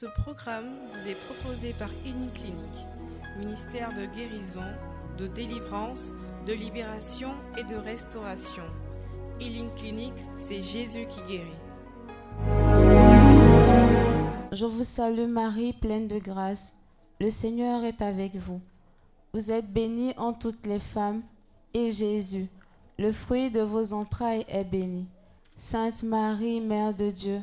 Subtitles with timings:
[0.00, 2.86] Ce programme vous est proposé par Clinique,
[3.36, 4.62] ministère de guérison,
[5.18, 6.12] de délivrance,
[6.46, 8.62] de libération et de restauration.
[9.40, 11.50] Healing Clinic, c'est Jésus qui guérit.
[14.52, 16.74] Je vous salue Marie, pleine de grâce.
[17.18, 18.60] Le Seigneur est avec vous.
[19.34, 21.22] Vous êtes bénie en toutes les femmes,
[21.74, 22.46] et Jésus,
[23.00, 25.08] le fruit de vos entrailles, est béni.
[25.56, 27.42] Sainte Marie, Mère de Dieu,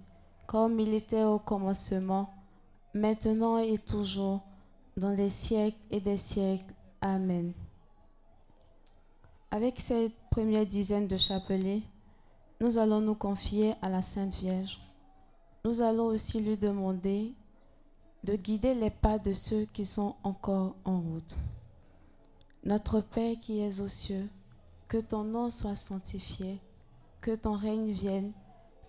[0.51, 2.29] comme il était au commencement,
[2.93, 4.41] maintenant et toujours,
[4.97, 6.73] dans les siècles et des siècles.
[6.99, 7.53] Amen.
[9.49, 11.83] Avec cette première dizaine de chapelets,
[12.59, 14.77] nous allons nous confier à la Sainte Vierge.
[15.63, 17.33] Nous allons aussi lui demander
[18.25, 21.37] de guider les pas de ceux qui sont encore en route.
[22.65, 24.27] Notre Père qui es aux cieux,
[24.89, 26.59] que ton nom soit sanctifié,
[27.21, 28.33] que ton règne vienne,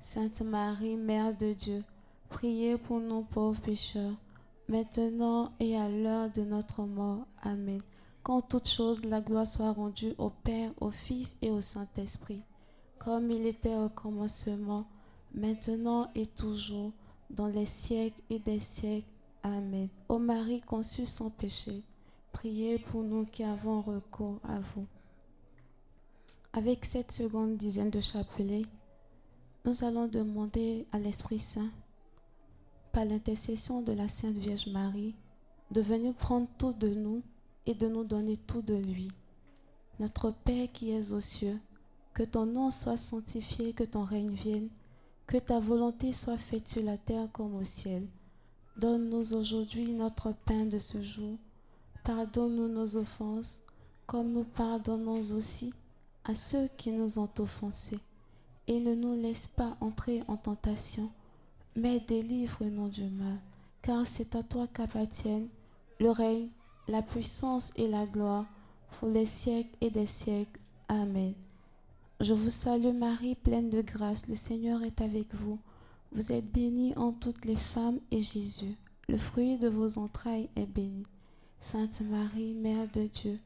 [0.00, 1.84] Sainte Marie, Mère de Dieu,
[2.28, 4.14] priez pour nos pauvres pécheurs,
[4.68, 7.26] maintenant et à l'heure de notre mort.
[7.42, 7.80] Amen.
[8.22, 12.42] Qu'en toutes choses la gloire soit rendue au Père, au Fils et au Saint-Esprit
[13.06, 14.84] comme il était au commencement,
[15.32, 16.90] maintenant et toujours,
[17.30, 19.06] dans les siècles et des siècles.
[19.44, 19.88] Amen.
[20.08, 21.84] Ô Marie conçue sans péché,
[22.32, 24.86] priez pour nous qui avons recours à vous.
[26.52, 28.66] Avec cette seconde dizaine de chapelets,
[29.66, 31.72] nous allons demander à l'Esprit Saint,
[32.92, 35.16] par l'intercession de la Sainte Vierge Marie,
[35.72, 37.20] de venir prendre tout de nous
[37.66, 39.08] et de nous donner tout de lui.
[39.98, 41.58] Notre Père qui es aux cieux,
[42.14, 44.68] que ton nom soit sanctifié, que ton règne vienne,
[45.26, 48.06] que ta volonté soit faite sur la terre comme au ciel.
[48.76, 51.38] Donne-nous aujourd'hui notre pain de ce jour.
[52.04, 53.60] Pardonne-nous nos offenses,
[54.06, 55.72] comme nous pardonnons aussi
[56.24, 57.98] à ceux qui nous ont offensés.
[58.68, 61.10] Et ne nous laisse pas entrer en tentation,
[61.76, 63.38] mais délivre-nous du mal,
[63.82, 65.48] car c'est à toi qu'appartiennent
[65.98, 66.48] le règne,
[66.88, 68.46] la puissance et la gloire
[68.98, 70.60] pour les siècles et des siècles.
[70.88, 71.34] Amen.
[72.20, 75.58] Je vous salue Marie, pleine de grâce, le Seigneur est avec vous.
[76.12, 78.76] Vous êtes bénie en toutes les femmes et Jésus,
[79.08, 81.04] le fruit de vos entrailles, est béni.
[81.60, 83.38] Sainte Marie, Mère de Dieu,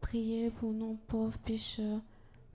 [0.00, 2.00] priez pour nous pauvres pécheurs,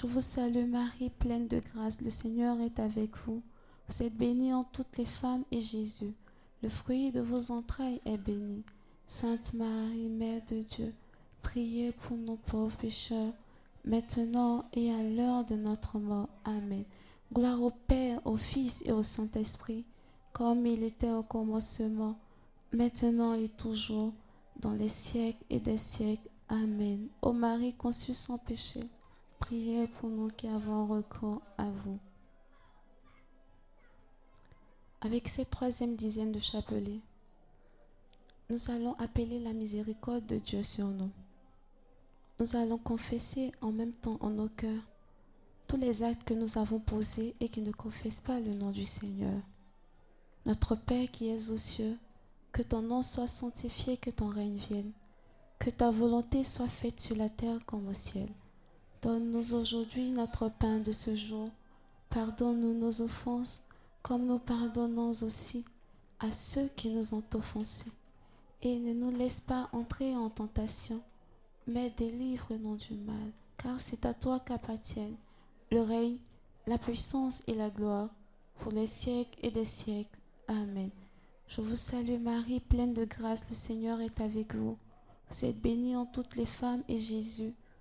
[0.00, 3.42] Je vous salue Marie, pleine de grâce, le Seigneur est avec vous.
[3.88, 6.14] Vous êtes bénie en toutes les femmes, et Jésus,
[6.62, 8.62] le fruit de vos entrailles, est béni.
[9.08, 10.94] Sainte Marie, Mère de Dieu,
[11.42, 13.32] priez pour nos pauvres pécheurs,
[13.84, 16.28] maintenant et à l'heure de notre mort.
[16.44, 16.84] Amen.
[17.32, 19.84] Gloire au Père, au Fils et au Saint-Esprit,
[20.32, 22.16] comme il était au commencement,
[22.70, 24.12] maintenant et toujours,
[24.60, 26.30] dans les siècles et des siècles.
[26.48, 27.08] Amen.
[27.20, 28.84] Ô Marie conçue sans péché,
[29.38, 31.98] priez pour nous qui avons recours à vous.
[35.00, 37.00] Avec cette troisième dizaine de chapelets,
[38.50, 41.10] nous allons appeler la miséricorde de Dieu sur nous.
[42.40, 44.82] Nous allons confesser en même temps en nos cœurs
[45.66, 48.84] tous les actes que nous avons posés et qui ne confessent pas le nom du
[48.84, 49.40] Seigneur.
[50.46, 51.98] Notre Père qui es aux cieux,
[52.52, 54.92] que ton nom soit sanctifié, que ton règne vienne,
[55.58, 58.28] que ta volonté soit faite sur la terre comme au ciel.
[59.02, 61.50] Donne-nous aujourd'hui notre pain de ce jour.
[62.10, 63.62] Pardonne-nous nos offenses,
[64.02, 65.64] comme nous pardonnons aussi
[66.18, 67.92] à ceux qui nous ont offensés.
[68.62, 71.00] Et ne nous laisse pas entrer en tentation,
[71.66, 75.16] mais délivre-nous du mal, car c'est à toi qu'appartiennent
[75.70, 76.16] le règne,
[76.66, 78.08] la puissance et la gloire
[78.58, 80.18] pour les siècles et des siècles.
[80.48, 80.90] Amen.
[81.46, 84.76] Je vous salue Marie, pleine de grâce, le Seigneur est avec vous.
[85.30, 87.52] Vous êtes bénie en toutes les femmes et Jésus,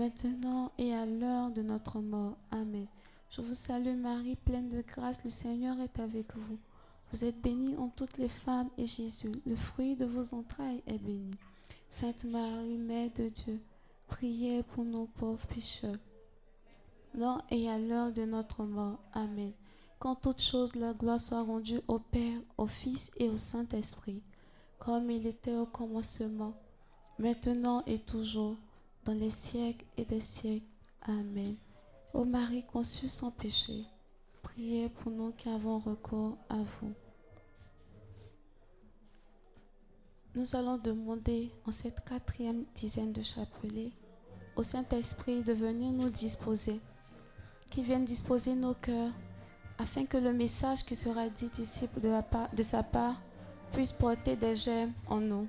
[0.00, 2.38] maintenant et à l'heure de notre mort.
[2.50, 2.86] Amen.
[3.28, 6.58] Je vous salue Marie, pleine de grâce, le Seigneur est avec vous.
[7.12, 10.96] Vous êtes bénie en toutes les femmes et Jésus, le fruit de vos entrailles, est
[10.96, 11.32] béni.
[11.90, 13.60] Sainte Marie, Mère de Dieu,
[14.06, 15.98] priez pour nos pauvres pécheurs,
[17.12, 19.00] maintenant et à l'heure de notre mort.
[19.12, 19.52] Amen.
[19.98, 24.22] Qu'en toutes choses la gloire soit rendue au Père, au Fils et au Saint-Esprit,
[24.78, 26.54] comme il était au commencement,
[27.18, 28.56] maintenant et toujours,
[29.04, 30.66] dans les siècles et des siècles.
[31.02, 31.56] Amen.
[32.12, 33.84] Ô Marie conçue sans péché,
[34.42, 36.92] priez pour nous qui avons recours à vous.
[40.34, 43.92] Nous allons demander en cette quatrième dizaine de chapelets
[44.56, 46.80] au Saint-Esprit de venir nous disposer,
[47.70, 49.12] qu'il vienne disposer nos cœurs,
[49.78, 53.20] afin que le message qui sera dit ici de, de sa part
[53.72, 55.48] puisse porter des gemmes en nous.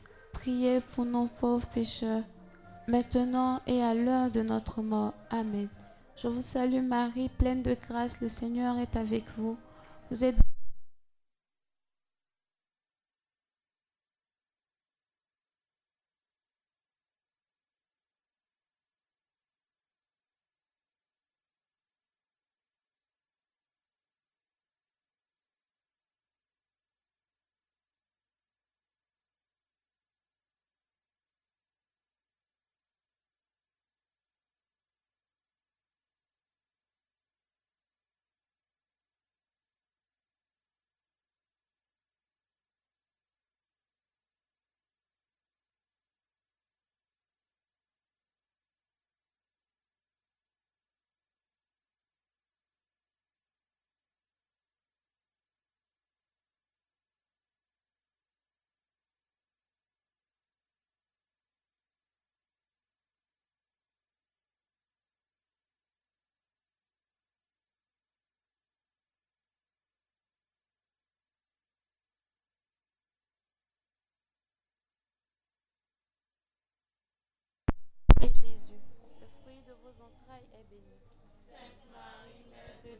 [0.33, 2.23] priez pour nos pauvres pécheurs,
[2.87, 5.13] maintenant et à l'heure de notre mort.
[5.29, 5.67] Amen.
[6.15, 9.57] Je vous salue Marie, pleine de grâce, le Seigneur est avec vous.
[10.09, 10.35] Vous êtes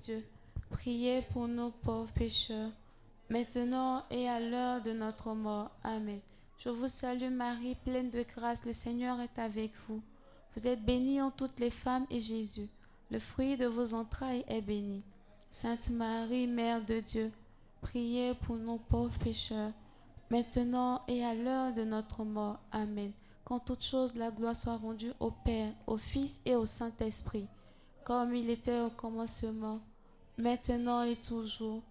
[0.03, 0.24] Dieu,
[0.70, 2.72] priez pour nous pauvres pécheurs,
[3.29, 5.72] maintenant et à l'heure de notre mort.
[5.84, 6.20] Amen.
[6.60, 10.01] Je vous salue Marie, pleine de grâce, le Seigneur est avec vous.
[10.55, 12.70] Vous êtes bénie en toutes les femmes et Jésus,
[13.10, 15.03] le fruit de vos entrailles est béni.
[15.50, 17.31] Sainte Marie, Mère de Dieu,
[17.81, 19.72] priez pour nous pauvres pécheurs,
[20.29, 22.60] maintenant et à l'heure de notre mort.
[22.72, 23.12] Amen
[23.43, 27.48] qu'en toute chose la gloire soit rendue au Père, au Fils et au Saint-Esprit,
[28.05, 29.79] comme il était au commencement,
[30.38, 31.81] maintenant et toujours,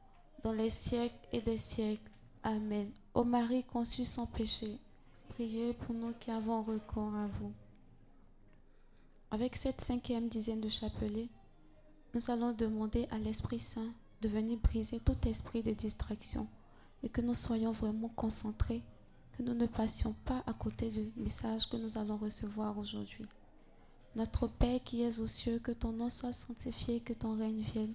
[0.42, 2.10] dans les siècles et des siècles.
[2.42, 2.90] Amen.
[3.14, 4.78] Ô Marie conçue sans péché,
[5.28, 7.52] priez pour nous qui avons recours à vous.
[9.30, 11.28] Avec cette cinquième dizaine de chapelets,
[12.14, 13.92] nous allons demander à l'Esprit Saint
[14.22, 16.48] de venir briser tout esprit de distraction
[17.02, 18.82] et que nous soyons vraiment concentrés
[19.36, 23.26] que nous ne passions pas à côté du message que nous allons recevoir aujourd'hui.
[24.16, 27.94] Notre Père qui es aux cieux, que ton nom soit sanctifié, que ton règne vienne,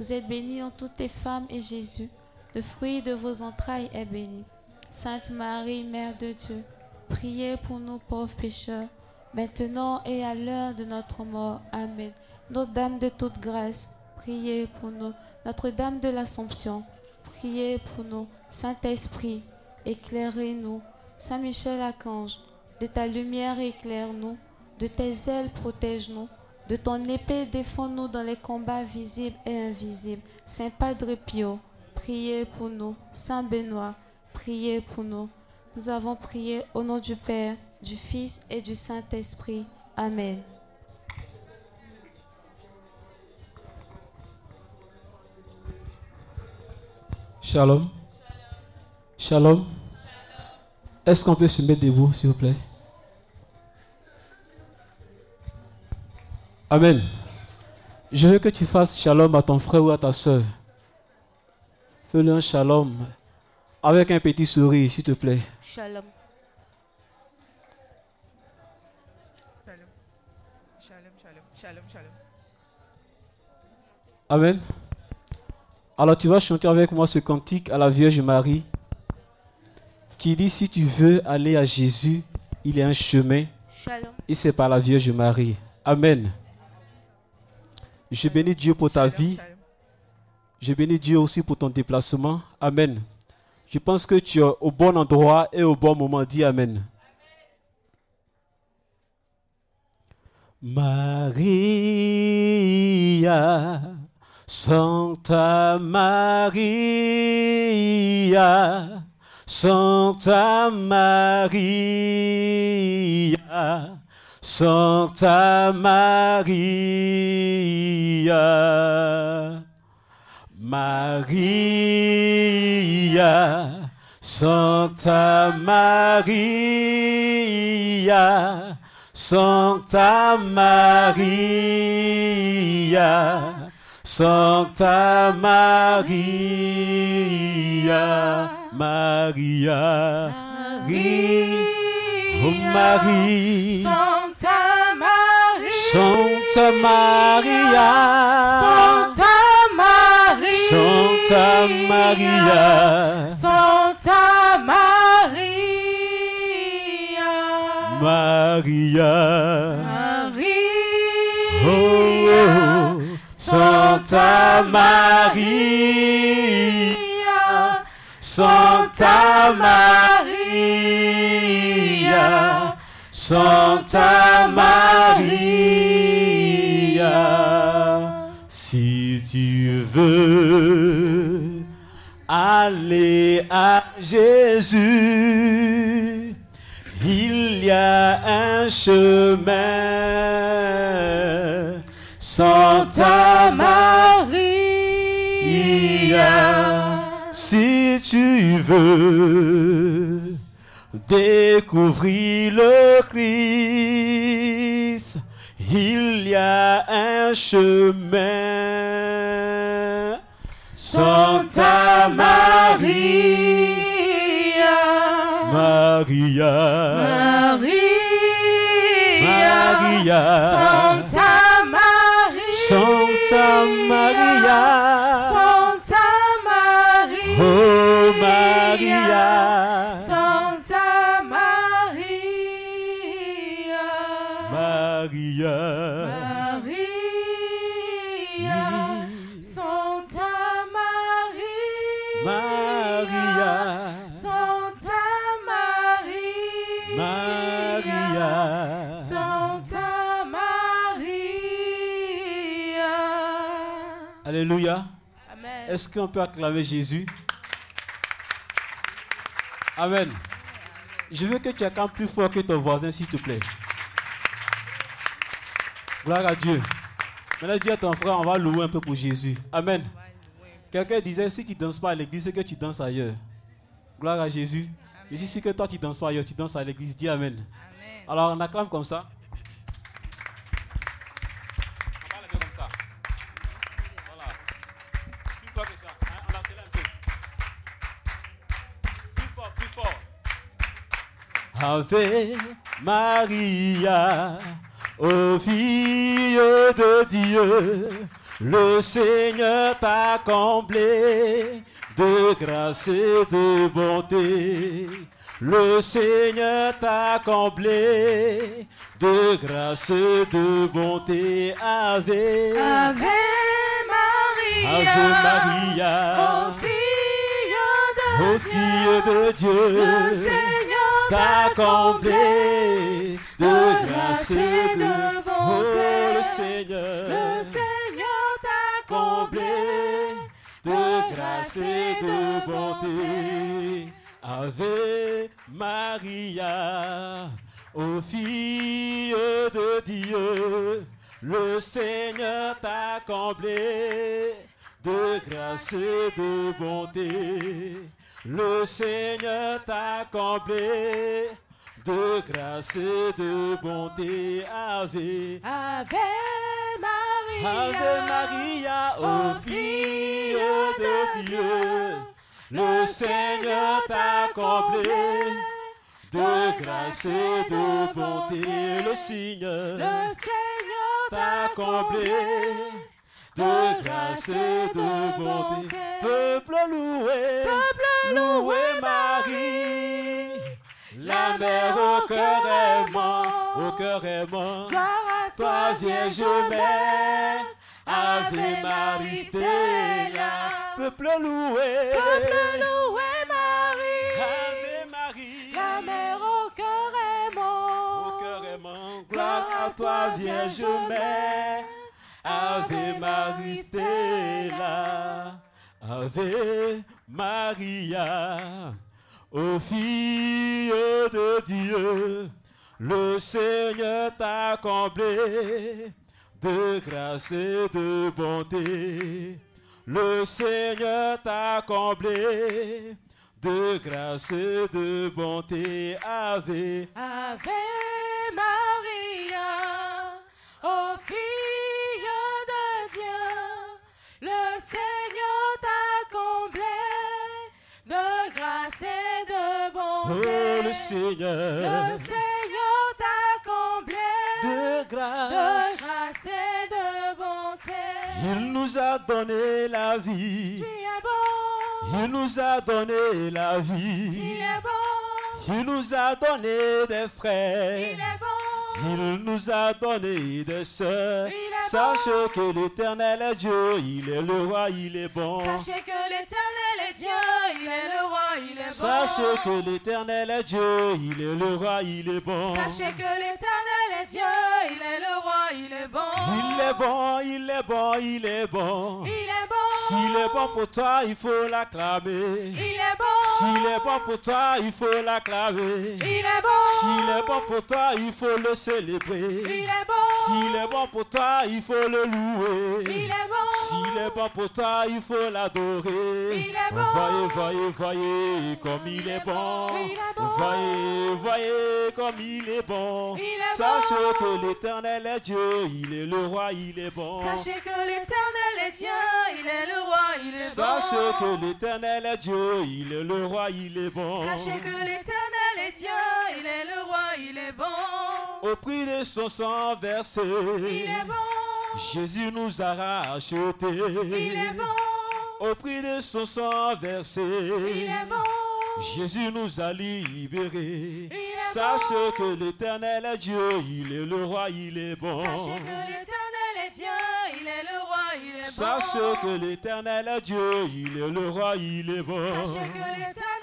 [0.00, 2.08] Vous êtes bénie en toutes les femmes et Jésus,
[2.54, 4.44] le fruit de vos entrailles, est béni.
[4.90, 6.64] Sainte Marie, Mère de Dieu,
[7.10, 8.88] priez pour nous pauvres pécheurs,
[9.34, 11.60] maintenant et à l'heure de notre mort.
[11.70, 12.12] Amen.
[12.48, 15.12] Notre-Dame de toute grâce, priez pour nous.
[15.44, 16.82] Notre-Dame de l'Assomption,
[17.34, 18.26] priez pour nous.
[18.48, 19.42] Saint-Esprit,
[19.84, 20.80] éclairez-nous.
[21.18, 22.38] Saint Michel Archange,
[22.80, 24.38] de ta lumière éclaire-nous.
[24.78, 26.26] De tes ailes protège-nous.
[26.70, 30.22] De ton épée défends-nous dans les combats visibles et invisibles.
[30.46, 31.58] Saint Padre Pio,
[31.96, 32.94] priez pour nous.
[33.12, 33.96] Saint Benoît,
[34.32, 35.28] priez pour nous.
[35.74, 39.66] Nous avons prié au nom du Père, du Fils et du Saint-Esprit.
[39.96, 40.42] Amen.
[47.42, 47.88] Shalom.
[49.18, 49.66] Shalom.
[51.04, 52.54] Est-ce qu'on peut se mettre debout, s'il vous plaît?
[56.70, 57.02] Amen.
[58.12, 60.42] Je veux que tu fasses shalom à ton frère ou à ta soeur.
[62.12, 62.92] Fais-le un shalom
[63.82, 65.38] avec un petit sourire, s'il te plaît.
[65.62, 66.04] Shalom.
[69.64, 69.86] Shalom.
[70.80, 72.10] Shalom, shalom, shalom, shalom.
[74.28, 74.60] Amen.
[75.98, 78.64] Alors tu vas chanter avec moi ce cantique à la Vierge Marie
[80.18, 82.22] qui dit si tu veux aller à Jésus,
[82.64, 83.44] il y a un chemin
[83.84, 84.12] Shalom.
[84.28, 85.56] et c'est par la Vierge Marie.
[85.84, 86.30] Amen.
[88.10, 89.38] Je bénis Dieu pour ta vie.
[90.60, 92.40] Je bénis Dieu aussi pour ton déplacement.
[92.60, 93.00] Amen.
[93.68, 96.24] Je pense que tu es au bon endroit et au bon moment.
[96.24, 96.82] Dis Amen.
[100.62, 101.40] Maria,
[104.46, 106.62] Santa Maria,
[109.46, 111.60] Santa Maria,
[114.42, 117.30] Santa Maria.
[120.70, 121.40] Maria,
[124.20, 126.38] Santa Maria,
[129.12, 131.22] Santa Maria,
[134.04, 136.10] Santa Maria,
[138.72, 140.32] Maria,
[140.86, 141.79] Marie,
[142.42, 145.80] oh Marie, Santa Maria.
[145.92, 147.80] Santa Maria,
[148.90, 149.34] Santa
[149.74, 150.60] Maria.
[150.70, 151.44] Santa
[151.88, 153.34] Maria.
[153.36, 154.20] Santa
[154.64, 155.60] Maria.
[158.00, 159.12] Maria.
[159.84, 160.70] Maria.
[161.66, 165.80] Oh, oh, Santa Maria.
[168.20, 171.19] Santa Maria.
[173.30, 175.38] Santa Maria.
[178.48, 181.62] Si tu veux
[182.26, 184.74] aller à Jésus,
[187.04, 189.46] il y a un chemin.
[192.18, 194.40] Santa Maria,
[197.30, 200.40] si tu veux
[200.92, 204.30] découvrir le Christ,
[205.58, 208.20] il y a un chemin.
[210.72, 212.80] Santa Maria,
[215.52, 216.52] Maria,
[219.22, 220.22] Maria,
[220.56, 221.19] Santa
[255.70, 257.06] Est-ce qu'on peut acclamer Jésus?
[259.76, 260.10] Amen.
[261.12, 263.38] Je veux que tu acclames plus fort que ton voisin, s'il te plaît.
[266.04, 266.60] Gloire à Dieu.
[267.40, 269.38] Maintenant, dis à ton frère, on va louer un peu pour Jésus.
[269.52, 269.84] Amen.
[270.72, 273.14] Quelqu'un disait, si tu ne danses pas à l'église, c'est que tu danses ailleurs.
[274.00, 274.68] Gloire à Jésus.
[275.08, 276.96] Je suis sûr que toi, tu ne danses pas ailleurs, tu danses à l'église.
[276.96, 277.34] Dis Amen.
[277.34, 277.44] Amen.
[278.08, 279.08] Alors, on acclame comme ça.
[291.62, 292.36] Ave
[292.82, 294.38] Maria,
[294.98, 298.08] ô fille de Dieu,
[298.40, 301.62] le Seigneur t'a comblé
[301.96, 304.86] de grâce et de bonté.
[305.40, 308.66] Le Seigneur t'a comblé
[308.98, 311.54] de grâce et de bonté.
[311.60, 312.10] Ave,
[312.58, 313.04] Ave
[313.92, 320.39] Maria, Ave Maria, ô fille ô de fille de Dieu,
[321.10, 325.34] t'a comblé de grâce et de bonté.
[325.42, 329.40] Oh, le Seigneur, Le Seigneur t'a comblé
[330.64, 333.92] de grâce et de bonté.
[334.22, 337.30] Ave Maria,
[337.74, 340.86] ô fille de Dieu,
[341.22, 344.34] le Seigneur t'a comblé
[344.84, 347.88] de grâce et de bonté.
[348.26, 351.30] Le Seigneur t'a comblé
[351.86, 354.44] de grâce et de bonté.
[354.44, 355.96] Ave, Ave
[356.80, 361.96] Maria, Ave Maria, ô fille de Dieu,
[362.50, 364.90] le Seigneur t'a comblé
[366.12, 368.82] de grâce et de bonté.
[368.86, 372.12] Le Seigneur le Seigneur t'a comblé
[373.40, 375.76] de grâce et de bonté.
[376.02, 380.40] Peuple loué, Peuple loué Marie,
[380.98, 383.22] la mère au cœur aimant,
[383.56, 384.68] au cœur aimant.
[384.68, 387.44] Gloire à Toi, Vierge Mère,
[387.86, 389.30] Ave Marie
[390.76, 396.92] peuple loué, Peuple loué Marie, Ave Marie, la mère au cœur
[397.26, 398.08] aimant.
[398.08, 401.64] au cœur aimant, gloire à toi, Vierge Mère,
[402.22, 405.40] Ave Marie Stella,
[405.82, 408.74] Ave Maria,
[409.32, 412.30] ô fille de Dieu,
[412.78, 415.92] le Seigneur t'a comblé
[416.42, 419.38] de grâce et de bonté.
[419.86, 422.96] Le Seigneur t'a comblé
[423.42, 425.96] de grâce et de bonté.
[426.04, 427.48] Ave, Ave
[428.34, 429.48] Maria,
[430.62, 431.39] ô fille de Dieu,
[434.20, 436.60] le Seigneur t'a comblé
[437.86, 440.10] de grâce et de bonté.
[440.10, 443.96] oh le Le Seigneur, Seigneur t'a comblé
[444.42, 447.72] de de grâce, grâce et de bonté.
[448.22, 450.62] il nous a donné la Tu vie.
[450.62, 454.40] es bon, Il nous a donné la il vie.
[454.40, 457.78] est bon, Il nous a donné des il frères.
[457.78, 458.26] est bon.
[458.82, 461.28] Il nous a donné des sœurs.
[461.28, 462.28] Il est Sache bon.
[462.34, 463.78] que l'éternel est Dieu.
[463.78, 465.44] Il est le roi, il est bon.
[465.44, 467.08] Sachez que l'éternel est Dieu,
[467.60, 468.72] il est le roi, il est bon.
[468.72, 470.60] Sachez que l'éternel est Dieu.
[471.02, 472.54] Il est le roi, il est bon.
[472.54, 474.20] Sachez que l'éternel est Dieu,
[474.70, 475.98] il est le roi, il est bon.
[476.28, 479.04] Il est bon, il est bon, il est bon.
[479.04, 479.56] Il est bon.
[479.88, 482.52] S'il est bon pour toi, il faut l'acclamer.
[482.52, 483.04] Il est bon.
[483.38, 485.96] S'il est bon pour toi, il faut l'acclamer.
[485.96, 486.48] Il est bon.
[486.78, 489.42] S'il est bon pour toi, il faut le célébrer.
[489.44, 490.06] Il est bon.
[490.26, 492.84] S'il est bon pour toi, il faut le louer.
[492.86, 493.46] Il est bon.
[493.66, 496.30] S'il est bon pour toi, il faut l'adorer.
[496.32, 496.80] Il est bon.
[496.94, 499.68] Voyez, voyez, voyez comme il est bon.
[499.84, 500.26] Il est bon.
[500.36, 503.16] Voyez, voyez comme il est bon.
[503.16, 504.40] Il est Sachez bon.
[504.40, 507.22] que l'éternel est Dieu, il est le roi, il est bon.
[507.22, 508.88] Sachez que l'éternel est Dieu,
[509.38, 511.36] il est le roi, il est Sachez bon.
[511.38, 514.24] que l'éternel est Dieu, il est le roi, il est bon.
[514.26, 515.39] Sachez que l'éternel
[515.70, 515.88] est Dieu,
[516.38, 518.48] il est le roi, il est bon.
[518.48, 521.14] Au prix de son sang versé, Il est bon.
[521.92, 523.66] Jésus nous a rachetés.
[523.70, 525.46] Il est bon.
[525.46, 528.16] Au prix de son sang versé, Il est bon.
[528.94, 531.08] Jésus nous a libérés.
[531.10, 535.22] Il est Sachez que l'éternel est Dieu, il est le roi, il est bon.
[535.24, 536.86] Sachez que l'éternel est Dieu,
[537.40, 538.80] il est le roi, il est bon.
[538.80, 542.44] Sachez que l'éternel est Dieu, il est le roi, il est bon.
[542.44, 543.39] Sachez que l'éternel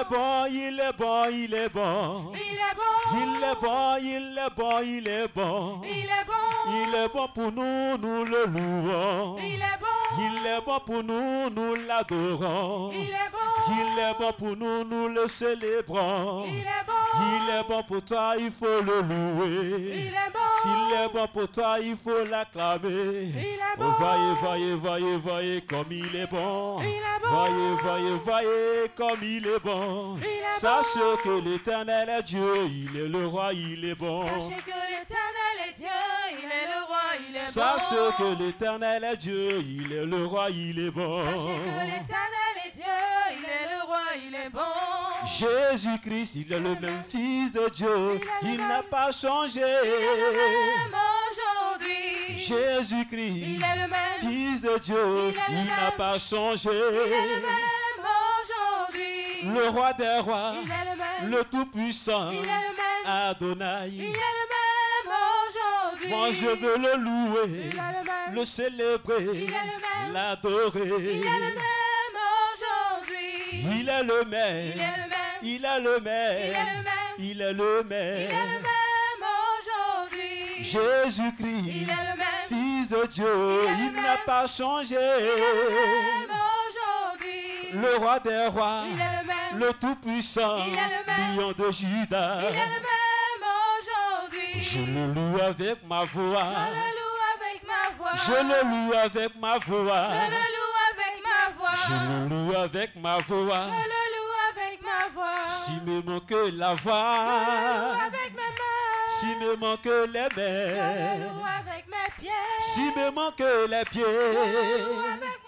[0.00, 2.32] est bon, il est bon, il est bon.
[2.34, 2.90] Il est bon.
[3.12, 5.80] Il est bon, il est bon, il est bon.
[5.84, 6.32] Il est bon.
[6.72, 9.36] Il est bon pour nous, nous le louons.
[9.38, 9.86] Il est bon.
[10.18, 12.90] Il est bon pour nous, nous l'adorons.
[12.92, 13.38] Il est bon.
[13.68, 16.44] Il est bon pour nous, nous le célébrons.
[16.46, 16.92] Il est bon.
[17.22, 19.92] Il est bon pour toi, il faut le louer.
[19.94, 20.38] Il est bon.
[20.62, 23.32] S'il est bon pour toi, il faut l'acclamer.
[23.34, 23.90] Il est Oh, bon.
[23.98, 26.80] voyez, voyez, voyez, voyez comme il est bon.
[26.80, 27.30] Il est bon.
[27.30, 29.89] Voyez, voyez, voyez comme il est bon.
[30.18, 31.16] Il est Sachez bon.
[31.24, 34.26] que l'éternel est Dieu, il est le roi, il est bon.
[34.26, 35.88] Sachez que l'éternel est Dieu,
[36.32, 38.12] il est le roi, il est Sachez bon.
[38.18, 41.24] que l'éternel est Dieu, il est le roi, il est bon.
[41.24, 42.84] Sachez que l'éternel est Dieu,
[43.32, 45.26] il est le roi, il est bon.
[45.26, 48.20] Jésus-Christ, il est le même Fils de Dieu.
[48.42, 49.60] Il n'a pas changé.
[49.60, 50.96] Même
[51.30, 52.36] aujourd'hui.
[52.38, 54.20] Jésus-Christ, Il est le même.
[54.20, 56.68] Fils de Dieu, Il il n'a pas changé.
[56.70, 57.89] Il est le même aujourd'hui.
[59.44, 61.30] Le roi des rois, Il est le même.
[61.38, 62.56] le Tout-Puissant, Il est le même.
[63.04, 63.86] Il Adonai.
[63.86, 65.14] est le même
[65.48, 66.10] aujourd'hui.
[66.10, 68.34] Moi je veux le louer, Il est le même.
[68.34, 70.12] le célébrer, Il est même.
[70.12, 70.80] l'adorer.
[70.84, 72.18] Il est le même
[72.52, 73.78] aujourd'hui.
[73.80, 74.72] Il est le même.
[74.72, 75.38] Il est le même.
[75.42, 76.36] Il est le Il même.
[76.36, 76.94] est même.
[77.18, 78.28] Il est Il est même.
[78.28, 79.24] même
[79.58, 80.64] aujourd'hui.
[80.64, 82.26] Jésus-Christ, Il est le même.
[82.48, 83.24] Fils de Dieu,
[83.64, 84.18] Il est il n'a même.
[84.26, 84.96] pas changé.
[84.96, 86.28] Même aujourd'hui.
[86.28, 86.59] Le
[87.98, 89.58] roi des rois, Il est le même.
[89.58, 91.36] le Tout-Puissant, Il est le même.
[91.36, 92.38] lion de Judas.
[92.40, 93.44] Il est le même
[93.78, 94.62] aujourd'hui.
[94.62, 96.52] Je le loue avec ma voix.
[96.52, 98.16] Je le loue avec ma voix.
[98.26, 100.02] Je le loue avec ma voix.
[100.02, 101.76] Je le loue avec ma voix.
[101.86, 103.62] Je le loue avec ma voix.
[103.64, 105.48] Je le loue avec ma voix.
[105.48, 107.16] Si me manque la Je le loue voix,
[108.06, 109.08] avec mes mains.
[109.08, 112.30] si me manque les Je le mains, loue avec mes pieds.
[112.60, 115.40] si me manque les Je le loue pieds, avec.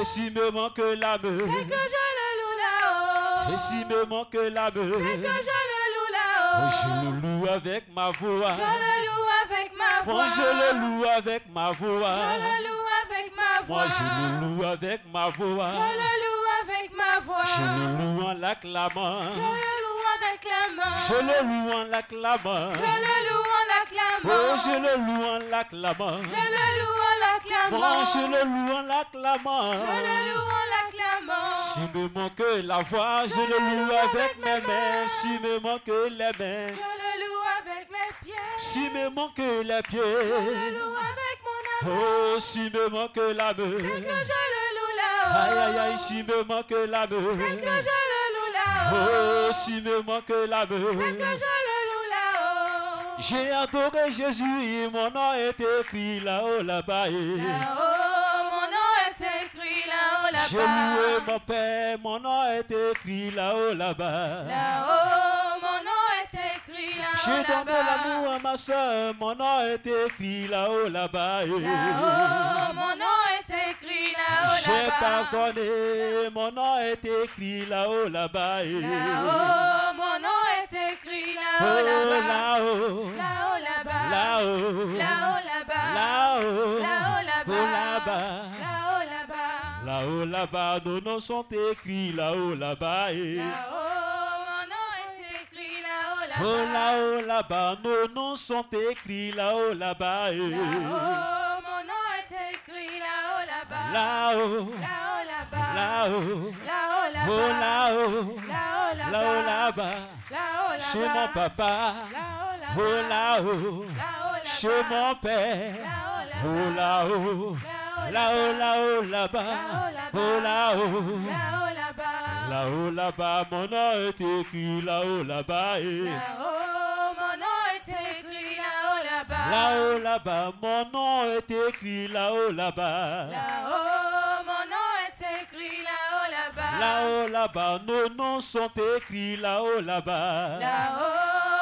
[0.00, 3.52] Et si me manque la C'est main, que je le loue là-haut.
[3.54, 5.22] et si me manque la C'est que je le
[5.94, 6.70] loue oh, là-haut.
[6.82, 8.52] je le loue avec ma voix.
[8.52, 10.14] Je le loue avec ma voix.
[10.14, 12.14] Moi je le loue avec ma voix.
[12.14, 13.76] Je le loue avec ma voix.
[13.76, 15.68] Moi je le loue avec ma voix.
[15.70, 17.44] Je le loue avec ma voix.
[17.44, 19.22] Je le loue en l'acclamant.
[19.22, 19.93] Je le loue
[20.76, 20.96] main.
[21.08, 22.72] Je le loue en l'acclamant.
[22.74, 24.34] Je le loue en l'acclamant.
[24.34, 26.22] Oh, je le loue en l'acclamant.
[26.22, 28.04] Je le loue en l'acclamant.
[28.04, 29.72] Je le loue en l'acclamant.
[29.72, 31.56] Je le loue en l'acclamant.
[31.56, 35.06] Si me manque la voix, je le loue avec mes mains.
[35.06, 38.34] Si me manque les mains, Je le loue avec mes pieds.
[38.58, 42.04] si me manque les Je le pieds, loue avec mon amour.
[42.36, 44.22] oh, si me manque la C'est que main.
[44.22, 45.36] je le loue là-haut.
[45.36, 47.80] Aïe, aïe, aïe, si me manque la C'est que main.
[47.80, 48.13] je le
[48.66, 49.48] là-haut.
[49.48, 53.14] Oh, si me manque la C'est que je le loue là-haut.
[53.18, 57.06] J'ai adoré Jésus et mon nom est écrit là-haut, là-bas.
[57.08, 61.32] Là-haut, mon nom est écrit là-haut, J'ai loué là-bas.
[61.32, 64.44] mon Père, mon nom est écrit là-haut, là-bas.
[64.48, 65.43] Là-haut,
[67.24, 67.82] J'ai là-bas.
[67.84, 71.44] l'amour à ma soeur, mon nom est écrit là-haut, là-bas.
[71.46, 75.28] Là-haut, mon nom est écrit là-haut, J'ai là-bas.
[75.30, 78.62] pardonné, mon nom est écrit là-haut, là-bas.
[78.64, 82.28] Là-haut, mon nom est écrit Oh, là-haut, là-bas.
[82.28, 84.10] là-haut, Là-haut, là-bas.
[84.10, 85.86] là-haut, Là-haut, là-bas.
[85.94, 87.48] là-haut, Là-haut, là-bas.
[87.48, 88.32] oh, là-bas.
[88.60, 89.86] Là-haut, là-bas.
[89.86, 93.10] Là-haut, là-bas, nos noms sont écrits là-haut, là-bas.
[93.12, 93.82] Là-haut,
[96.40, 100.30] Oh, là-haut, là-bas, nos noms sont écrits là-haut, là-bas.
[100.32, 103.92] Là-haut, mon nom est écrit là-haut, là-bas.
[103.92, 105.74] Là-haut, Là-haut, là-bas.
[105.76, 107.28] là-haut, Là-haut, là-bas.
[107.28, 109.10] oh, là-haut, Là-haut, là-bas.
[109.12, 109.94] là-haut, là-bas.
[110.30, 110.92] Là-haut, là-bas.
[110.92, 112.78] Chez mon papa, Là-haut, là-bas.
[112.78, 114.58] oh, là-haut, Là-haut, là-bas.
[114.60, 117.04] chez mon père, Là-haut, oh, là-bas.
[117.04, 117.56] là-haut,
[118.12, 119.42] Là-haut, là-haut, là-bas.
[119.42, 121.18] là-haut, oh, là-haut.
[121.26, 122.50] Là-haut, là-bas.
[122.50, 125.80] Là-haut, là-bas, mon nom est écrit là-haut, là-bas.
[125.80, 126.04] eh.
[126.04, 129.50] Là-haut, mon nom est écrit là-haut, là-bas.
[129.50, 133.26] Là-haut, là-bas, mon nom est écrit là-haut, là-bas.
[133.30, 136.78] Là-haut, mon nom est écrit là-haut, là-bas.
[136.80, 140.58] Là-haut, là-bas, nos noms sont écrits là-haut, là-bas.
[140.60, 141.53] Là-haut,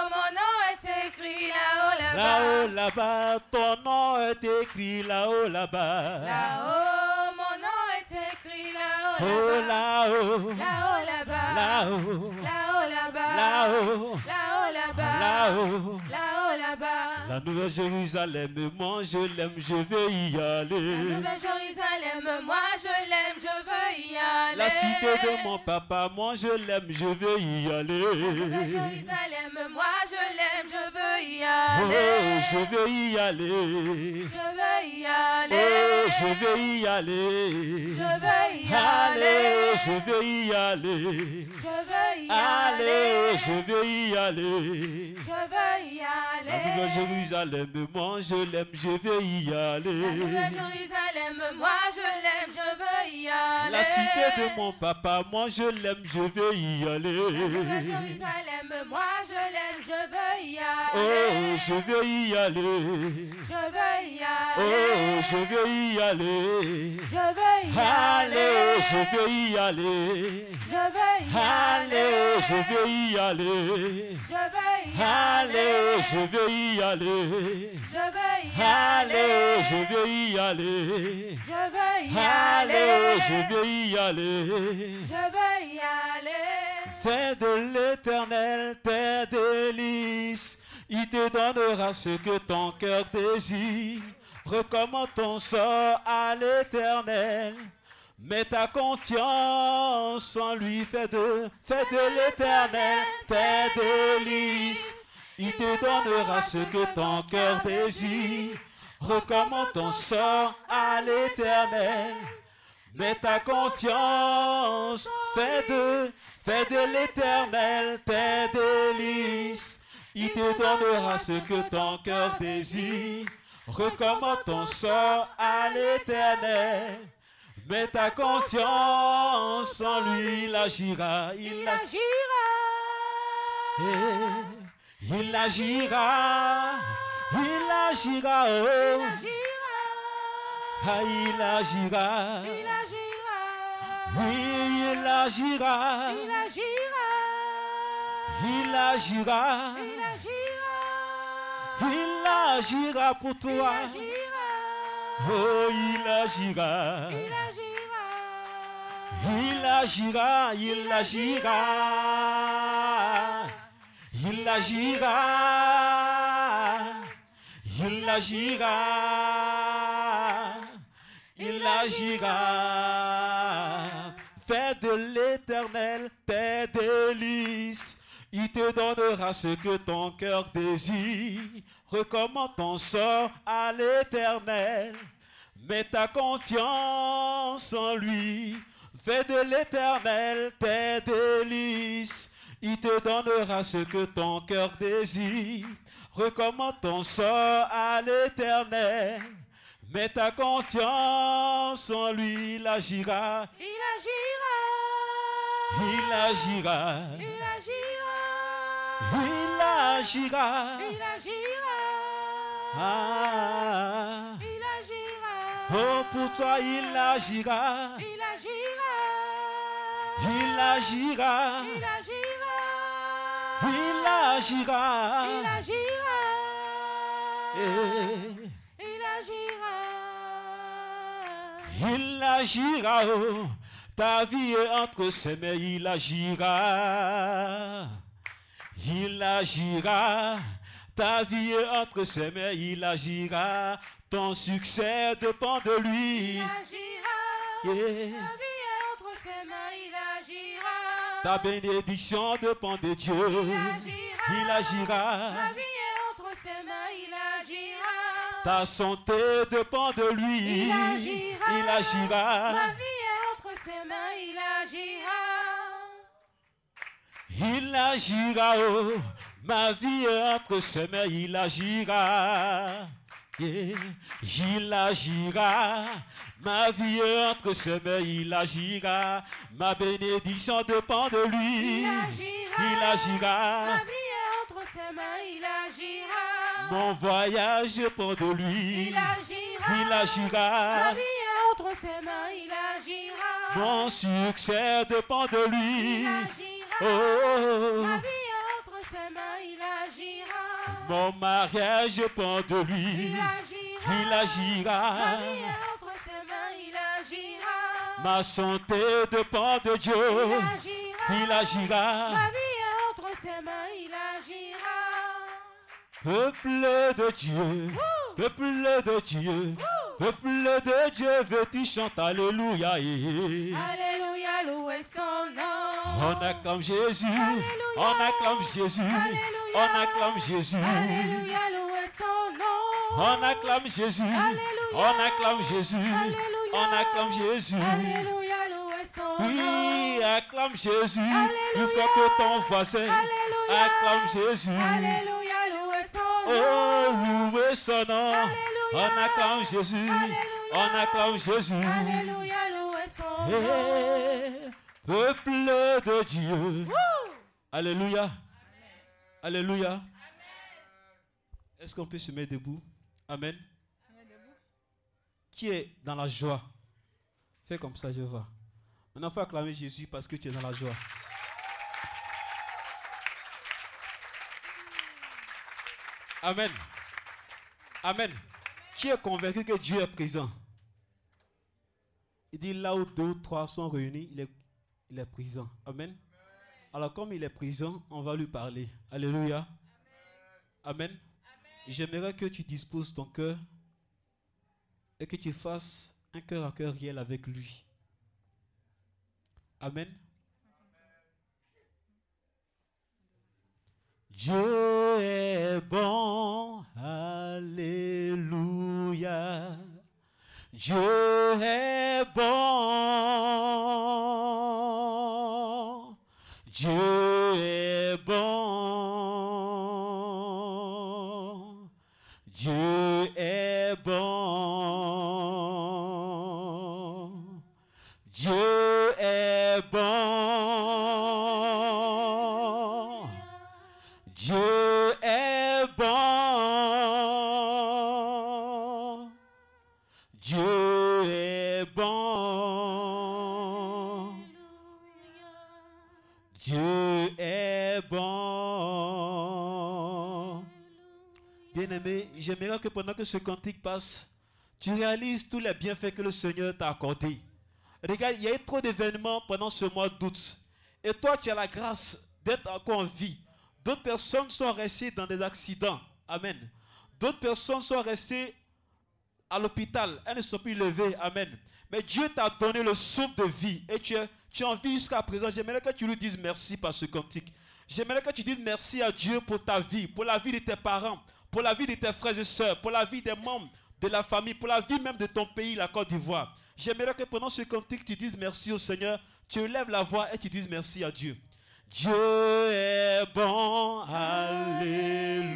[1.48, 2.38] là-haut, là-bas.
[2.40, 6.18] Là-haut, là-bas, ton nom est écrit là-haut, là-bas.
[6.24, 9.66] Là-haut, mon nom est écrit là-haut, Oh, là-bas.
[9.66, 11.54] là-haut, Là-haut, là-bas.
[11.54, 13.36] là-haut, Là-haut, là-bas.
[13.36, 15.11] là-haut, Là-haut, là-bas.
[15.22, 15.98] Là-haut.
[16.10, 17.12] Là-haut, là-bas.
[17.28, 20.80] La nouvelle Jérusalem, moi je l'aime, je vais y La aller.
[20.80, 24.56] Nouvelle Jérusalem, moi je l'aime, je veux y aller.
[24.56, 28.70] La cité de mon papa, moi je l'aime, je vais y La Nouvelle aller.
[28.70, 32.40] Jérusalem, moi je l'aime, je veux y Oh, aller.
[32.50, 34.22] je vais y aller.
[34.22, 36.10] Je veux y Oh, aller.
[36.18, 37.90] je vais y aller.
[37.92, 39.76] Je veux y aller.
[39.84, 41.46] je vais y aller.
[41.56, 43.38] Je veux y aller.
[43.38, 45.11] je vais y aller.
[45.18, 46.90] Je veux y La nouvelle aller.
[46.94, 50.50] Jérusalem, moi je l'aime, je vais y La Nouvelle aller.
[50.50, 53.70] Jérusalem, moi je l'aime, je veux y aller.
[53.72, 57.86] La cité de mon papa, moi je l'aime, je vais y La Nouvelle aller.
[57.86, 60.58] Jérusalem, moi je l'aime, je veux y
[60.94, 61.56] Oh, aller.
[61.58, 63.30] je vais y aller.
[63.48, 64.20] Je veux y
[64.56, 65.22] Oh, aller.
[65.22, 66.96] je vais y aller.
[67.10, 68.82] Je veux y Allez, aller.
[68.90, 70.46] je vais y aller.
[70.68, 72.08] Je veux y aller.
[72.48, 74.16] je vais y aller.
[74.28, 74.48] Je veux
[74.84, 76.02] y Allez, aller.
[76.10, 77.70] je vais y aller.
[77.84, 79.62] Je veux y aller.
[79.70, 81.38] je vais y aller.
[81.44, 83.20] Je veux y aller.
[83.28, 84.46] je vais y aller.
[85.04, 86.62] Je veux y aller.
[87.02, 90.56] Fais de l'éternel tes délices.
[90.88, 94.02] Il te donnera ce que ton cœur désire.
[94.44, 97.54] Recommande ton sort à l'éternel.
[98.24, 100.84] Mets ta confiance en lui.
[100.84, 104.94] Fais de, fais de l'éternel tes délices.
[105.38, 108.56] Il te donnera ce que ton cœur désire.
[109.00, 112.14] Recommande ton sort à l'éternel.
[112.94, 116.12] Mets ta confiance, fais de,
[116.44, 119.80] fais de l'éternel tes délices.
[120.14, 123.26] Il te donnera ce que ton cœur désire.
[123.66, 126.98] Recommande ton sort à l'éternel.
[127.68, 132.00] Mets ta confiance en lui, il agira, Il agira.
[135.00, 136.06] il agira,
[137.32, 139.72] il agira, oh, Il agira.
[140.84, 143.38] ah, il agira, Il agira.
[144.16, 144.34] oui,
[144.92, 145.76] il agira,
[146.12, 147.08] Il agira.
[148.44, 149.42] il agira,
[149.78, 150.76] Il agira.
[151.80, 154.21] il agira pour toi, agira.
[155.28, 158.02] Oh, il agira, Il agira.
[159.24, 161.58] il agira, il agira,
[164.14, 165.16] il agira,
[167.78, 168.76] il agira,
[171.38, 172.38] il agira.
[174.46, 177.96] Fais de l'éternel tes délices.
[178.32, 181.40] Il te donnera ce que ton cœur désire.
[181.92, 184.94] Recommande ton sort à l'éternel.
[185.68, 188.56] Mets ta confiance en lui.
[189.04, 192.30] Fais de l'éternel tes délices.
[192.62, 195.66] Il te donnera ce que ton cœur désire.
[196.14, 199.20] Recommande ton sort à l'éternel.
[199.92, 203.66] Mets ta confiance en lui, il agira, Il
[203.98, 204.62] agira.
[205.82, 208.12] il agira, Il agira.
[209.10, 209.41] il agira.
[209.92, 210.78] Il agira.
[212.74, 215.34] Ah, Il agira.
[215.70, 218.92] oh, pour toi, il agira, Il agira.
[220.22, 222.56] il agira, Il agira.
[223.62, 224.82] il agira.
[225.28, 226.20] Il agira.
[227.54, 227.60] Eh.
[228.80, 229.74] Il agira.
[231.94, 233.46] Il agira, oh,
[233.94, 236.48] ta vie est entre ses mains, il agira.
[238.84, 240.38] Il agira,
[240.96, 243.78] ta vie est entre ses mains, il agira.
[244.10, 246.34] Ton succès dépend de lui.
[246.34, 247.12] Il agira.
[247.64, 247.74] Yeah.
[247.74, 249.72] La vie est entre ses mains.
[249.72, 251.22] Il agira.
[251.22, 253.14] Ta bénédiction dépend de Dieu.
[253.14, 253.92] Il agira.
[254.28, 255.30] Il agira.
[255.54, 256.90] Vie est entre ses mains.
[256.92, 258.42] Il agira.
[258.44, 260.66] Ta santé dépend de lui.
[260.66, 261.46] Il agira.
[261.56, 262.52] Il agira.
[262.52, 264.12] Ma vie est entre ses mains.
[264.18, 265.31] Il agira.
[267.44, 268.92] Il agira, oh,
[269.44, 272.88] ma vie est entre ses mains, il agira.
[273.38, 273.76] Yeah.
[274.22, 275.84] Il agira,
[276.40, 279.24] ma vie est entre ses mains, il agira.
[279.56, 281.82] Ma bénédiction dépend de lui.
[281.82, 282.42] Il agira.
[282.58, 283.64] Il agira.
[283.64, 285.18] Ma vie est entre ses mains.
[285.26, 286.70] Il agira.
[286.70, 288.88] Mon voyage dépend de lui.
[288.88, 289.74] Il agira.
[289.80, 290.76] Il agira.
[290.76, 292.30] Ma vie est entre ses mains.
[292.32, 293.56] Il agira.
[293.56, 296.02] Mon succès dépend de lui.
[296.02, 296.51] Il agira.
[296.84, 299.38] Oh, Ma vie est entre ses mains.
[299.44, 300.42] Il agira.
[300.88, 303.12] mon mariage dépend de lui.
[303.12, 303.94] Il agira.
[304.02, 304.80] Il agira.
[304.92, 306.52] Ma vie est entre ses mains.
[306.58, 307.56] Il agira.
[308.04, 309.94] Ma santé dépend de Dieu.
[309.94, 311.24] Il agira.
[311.24, 312.08] Il agira.
[312.10, 313.70] Ma vie est entre ses mains.
[313.78, 314.78] Il agira.
[316.04, 317.70] Peuple de Dieu.
[318.16, 318.42] Peuple
[318.84, 319.54] de Dieu.
[319.98, 320.28] Peuple
[320.64, 322.00] de Dieu, veux-tu chanter?
[322.00, 322.72] Alléluia.
[322.72, 326.02] Alléluia, louez son nom.
[326.02, 327.06] On acclame Jésus.
[327.06, 327.76] Alléluia.
[327.76, 328.80] On acclame Jésus.
[328.82, 329.54] Alléluia.
[329.54, 330.56] On acclame Jésus.
[330.56, 333.04] Alléluia, louez son nom.
[333.04, 334.02] On acclame Jésus.
[334.02, 334.74] Alléluia.
[334.74, 335.76] On acclame Jésus.
[335.76, 336.52] Alléluia.
[336.54, 337.54] On acclame Jésus.
[337.54, 339.28] Alléluia, louez son nom.
[339.28, 341.00] Oui, acclame Jésus.
[341.54, 343.64] Il faut que ton voisin Alléluia.
[343.64, 344.50] acclame Jésus.
[344.50, 345.22] Alléluia.
[346.26, 348.12] Oh, louez son nom.
[348.74, 349.90] On acclame Jésus.
[350.52, 351.54] On acclame Jésus.
[351.54, 353.28] Alléluia, louez son nom.
[353.30, 354.50] Eh,
[354.86, 356.66] peuple de Dieu.
[357.50, 358.10] Alléluia.
[359.22, 359.80] Alléluia.
[361.58, 362.62] Est-ce qu'on peut se mettre debout?
[363.08, 363.36] Amen.
[365.30, 366.42] Qui est dans la joie?
[367.46, 368.26] Fais comme ça, je vois.
[368.94, 370.74] Maintenant, il faut acclamer Jésus parce que tu es dans la joie.
[376.22, 376.50] Amen.
[377.82, 378.12] Amen.
[378.76, 380.30] Qui est convaincu que Dieu est présent?
[382.32, 384.30] Il dit là où deux ou trois sont réunis, il est,
[384.88, 385.50] il est présent.
[385.66, 385.96] Amen.
[386.72, 388.68] Alors comme il est présent, on va lui parler.
[388.90, 389.48] Alléluia.
[390.62, 390.96] Amen.
[391.66, 393.36] J'aimerais que tu disposes ton cœur
[395.00, 397.66] et que tu fasses un cœur à cœur réel avec lui.
[399.58, 399.92] Amen.
[404.22, 408.20] Dieu est bon, Alléluia.
[410.52, 410.76] Dieu
[411.42, 412.22] est bon.
[416.54, 417.11] Dieu
[452.32, 454.08] j'aimerais que pendant que ce cantique passe,
[454.58, 457.20] tu réalises tous les bienfaits que le Seigneur t'a accordés.
[457.86, 460.38] Regarde, il y a eu trop d'événements pendant ce mois d'août.
[460.84, 463.16] Et toi, tu as la grâce d'être encore en vie.
[463.64, 465.80] D'autres personnes sont restées dans des accidents.
[466.08, 466.38] Amen.
[466.98, 468.34] D'autres personnes sont restées
[469.28, 470.00] à l'hôpital.
[470.06, 470.94] Elles ne sont plus levées.
[470.96, 471.36] Amen.
[471.70, 473.62] Mais Dieu t'a donné le souffle de vie.
[473.68, 475.28] Et tu es, tu es en vie jusqu'à présent.
[475.30, 477.32] J'aimerais que tu lui dises merci par ce cantique.
[477.68, 480.56] J'aimerais que tu dises merci à Dieu pour ta vie, pour la vie de tes
[480.56, 481.02] parents,
[481.32, 483.48] pour la vie de tes frères et sœurs, pour la vie des membres
[483.80, 486.36] de la famille, pour la vie même de ton pays, la Côte d'Ivoire.
[486.54, 489.00] J'aimerais que pendant ce cantique, tu dises merci au Seigneur.
[489.28, 491.16] Tu élèves la voix et tu dises merci à Dieu.
[491.70, 495.32] Dieu est bon, Alléluia.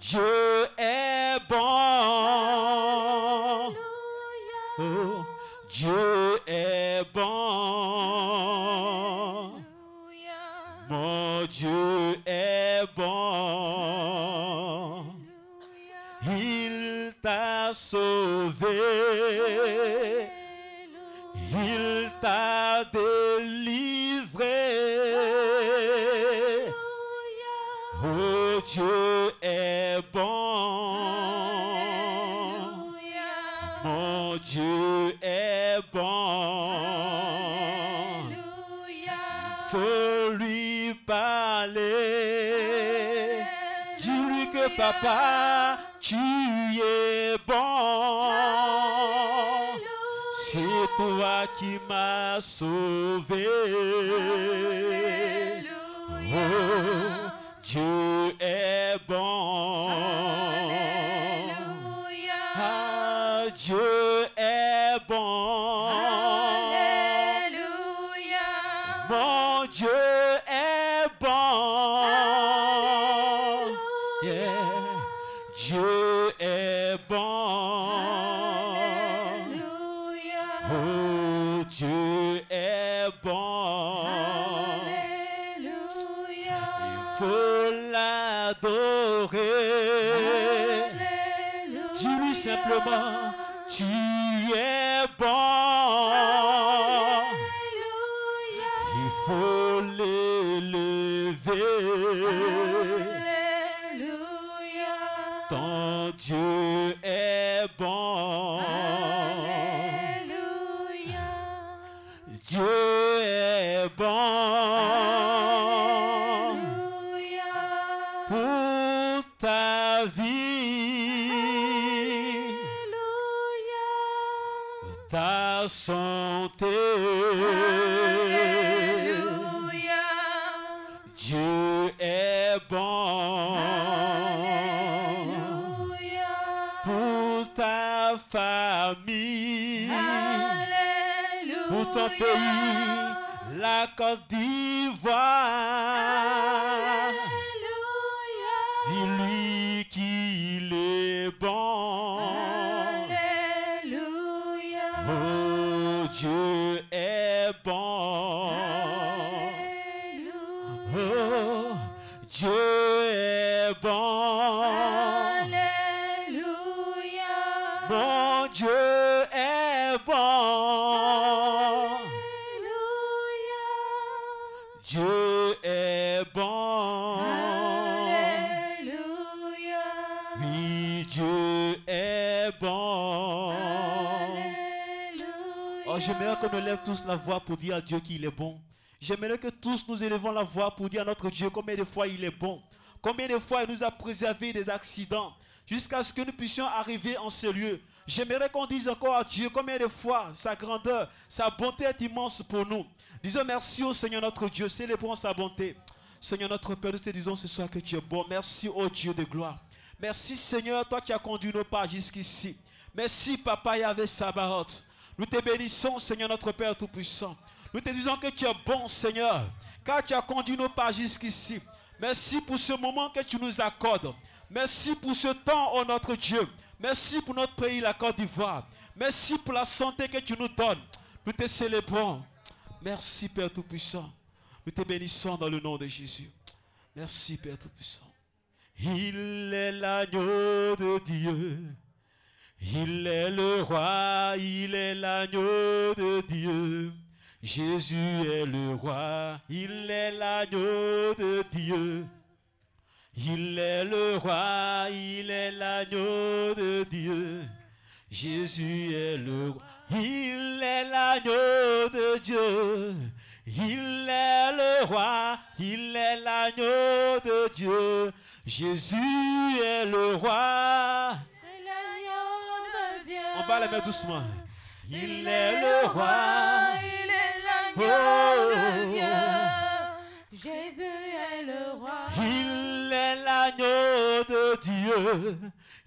[0.00, 1.56] Dieu est bon.
[4.78, 5.26] Oh,
[5.70, 8.40] Dieu est bon.
[10.88, 12.29] Mon Dieu est
[17.70, 18.66] t'a sauvé.
[21.36, 24.44] Il t'a délivré.
[28.02, 30.90] Oh Dieu est bon.
[33.84, 36.70] Mon Dieu est bon.
[39.68, 41.80] Faut lui parler.
[44.00, 45.89] Dis-lui que papa,
[46.80, 48.30] tu es bon.
[50.46, 53.46] C'est toi qui m'as sauvé.
[56.32, 57.30] Oh,
[57.62, 59.90] Dieu est bon.
[62.56, 65.90] Ah, Dieu est bon.
[69.08, 69.88] Mon Dieu
[70.46, 72.00] est bon.
[74.22, 74.60] Yeah.
[75.56, 75.99] Dieu
[77.08, 77.29] bon.
[142.20, 143.60] Pays,
[143.96, 145.10] Côte d'Ivoire.
[186.40, 188.58] Qu'on élève tous la voix pour dire à Dieu qu'il est bon.
[188.98, 192.06] J'aimerais que tous nous élevons la voix pour dire à notre Dieu combien de fois
[192.06, 192.62] il est bon.
[193.02, 195.34] Combien de fois il nous a préservé des accidents
[195.66, 197.80] jusqu'à ce que nous puissions arriver en ce lieu.
[198.06, 202.42] J'aimerais qu'on dise encore à Dieu combien de fois sa grandeur, sa bonté est immense
[202.42, 202.86] pour nous.
[203.22, 205.76] Disons merci au Seigneur notre Dieu, célébrons sa bonté.
[206.20, 208.24] Seigneur notre Père, nous te disons ce soir que tu es bon.
[208.28, 209.58] Merci au Dieu de gloire.
[209.98, 212.56] Merci Seigneur, toi qui as conduit nos pas jusqu'ici.
[212.94, 214.84] Merci Papa Yahvé Sabaoth.
[215.20, 217.36] Nous te bénissons Seigneur notre Père Tout-Puissant.
[217.74, 219.44] Nous te disons que tu es bon Seigneur,
[219.84, 221.60] car tu as conduit nos pas jusqu'ici.
[222.00, 224.14] Merci pour ce moment que tu nous accordes.
[224.48, 226.48] Merci pour ce temps, oh notre Dieu.
[226.78, 228.66] Merci pour notre pays, la Côte d'Ivoire.
[228.96, 230.80] Merci pour la santé que tu nous donnes.
[231.26, 232.22] Nous te célébrons.
[232.80, 234.10] Merci Père Tout-Puissant.
[234.64, 236.30] Nous te bénissons dans le nom de Jésus.
[236.96, 238.10] Merci Père Tout-Puissant.
[238.78, 241.76] Il est l'agneau de Dieu.
[242.62, 246.92] Il est le roi, il est l'agneau de Dieu.
[247.42, 247.96] Jésus
[248.30, 252.06] est le roi, il est l'agneau de Dieu.
[253.16, 257.42] Il est le roi, il est l'agneau de Dieu.
[258.10, 262.94] Jésus est le roi, il est l'agneau de Dieu.
[263.46, 268.12] Il est le roi, il est l'agneau de Dieu.
[268.44, 268.96] Jésus
[269.64, 271.18] est le roi.
[273.42, 274.22] On va mettre doucement.
[274.90, 276.74] Il est le roi.
[276.82, 279.16] Il est l'agneau de Dieu.
[280.30, 282.08] Jésus est le roi.
[282.18, 285.38] Il est l'agneau de Dieu.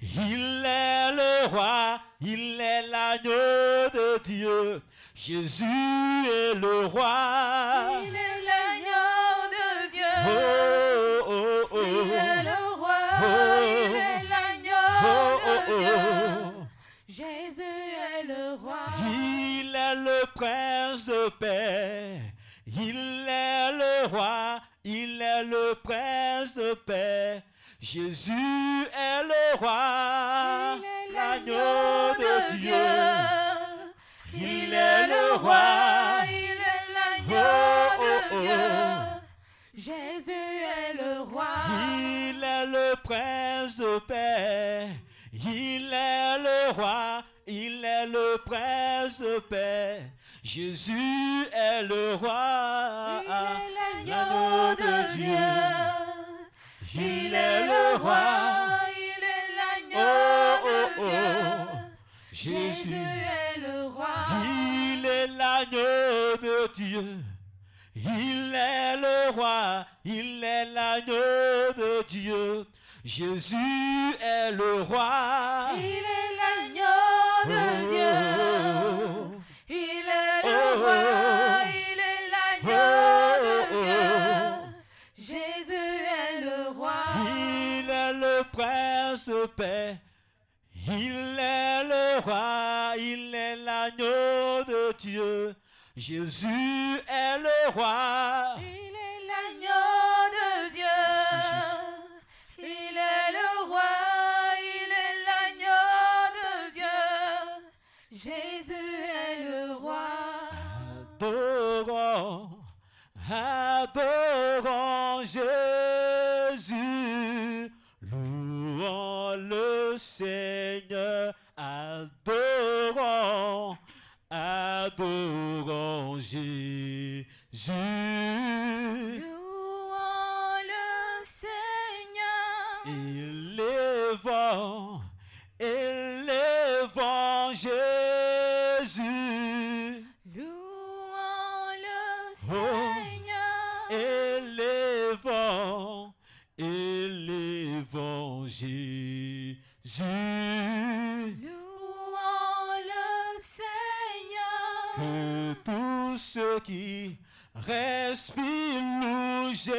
[0.01, 1.99] Il est le roi.
[2.21, 4.81] Il est l'agneau de Dieu.
[5.13, 8.01] Jésus est le roi.
[8.03, 10.13] Il est l'agneau de Dieu.
[10.25, 10.82] Oh, oh,
[20.35, 22.19] prince de paix.
[22.67, 24.59] Il est le roi.
[24.83, 27.43] Il est le prince de paix.
[27.79, 30.77] Jésus est le roi.
[30.77, 32.73] Il est L'agneau de Dieu.
[34.35, 38.41] Il est le roi, il est l'agneau Oh, oh, de oh.
[38.41, 39.83] Dieu.
[39.93, 41.45] Jésus est le roi.
[41.97, 44.87] Il est le prince de paix.
[45.33, 47.23] Il est le roi.
[47.45, 50.01] Il est le prince de paix.
[50.43, 53.21] Jésus est le roi.
[53.25, 55.37] Il est l'agneau de Dieu.
[56.95, 61.79] Il est le roi, il est l'agneau de Dieu.
[62.33, 62.95] Jésus Jésus.
[62.95, 64.07] est le roi.
[64.43, 67.17] Il est l'agneau de Dieu.
[67.95, 69.85] Il est le roi.
[70.03, 72.67] Il est l'agneau de Dieu.
[73.05, 75.69] Jésus est le roi.
[75.77, 76.32] Il est
[90.85, 95.55] Il est le roi, il est l'agneau de Dieu.
[95.95, 98.55] Jésus est le roi.
[98.57, 100.83] Il est l'agneau de Dieu.
[102.59, 103.93] Il est le roi,
[104.59, 105.87] il est l'agneau
[106.39, 106.99] de Dieu.
[108.11, 110.09] Jésus est le roi.
[111.21, 112.49] Adorons,
[113.31, 115.92] adorons Jésus,
[119.97, 122.07] Seigneur, adorons,
[124.29, 127.25] adorons Jésus.
[149.95, 151.37] Jésus.
[151.43, 154.95] Louons le Seigneur.
[154.95, 157.17] Que tous ceux qui
[157.53, 159.77] respirent louent Jésus.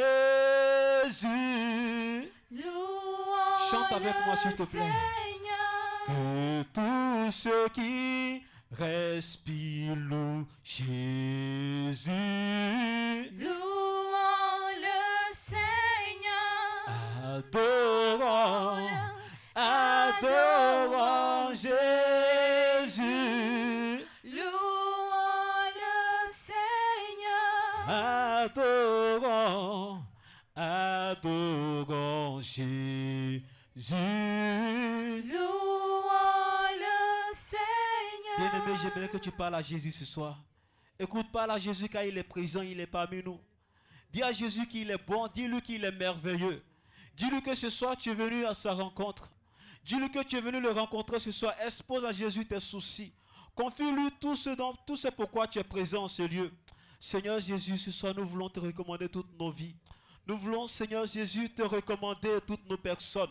[2.53, 4.93] Louons Chante avec moi, s'il le te plaît.
[5.27, 6.07] Seigneur.
[6.07, 12.13] Que tous ceux qui respirent louent Jésus.
[13.37, 16.87] Louons le Seigneur.
[17.25, 17.84] Adorons,
[32.55, 33.43] Jésus.
[35.27, 36.05] Louons
[36.79, 38.39] le Seigneur.
[38.39, 40.41] Bien-aimé, j'aimerais que tu parles à Jésus ce soir
[40.97, 43.41] Écoute, parle à Jésus car il est présent, il est parmi nous.
[44.13, 46.63] Dis à Jésus qu'il est bon, dis-lui qu'il est merveilleux.
[47.17, 49.29] Dis-lui que ce soir tu es venu à sa rencontre.
[49.85, 51.55] Dis-lui que tu es venu le rencontrer ce soir.
[51.61, 53.13] Expose à Jésus tes soucis.
[53.57, 56.53] Confie-lui tout ce, dont, tout ce pourquoi tu es présent en ce lieu.
[57.01, 59.75] Seigneur Jésus, ce soir nous voulons te recommander toutes nos vies.
[60.27, 63.31] Nous voulons, Seigneur Jésus, te recommander toutes nos personnes.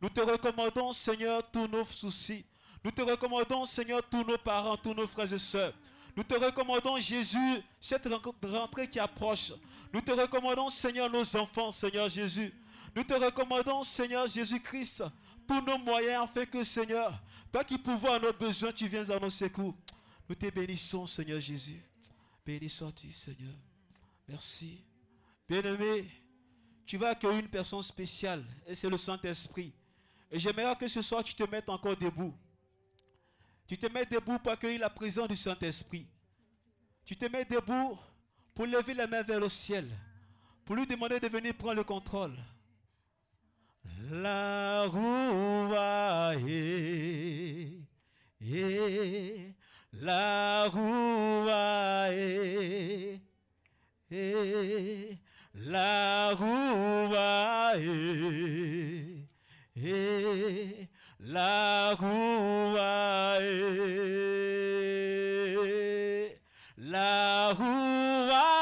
[0.00, 2.44] Nous te recommandons, Seigneur, tous nos soucis.
[2.84, 5.72] Nous te recommandons, Seigneur, tous nos parents, tous nos frères et sœurs.
[6.16, 8.08] Nous te recommandons, Jésus, cette
[8.42, 9.52] rentrée qui approche.
[9.92, 12.52] Nous te recommandons, Seigneur, nos enfants, Seigneur Jésus.
[12.94, 15.02] Nous te recommandons, Seigneur Jésus-Christ,
[15.48, 17.20] tous nos moyens afin que, Seigneur,
[17.50, 19.74] toi qui pourvois à nos besoins, tu viens à nos secours.
[20.28, 21.82] Nous te bénissons, Seigneur Jésus.
[22.44, 23.54] Béni sois-tu, Seigneur.
[24.28, 24.80] Merci.
[25.48, 26.08] Bien-aimé,
[26.86, 29.72] tu vas accueillir une personne spéciale et c'est le Saint-Esprit.
[30.30, 32.34] Et j'aimerais que ce soir tu te mettes encore debout.
[33.66, 36.06] Tu te mets debout pour accueillir la présence du Saint-Esprit.
[37.04, 37.98] Tu te mets debout
[38.54, 39.88] pour lever la main vers le ciel,
[40.64, 42.36] pour lui demander de venir prendre le contrôle.
[44.10, 45.72] La roue
[49.92, 51.48] la roue
[55.54, 57.14] la roue
[61.20, 62.76] la roue
[66.78, 68.54] la roue la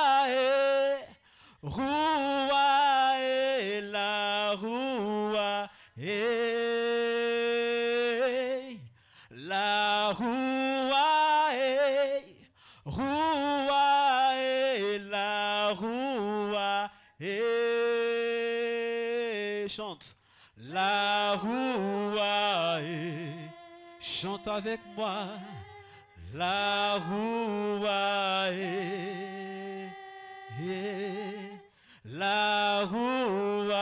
[24.53, 25.29] avec moi
[26.35, 27.87] la roue
[32.05, 33.73] la roue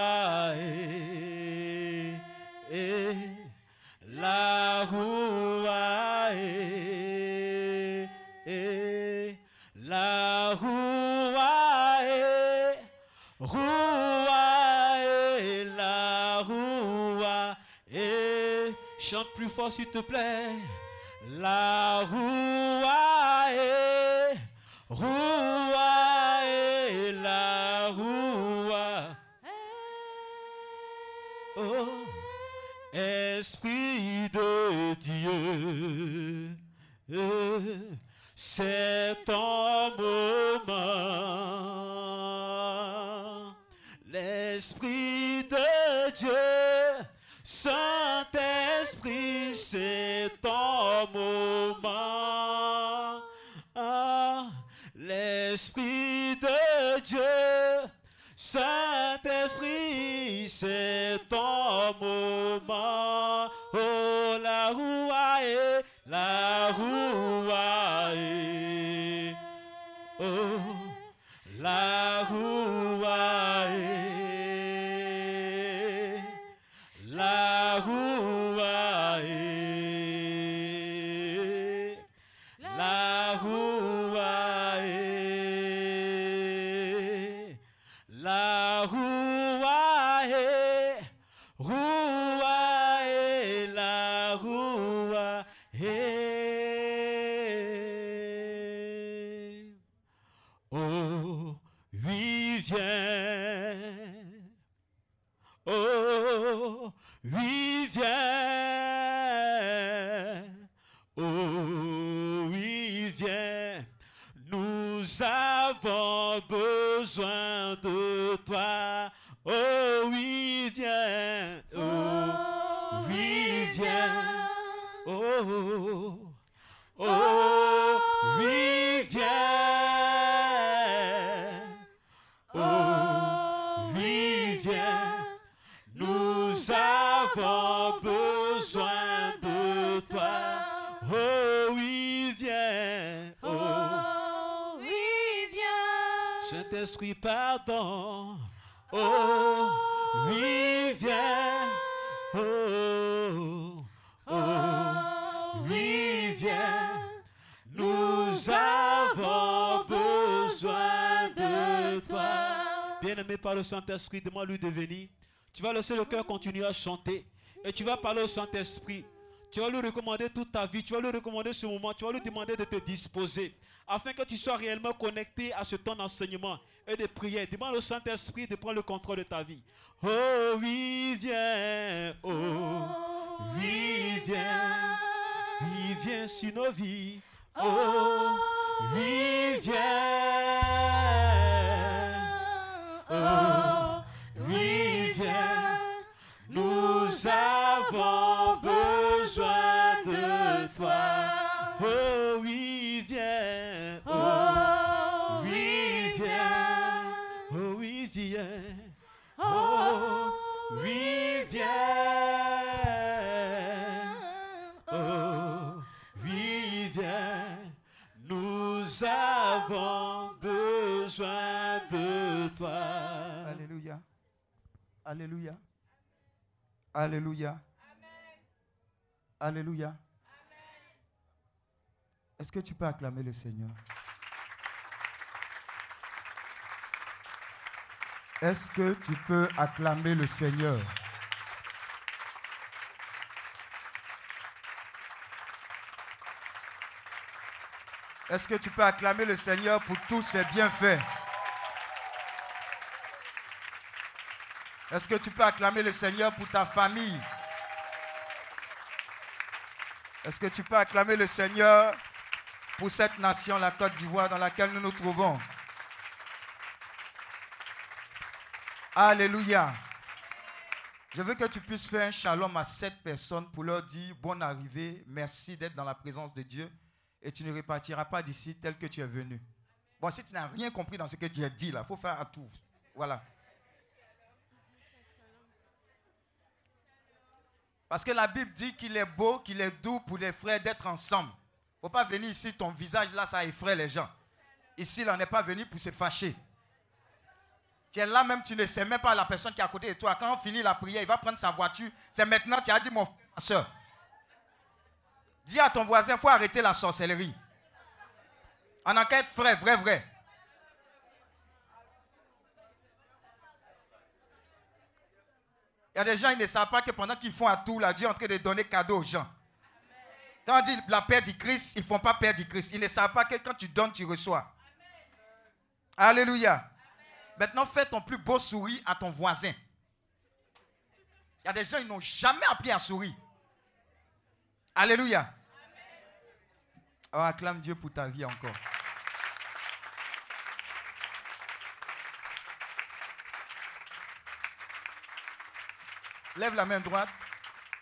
[19.71, 20.57] s'il te plaît.
[21.39, 22.83] La roue
[24.89, 25.73] roue
[27.23, 28.73] la roue
[31.57, 31.89] oh
[32.93, 36.57] Esprit de Dieu.
[38.35, 40.81] C'est ton moment
[44.07, 46.80] l'Esprit de Dieu
[47.63, 51.79] Saint-Esprit, c'est ton moment.
[53.75, 54.47] Ah,
[54.97, 57.21] L'Esprit de Dieu,
[58.35, 63.51] Saint-Esprit, c'est ton moment.
[63.75, 65.11] Oh, la roue
[66.07, 67.51] la roue
[146.81, 148.39] Saint-Esprit, pardon.
[148.91, 149.68] Oh,
[150.28, 151.68] oui, viens.
[152.35, 153.85] Oh,
[154.26, 154.35] oh,
[155.68, 157.03] oui, viens.
[157.74, 162.24] Nous avons besoin de toi.
[163.03, 165.09] Bien-aimé par le Saint-Esprit, demande-lui de venir.
[165.53, 167.26] Tu vas laisser le cœur continuer à chanter.
[167.62, 169.05] Et tu vas parler au Saint-Esprit.
[169.53, 172.13] Tu vas lui recommander toute ta vie, tu vas lui recommander ce moment, tu vas
[172.13, 173.55] lui demander de te disposer
[173.91, 177.47] afin que tu sois réellement connecté à ce temps d'enseignement et de prière.
[177.51, 179.63] Demande au Saint-Esprit de prendre le contrôle de ta vie.
[180.03, 182.31] Oh oui, viens, oh
[183.57, 184.97] oui, viens,
[185.63, 187.21] oui, sur nos vies.
[187.61, 188.39] Oh
[188.95, 189.75] oui, viens,
[193.11, 194.03] oh
[194.49, 195.81] oui, viens,
[196.49, 197.60] nous avons
[222.67, 224.01] Alléluia.
[225.05, 225.59] Alléluia.
[226.95, 227.61] Alléluia.
[229.39, 229.97] Alléluia.
[232.39, 233.71] Est-ce que tu peux acclamer le Seigneur?
[238.43, 240.81] Est-ce que tu peux acclamer le Seigneur?
[248.31, 251.01] Est-ce que tu peux acclamer le Seigneur pour tous ses bienfaits?
[254.91, 257.20] Est-ce que tu peux acclamer le Seigneur pour ta famille?
[260.24, 261.95] Est-ce que tu peux acclamer le Seigneur
[262.76, 265.38] pour cette nation, la Côte d'Ivoire, dans laquelle nous nous trouvons?
[268.97, 269.72] Alléluia.
[271.14, 274.43] Je veux que tu puisses faire un shalom à sept personnes pour leur dire bonne
[274.43, 276.70] arrivée, merci d'être dans la présence de Dieu
[277.22, 279.41] et tu ne repartiras pas d'ici tel que tu es venu.
[280.01, 281.97] Bon, si tu n'as rien compris dans ce que tu as dit là, il faut
[281.97, 282.49] faire à tout.
[282.95, 283.22] Voilà.
[287.91, 290.86] Parce que la Bible dit qu'il est beau, qu'il est doux pour les frères d'être
[290.86, 291.28] ensemble.
[291.28, 294.09] Il ne faut pas venir ici, ton visage là, ça effraie les gens.
[294.78, 296.36] Ici, là, on n'est pas venu pour se fâcher.
[297.91, 299.88] Tu es là même, tu ne sais même pas la personne qui est à côté
[299.88, 300.14] de toi.
[300.14, 301.91] Quand on finit la prière, il va prendre sa voiture.
[302.12, 303.66] C'est maintenant, tu as dit, mon frère, soeur.
[305.45, 307.34] Dis à ton voisin, il faut arrêter la sorcellerie.
[308.84, 310.10] Qu'à être vrai, vrai, vrai.
[315.95, 317.80] Il y a des gens, ils ne savent pas que pendant qu'ils font à tout,
[317.97, 319.26] Dieu est en train de donner cadeau aux gens.
[320.53, 322.72] On dit la paix du Christ, ils ne font pas paix du Christ.
[322.74, 324.53] Ils ne savent pas que quand tu donnes, tu reçois.
[325.97, 326.68] Alléluia.
[327.38, 329.53] Maintenant, fais ton plus beau sourire à ton voisin.
[331.45, 333.14] Il y a des gens, ils n'ont jamais appris à sourire.
[334.74, 335.32] Alléluia.
[337.12, 338.55] Oh, acclame Dieu pour ta vie encore.
[346.37, 347.09] Lève la main droite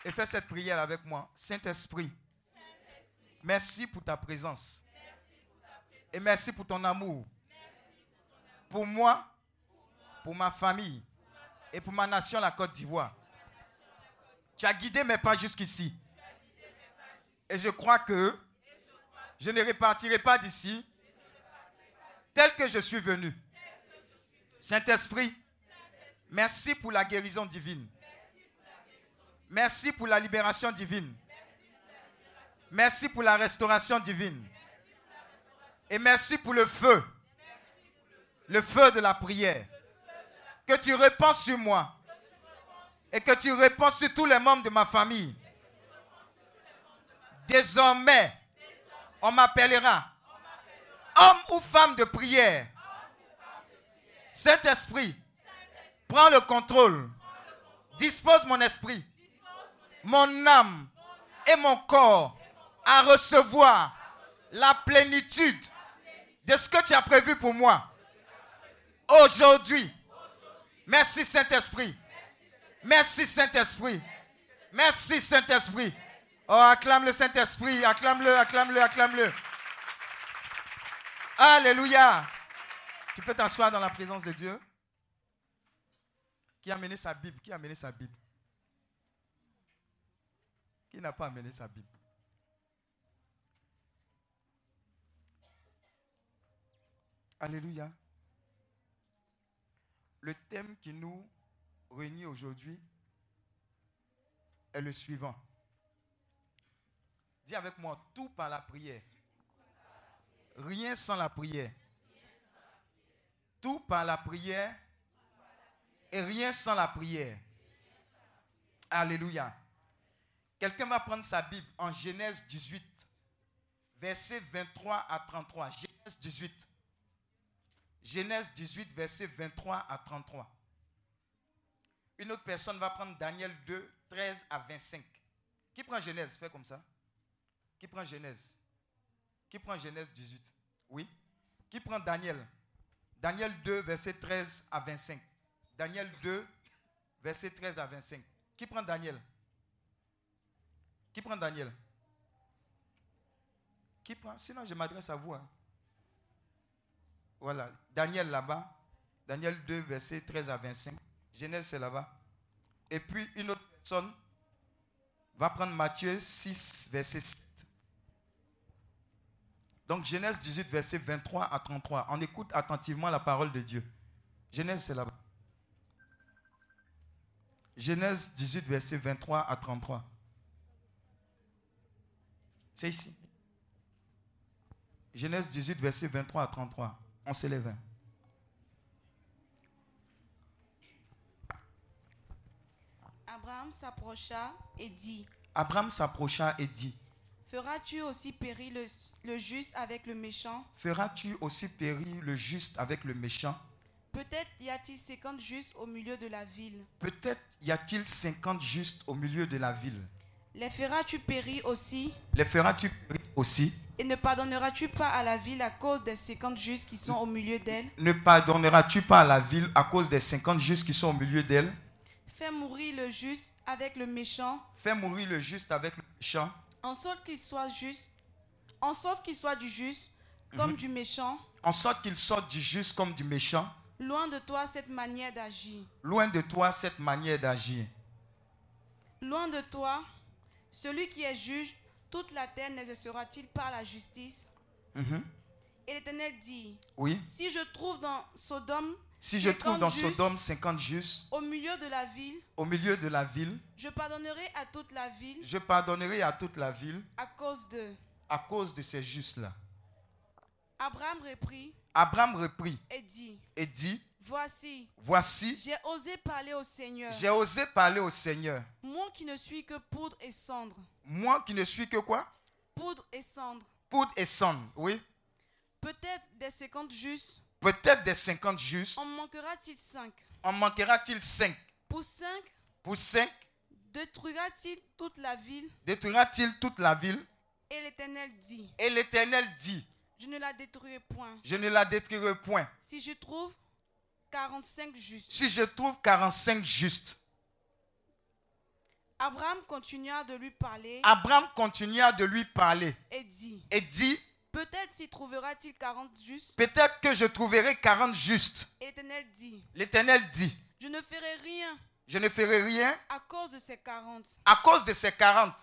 [0.03, 1.29] et fais cette prière avec moi.
[1.35, 2.11] Saint-Esprit,
[3.43, 4.83] merci pour ta présence.
[6.11, 7.27] Et merci pour ton amour.
[8.69, 9.25] Pour moi,
[10.23, 11.03] pour ma famille
[11.71, 13.15] et pour ma nation, la Côte d'Ivoire.
[14.57, 15.93] Tu as guidé mes pas jusqu'ici.
[17.47, 18.37] Et je crois que
[19.39, 20.85] je ne repartirai pas d'ici
[22.33, 23.33] tel que je suis venu.
[24.59, 25.33] Saint-Esprit,
[26.29, 27.87] merci pour la guérison divine.
[29.49, 31.13] Merci pour la libération divine.
[32.71, 34.45] Merci pour la restauration divine.
[35.89, 37.03] Et merci pour le feu.
[38.47, 39.65] Le feu de la prière.
[40.67, 41.95] Que tu répands sur moi.
[43.11, 45.35] Et que tu répands sur tous les membres de ma famille.
[47.47, 48.31] Désormais,
[49.21, 50.05] on m'appellera
[51.19, 52.67] homme ou femme de prière.
[54.31, 55.15] Saint-Esprit,
[56.07, 57.09] prends le contrôle.
[57.97, 59.05] Dispose mon esprit,
[60.03, 60.87] mon âme
[61.47, 62.37] et mon corps
[62.85, 63.95] à recevoir
[64.51, 65.65] la plénitude
[66.45, 67.83] de ce que tu as prévu pour moi.
[69.07, 69.91] Aujourd'hui,
[70.87, 71.95] merci Saint-Esprit.
[72.83, 74.01] Merci Saint-Esprit.
[74.71, 75.93] Merci Saint-Esprit.
[76.47, 79.31] Oh, acclame le Saint-Esprit, acclame-le, acclame-le, acclame-le.
[81.37, 82.27] Alléluia.
[83.13, 84.59] Tu peux t'asseoir dans la présence de Dieu.
[86.61, 87.39] Qui a amené sa Bible?
[87.41, 88.13] Qui a amené sa Bible?
[90.99, 91.87] Qui n'a pas amené sa Bible
[97.39, 97.89] Alléluia.
[100.19, 101.25] Le thème qui nous
[101.89, 102.77] réunit aujourd'hui
[104.73, 105.33] est le suivant.
[107.45, 109.01] Dis avec moi, tout par la prière.
[110.57, 111.71] Rien sans la prière.
[113.61, 114.75] Tout par la prière
[116.11, 117.39] et rien sans la prière.
[118.89, 119.55] Alléluia.
[120.59, 123.07] Quelqu'un va prendre sa Bible en Genèse 18,
[123.97, 125.69] versets 23 à 33.
[125.69, 126.67] Genèse 18.
[128.03, 130.49] Genèse 18, versets 23 à 33.
[132.17, 135.03] Une autre personne va prendre Daniel 2, 13 à 25.
[135.73, 136.35] Qui prend Genèse?
[136.35, 136.83] Fais comme ça.
[137.77, 138.53] Qui prend Genèse?
[139.49, 140.53] Qui prend Genèse 18
[140.89, 141.07] Oui.
[141.69, 142.45] Qui prend Daniel?
[143.21, 145.21] Daniel 2, verset 13 à 25.
[145.77, 146.45] Daniel 2,
[147.21, 148.21] verset 13 à 25.
[148.57, 149.19] Qui prend Daniel?
[151.13, 151.71] Qui prend Daniel?
[154.03, 154.37] Qui prend?
[154.37, 155.33] Sinon, je m'adresse à vous.
[155.33, 155.47] hein.
[157.39, 157.71] Voilà.
[157.93, 158.75] Daniel là-bas.
[159.27, 160.95] Daniel 2, verset 13 à 25.
[161.33, 162.11] Genèse, c'est là-bas.
[162.89, 164.11] Et puis, une autre personne
[165.35, 167.37] va prendre Matthieu 6, verset 7.
[169.87, 172.07] Donc, Genèse 18, verset 23 à 33.
[172.09, 173.83] On écoute attentivement la parole de Dieu.
[174.51, 175.13] Genèse, c'est là-bas.
[177.77, 180.03] Genèse 18, verset 23 à 33.
[182.79, 183.13] C'est ici.
[185.13, 186.97] Genèse 18, verset 23 à 33.
[187.25, 187.75] On s'élève.
[193.27, 196.95] Abraham s'approcha et dit, Abraham s'approcha et dit,
[197.49, 198.85] Feras-tu aussi périr le,
[199.25, 200.65] le juste avec le méchant?
[200.71, 203.57] Feras-tu aussi périr le juste avec le méchant?
[204.13, 206.85] Peut-être y a-t-il 50 justes au milieu de la ville.
[206.99, 210.07] Peut-être y a-t-il 50 justes au milieu de la ville.
[210.55, 212.13] Les feras-tu périr aussi?
[212.33, 213.73] Les feras-tu périr aussi?
[213.97, 217.25] Et ne pardonneras-tu pas à la ville à cause des 50 justes qui sont au
[217.25, 217.85] milieu d'elle?
[217.97, 221.43] Ne pardonneras-tu pas à la ville à cause des 50 justes qui sont au milieu
[221.43, 221.71] d'elle?
[222.35, 226.49] Fais mourir le juste avec le méchant, Fais mourir le juste avec le méchant,
[226.81, 228.09] en sorte qu'il soit juste,
[228.79, 230.09] en sorte qu'il soit du juste
[230.55, 231.37] comme du méchant.
[231.61, 233.67] en sorte qu'il sorte du juste comme du méchant.
[233.99, 235.83] Loin de toi cette manière d'agir.
[236.01, 237.85] Loin de toi cette manière d'agir.
[239.21, 240.01] Loin de toi,
[240.71, 241.75] celui qui est juge,
[242.09, 244.45] toute la terre n'exercera-t-il pas la justice
[244.95, 245.23] Mhm.
[245.87, 247.19] Et l'Éternel dit, Oui.
[247.25, 251.41] si je trouve dans Sodome, Si je trouve 50 dans justes Sodome 50 justes au
[251.41, 255.37] milieu de la ville, au milieu de la ville, je pardonnerai à toute la ville
[255.43, 257.95] je pardonnerai à toute la ville à cause d'eux.
[258.29, 259.53] à cause de ces justes-là.
[260.79, 267.11] Abraham reprit Abraham reprit et dit, et dit, voici, voici, j'ai osé parler au Seigneur,
[267.13, 268.63] j'ai osé parler au Seigneur.
[268.83, 272.27] moi qui ne suis que poudre et cendre, Moi qui ne suis que quoi?
[272.75, 273.61] Poudre et cendre.
[273.89, 275.01] Poudre et cendre, oui.
[275.81, 280.11] Peut-être des 50 justes, Peut-être des 50 justes, en manquera-t-il 5
[280.43, 281.53] en manquera-t-il 5
[281.89, 282.25] Pour 5,
[282.83, 283.29] Pour 5,
[283.93, 285.69] détruira-t-il toute la ville?
[285.85, 287.21] Détruira-t-il toute la ville?
[287.69, 289.85] Et l'Éternel dit, Et l'Éternel dit,
[290.17, 291.35] je ne la détruirai point.
[291.43, 292.67] je ne la détruirai point.
[292.79, 293.53] Si je trouve
[294.31, 295.31] 45 justes.
[295.31, 297.19] Si je trouve 45 justes.
[299.21, 304.17] Abraham continua de lui parler Abraham continua de lui parler et dit, et dit,
[304.51, 306.55] peut-être s'y trouvera-t-il 40 justes?
[306.55, 308.69] peut-être que je trouverai 40 justes.
[308.79, 311.77] L'Éternel dit, L'Éternel dit, je ne ferai rien
[312.07, 314.25] je ne ferai rien à cause de ces 40.
[314.45, 315.53] à cause de ces 40.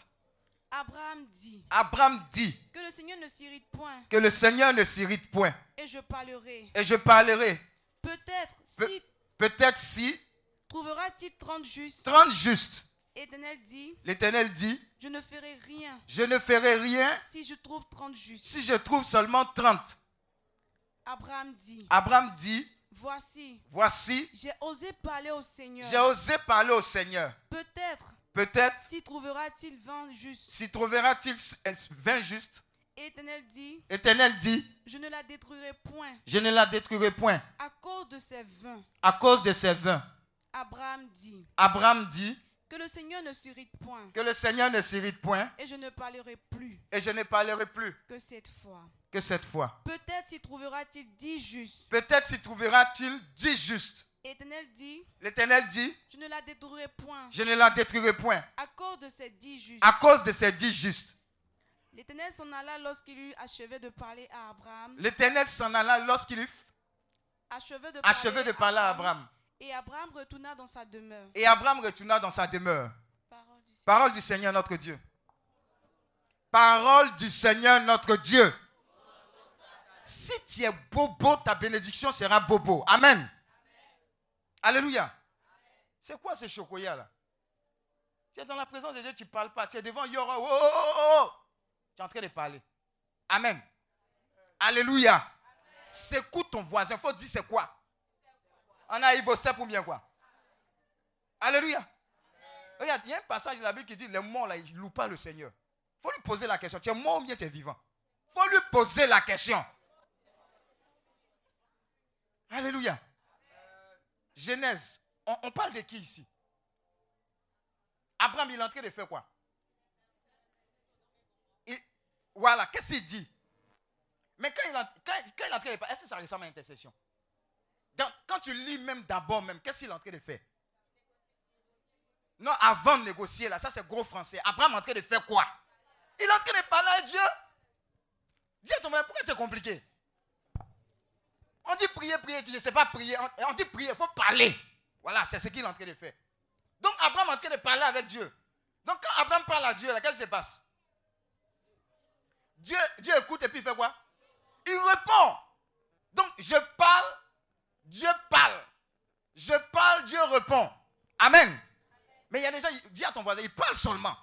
[0.71, 5.31] Abraham dit, Abraham dit que le Seigneur ne s'irrite point que le Seigneur ne s'irrite
[5.31, 5.55] point.
[5.79, 6.71] et je parlerai.
[6.75, 7.59] Et je parlerai.
[8.07, 9.03] Peut-être Pe- si
[9.39, 10.21] Peut-être si
[10.69, 12.05] trouvera-t-il 30 justes.
[12.05, 12.87] 30 justes.
[13.15, 17.55] Et l'Éternel dit, L'Éternel dit, je ne ferai rien je ne ferai rien si je
[17.55, 18.45] trouve 30 justes.
[18.45, 19.99] si je trouve seulement 30.
[21.05, 25.89] Abraham dit, Abraham dit, voici, voici, j'ai osé parler au Seigneur.
[25.89, 27.33] j'ai osé parler au Seigneur.
[27.49, 30.51] Peut-être Peut-être s'y trouvera-t-il 20 justes.
[30.51, 31.37] s'y trouvera-t-il
[31.91, 32.63] 20 justes.
[32.97, 37.43] Et l'Éternel dit, L'Éternel dit, je ne la détruirai point je ne la détruirai point
[37.59, 38.83] à cause de ces 20.
[39.03, 40.03] à cause de ces 20.
[40.53, 42.39] Abraham dit, Abraham dit
[42.69, 45.91] que le Seigneur ne s'irrite point que le Seigneur ne s'irrite point et je ne
[45.91, 48.83] parlerai plus et je ne parlerai plus que cette fois.
[49.11, 49.81] que cette fois.
[49.85, 51.89] Peut-être s'y trouvera-t-il 10 justes.
[51.91, 54.07] Peut-être s'y trouvera-t-il 10 justes.
[54.25, 58.67] L'Éternel dit, L'Éternel dit, je ne la détruirai point je ne la détruirai point à
[58.69, 59.85] cause de ces 10 justes.
[59.85, 61.19] à cause de ces 10 justes.
[61.97, 64.95] L'Éternel s'en alla lorsqu'il eut achevé de parler à Abraham.
[64.99, 66.51] L'Éternel s'en alla lorsqu'il eut
[67.49, 69.27] Achevé de achevé de parler à Abraham.
[69.59, 71.29] Et Abraham retourna dans sa demeure.
[71.35, 72.91] Et Abraham retourna dans sa demeure.
[73.31, 73.87] Parole du Seigneur.
[73.87, 75.01] Parole du Seigneur notre Dieu.
[76.51, 78.53] Parole du Seigneur notre Dieu.
[80.05, 82.85] Si tu es bobo, ta bénédiction sera bobo.
[82.89, 83.27] Amen.
[84.63, 85.11] Alléluia.
[85.99, 87.11] C'est quoi ce chocolat là
[88.35, 89.67] Tu es dans la présence de Dieu, tu ne parles pas.
[89.67, 90.39] Tu es devant Yora.
[90.39, 91.31] Oh, oh, oh, oh.
[91.97, 92.63] Tu es en train de parler.
[93.29, 93.61] Amen.
[94.61, 95.27] Alléluia.
[95.91, 96.99] Secoue ton voisin.
[96.99, 97.73] Faut dire c'est quoi.
[98.89, 100.07] On a Ivo, c'est pour bien quoi.
[101.41, 101.87] Alléluia.
[102.79, 104.75] Regarde, il y a un passage de la Bible qui dit les morts, là, ils
[104.75, 105.51] ne louent pas le Seigneur.
[106.01, 106.79] Faut lui poser la question.
[106.79, 107.77] Tu es mort ou bien tu es vivant?
[108.29, 109.65] Faut lui poser la question.
[112.51, 112.99] Alléluia.
[114.37, 115.01] Genèse.
[115.25, 116.27] On, parle de qui ici?
[118.19, 119.27] Abraham, il est en train de faire quoi?
[122.37, 123.29] Voilà, qu'est-ce qu'il dit?
[124.39, 126.93] Mais quand il, est en train de faire, est-ce que ça ressemble à intercession
[128.27, 130.41] Quand tu lis même d'abord, même, qu'est-ce qu'il est en train de faire?
[132.39, 134.39] Non, avant de négocier, là, ça c'est gros français.
[134.45, 135.47] Abraham est en train de faire quoi?
[136.21, 137.21] Il est en train de parler à Dieu.
[138.63, 139.83] Dis à ton pourquoi c'est compliqué?
[141.65, 143.17] On dit prier, prier, tu ne sais pas prier.
[143.49, 144.55] On, dit prier, il faut parler.
[145.03, 146.13] Voilà, c'est ce qu'il est en train de faire.
[146.81, 148.31] Donc Abraham est en train de parler avec Dieu.
[148.85, 150.66] Donc quand Abraham parle à Dieu, qu'est-ce qui se passe?
[152.59, 152.79] Dieu,
[153.19, 153.95] écoute et puis il fait quoi?
[154.67, 155.37] Il répond.
[156.13, 157.05] Donc je parle,
[157.85, 158.61] Dieu parle.
[159.35, 160.71] Je parle, Dieu répond.
[161.19, 161.61] Amen.
[162.31, 164.17] Mais il y a des gens, dis à ton voisin, il parle seulement.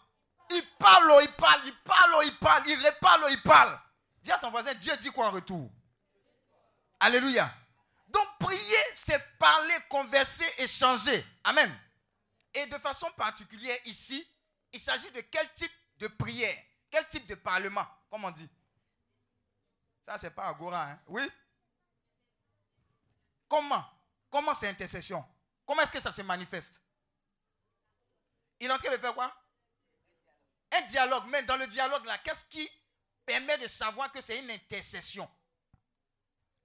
[0.50, 3.80] Il parle, oh, il parle, il parle, oh, il parle, il reparle, oh, il parle.
[4.22, 5.72] Dis à ton voisin, Dieu dit quoi en retour?
[7.00, 7.54] Alléluia.
[8.08, 11.26] Donc prier, c'est parler, converser, échanger.
[11.44, 11.74] Amen.
[12.54, 14.28] Et de façon particulière ici,
[14.72, 16.56] il s'agit de quel type de prière,
[16.92, 18.48] quel type de parlement, comme on dit?
[20.04, 21.02] Ça, c'est pas Agora, hein?
[21.08, 21.28] Oui?
[23.48, 23.84] Comment?
[24.30, 25.26] Comment c'est intercession?
[25.66, 26.80] Comment est-ce que ça se manifeste?
[28.60, 29.36] Il est en train de faire quoi?
[30.74, 31.26] Un dialogue.
[31.30, 32.70] Mais dans le dialogue, là, qu'est-ce qui
[33.26, 35.28] permet de savoir que c'est une intercession?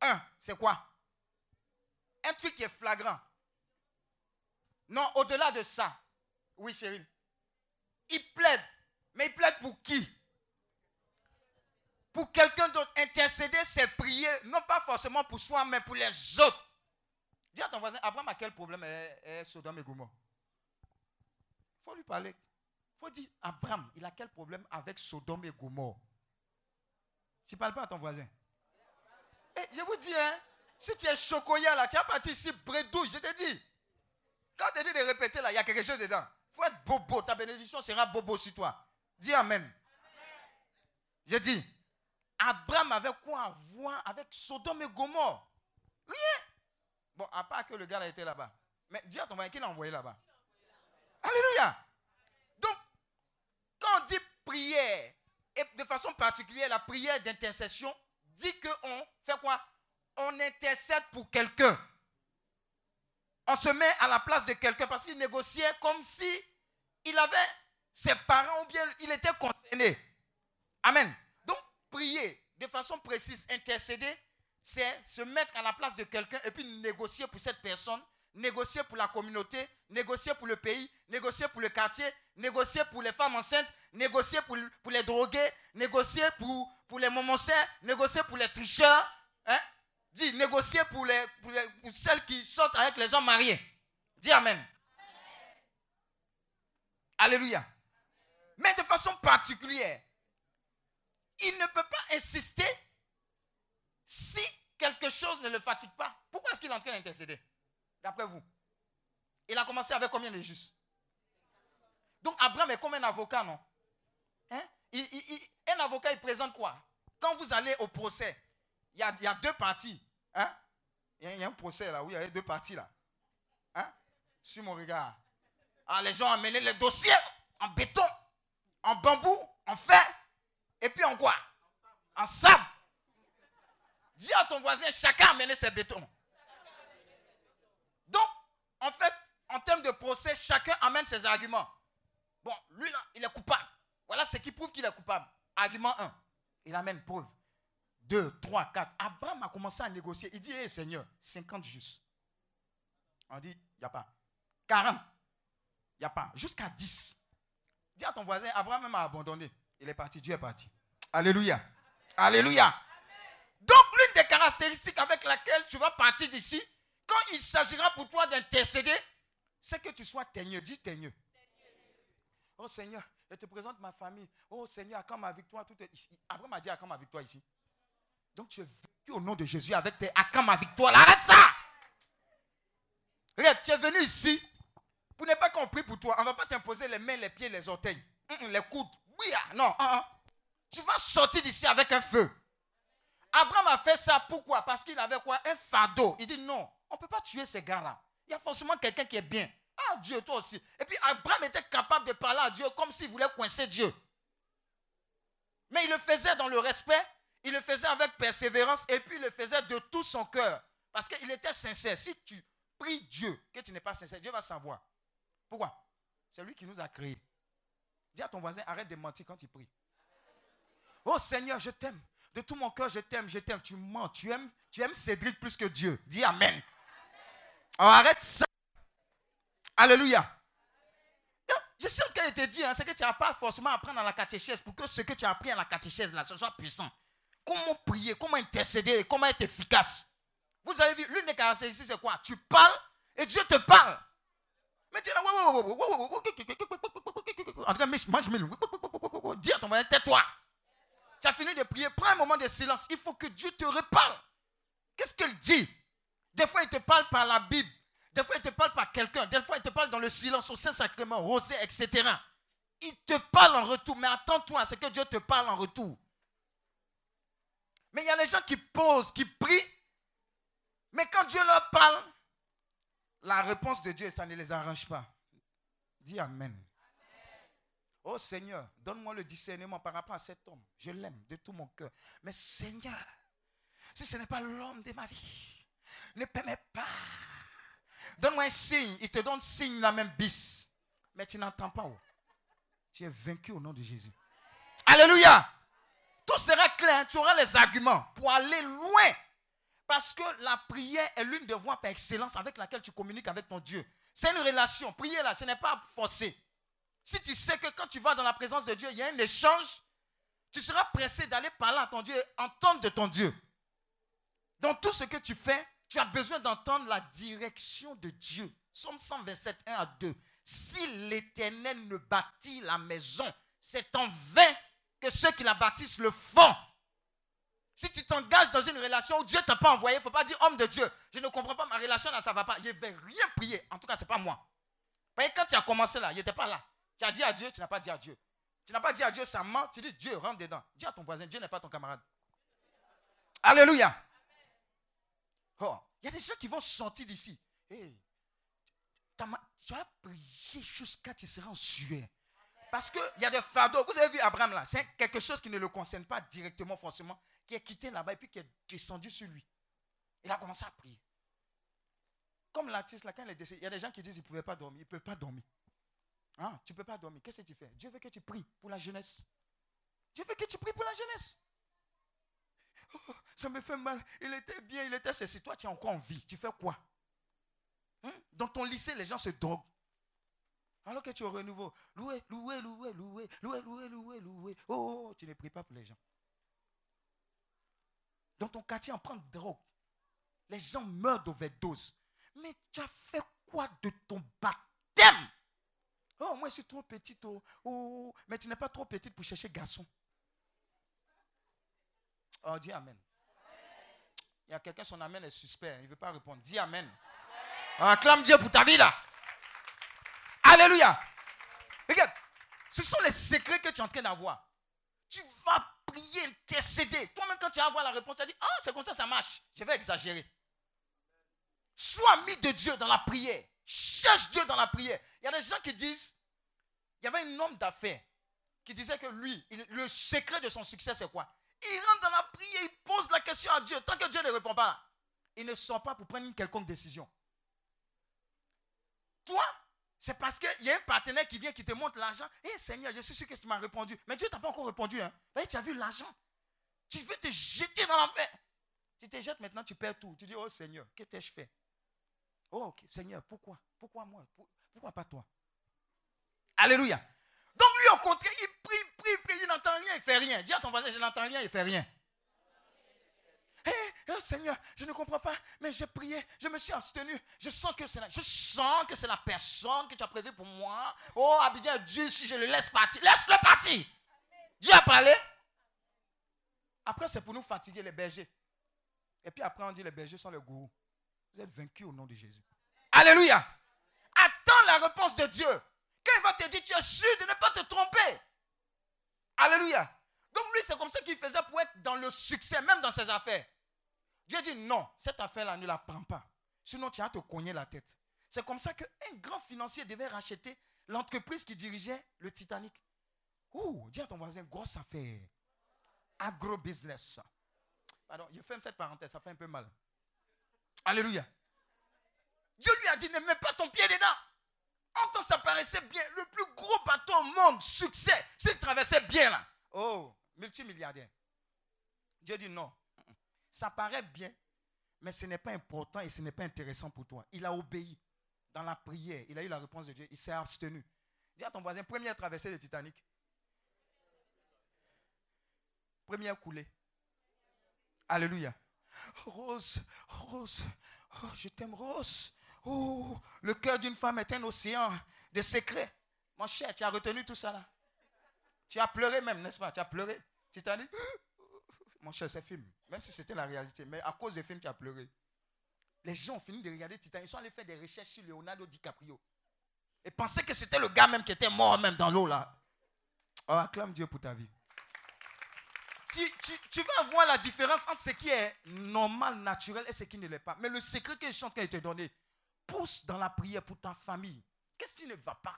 [0.02, 0.86] Un, c'est quoi?
[2.24, 3.18] Un truc qui est flagrant.
[4.88, 5.98] Non, au-delà de ça.
[6.58, 7.02] Oui, chérie.
[8.10, 8.62] Il plaide.
[9.14, 10.17] Mais il plaide pour qui?
[12.18, 12.90] Pour quelqu'un d'autre.
[12.96, 16.68] Intercéder, c'est prier, non pas forcément pour soi, mais pour les autres.
[17.54, 20.10] Dis à ton voisin, Abraham a quel problème est, Sodome et Gomorre?
[20.82, 22.30] Il faut lui parler.
[22.30, 26.00] Il faut dire, Abraham, il a quel problème avec Sodome et Gomorre?
[27.46, 28.26] Tu ne parles pas à ton voisin.
[29.54, 30.40] Eh, je vous dis, hein,
[30.76, 33.62] si tu es chocoya là, tu as parti ici, bredou, je te dis.
[34.56, 36.26] Quand tu dis de répéter là, il y a quelque chose dedans.
[36.50, 37.22] Il faut être bobo.
[37.22, 38.84] Ta bénédiction sera bobo sur toi.
[39.16, 39.72] Dis Amen.
[41.24, 41.64] J'ai dit,
[42.38, 45.50] Abraham avait quoi à voir avec Sodome et Gomorre?
[46.06, 46.44] Rien.
[47.16, 48.52] Bon, à part que le gars a été là-bas.
[48.90, 50.16] Mais dis à ton voisin, qui l'a envoyé là-bas
[51.22, 51.76] Alléluia.
[52.58, 52.76] Donc,
[53.80, 55.12] quand on dit prière,
[55.56, 59.60] et de façon particulière, la prière d'intercession, dit qu'on fait quoi?
[60.16, 61.78] On intercède pour quelqu'un.
[63.46, 66.30] On se met à la place de quelqu'un parce qu'il négociait comme si
[67.04, 67.36] il avait
[67.92, 69.98] ses parents ou bien il était concerné.
[70.82, 71.14] Amen.
[71.90, 74.16] Prier de façon précise, intercéder,
[74.62, 78.02] c'est se mettre à la place de quelqu'un et puis négocier pour cette personne,
[78.34, 82.04] négocier pour la communauté, négocier pour le pays, négocier pour le quartier,
[82.36, 87.66] négocier pour les femmes enceintes, négocier pour, pour les drogués, négocier pour, pour les momoncins,
[87.82, 89.10] négocier pour les tricheurs.
[89.46, 89.58] Hein?
[90.12, 91.52] Dis, négocier pour, les, pour,
[91.92, 93.58] celles qui sortent avec les hommes mariés.
[94.16, 94.62] Dis Amen.
[97.18, 97.64] Alléluia.
[98.58, 100.00] Mais de façon particulière,
[101.40, 102.66] il ne peut pas insister
[104.04, 104.40] si
[104.76, 106.14] quelque chose ne le fatigue pas.
[106.30, 107.40] Pourquoi est-ce qu'il est en train d'intercéder
[108.02, 108.42] D'après vous?
[109.48, 110.74] Il a commencé avec combien de justes?
[112.22, 113.58] Donc Abraham est comme un avocat, non?
[114.50, 114.62] Hein?
[115.66, 116.76] Un avocat, il présente quoi?
[117.20, 118.36] Quand vous allez au procès,
[118.94, 120.00] il y a, deux parties.
[120.34, 120.54] Hein?
[121.20, 122.88] Il y, a un procès là où il y a deux parties là.
[123.74, 123.92] Hein?
[124.42, 125.16] Sur mon regard.
[125.86, 127.12] Ah, les gens ont amené le dossier
[127.60, 128.06] en béton,
[128.82, 129.36] en bambou,
[129.66, 130.17] en fer,
[130.80, 131.34] et puis en quoi?
[132.16, 132.64] En sable.
[134.16, 136.04] Dis à ton voisin, chacun a amené ses bétons.
[138.08, 138.28] Donc,
[138.80, 139.12] en fait,
[139.48, 141.68] en termes de procès, chacun amène ses arguments.
[142.42, 143.68] Bon, lui là, il est coupable.
[144.06, 145.28] Voilà ce qui prouve qu'il est coupable.
[145.54, 146.14] Argument 1.
[146.64, 147.26] Il amène preuve.
[148.02, 148.92] 2, 3, 4.
[148.98, 150.30] Abraham a commencé à négocier.
[150.32, 152.02] Il dit, hé Seigneur, 50 justes.
[153.28, 154.06] On dit, il n'y a pas.
[154.66, 154.96] 40.
[154.96, 156.32] Il n'y a pas.
[156.34, 157.16] Jusqu'à 10.
[157.96, 159.52] Dis à ton voisin, Abraham même a abandonné.
[159.80, 160.68] Il est parti, Dieu est parti.
[161.12, 161.60] Alléluia.
[162.16, 162.74] Alléluia.
[163.60, 166.62] Donc, l'une des caractéristiques avec laquelle tu vas partir d'ici,
[167.06, 168.96] quand il s'agira pour toi d'intercéder,
[169.60, 170.60] c'est que tu sois teigneux.
[170.60, 171.12] Dis teigneux.
[172.58, 174.28] Oh Seigneur, je te présente ma famille.
[174.50, 176.10] Oh Seigneur, quand ma victoire, tout est ici.
[176.28, 177.42] Abraham a dit, à quand ma victoire ici
[178.38, 180.10] donc tu es vécu au nom de Jésus avec tes
[180.44, 180.94] ma victoire.
[180.94, 181.34] Arrête ça.
[183.36, 184.40] Regarde, tu es venu ici
[185.16, 186.14] pour ne pas qu'on pour toi.
[186.18, 188.00] On ne va pas t'imposer les mains, les pieds, les orteils,
[188.48, 188.86] les coudes.
[189.18, 189.74] Oui, ah, non.
[189.78, 190.20] Ah, ah.
[190.70, 192.30] Tu vas sortir d'ici avec un feu.
[193.32, 194.62] Abraham a fait ça pourquoi?
[194.62, 195.40] Parce qu'il avait quoi?
[195.44, 196.16] Un fardeau.
[196.18, 198.00] Il dit non, on ne peut pas tuer ces gars-là.
[198.26, 199.50] Il y a forcément quelqu'un qui est bien.
[199.76, 200.56] Ah, Dieu, toi aussi.
[200.78, 203.92] Et puis Abraham était capable de parler à Dieu comme s'il voulait coincer Dieu.
[205.70, 207.06] Mais il le faisait dans le respect,
[207.44, 210.62] il le faisait avec persévérance et puis il le faisait de tout son cœur.
[210.92, 211.96] Parce qu'il était sincère.
[211.96, 212.42] Si tu
[212.78, 214.80] pries Dieu, que tu n'es pas sincère, Dieu va savoir.
[215.48, 215.74] Pourquoi?
[216.30, 217.20] C'est lui qui nous a créés.
[218.18, 219.68] Dis à ton voisin, arrête de mentir quand il prie.
[221.04, 222.00] Oh Seigneur, je t'aime.
[222.34, 223.60] De tout mon cœur, je t'aime, je t'aime.
[223.62, 226.02] Tu mens, tu aimes, tu aimes Cédric plus que Dieu.
[226.04, 226.60] Dis Amen.
[227.78, 228.44] Alors arrête ça.
[229.76, 230.28] Alléluia.
[231.80, 234.00] Je sais ce qu'elle te dit, hein, c'est que tu n'as pas forcément à apprendre
[234.00, 236.36] à la catéchèse pour que ce que tu as appris à la catéchèse, là, ce
[236.36, 236.90] soit puissant.
[237.44, 240.08] Comment prier, comment intercéder, comment être efficace.
[240.64, 242.20] Vous avez vu, l'une des caractéristiques, c'est quoi?
[242.24, 242.80] Tu parles
[243.14, 243.96] et Dieu te parle.
[244.92, 245.22] Mais tu es là,
[247.66, 248.28] en tout cas, mange
[249.40, 250.22] Dis à ton voisin, tais-toi.
[251.20, 252.86] Tu as fini de prier, prends un moment de silence.
[252.90, 254.18] Il faut que Dieu te reparle.
[254.96, 255.68] Qu'est-ce qu'il dit
[256.34, 257.68] Des fois, il te parle par la Bible.
[258.12, 259.26] Des fois, il te parle par quelqu'un.
[259.26, 262.08] Des fois, il te parle dans le silence, au Saint-Sacrement, rosé, etc.
[262.80, 263.96] Il te parle en retour.
[263.96, 265.96] Mais attends-toi à ce que Dieu te parle en retour.
[267.92, 269.66] Mais il y a les gens qui posent, qui prient.
[270.92, 272.02] Mais quand Dieu leur parle,
[273.22, 275.04] la réponse de Dieu, ça ne les arrange pas.
[276.00, 276.56] Dis Amen.
[278.04, 280.62] Oh Seigneur, donne-moi le discernement par rapport à cet homme.
[280.78, 281.90] Je l'aime de tout mon cœur.
[282.22, 283.06] Mais Seigneur,
[283.92, 285.66] si ce n'est pas l'homme de ma vie,
[286.16, 286.86] ne permets pas.
[288.18, 288.96] Donne-moi un signe.
[289.00, 290.68] Il te donne signe la même bis.
[291.14, 291.84] Mais tu n'entends pas.
[291.84, 291.98] Oh.
[292.92, 294.12] Tu es vaincu au nom de Jésus.
[294.86, 295.46] Alléluia.
[296.24, 297.06] Tout sera clair.
[297.08, 299.12] Tu auras les arguments pour aller loin.
[299.88, 303.48] Parce que la prière est l'une des voies par excellence avec laquelle tu communiques avec
[303.48, 303.84] ton Dieu.
[304.12, 304.92] C'est une relation.
[304.92, 306.36] Prier là, ce n'est pas forcé.
[307.02, 309.06] Si tu sais que quand tu vas dans la présence de Dieu, il y a
[309.06, 309.82] un échange,
[310.52, 313.34] tu seras pressé d'aller parler à ton Dieu et entendre de ton Dieu.
[314.60, 318.52] Dans tout ce que tu fais, tu as besoin d'entendre la direction de Dieu.
[318.70, 320.14] Somme 127, 1 à 2.
[320.44, 324.54] Si l'Éternel ne bâtit la maison, c'est en vain
[325.00, 326.54] que ceux qui la bâtissent le font.
[327.78, 330.10] Si tu t'engages dans une relation où Dieu ne t'a pas envoyé, il ne faut
[330.10, 330.90] pas dire homme de Dieu.
[331.12, 332.56] Je ne comprends pas ma relation là, ça ne va pas.
[332.56, 333.64] Je ne vais rien prier.
[333.70, 334.44] En tout cas, ce n'est pas moi.
[335.14, 336.60] Voyez, quand tu as commencé là, il n'était pas là.
[336.98, 338.18] Tu as dit à Dieu, tu n'as pas dit à Dieu.
[338.66, 339.68] Tu n'as pas dit à Dieu, ça ment.
[339.68, 340.60] Tu dis Dieu, rentre dedans.
[340.74, 342.00] Dis à ton voisin, Dieu n'est pas ton camarade.
[343.44, 343.94] Alléluia.
[345.60, 347.38] Oh, il y a des gens qui vont sortir d'ici.
[347.70, 347.96] Hey,
[349.64, 352.08] tu as prié jusqu'à tu seras en sueur.
[352.72, 353.84] Parce qu'il y a des fardeaux.
[353.84, 357.22] Vous avez vu Abraham là, c'est quelque chose qui ne le concerne pas directement forcément,
[357.48, 359.44] qui est quitté là-bas et puis qui est descendu sur lui.
[360.22, 361.00] Il a commencé à prier.
[362.52, 364.22] Comme l'artiste là, quand il est décédé, il y a des gens qui disent qu'ils
[364.22, 364.80] ne pouvaient pas dormir.
[364.80, 365.42] Ils ne peuvent pas dormir.
[366.36, 367.22] Ah, tu ne peux pas dormir.
[367.22, 367.70] Qu'est-ce que tu fais?
[367.70, 369.24] Dieu veut que tu pries pour la jeunesse.
[370.14, 371.38] Dieu veut que tu pries pour la jeunesse.
[372.94, 374.04] Oh, ça me fait mal.
[374.20, 375.40] Il était bien, il était ceci.
[375.40, 376.22] Toi, tu es encore en vie.
[376.26, 376.78] Tu fais quoi?
[378.02, 378.12] Hein?
[378.32, 379.64] Dans ton lycée, les gens se droguent.
[380.84, 381.72] Alors que tu es au renouveau.
[381.94, 384.56] Loué, loué, loué, loué, loué, loué, loué, loué.
[384.68, 385.98] Oh, oh, oh, tu ne pries pas pour les gens.
[388.38, 389.58] Dans ton quartier, on prend de drogue.
[390.48, 391.94] Les gens meurent d'overdose.
[392.36, 395.28] Mais tu as fait quoi de ton baptême?
[396.20, 397.24] Oh, moi, je suis trop petite.
[397.24, 399.86] Oh, oh, mais tu n'es pas trop petite pour chercher garçon.
[402.42, 402.96] Oh, dis Amen.
[404.48, 405.76] Il y a quelqu'un, son Amen est suspect.
[405.80, 406.40] Il ne veut pas répondre.
[406.42, 406.90] Dis Amen.
[407.78, 408.94] acclame Dieu pour ta vie là.
[410.42, 410.98] Alléluia.
[411.88, 412.10] Regarde,
[412.70, 414.48] ce sont les secrets que tu es en train d'avoir.
[415.08, 417.08] Tu vas prier, intercéder.
[417.08, 419.06] Toi-même, quand tu vas avoir la réponse, tu vas dire Ah, c'est comme ça, ça
[419.06, 419.42] marche.
[419.54, 420.30] Je vais exagérer.
[421.76, 423.44] Sois ami de Dieu dans la prière.
[423.64, 424.98] Cherche Dieu dans la prière.
[425.22, 426.16] Il y a des gens qui disent
[427.00, 428.02] Il y avait un homme d'affaires
[428.64, 431.26] qui disait que lui, le secret de son succès, c'est quoi?
[431.62, 433.80] Il rentre dans la prière, il pose la question à Dieu.
[433.80, 434.78] Tant que Dieu ne répond pas,
[435.36, 437.08] il ne sort pas pour prendre une quelconque décision.
[439.24, 439.42] Toi,
[439.98, 442.26] c'est parce qu'il y a un partenaire qui vient, qui te montre l'argent.
[442.44, 443.98] Hé eh, Seigneur, je suis sûr que tu m'as répondu.
[444.06, 445.00] Mais Dieu t'a pas encore répondu.
[445.00, 445.12] Hein.
[445.48, 446.12] tu as vu l'argent.
[446.88, 448.28] Tu veux te jeter dans l'enfer.
[448.98, 450.14] Tu te jettes maintenant, tu perds tout.
[450.16, 451.50] Tu dis, oh Seigneur, que t'ai-je fait?
[452.50, 453.60] Oh Seigneur, pourquoi?
[453.78, 454.24] Pourquoi moi?
[454.72, 455.24] Pourquoi pas toi?
[456.56, 456.96] Alléluia.
[456.96, 460.42] Donc lui, au contraire, il prie, prie, prie, il n'entend rien, il fait rien.
[460.42, 461.84] Dis à ton voisin, je n'entends rien, il fait rien.
[463.66, 463.72] Hé,
[464.10, 467.18] oh Seigneur, je ne comprends pas, mais j'ai prié, je me suis abstenu.
[467.38, 470.32] Je sens que c'est la, je sens que c'est la personne que tu as prévue
[470.32, 470.96] pour moi.
[471.14, 473.84] Oh, Abidjan, Dieu, si je le laisse partir, laisse-le partir.
[474.60, 475.14] Dieu a parlé.
[476.84, 478.28] Après, c'est pour nous fatiguer les bergers.
[479.24, 480.70] Et puis après, on dit les bergers sont les gourous.
[481.34, 482.42] Vous êtes vaincus au nom de Jésus.
[482.92, 483.46] Alléluia.
[484.14, 485.62] Attends la réponse de Dieu.
[486.04, 488.20] Quand il va te dire, tu es sûr de ne pas te tromper.
[489.36, 489.90] Alléluia.
[490.32, 493.08] Donc lui, c'est comme ça qu'il faisait pour être dans le succès, même dans ses
[493.10, 493.44] affaires.
[494.28, 496.30] Dieu dit, non, cette affaire-là, ne la prends pas.
[496.62, 497.96] Sinon, tu vas te cogner la tête.
[498.28, 502.84] C'est comme ça qu'un grand financier devait racheter l'entreprise qui dirigeait le Titanic.
[503.52, 505.22] Ouh, dis à ton voisin, grosse affaire.
[506.18, 507.20] Agro-business.
[508.06, 509.68] Pardon, je ferme cette parenthèse, ça fait un peu mal.
[510.84, 511.24] Alléluia.
[512.58, 514.06] Dieu lui a dit, ne mets pas ton pied dedans.
[514.94, 516.02] En temps, ça paraissait bien.
[516.16, 519.46] Le plus gros bateau au monde, succès, s'il traversait bien là.
[519.72, 521.08] Oh, multimilliardaire.
[522.20, 522.70] Dieu dit non.
[523.50, 524.32] Ça paraît bien,
[525.00, 527.26] mais ce n'est pas important et ce n'est pas intéressant pour toi.
[527.32, 527.98] Il a obéi
[528.52, 529.24] dans la prière.
[529.28, 530.06] Il a eu la réponse de Dieu.
[530.10, 530.84] Il s'est abstenu.
[531.36, 533.04] Dis à ton voisin, première traversée du Titanic.
[536.06, 536.66] Première coulée.
[538.08, 538.54] Alléluia.
[539.26, 540.64] Rose, Rose,
[541.22, 542.32] oh, je t'aime, Rose.
[542.64, 544.98] Oh, le cœur d'une femme est un océan
[545.32, 545.94] de secrets.
[546.36, 547.68] Mon cher, tu as retenu tout ça là.
[548.68, 549.70] Tu as pleuré même, n'est-ce pas?
[549.72, 550.18] Tu as pleuré.
[550.50, 550.90] Titanic.
[552.12, 552.64] Cher, c'est film.
[552.88, 553.84] Même si c'était la réalité.
[553.84, 555.08] Mais à cause des films, tu as pleuré.
[556.04, 557.26] Les gens ont fini de regarder Titanic.
[557.26, 559.20] Ils sont allés faire des recherches sur Leonardo DiCaprio.
[560.04, 562.54] Et pensaient que c'était le gars même qui était mort même dans l'eau là.
[563.48, 564.48] Oh, acclame Dieu pour ta vie.
[566.10, 566.20] Tu,
[566.70, 570.26] tu, vas voir la différence entre ce qui est normal, naturel et ce qui ne
[570.26, 570.56] l'est pas.
[570.60, 572.10] Mais le secret que je suis en train de te donner,
[572.66, 574.42] pousse dans la prière pour ta famille.
[574.76, 575.56] Qu'est-ce qui ne va pas?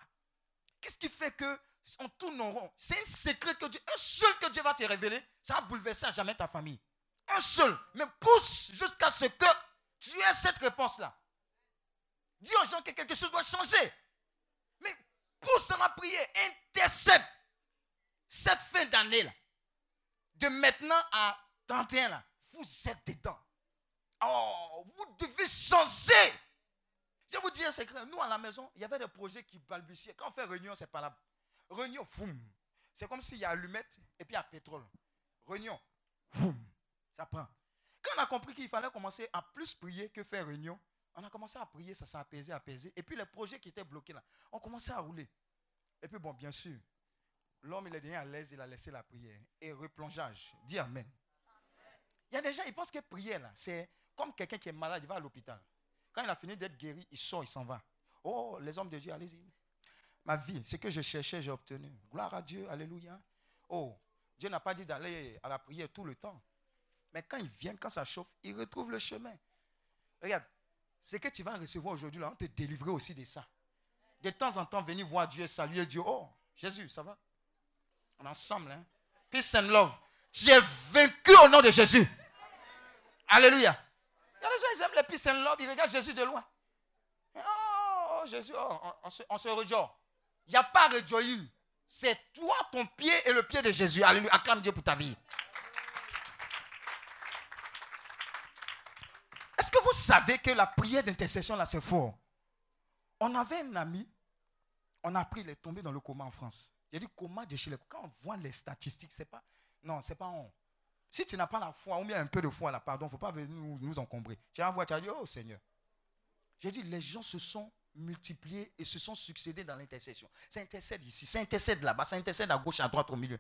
[0.81, 1.61] Qu'est-ce qui fait que
[1.99, 4.85] on tourne en rond C'est un secret que Dieu, un seul que Dieu va te
[4.85, 6.81] révéler, ça va bouleverser à jamais ta famille.
[7.29, 7.77] Un seul.
[7.95, 9.47] Mais pousse jusqu'à ce que
[9.99, 11.17] tu aies cette réponse-là.
[12.41, 13.93] Dis aux gens que quelque chose doit changer.
[14.81, 14.95] Mais
[15.41, 17.25] pousse dans la prière, intercède
[18.27, 19.33] cette fin d'année-là.
[20.35, 23.39] De maintenant à 31, là, vous êtes dedans.
[24.23, 26.33] Oh, vous devez changer.
[27.27, 28.07] Je vais vous dire un secret.
[28.07, 30.15] Nous, à la maison, il y avait des projets qui balbutiaient.
[30.15, 31.17] Quand on fait réunion, c'est pas là.
[31.71, 32.39] Réunion, foum.
[32.95, 34.85] C'est comme s'il y a allumette et puis il y a pétrole.
[35.47, 35.81] Réunion,
[36.31, 36.57] foum.
[37.13, 37.47] Ça prend.
[38.03, 40.79] Quand on a compris qu'il fallait commencer à plus prier que faire réunion,
[41.15, 42.93] on a commencé à prier, ça s'est apaisé, apaisé.
[42.97, 44.23] Et puis les projets qui étaient bloqués là,
[44.53, 45.29] on commençait à rouler.
[46.03, 46.79] Et puis bon, bien sûr,
[47.63, 49.41] l'homme il est devenu à l'aise, il a laissé la prière.
[49.61, 50.55] Et replongeage.
[50.65, 51.09] Dis Amen.
[52.31, 54.73] Il y a des gens, ils pensent que prier là, c'est comme quelqu'un qui est
[54.73, 55.61] malade, il va à l'hôpital.
[56.13, 57.83] Quand il a fini d'être guéri, il sort, il s'en va.
[58.23, 59.41] Oh, les hommes de Dieu, allez-y.
[60.25, 61.91] Ma vie, ce que je cherchais, j'ai obtenu.
[62.11, 63.19] Gloire à Dieu, alléluia.
[63.69, 63.97] Oh,
[64.39, 66.41] Dieu n'a pas dit d'aller à la prière tout le temps.
[67.13, 69.35] Mais quand ils viennent, quand ça chauffe, ils retrouvent le chemin.
[70.23, 70.45] Regarde,
[71.01, 73.47] ce que tu vas recevoir aujourd'hui, là, on te délivrer aussi de ça.
[74.21, 76.03] De temps en temps, venir voir Dieu, saluer Dieu.
[76.05, 77.17] Oh, Jésus, ça va?
[78.19, 78.85] On est ensemble, hein?
[79.31, 79.93] Peace and love.
[80.31, 82.07] Tu es vaincu au nom de Jésus.
[83.29, 83.77] Alléluia.
[84.41, 86.23] Il y a des gens, ils aiment les peace and love, ils regardent Jésus de
[86.23, 86.45] loin.
[87.35, 89.49] Oh, Jésus, oh, on, se, on se
[90.51, 90.91] Il n'y a pas.
[91.87, 94.03] C'est toi, ton pied et le pied de Jésus.
[94.03, 94.35] Alléluia.
[94.35, 95.17] Acclame Dieu pour ta vie.
[99.57, 102.19] Est-ce que vous savez que la prière d'intercession, là, c'est fort?
[103.21, 104.09] On avait un ami,
[105.05, 106.69] on a pris, il est tombé dans le coma en France.
[106.93, 107.77] J'ai dit coma de chez les...
[107.89, 109.45] Quand on voit les statistiques, c'est pas...
[109.85, 110.51] Non, c'est pas on.
[111.09, 113.09] Si tu n'as pas la foi, ou bien un peu de foi là, pardon, il
[113.09, 114.37] ne faut pas venir nous, encombrer.
[114.53, 115.61] Tu vas voir, tu vas dire, oh Seigneur.
[116.59, 120.29] J'ai dit, les gens se sont multipliés et se sont succédés dans l'intercession.
[120.49, 123.39] Ça intercède ici, ça intercède là-bas, ça intercède à gauche, à droite, au milieu.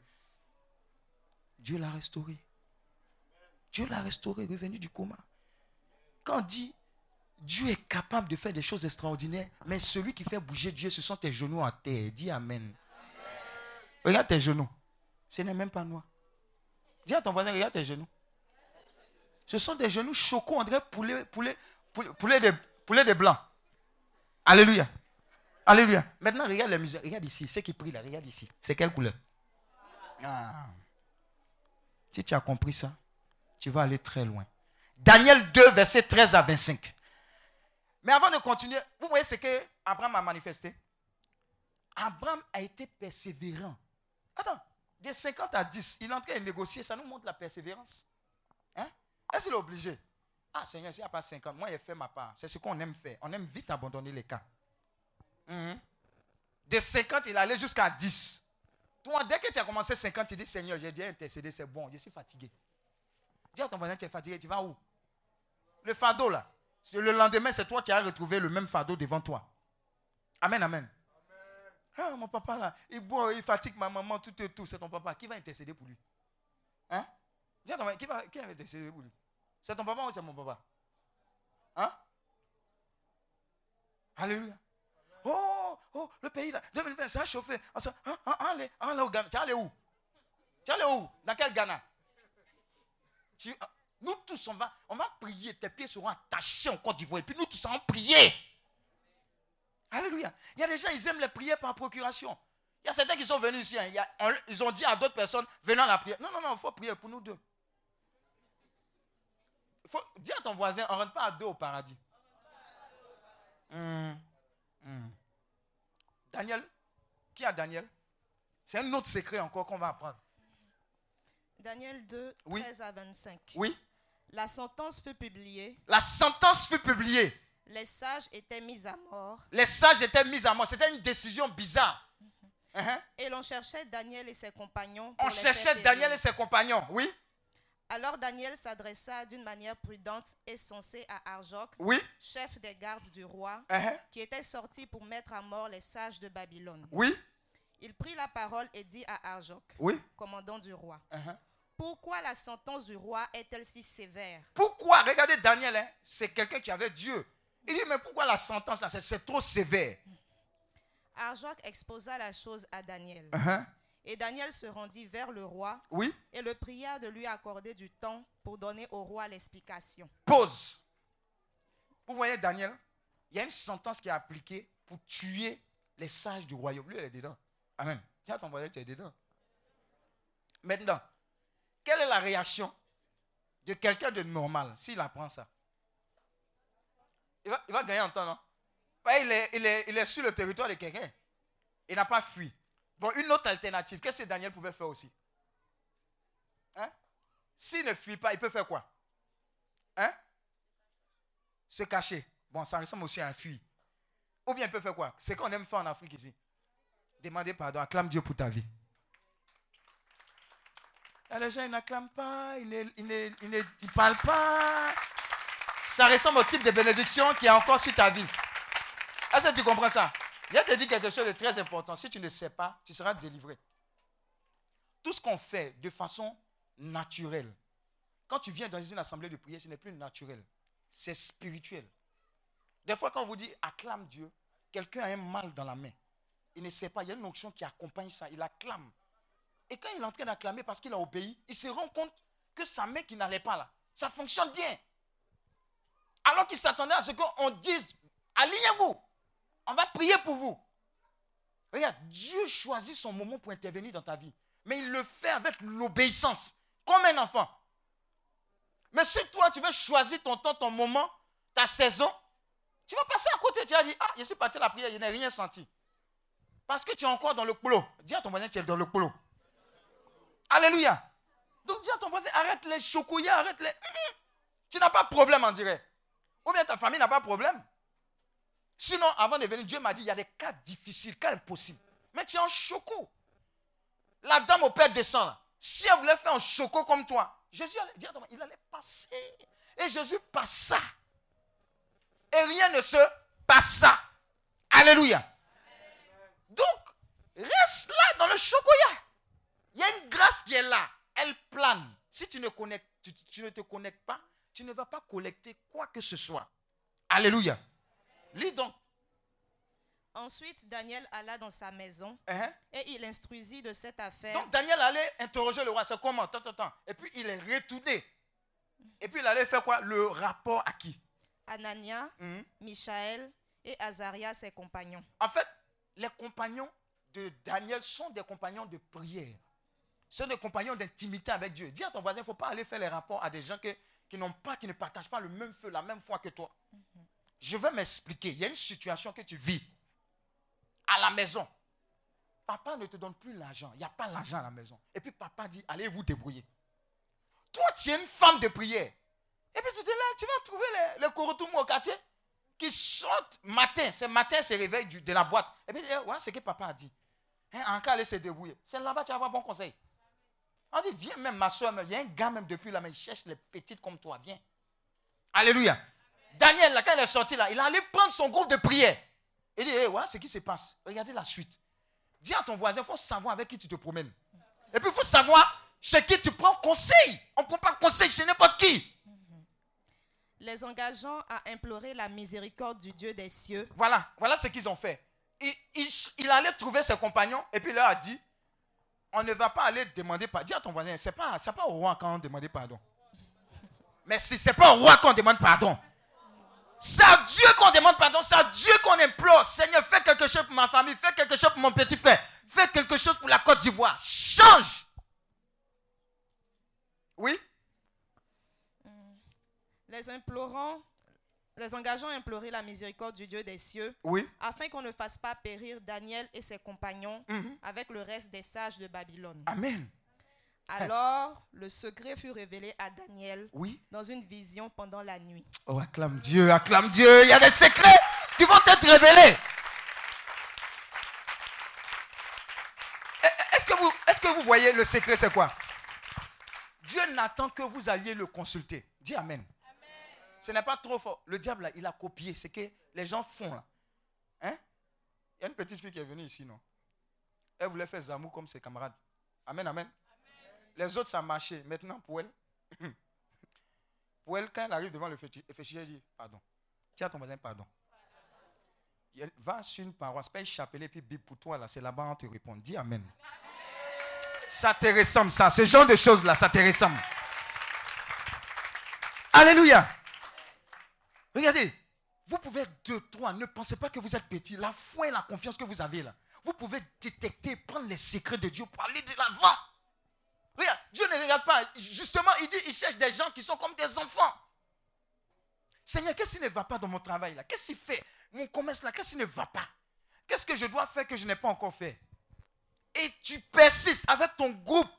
[1.58, 2.36] Dieu l'a restauré.
[3.72, 5.16] Dieu l'a restauré, revenu du coma.
[6.24, 6.74] Quand on dit
[7.40, 11.00] Dieu est capable de faire des choses extraordinaires, mais celui qui fait bouger Dieu, ce
[11.00, 12.10] sont tes genoux à terre.
[12.12, 12.72] Dis Amen.
[14.04, 14.68] Regarde tes genoux.
[15.28, 16.02] Ce n'est même pas noir.
[17.06, 18.06] Dis à ton voisin, regarde tes genoux.
[19.46, 21.56] Ce sont des genoux chocos, dirait poulet, poulet,
[21.92, 22.52] poulet,
[22.86, 23.36] poulet de blanc.
[24.50, 24.88] Alléluia.
[25.64, 26.04] Alléluia.
[26.18, 27.00] Maintenant, regarde les musique.
[27.04, 27.46] Regarde ici.
[27.46, 28.48] Ceux qui prient là, regarde ici.
[28.60, 29.12] C'est quelle couleur?
[30.24, 30.66] Ah.
[32.10, 32.92] Si tu as compris ça,
[33.60, 34.44] tu vas aller très loin.
[34.96, 36.96] Daniel 2, verset 13 à 25.
[38.02, 40.74] Mais avant de continuer, vous voyez ce que Abraham a manifesté?
[41.94, 43.76] Abraham a été persévérant.
[44.34, 44.58] Attends,
[44.98, 48.04] de 50 à 10, il est en train de négocier, ça nous montre la persévérance.
[48.74, 48.88] Hein?
[49.32, 49.96] Est-ce qu'il est obligé?
[50.52, 52.32] Ah Seigneur, s'il n'y a pas 50, moi j'ai fait ma part.
[52.36, 53.18] C'est ce qu'on aime faire.
[53.22, 54.42] On aime vite abandonner les cas.
[55.46, 55.78] Mhm.
[56.66, 58.42] De 50, il allait jusqu'à 10.
[59.02, 61.90] Toi, dès que tu as commencé 50, tu dis Seigneur, j'ai déjà intercédé, c'est bon,
[61.90, 62.50] je suis fatigué.
[63.54, 64.76] Dis à ton voisin, tu es fatigué, tu vas où?
[65.82, 66.50] Le fardeau là.
[66.92, 69.46] Le lendemain, c'est toi qui as retrouvé le même fardeau devant toi.
[70.40, 70.88] Amen, amen.
[71.96, 74.64] Ah, mon papa là, il boit, il fatigue ma maman, tout et tout.
[74.64, 75.14] C'est ton papa.
[75.14, 75.96] Qui va intercéder pour lui?
[76.88, 77.06] Hein?
[77.64, 79.10] Dis qui va, qui va intercéder pour lui?
[79.62, 80.58] C'est ton papa ou c'est mon papa?
[81.76, 81.92] Hein?
[84.16, 84.54] Alléluia.
[85.24, 87.60] Oh, oh, le pays là, 2020, ça a chauffé.
[87.74, 89.28] Hein, hein, allez, allez au Ghana.
[89.28, 89.70] Tu allé où?
[90.64, 91.08] Tu allé où?
[91.24, 91.80] Dans quel Ghana?
[94.02, 95.54] Nous tous, on va, on va prier.
[95.54, 97.20] Tes pieds seront attachés en Côte d'Ivoire.
[97.20, 98.32] Et puis nous tous allons prier.
[99.90, 100.32] Alléluia.
[100.56, 102.36] Il y a des gens, ils aiment les prières par procuration.
[102.82, 103.78] Il y a certains qui sont venus ici.
[103.78, 104.34] hein.
[104.48, 106.18] Ils ont dit à d'autres personnes, venons à la prière.
[106.20, 107.38] Non, non, non, il faut prier pour nous deux.
[109.90, 111.96] Faut dire à ton voisin, on ne rentre pas à deux au paradis.
[113.72, 114.18] Hum,
[114.84, 115.10] hum.
[116.32, 116.62] Daniel,
[117.34, 117.86] qui a Daniel?
[118.64, 120.16] C'est un autre secret encore qu'on va apprendre.
[121.58, 122.62] Daniel 2, Oui.
[122.62, 123.40] 13 à 25.
[123.56, 123.76] Oui.
[124.32, 127.36] La sentence fut publiée, La sentence fut publiée.
[127.66, 130.68] les sages étaient mis à mort, Les sages étaient mis à mort.
[130.68, 132.06] C'était une décision bizarre.
[132.72, 133.02] Hein?
[133.18, 135.12] et l'on cherchait Daniel et ses compagnons.
[135.14, 136.84] pour On les cherchait Daniel et ses compagnons.
[136.90, 137.12] Oui,
[137.92, 143.24] Alors Daniel s'adressa d'une manière prudente et sensée à Arjoc, oui, chef des gardes du
[143.24, 146.86] roi, hein, qui était sorti pour mettre à mort les sages de Babylone.
[146.92, 147.12] oui,
[147.80, 150.00] Il prit la parole et dit à Arjoc, oui.
[150.16, 151.36] commandant du roi, hein.
[151.76, 154.42] Pourquoi la sentence du roi est-elle si sévère?
[154.54, 155.02] Pourquoi?
[155.02, 157.26] Regardez Daniel, hein, c'est quelqu'un qui avait Dieu.
[157.66, 159.96] Il dit, mais pourquoi la sentence là, c'est- trop sévère
[161.16, 163.28] Arjoc exposa la chose à Daniel.
[163.32, 163.66] Hein?
[164.04, 167.90] Et Daniel se rendit vers le roi Oui, et le pria de lui accorder du
[167.90, 170.08] temps pour donner au roi l'explication.
[170.24, 170.80] pause.
[172.06, 172.76] Vous voyez Daniel,
[173.30, 175.62] il y a une sentence qui est appliquée pour tuer
[175.98, 176.88] les sages du royaume.
[176.88, 177.36] Lui, il est dedans.
[177.78, 178.00] Amen.
[178.24, 179.12] Tiens, ton voisin, tu es dedans.
[180.62, 181.00] Maintenant,
[181.84, 182.72] quelle est la réaction
[183.64, 185.46] de quelqu'un de normal s'il apprend ça?
[187.44, 188.38] Il va, il va gagner en temps, non?
[189.22, 191.08] Il, est, il, est, il est sur le territoire de quelqu'un.
[191.88, 192.52] Il n'a pas fui.
[193.00, 195.10] Bon, une autre alternative, qu'est-ce que Daniel pouvait faire aussi?
[196.76, 196.90] Hein?
[197.56, 198.86] S'il ne fuit pas, il peut faire quoi?
[199.96, 200.12] Hein?
[201.66, 202.24] Se cacher.
[202.50, 203.58] Bon, ça ressemble aussi à un fuir.
[204.46, 205.14] Ou bien il peut faire quoi?
[205.16, 206.34] C'est qu'on aime faire en Afrique ici.
[207.22, 208.64] Demander pardon, acclame Dieu pour ta vie.
[211.38, 213.62] Les gens, ils n'acclament pas, ils ne ils ne- ils ne-
[213.94, 214.92] parlent pas.
[215.84, 218.26] Ça ressemble au type de bénédiction qui est encore sur ta vie.
[219.32, 220.12] Est-ce que tu comprends ça?
[220.50, 221.94] Je te dis quelque chose de très important.
[221.94, 223.56] Si tu ne sais pas, tu seras délivré.
[225.02, 226.36] Tout ce qu'on fait de façon
[226.78, 227.52] naturelle,
[228.26, 230.42] quand tu viens dans une assemblée de prière, ce n'est plus naturel.
[230.90, 231.86] C'est spirituel.
[232.84, 234.30] Des fois, quand on vous dit acclame Dieu,
[234.72, 235.90] quelqu'un a un mal dans la main.
[236.56, 238.28] Il ne sait pas, il y a une onction qui accompagne ça.
[238.30, 238.90] Il acclame.
[239.68, 242.12] Et quand il est en train d'acclamer parce qu'il a obéi, il se rend compte
[242.54, 244.76] que sa main qui n'allait pas là, ça fonctionne bien.
[246.24, 247.96] Alors qu'il s'attendait à ce qu'on dise,
[248.34, 248.96] alignez-vous,
[249.70, 250.58] on va prier pour vous.
[251.72, 254.32] Regarde, Dieu choisit son moment pour intervenir dans ta vie.
[254.64, 257.48] Mais il le fait avec l'obéissance, comme un enfant.
[258.92, 261.08] Mais si toi, tu veux choisir ton temps, ton moment,
[261.54, 262.10] ta saison,
[262.86, 263.64] tu vas passer à côté.
[263.64, 265.66] Tu vas dire, ah, je suis parti à la prière, je n'ai rien senti.
[266.66, 267.84] Parce que tu es encore dans le clos.
[268.02, 269.12] Dis à ton voisin, tu es dans le clos.
[270.50, 271.00] Alléluia.
[271.64, 273.68] Donc dis à ton voisin, arrête les chocouillas, arrête les...
[273.68, 274.14] Hum, hum.
[274.70, 275.84] Tu n'as pas de problème, on dirait.
[276.44, 277.62] Ou bien ta famille n'a pas de problème.
[278.82, 281.78] Sinon, avant de venir, Dieu m'a dit, il y a des cas difficiles, cas impossibles.
[282.14, 283.10] Mais tu es en choco.
[284.22, 285.36] La dame au père descend.
[285.58, 287.92] Si elle voulait faire un choco comme toi, Jésus allait
[288.30, 289.10] il allait passer.
[289.76, 290.80] Et Jésus passa.
[292.32, 292.96] Et rien ne se
[293.46, 294.00] passa.
[294.70, 295.30] Alléluia.
[296.48, 296.94] Donc,
[297.36, 299.02] reste là dans le chocolat.
[299.74, 300.88] Il y a une grâce qui est là.
[301.16, 301.86] Elle plane.
[302.08, 302.88] Si tu ne, connectes,
[303.30, 304.18] tu ne te connectes pas,
[304.54, 306.48] tu ne vas pas collecter quoi que ce soit.
[307.10, 307.58] Alléluia.
[308.34, 308.72] Lis donc.
[310.12, 312.52] Ensuite, Daniel alla dans sa maison Hein?
[312.72, 314.34] et il instruisit de cette affaire.
[314.34, 316.26] Donc Daniel allait interroger le roi, c'est comment?
[316.26, 316.72] Tant, tant, tant.
[316.86, 318.04] Et puis il est retourné.
[319.00, 319.80] Et puis il allait faire quoi?
[319.82, 320.98] Le rapport à qui?
[321.46, 322.44] Anania, Mhm.
[322.60, 323.30] Michaël
[323.64, 325.04] et Azaria, ses compagnons.
[325.20, 325.46] En fait,
[325.96, 326.68] les compagnons
[327.12, 329.36] de Daniel sont des compagnons de prière.
[330.08, 331.70] Ce sont des compagnons d'intimité avec Dieu.
[331.70, 333.58] Dis à ton voisin, il ne faut pas aller faire les rapports à des gens
[333.58, 333.76] que-
[334.08, 336.50] qui n'ont pas, qui ne partagent pas le même feu, la même foi que toi.
[337.40, 338.30] Je vais m'expliquer.
[338.30, 339.62] Il y a une situation que tu vis
[340.86, 341.46] à la maison.
[342.46, 343.70] Papa ne te donne plus l'argent.
[343.74, 344.78] Il n'y a pas l'argent à la maison.
[344.94, 346.44] Et puis papa dit, allez vous débrouiller.
[347.52, 348.92] Toi, tu es une femme de prière.
[349.54, 351.94] Et puis tu dis là, tu vas trouver les, les au quartier
[352.58, 353.90] qui sortent matin.
[353.90, 355.46] C'est matin, se réveillent de la boîte.
[355.66, 356.90] Et puis, ouais, c'est ce que papa a dit.
[357.52, 358.56] Hein, en cas, allez se débrouiller.
[358.62, 359.74] C'est là-bas, tu vas avoir bon conseil.
[360.72, 362.90] On dit, viens même, ma soeur, il y a un gars même depuis là, mais
[362.90, 364.38] il cherche les petites comme toi, viens.
[365.32, 365.80] Alléluia.
[366.34, 368.96] Daniel, là, quand il est sorti là, il est allé prendre son groupe de prière.
[369.56, 370.76] Il dit, hé, ouais, ce qui se passe.
[370.86, 371.60] Regardez la suite.
[372.20, 374.10] Dis à ton voisin, il faut savoir avec qui tu te promènes.
[374.72, 377.20] Et puis, il faut savoir chez qui tu prends conseil.
[377.36, 378.96] On ne prend pas conseil chez n'importe qui.
[380.38, 384.76] Les engageant à implorer la miséricorde du Dieu des cieux, Voilà, voilà ce qu'ils ont
[384.76, 385.04] fait.
[385.40, 388.18] Il, il- il allait trouver ses compagnons et puis il leur a dit,
[389.12, 390.46] on ne va pas aller demander pardon.
[390.46, 392.78] Dis à ton voisin, c'est pas, c'est pas au roi quand on demande pardon.
[394.06, 395.78] Mais si c'est pas au roi qu'on demande pardon.
[396.82, 399.44] C'est à Dieu qu'on demande pardon, c'est à Dieu qu'on implore.
[399.44, 402.66] Seigneur, fais quelque chose pour ma famille, fais quelque chose pour mon petit frère, fais
[402.68, 403.98] quelque chose pour la Côte d'Ivoire.
[404.02, 404.86] Change.
[407.18, 407.38] Oui?
[409.88, 410.78] Les implorants,
[411.56, 414.26] les engageants à implorer la miséricorde du Dieu des cieux, Oui.
[414.38, 417.58] afin qu'on ne fasse pas périr Daniel et ses compagnons Mhm.
[417.62, 419.42] avec le reste des sages de Babylone.
[419.46, 419.86] Amen.
[420.78, 423.82] Alors, le secret fut révélé à Daniel Oui.
[423.90, 425.44] dans une vision pendant la nuit.
[425.66, 427.24] Oh, acclame Dieu, acclame Dieu.
[427.24, 427.98] Il y a des secrets
[428.36, 429.36] qui vont être révélés.
[433.22, 435.52] Eh, Est-ce que vous, est-ce que vous voyez le secret, c'est quoi?
[436.84, 438.86] Dieu n'attend que vous alliez le consulter.
[439.00, 439.44] Dis Amen.
[440.40, 441.22] Ce n'est pas trop fort.
[441.26, 442.62] Le diable, là, il a copié ce que
[442.94, 443.50] les gens font.
[443.52, 443.62] Là.
[444.40, 444.56] Hein?
[445.38, 446.58] Il y a une petite fille qui est venue ici, non?
[447.58, 448.94] Elle voulait faire Zamou comme ses camarades.
[449.46, 449.86] Amen, amen.
[450.80, 451.62] Les autres, ça marchait.
[451.64, 452.30] Maintenant, pour elle,
[454.24, 455.44] pour elle, quand elle arrive devant le fétiche,
[455.76, 456.40] elle dit Pardon.
[456.96, 457.66] Tiens ton voisin, pardon.
[459.14, 462.14] Elle va sur une paroisse, paye chapelet, puis bip pour toi, là, c'est là-bas, on
[462.14, 462.56] te répond.
[462.56, 463.04] Dis Amen.
[464.46, 465.50] Ça te ressemble, ça.
[465.50, 466.98] Ce genre de choses-là, ça te ressemble.
[469.34, 469.86] Alléluia.
[471.34, 471.74] Regardez,
[472.24, 473.34] vous pouvez être deux, trois.
[473.34, 474.56] Ne pensez pas que vous êtes petit.
[474.56, 478.38] La foi et la confiance que vous avez là, vous pouvez détecter, prendre les secrets
[478.38, 479.56] de Dieu pour aller de l'avant.
[480.92, 481.70] Dieu ne regarde pas.
[481.76, 484.34] Justement, il dit, il cherche des gens qui sont comme des enfants.
[485.84, 487.44] Seigneur, qu'est-ce qui ne va pas dans mon travail là?
[487.44, 489.68] Qu'est-ce qu'il fait Mon commerce là, qu'est-ce qui ne va pas?
[490.26, 492.00] Qu'est-ce que je dois faire que je n'ai pas encore fait?
[492.94, 494.90] Et tu persistes avec ton groupe.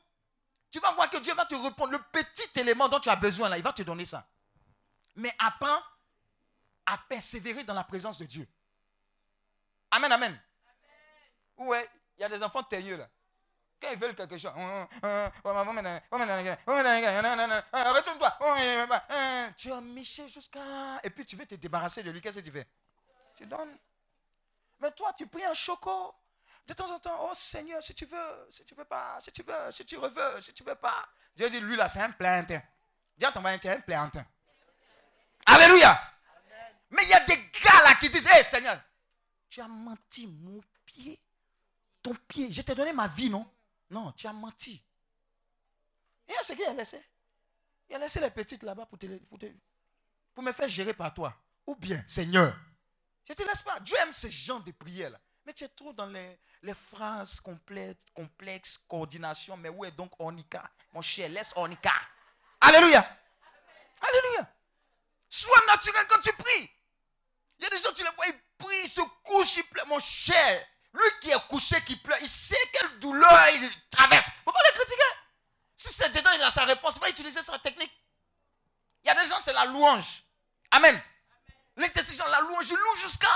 [0.70, 1.92] Tu vas voir que Dieu va te répondre.
[1.92, 4.26] Le petit élément dont tu as besoin là, il va te donner ça.
[5.16, 5.82] Mais apprends
[6.86, 8.48] à persévérer dans la présence de Dieu.
[9.90, 10.40] Amen, amen.
[11.58, 13.08] Ouais, il y a des enfants teigneux là.
[13.82, 14.52] Quand ils veulent quelque chose,
[17.72, 18.38] retourne-toi.
[19.56, 21.00] Tu as miché jusqu'à.
[21.02, 22.20] Et puis tu veux te débarrasser de lui.
[22.20, 22.64] Qu'est-ce que tu fais
[23.34, 23.76] Tu donnes.
[24.78, 26.14] Mais toi, tu pries un choco.
[26.64, 29.42] De temps en temps, oh Seigneur, si tu veux, si tu veux pas, si tu
[29.42, 31.04] veux, si tu veux, si tu veux pas.
[31.34, 32.62] Dieu dit, lui là, c'est un plantain.
[33.18, 34.24] Dis à ton mari, tu es un plantain.
[35.44, 36.00] Alléluia.
[36.90, 38.80] Mais il y a des gars là qui disent, hé Seigneur,
[39.50, 41.18] tu as menti mon pied.
[42.00, 43.44] Ton pied, je t'ai donné ma vie, non
[43.92, 44.82] Non, tu as menti.
[46.26, 47.00] Et c'est qu'il a laissé?
[47.90, 49.06] Il a laissé les petites là-bas pour, te,
[50.34, 51.36] pour, me faire gérer par toi.
[51.66, 52.56] Ou bien, Seigneur,
[53.26, 53.78] je ne te laisse pas.
[53.80, 55.20] Dieu aime ce genre de prières là.
[55.44, 59.58] Mais tu es trop dans les, les phrases complètes, complexes, coordination.
[59.58, 60.62] Mais où est donc Ornica?
[60.92, 61.92] Mon cher, laisse Ornica.
[62.62, 63.06] Alléluia.
[64.00, 64.50] Alléluia.
[65.28, 66.70] Sois naturel quand tu pries.
[67.58, 69.86] Il y a des gens, tu les vois, ils prient, ils se couchent, ils pleurent.
[69.86, 74.26] Mon cher, lui qui est couché, qui pleure, il sait quelle douleur il traverse.
[74.26, 75.02] Il ne faut pas le critiquer.
[75.76, 76.96] Si c'est dedans, il a sa réponse.
[76.96, 77.92] Il va utiliser sa technique.
[79.02, 80.22] Il y a des gens, c'est la louange.
[80.70, 81.00] Amen.
[81.76, 83.28] Décisions, la louange, il loue jusqu'à.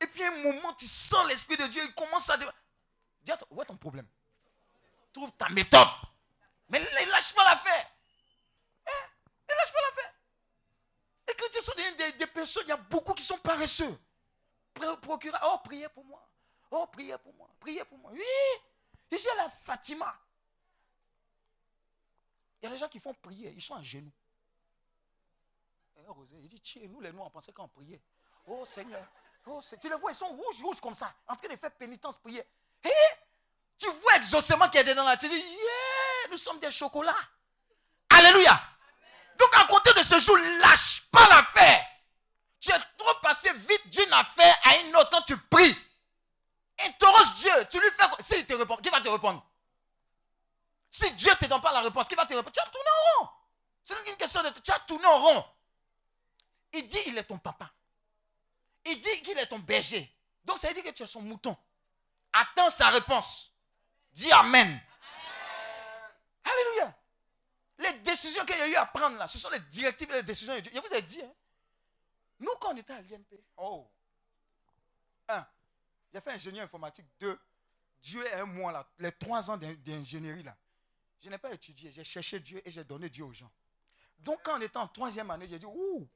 [0.00, 2.36] Et puis, un moment, tu sens l'Esprit de Dieu, il commence à.
[2.36, 2.44] Dis,
[3.50, 4.06] où est ton problème?
[5.12, 5.88] Trouve ta méthode.
[6.68, 7.90] Mais ne lâche pas l'affaire.
[8.86, 9.06] Hein?
[9.48, 10.12] Ne lâche pas l'affaire.
[11.28, 13.98] Les chrétiens sont des, des, des, personnes, il y a beaucoup qui sont paresseux.
[15.02, 16.29] Procureur, oh, priez pour moi.
[16.70, 17.48] Oh, priez pour moi.
[17.60, 18.10] Priez pour moi.
[18.12, 18.22] Oui.
[19.10, 20.16] Ici, à la Fatima.
[22.60, 24.12] Il y a des gens qui font prier, ils sont à genoux.
[25.96, 28.00] Et Rosé, il dit, tiens, nous les noirs, on pensait qu'on priait.
[28.46, 29.06] Oh Seigneur,
[29.46, 29.60] oh.
[29.80, 32.44] Tu les vois, ils sont rouges, rouges comme ça, en train de faire pénitence, prier.
[32.84, 32.90] Et
[33.78, 35.16] tu vois exaucement qu'il y a dedans là.
[35.16, 37.16] Tu dis, yeah, nous sommes des chocolats.
[38.10, 38.60] Alléluia.
[39.38, 41.86] Donc à côté de ce jour, lâche pas l'affaire.
[42.60, 45.74] Tu es trop passé vite d'une affaire à une autre tu pries.
[46.86, 47.52] Interroge Dieu.
[47.70, 48.06] Tu lui fais.
[48.22, 49.46] S'il te répond, qui va te répondre?
[50.90, 52.52] Si Dieu ne te donne pas la réponse, qui va te répondre?
[52.52, 53.30] Tu as tourné en rond.
[53.82, 54.50] C'est une question de.
[54.60, 55.44] Tu as tourné en rond.
[56.72, 57.70] Il dit il est ton papa.
[58.84, 60.12] Il dit qu'il est ton berger.
[60.44, 61.56] Donc ça veut dire que tu es son mouton.
[62.32, 63.52] Attends sa réponse.
[64.12, 64.80] Dis Amen.
[66.44, 66.94] Alléluia.
[67.78, 70.22] Les décisions qu'il y a eu à prendre là, ce sont les directives et les
[70.22, 70.72] décisions de Dieu.
[70.74, 71.32] Je vous ai dit, hein,
[72.38, 73.90] nous quand on était à l'INP, oh,
[76.12, 77.38] j'ai fait ingénieur informatique, deux,
[78.02, 80.56] Dieu et moi là, les trois ans d'ingénierie là,
[81.20, 83.50] je n'ai pas étudié, j'ai cherché Dieu et j'ai donné Dieu aux gens.
[84.18, 86.08] Donc quand on était en troisième année, j'ai dit, ouh,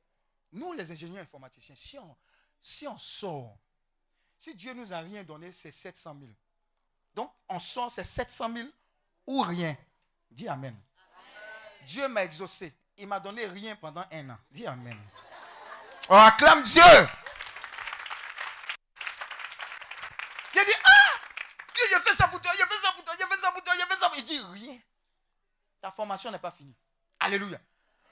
[0.53, 2.16] nous les ingénieurs informaticiens, si on,
[2.61, 3.59] si on sort,
[4.39, 6.33] si Dieu nous a rien donné, c'est 700 000.
[7.15, 8.69] Donc on sort, c'est 700 000
[9.27, 9.77] ou rien.
[10.31, 10.77] Dis Amen.
[11.87, 12.75] Dieu m'a exaucé.
[12.97, 14.39] Il m'a donné rien pendant un an.
[14.51, 14.99] Dis Amen.
[16.09, 16.83] On acclame Dieu.
[20.57, 21.19] Il dit, ah,
[21.75, 23.63] Dieu, je fais ça pour toi, je fais ça pour toi, je fais ça pour
[23.63, 24.19] toi, je fais ça pour toi.
[24.19, 24.79] Il dit rien.
[25.81, 26.75] Ta formation n'est pas finie.
[27.21, 27.59] Alléluia.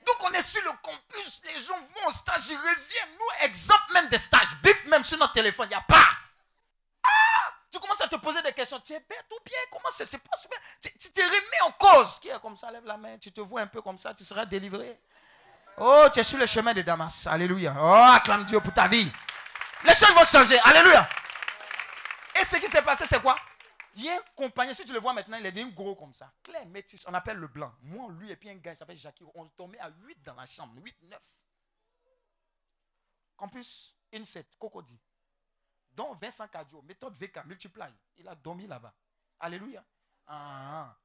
[0.04, 3.14] Donc on est sur le campus, les gens vont au stage, ils reviennent.
[3.18, 6.08] Nous, exemple même des stages, bip, même sur notre téléphone, il n'y a pas.
[7.04, 8.80] Ah Tu commences à te poser des questions.
[8.80, 9.58] Tu es bête ou bien?
[9.70, 10.58] Comment ça se passe bien?
[10.82, 12.18] Tu tu te remets en cause.
[12.18, 12.70] Qui est comme ça?
[12.70, 13.16] Lève la main.
[13.18, 15.00] Tu te vois un peu comme ça, tu seras délivré.
[15.78, 17.26] Oh, tu es sur le chemin de Damas.
[17.26, 17.74] Alléluia.
[17.78, 19.10] Oh, acclame Dieu pour ta vie.
[19.84, 20.58] Les choses vont changer.
[20.64, 21.08] Alléluia.
[22.42, 23.36] Et ce qui s'est passé, c'est quoi?
[23.94, 26.12] Il y a un compagnon, si tu le vois maintenant, il est devenu gros comme
[26.12, 26.34] ça.
[26.42, 27.72] Clair, métis, on appelle le blanc.
[27.82, 29.22] Moi, lui, et puis un gars, il s'appelle Jackie.
[29.34, 30.74] On dormait à 8 dans la chambre.
[30.82, 31.20] 8, 9.
[33.36, 34.98] Campus, Inset, Cocody.
[35.92, 37.92] Donc Vincent Cadio, méthode VK, multiply.
[38.16, 38.92] Il a dormi là-bas.
[39.38, 39.84] Alléluia.
[40.26, 40.98] Ah, ah.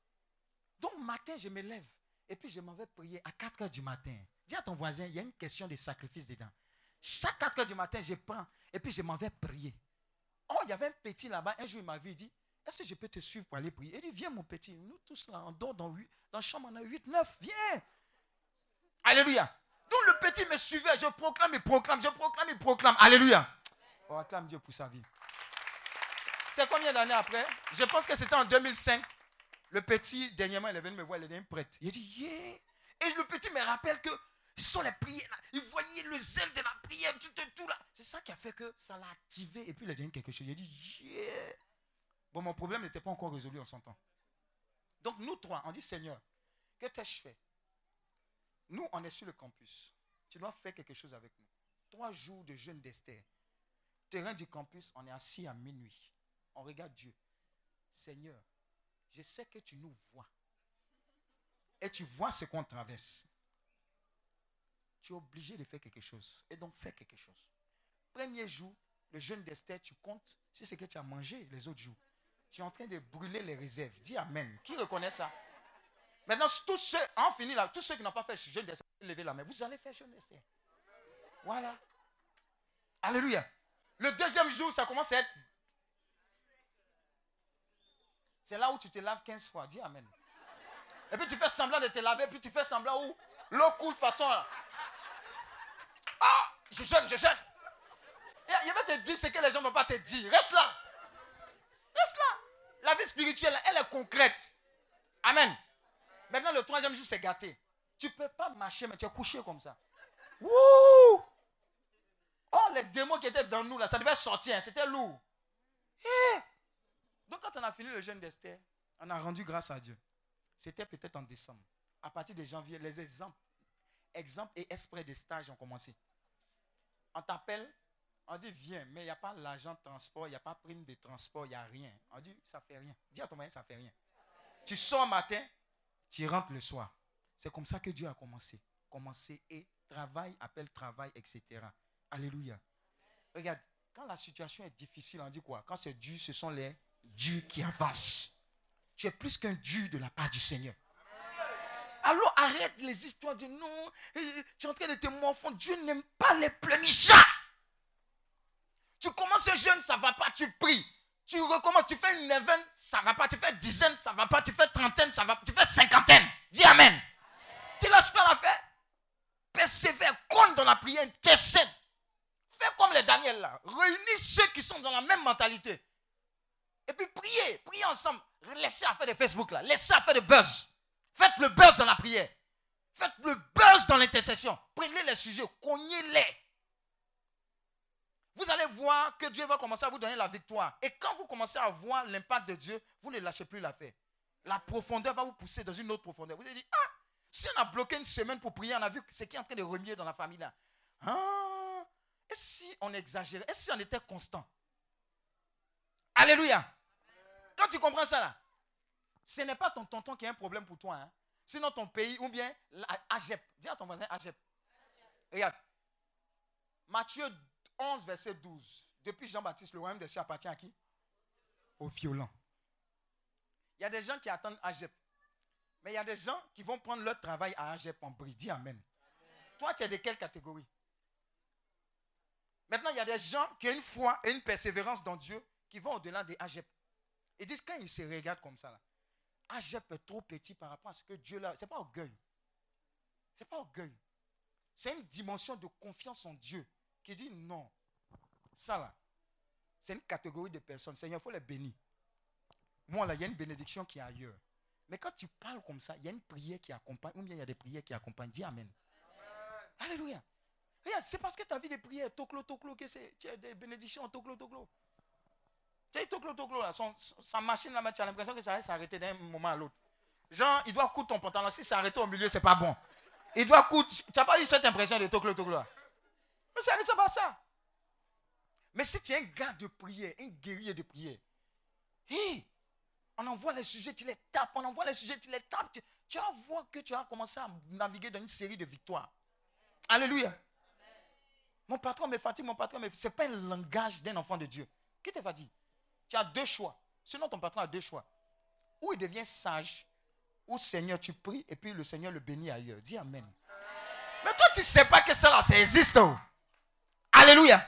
[0.80, 1.86] Donc matin, je me lève.
[2.28, 4.18] Et puis je m'en vais prier à 4 heures du matin.
[4.46, 6.50] Dis à ton voisin, il y a une question de sacrifice dedans.
[7.00, 8.46] Chaque 4 heures du matin, je prends.
[8.74, 9.76] Et puis je m'en vais prier.
[10.50, 11.56] Oh, il y avait un petit là-bas.
[11.60, 12.32] Un jour, il m'a vu, il dit,
[12.66, 13.96] est-ce que je peux te suivre pour aller prier?
[13.96, 14.74] Il dit, viens mon petit.
[14.76, 17.38] Nous tous là, on dort dans, huit- dans la chambre, on a 8, 9.
[17.42, 17.82] Viens.
[19.04, 19.54] Alléluia.
[19.90, 20.98] Donc le petit me suivait.
[20.98, 22.02] Je proclame, il proclame.
[22.02, 22.96] Je proclame, il proclame.
[23.00, 23.48] Alléluia.
[24.10, 25.02] On acclame Dieu pour sa vie.
[26.54, 27.46] C'est combien d'années après?
[27.74, 29.02] Je pense que c'était en 2005.
[29.70, 31.78] Le petit, dernièrement, il est venu me voir, il est devenu prêtre.
[31.82, 32.56] Il dit, yeah.
[33.06, 34.10] Et le petit me rappelle que
[34.58, 35.30] ce sont les prières.
[35.30, 35.38] là.
[35.54, 37.80] Il voyait le zèle de la prière, tout, tout, tout là.
[37.94, 39.70] C'est ça qui a fait que ça l'a activé.
[39.70, 40.48] Et puis il a dit quelque chose.
[40.48, 41.54] Il a dit, yeah.
[42.34, 43.98] Bon, mon problème n'était pas encore résolu en son temps.
[45.02, 46.20] Donc nous trois, on dit, Seigneur,
[46.80, 47.38] que t'ai-je fait?
[48.70, 49.94] Nous, on est sur le campus.
[50.30, 51.48] Tu dois faire quelque chose avec nous.
[51.90, 53.24] Trois jours de jeûne d'Esther.
[54.10, 56.12] Terrain du campus, on est assis à minuit.
[56.56, 57.14] On regarde Dieu.
[57.92, 58.42] Seigneur,
[59.10, 60.30] je sais que tu nous vois.
[61.80, 63.26] Et tu vois ce qu'on traverse.
[65.02, 66.44] Tu es obligé de faire quelque chose.
[66.50, 67.46] Et donc, fais quelque chose.
[68.14, 68.74] Premier jour,
[69.12, 71.96] le jeûne d'Esther, tu comptes sur ce que tu as mangé les autres jours.
[72.52, 74.00] Tu es en train de brûler les réserves.
[74.02, 74.60] Dis Amen.
[74.64, 75.32] Qui reconnaît ça?
[76.26, 79.24] Maintenant, tous ceux, en fini là, tous ceux qui n'ont pas fait jeûne d'Esther, levez
[79.24, 79.44] la main.
[79.44, 80.42] Vous allez faire jeûne d'Esther.
[81.46, 81.78] Voilà.
[83.02, 83.48] Alléluia.
[84.00, 85.30] Le deuxième jour, ça commence à être.
[88.46, 89.68] C'est là où tu te laves 15 fois.
[89.68, 90.06] Dis Amen.
[91.12, 93.18] Et puis tu fais semblant de te laver, puis tu fais semblant où
[93.52, 94.28] l'eau coule façon.
[94.28, 94.46] là.
[96.72, 97.38] Je jeûne, je jeûne.
[98.66, 100.32] Il va te dire ce que les gens ne vont pas te dire.
[100.32, 100.74] Reste là.
[101.96, 102.38] Reste là.
[102.84, 104.54] La vie spirituelle, elle est concrète.
[105.24, 105.56] Amen.
[106.30, 107.60] Maintenant, le troisième jour, c'est gâté.
[107.98, 109.78] Tu ne peux pas marcher, mais tu es couché comme ça.
[110.40, 111.24] Wouh!
[112.52, 114.56] Oh, les démons qui étaient dans nous, là, ça devait sortir.
[114.56, 115.20] hein, C'était lourd.
[116.04, 116.38] Eh!
[117.28, 118.60] Donc, quand on a fini le jeûne d'Esther,
[119.00, 119.98] on a rendu grâce à Dieu.
[120.58, 121.64] C'était peut-être en décembre.
[122.02, 123.38] À partir de janvier, les exemples,
[124.14, 125.96] exemples et esprits de stage ont commencé.
[127.18, 127.68] On t'appelle,
[128.28, 130.54] on dit viens, mais il n'y a pas l'argent de transport, il n'y a pas
[130.54, 131.92] prime de transport, il n'y a rien.
[132.12, 132.96] On dit ça fait rien.
[133.12, 133.92] Dis à ton mari, ça fait rien.
[134.68, 135.44] Tu sors matin,
[136.12, 136.96] tu rentres le soir.
[137.36, 138.62] C'est comme ça que Dieu a commencé.
[138.88, 141.42] Commencé et travail appelle travail, etc.
[142.12, 142.60] Alléluia.
[143.34, 143.60] Regarde,
[143.96, 145.64] quand la situation est difficile, on dit quoi?
[145.66, 148.32] Quand c'est dur, ce sont les durs qui avancent.
[148.96, 150.76] Tu es plus qu'un dur de la part du Seigneur.
[152.08, 155.58] Alors arrête les histoires de non, euh, tu es en train de te morfondre.
[155.58, 157.42] Dieu n'aime pas les pleurnichards.
[158.98, 160.86] Tu commences jeune, ça ne va pas, tu pries.
[161.26, 163.28] Tu recommences, tu fais une neuvaine, ça ne va pas.
[163.28, 164.42] Tu fais dizaine, ça ne va pas.
[164.42, 166.26] Tu fais trentaine, ça va Tu fais cinquantaine.
[166.50, 166.98] Dis Amen.
[167.82, 168.64] Tu lâches pas l'affaire.
[169.52, 171.68] Persévère, compte dans la prière, intercède.
[172.58, 173.60] Fais comme les Daniel là.
[173.66, 175.84] Réunis ceux qui sont dans la même mentalité.
[176.88, 178.22] Et puis priez, priez ensemble.
[178.56, 179.62] Laissez à faire de Facebook là.
[179.64, 180.67] Laissez à faire de buzz.
[181.18, 182.30] Faites le buzz dans la prière.
[182.92, 184.58] Faites le buzz dans l'intercession.
[184.76, 186.46] Prenez les sujets, cognez-les.
[188.36, 190.78] Vous allez voir que Dieu va commencer à vous donner la victoire.
[190.80, 193.94] Et quand vous commencez à voir l'impact de Dieu, vous ne lâchez plus l'affaire.
[194.46, 196.38] La profondeur va vous pousser dans une autre profondeur.
[196.38, 196.90] Vous allez dire, ah,
[197.32, 199.44] si on a bloqué une semaine pour prier, on a vu ce qui est en
[199.44, 200.54] train de remuer dans la famille là.
[201.02, 201.84] Ah,
[202.30, 203.46] et si on exagérait?
[203.50, 204.48] Et si on était constant?
[206.14, 206.64] Alléluia.
[207.58, 208.40] Quand tu comprends ça là,
[209.28, 210.96] ce n'est pas ton tonton qui a un problème pour toi.
[210.96, 211.12] hein.
[211.46, 212.50] Sinon ton pays ou bien
[213.10, 213.42] Agep.
[213.60, 214.36] Dis à ton voisin Agep.
[215.30, 215.54] Regarde.
[216.88, 217.26] Matthieu
[217.78, 218.88] 11, verset 12.
[219.04, 220.74] Depuis Jean-Baptiste, le royaume des cieux appartient à qui?
[221.80, 222.30] Aux violents.
[223.78, 224.92] Il y a des gens qui attendent Agep.
[225.84, 228.34] Mais il y a des gens qui vont prendre leur travail à Agep en bris.
[228.34, 228.82] Dis Amen.
[229.60, 230.66] Toi, tu es de quelle catégorie?
[232.70, 235.46] Maintenant, il y a des gens qui ont une foi et une persévérance dans Dieu
[235.70, 236.66] qui vont au-delà des Agep.
[237.40, 238.80] Ils disent quand ils se regardent comme ça, là,
[239.50, 241.56] Agep est trop petit par rapport à ce que Dieu là.
[241.56, 242.12] Ce n'est pas orgueil.
[243.34, 243.94] Ce n'est pas orgueil.
[244.76, 246.66] C'est une dimension de confiance en Dieu
[247.04, 247.70] qui dit non.
[248.54, 248.96] Ça là,
[249.80, 250.96] c'est une catégorie de personnes.
[250.96, 251.74] Seigneur, il faut les bénir.
[252.88, 254.38] Moi là, il y a une bénédiction qui est ailleurs.
[254.90, 257.36] Mais quand tu parles comme ça, il y a une prière qui accompagne, ou bien
[257.36, 258.32] il y a des prières qui accompagnent.
[258.32, 258.70] Dis Amen.
[259.80, 260.22] Alléluia.
[261.02, 264.08] C'est parce que ta vie de prière, toclo, toclo, que c'est, tu as des bénédictions,
[264.08, 264.68] toclo, toclo.
[265.92, 268.62] Tu sais, toclo, toclo, là, son, sa machine, là, tu as l'impression que ça va
[268.62, 269.76] s'arrêter d'un moment à l'autre.
[270.30, 271.50] Genre, il doit coudre ton pantalon.
[271.50, 272.76] Si ça arrête au milieu, c'est pas bon.
[273.36, 273.90] Il doit coudre.
[273.90, 275.66] Tu n'as pas eu cette impression de toclo, toclo, là?
[276.56, 277.38] Mais ça c'est pas ça.
[278.74, 281.18] Mais si tu es un gars de prière, un guerrier de prière,
[283.18, 285.78] on envoie les sujets, tu les tapes, on envoie les sujets, tu les tapes.
[286.10, 289.12] Tu, vas voir que tu vas commencer à naviguer dans une série de victoires.
[289.90, 290.34] Alléluia.
[291.68, 294.46] Mon patron me fatigue, mon patron me Ce n'est pas un langage d'un enfant de
[294.46, 294.68] Dieu.
[295.04, 295.50] Qui te fatigue?
[296.10, 296.78] Tu as deux choix.
[297.04, 298.06] Sinon, ton patron a deux choix.
[298.82, 299.86] Ou il devient sage,
[300.46, 302.82] ou Seigneur, tu pries, et puis le Seigneur le bénit ailleurs.
[302.82, 303.26] Dis Amen.
[304.24, 305.98] Mais toi, tu ne sais pas que ça là, ça existe.
[305.98, 306.16] oh.
[307.12, 307.66] Alléluia.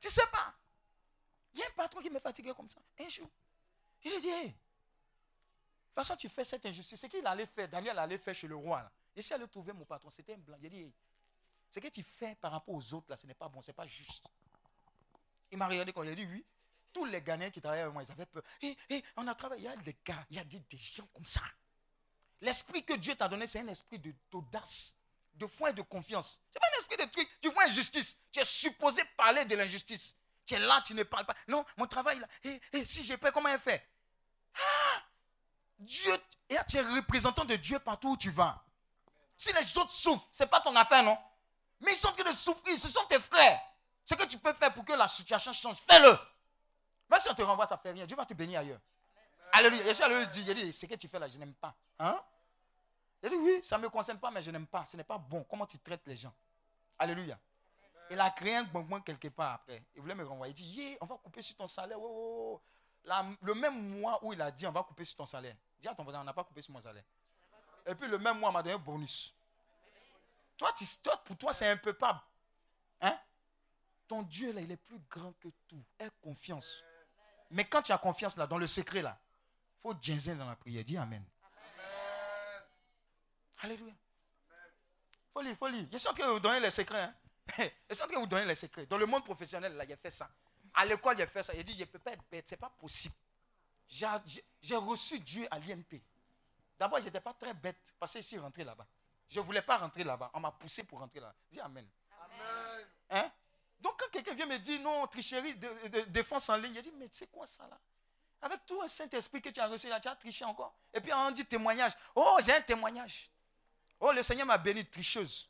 [0.00, 0.52] Tu ne sais pas.
[1.54, 2.80] Il y a un patron qui me fatiguait comme ça.
[2.98, 3.28] Un jour.
[4.04, 7.00] Il a dit, hey, de toute façon, tu fais cette injustice.
[7.00, 8.82] Ce qu'il allait faire, Daniel allait faire chez le roi.
[8.82, 8.90] Là.
[9.14, 10.56] Et si allait trouver mon patron, c'était un blanc.
[10.60, 10.92] Il a dit, hey,
[11.70, 13.74] ce que tu fais par rapport aux autres, là, ce n'est pas bon, ce n'est
[13.74, 14.24] pas juste.
[15.50, 16.44] Il m'a regardé quand il a dit, oui.
[16.92, 18.42] Tous les Ghanéens qui travaillaient avec moi, ils avaient peur.
[18.60, 19.62] Hé, hé, on a travaillé.
[19.62, 21.42] Il y a des gars, il y a des, gens comme ça.
[22.40, 24.00] L'esprit que Dieu t'a donné, c'est un esprit
[24.30, 24.94] d'audace,
[25.34, 26.40] de foi et de confiance.
[26.50, 27.28] Ce n'est pas un esprit de truc.
[27.40, 28.16] Tu vois injustice.
[28.30, 30.16] Tu es supposé parler de l'injustice.
[30.44, 31.36] Tu es là, tu ne parles pas.
[31.48, 32.28] Non, mon travail, là.
[32.44, 33.88] Hé, hé, si j'ai peur, comment il fait?
[34.54, 35.02] Ah
[35.78, 36.16] Dieu,
[36.68, 38.64] tu es représentant de Dieu partout où tu vas.
[39.36, 41.18] Si les autres souffrent, ce n'est pas ton affaire, non?
[41.80, 43.60] Mais ils sont en train de souffrir, ce sont tes frères.
[44.04, 46.16] Ce que tu peux faire pour que la situation change, fais-le.
[47.12, 48.06] Même si on te renvoie, ça ne fait rien.
[48.06, 48.80] Dieu va te bénir ailleurs.
[49.52, 49.84] Alléluia.
[49.84, 51.74] Yeshua lui dit, il dit, ce que tu fais là, je n'aime pas.
[51.98, 52.18] Hein?
[53.22, 54.86] Il dit, oui, ça ne me concerne pas, mais je n'aime pas.
[54.86, 55.44] Ce n'est pas bon.
[55.44, 56.32] Comment tu traites les gens?
[56.98, 57.38] Alléluia.
[58.08, 59.82] Il a créé un bonbon quelque part après.
[59.94, 60.52] Il voulait me renvoyer.
[60.52, 62.00] Il dit, yeah, on va couper sur ton salaire.
[62.00, 62.62] Oh, oh, oh.
[63.04, 65.54] La- le même mois où il a dit, on va couper sur ton salaire.
[65.78, 67.04] Dis à ton voisin, on n'a pas coupé sur mon salaire.
[67.84, 69.34] Et puis le même mois, il m'a donné un bonus.
[70.56, 72.24] Toi, tu- toi, pour toi, c'est un peu pas.
[73.02, 73.18] Hein?
[74.08, 75.82] Ton Dieu, là, il est plus grand que tout.
[75.98, 76.82] Aie confiance.
[77.52, 79.18] Mais quand tu as confiance, là, dans le secret, là,
[79.78, 80.82] il faut ginzer dans la prière.
[80.84, 81.24] Dis Amen.
[83.60, 83.92] Alléluia.
[85.32, 85.86] Faut lire, faut lire.
[85.92, 87.02] Je suis en train de vous donner les secrets.
[87.02, 87.14] Hein?
[87.88, 88.86] Je suis en train de vous donner les secrets.
[88.86, 90.28] Dans le monde professionnel, là, il a fait ça.
[90.74, 91.54] À l'école, il a fait ça.
[91.54, 92.48] Il a dit, je ne peux pas être bête.
[92.48, 93.14] Ce n'est pas possible.
[93.86, 96.02] J'ai- J'ai j'ai reçu Dieu à l'INP.
[96.78, 98.86] D'abord, je n'étais pas très bête parce que je suis rentré là-bas.
[99.28, 100.30] Je ne voulais pas rentrer là-bas.
[100.34, 101.34] On m'a poussé pour rentrer là.
[101.50, 101.86] Dis Amen.
[103.10, 103.30] Hein?
[103.82, 106.92] Donc, quand quelqu'un vient me dire non, tricherie, de, de- défense en ligne, je dis
[106.96, 107.78] mais c'est quoi ça là?
[108.40, 110.74] Avec tout un Saint-Esprit que tu as reçu là, tu as triché encore.
[110.94, 111.92] Et puis on dit témoignage.
[112.14, 113.30] Oh, j'ai un témoignage.
[114.00, 115.48] Oh, le Seigneur m'a béni, tricheuse.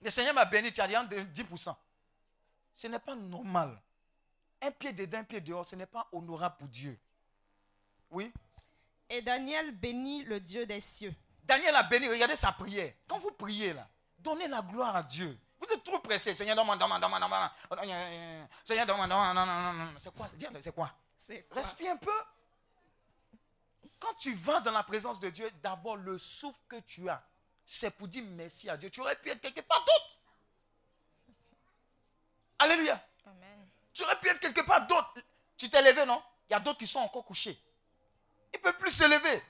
[0.00, 1.74] Le Seigneur m'a béni, tu as rien de 10%.
[2.74, 3.80] Ce n'est pas normal.
[4.60, 6.98] Un pied dedans, un pied dehors, ce n'est pas honorable pour Dieu.
[8.10, 8.32] Oui?
[9.08, 11.14] Et Daniel bénit le Dieu des cieux.
[11.44, 12.92] Daniel a béni, regardez sa prière.
[13.08, 13.88] Quand vous priez là,
[14.18, 15.38] donnez la gloire à Dieu.
[15.60, 16.34] Vous êtes trop pressé.
[16.34, 17.50] Seigneur, demande, demande, demande, demande.
[18.64, 19.92] Seigneur, demande, demande, non, non, non, non.
[19.98, 20.28] C'est quoi?
[20.60, 20.92] C'est quoi?
[21.50, 22.12] Respire un peu.
[23.98, 27.22] Quand tu vas dans la présence de Dieu, d'abord le souffle que tu as,
[27.64, 28.90] c'est pour dire merci à Dieu.
[28.90, 30.20] Tu aurais pu être quelque part d'autre.
[32.58, 33.02] Alléluia.
[33.26, 33.68] Amen.
[33.92, 35.14] Tu aurais pu être quelque part d'autre.
[35.56, 36.22] Tu t'es levé, non?
[36.48, 37.58] Il y a d'autres qui sont encore couchés.
[38.52, 39.42] Ils ne peuvent plus se lever.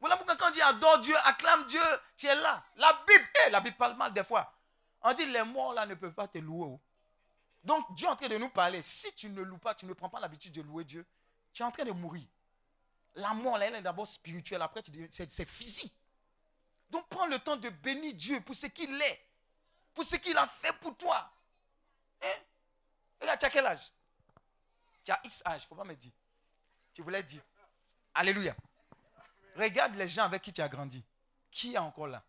[0.00, 1.82] Voilà pourquoi quand on dit adore Dieu, acclame Dieu,
[2.16, 2.64] tu es là.
[2.76, 4.50] La Bible, eh, la Bible parle mal des fois.
[5.02, 6.66] On dit les morts là ne peuvent pas te louer.
[6.66, 6.80] oh.
[7.64, 8.82] Donc Dieu est en train de nous parler.
[8.82, 11.06] Si tu ne loues pas, tu ne prends pas l'habitude de louer Dieu,
[11.52, 12.26] tu es en train de mourir.
[13.14, 15.94] La mort là, elle est d'abord spirituelle, après c'est physique.
[16.90, 19.26] Donc prends le temps de bénir Dieu pour ce qu'il est,
[19.94, 21.30] pour ce qu'il a fait pour toi.
[22.22, 22.26] Hein?
[23.20, 23.92] Regarde, tu as quel âge?
[25.04, 26.12] Tu as X âge, il ne faut pas me dire.
[26.92, 27.42] Tu voulais dire.
[28.14, 28.54] Alléluia.
[29.56, 31.04] Regarde les gens avec qui tu as grandi.
[31.50, 32.22] Qui est encore là?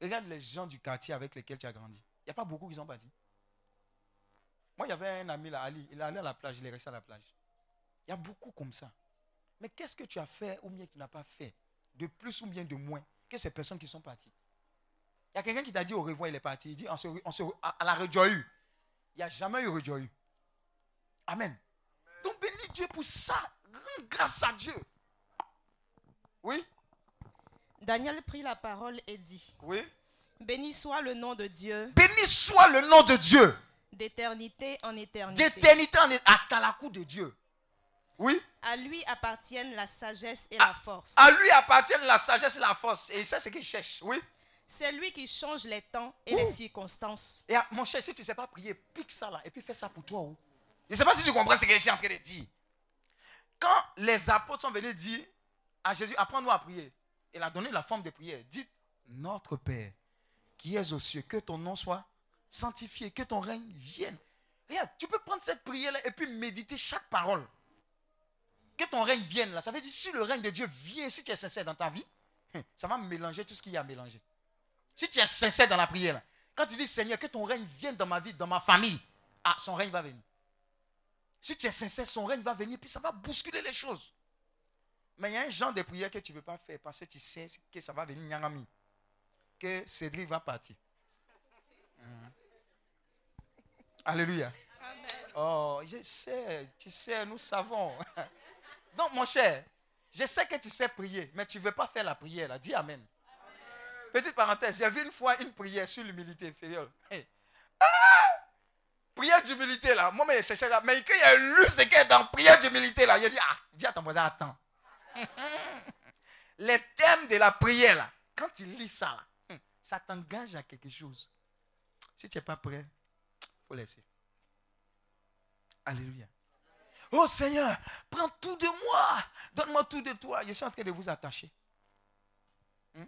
[0.00, 1.98] Regarde les gens du quartier avec lesquels tu as grandi.
[2.20, 3.10] Il n'y a pas beaucoup qui sont partis.
[4.76, 5.86] Moi, il y avait un ami là, Ali.
[5.92, 7.34] Il est allé à la plage, il est resté à la plage.
[8.06, 8.90] Il y a beaucoup comme ça.
[9.60, 11.54] Mais qu'est-ce que tu as fait ou bien que tu n'as pas fait
[11.94, 14.32] De plus ou bien de moins que ces personnes qui sont parties?
[15.32, 16.70] Il y a quelqu'un qui t'a dit au revoir, il est parti.
[16.70, 18.04] Il dit on se, on se, à, la.
[18.04, 18.44] Il
[19.16, 20.10] n'y a jamais eu rejoignée.
[21.26, 21.56] Amen.
[22.22, 23.50] Donc bénis Dieu pour ça.
[24.08, 24.74] Grâce à Dieu.
[26.42, 26.64] Oui,
[27.84, 29.82] Daniel prit la parole et dit oui.
[30.40, 33.56] Béni soit le nom de Dieu, Béni soit le nom de Dieu.
[33.92, 35.44] d'éternité en éternité.
[35.50, 37.34] D'éternité en é- à Talakou de Dieu.
[38.18, 38.40] Oui.
[38.62, 41.14] À lui appartiennent la sagesse et la force.
[41.16, 43.10] À lui appartiennent la sagesse et la force.
[43.10, 44.00] Et c'est ce qu'il cherche.
[44.02, 44.20] Oui.
[44.66, 47.44] C'est lui qui change les temps et les circonstances.
[47.48, 49.60] Et ah, mon cher, si tu ne sais pas prier, pique ça là et puis
[49.62, 50.26] fais ça pour toi.
[50.88, 52.44] Je ne sais pas si tu comprends ce que je suis en train de dire.
[53.60, 55.20] Quand les apôtres sont venus dire
[55.84, 56.90] à Jésus, apprends-nous à prier,
[57.34, 58.42] il a donné la forme de prière.
[58.48, 58.70] Dites
[59.08, 59.92] Notre Père,
[60.56, 62.06] qui es aux cieux, que ton nom soit
[62.48, 64.16] sanctifié, que ton règne vienne.
[64.68, 67.46] Regarde, tu peux prendre cette prière-là et puis méditer chaque parole.
[68.76, 69.60] Que ton règne vienne là.
[69.60, 71.90] Ça veut dire si le règne de Dieu vient, si tu es sincère dans ta
[71.90, 72.04] vie,
[72.76, 74.20] ça va mélanger tout ce qu'il y a à mélanger.
[74.94, 76.22] Si tu es sincère dans la prière, là,
[76.54, 78.98] quand tu dis Seigneur, que ton règne vienne dans ma vie, dans ma famille,
[79.42, 80.22] ah, son règne va venir.
[81.40, 84.12] Si tu es sincère, son règne va venir, puis ça va bousculer les choses.
[85.18, 87.00] Mais il y a un genre de prière que tu ne veux pas faire parce
[87.00, 88.66] que tu sais que ça va venir Nyangami.
[89.58, 90.76] Que Cédric va partir.
[91.98, 92.32] Mhm.
[94.04, 94.52] Alléluia.
[95.36, 97.96] Oh, je sais, tu sais, nous savons.
[98.96, 99.64] Donc, mon cher,
[100.12, 102.48] je sais que tu sais prier, mais tu ne veux pas faire la prière.
[102.48, 102.58] Là.
[102.58, 103.04] Dis Amen.
[104.12, 106.88] Petite parenthèse, j'ai vu une fois une prière sur l'humilité inférieure.
[107.80, 107.86] Ah!
[109.12, 110.10] Prière d'humilité là.
[110.12, 110.80] Moi, mais je cherchais là.
[110.84, 113.28] Mais quand il a lu ce qu'il y a dans prière d'humilité là, il a
[113.28, 114.56] dit Ah, dis à ton voisin, attends.
[116.58, 120.88] Les thèmes de la prière quand tu lis ça là, hum, ça t'engage à quelque
[120.88, 121.30] chose.
[122.16, 122.84] Si tu n'es pas prêt,
[123.42, 124.02] il faut laisser.
[125.84, 126.26] Alléluia.
[127.12, 127.76] Oh Seigneur,
[128.10, 129.24] prends tout de moi.
[129.52, 130.44] Donne-moi tout de toi.
[130.44, 131.50] Je suis en train de vous attacher.
[132.96, 133.06] Hum?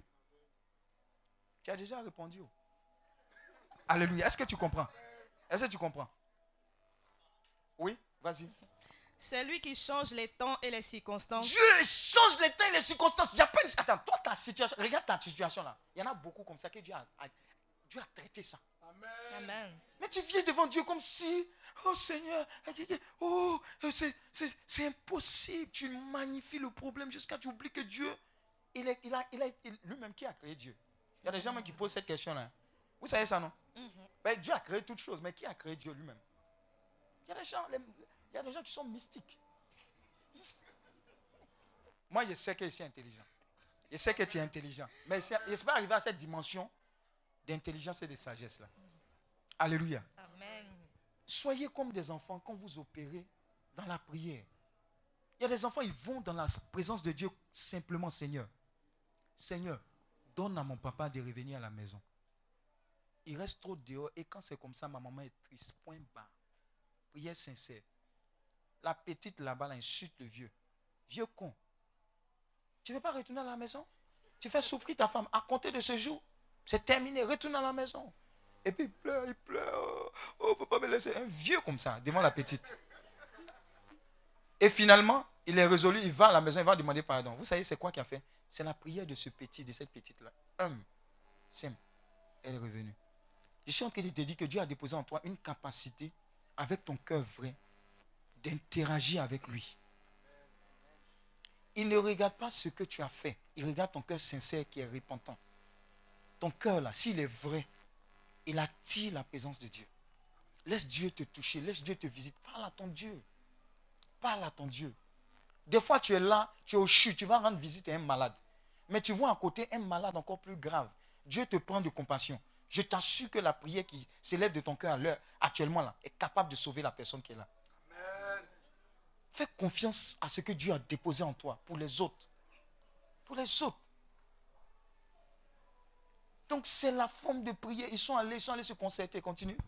[1.63, 2.41] Tu as déjà répondu.
[3.89, 4.27] Alléluia.
[4.27, 4.87] Est-ce que tu comprends?
[5.49, 6.09] Est-ce que tu comprends?
[7.79, 8.49] Oui, vas-y.
[9.19, 11.49] C'est lui qui change les temps et les circonstances.
[11.49, 13.33] Dieu change les temps et les circonstances.
[13.35, 13.41] Une-
[13.79, 15.79] Attends, toi, ta situation, regarde ta situation là.
[15.95, 17.29] Il y en a beaucoup comme ça que Dieu a, a-
[17.89, 18.59] Dieu a traité ça.
[19.39, 19.79] Amen.
[20.01, 21.49] Mais tu viens devant Dieu comme si,
[21.87, 22.47] oh Seigneur,
[23.21, 23.61] oh,
[23.91, 25.71] c'est- c'est c'est impossible.
[25.73, 28.15] Tu magnifies le problème jusqu'à tu oublies que Dieu,
[28.75, 30.77] il est, il a, il a, il- lui-même qui a créé Dieu.
[31.23, 32.51] Il y a des gens même qui posent cette question-là.
[33.01, 33.51] Vous savez ça, non?
[34.23, 36.19] Ben, Dieu a créé toutes choses, mais qui a créé Dieu lui-même?
[37.27, 37.79] Il y a des gens, les-
[38.37, 39.39] il y a des gens qui sont mystiques.
[42.11, 43.25] Moi, je sais que je suis intelligent.
[43.91, 44.87] Je sais que tu es intelligent.
[45.07, 46.71] Mais je ne suis pas arrivé à cette dimension
[47.47, 48.69] d'intelligence et de sagesse là.
[49.59, 50.05] Alléluia.
[50.19, 50.67] Amen.
[51.25, 53.25] Soyez comme des enfants quand vous opérez
[53.75, 54.45] dans la prière.
[55.39, 58.49] Il y a des enfants, ils vont dans la présence de Dieu simplement, Seigneur.
[59.35, 59.81] Seigneur,
[60.35, 62.01] donne à mon papa de revenir à la maison.
[63.25, 65.73] Il reste trop dehors et quand c'est comme ça, ma maman est triste.
[65.85, 66.29] Point bas.
[67.11, 67.83] Prière sincère.
[68.87, 70.49] La petite là-bas, là, insulte le vieux.
[71.11, 71.53] Vieux con.
[72.85, 73.85] Tu ne veux pas retourner à la maison?
[74.39, 75.27] Tu fais souffrir ta femme.
[75.33, 76.23] À compter de ce jour,
[76.65, 77.25] c'est terminé.
[77.25, 78.13] Retourne à la maison.
[78.65, 79.75] Et puis il pleure, il pleure.
[79.77, 81.13] Oh, oh, faut pas me laisser.
[81.17, 82.79] Un vieux comme ça, devant la petite.
[84.61, 87.35] Et finalement, il est résolu, il va à la maison, il va demander pardon.
[87.35, 88.23] Vous savez, c'est quoi qu'il a fait?
[88.49, 90.31] C'est la prière de ce petit, de cette petite-là.
[90.61, 90.81] Hum,
[91.51, 91.75] simple.
[92.45, 92.95] Elle est revenue.
[93.67, 96.13] Je suis en train de te dire que Dieu a déposé en toi une capacité,
[96.57, 97.53] avec ton cœur vrai,
[98.47, 99.77] d'interagir avec lui.
[101.75, 103.37] Il ne regarde pas ce que tu as fait.
[103.57, 105.37] Il regarde ton cœur sincère qui est repentant.
[106.39, 107.67] Ton cœur, là, s'il est vrai,
[108.47, 109.87] il attire la présence de Dieu.
[110.65, 112.37] Laisse Dieu te toucher, laisse Dieu te visiter.
[112.45, 113.21] Parle à ton Dieu.
[114.21, 114.93] Parle à ton Dieu.
[115.67, 117.99] Des fois, tu es là, tu es au chute, tu vas rendre visite à un
[117.99, 118.35] malade.
[118.89, 120.89] Mais tu vois à côté un malade encore plus grave.
[121.27, 122.41] Dieu te prend de compassion.
[122.69, 126.17] Je t'assure que la prière qui s'élève de ton cœur à l'heure, actuellement là, est
[126.17, 127.47] capable de sauver la personne qui est là.
[129.37, 132.27] Fais confiance à ce que Dieu a déposé en toi pour les autres.
[133.27, 133.77] Pour les autres.
[136.49, 137.87] Donc c'est la forme de prière.
[137.93, 139.21] Ils sont allés, ils sont allés se concerter.
[139.21, 139.59] Continue.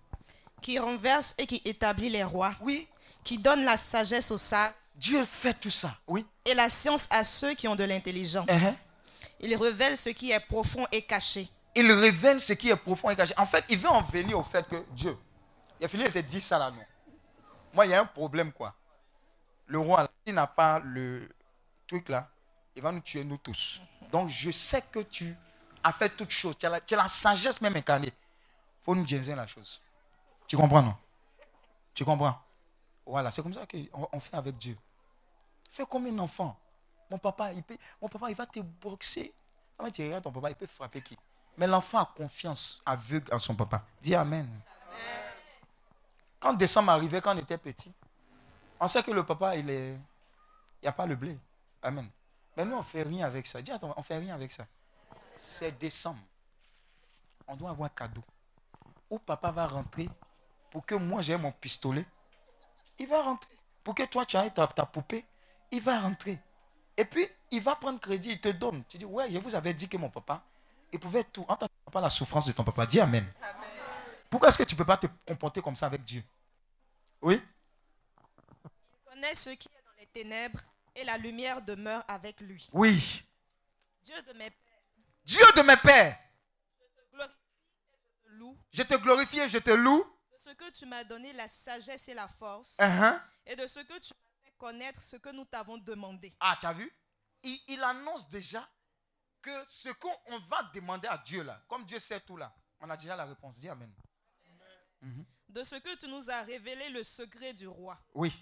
[0.63, 2.55] Qui renverse et qui établit les rois.
[2.63, 2.89] Oui.
[3.23, 5.99] Qui donne la sagesse aux sages Dieu fait tout ça.
[6.07, 6.25] Oui.
[6.47, 8.47] et la science à ceux qui ont de l'intelligence.
[8.47, 8.77] Uh-huh.
[9.41, 11.51] Il révèle ce qui est profond et caché.
[11.75, 13.35] Il révèle ce qui est profond et caché.
[13.37, 15.15] En fait, il veut en venir au fait que Dieu,
[15.79, 16.83] il a fini de te dire ça là, non.
[17.75, 18.75] Moi, il y a un problème, quoi.
[19.69, 21.29] Le roi, là, il n'a pas le
[21.87, 22.29] truc là,
[22.75, 23.81] il va nous tuer, nous tous.
[24.11, 25.37] Donc, je sais que tu
[25.83, 26.57] as fait toutes choses.
[26.59, 28.09] Tu as la, sagesse même incarnée.
[28.09, 29.81] Il faut nous dire la chose.
[30.47, 30.97] Tu comprends, non?
[31.95, 32.41] Tu comprends?
[33.05, 34.77] Voilà, c'est comme ça qu'on on fait avec Dieu.
[35.71, 36.59] Fais comme un enfant.
[37.11, 39.33] Mon papa, il va te boxer.
[39.93, 41.17] Tu regardes ton papa, il peut frapper qui?
[41.57, 43.85] Mais l'enfant a confiance aveugle en son papa.
[44.01, 44.49] Dis Amen.
[46.41, 47.93] Quand décembre arrivait, quand on était petit,
[48.81, 49.93] on sait que le papa, il est.
[49.93, 51.37] Il n'y a pas le blé.
[51.83, 52.09] Amen.
[52.57, 53.61] Mais nous, on ne fait rien avec ça.
[53.61, 54.67] Dis attends, on ne fait rien avec ça.
[55.37, 56.21] C'est décembre.
[57.47, 58.23] On doit avoir un cadeau.
[59.11, 60.09] Où papa va rentrer
[60.71, 62.05] pour que moi j'ai mon pistolet.
[62.99, 63.57] Il va rentrer.
[63.83, 65.25] Pour que toi tu aies ta, ta poupée,
[65.71, 66.39] il va rentrer.
[66.97, 68.83] Et puis, il va prendre crédit, il te donne.
[68.89, 70.43] Tu dis, ouais, je vous avais dit que mon papa,
[70.93, 71.45] il pouvait tout.
[71.49, 72.87] En tant pas la souffrance de ton papa.
[72.87, 73.27] Dis Amen.
[74.29, 76.23] Pourquoi est-ce que tu ne peux pas te comporter comme ça avec Dieu?
[77.23, 77.41] Oui?
[79.21, 80.61] Connaît ce qui est dans les ténèbres
[80.95, 82.69] et la lumière demeure avec lui.
[82.73, 83.25] Oui.
[84.05, 84.79] Dieu de mes pères,
[85.25, 86.19] Dieu de mes pères,
[88.27, 90.05] Loue, je te glorifie et je te loue.
[90.31, 93.21] de ce que tu m'as donné la sagesse et la force, Uh-huh.
[93.47, 96.33] et de ce que tu m'as fait connaître ce que nous t'avons demandé.
[96.39, 96.89] Ah, tu as vu?
[97.43, 98.69] Il, il annonce déjà
[99.43, 102.97] que ce qu'on va demander à Dieu là, comme Dieu sait tout là, on a
[102.97, 103.59] déjà la réponse.
[103.59, 103.93] Dis Amen.
[105.49, 107.99] De ce que tu nous as révélé le secret du roi.
[108.15, 108.33] Oui.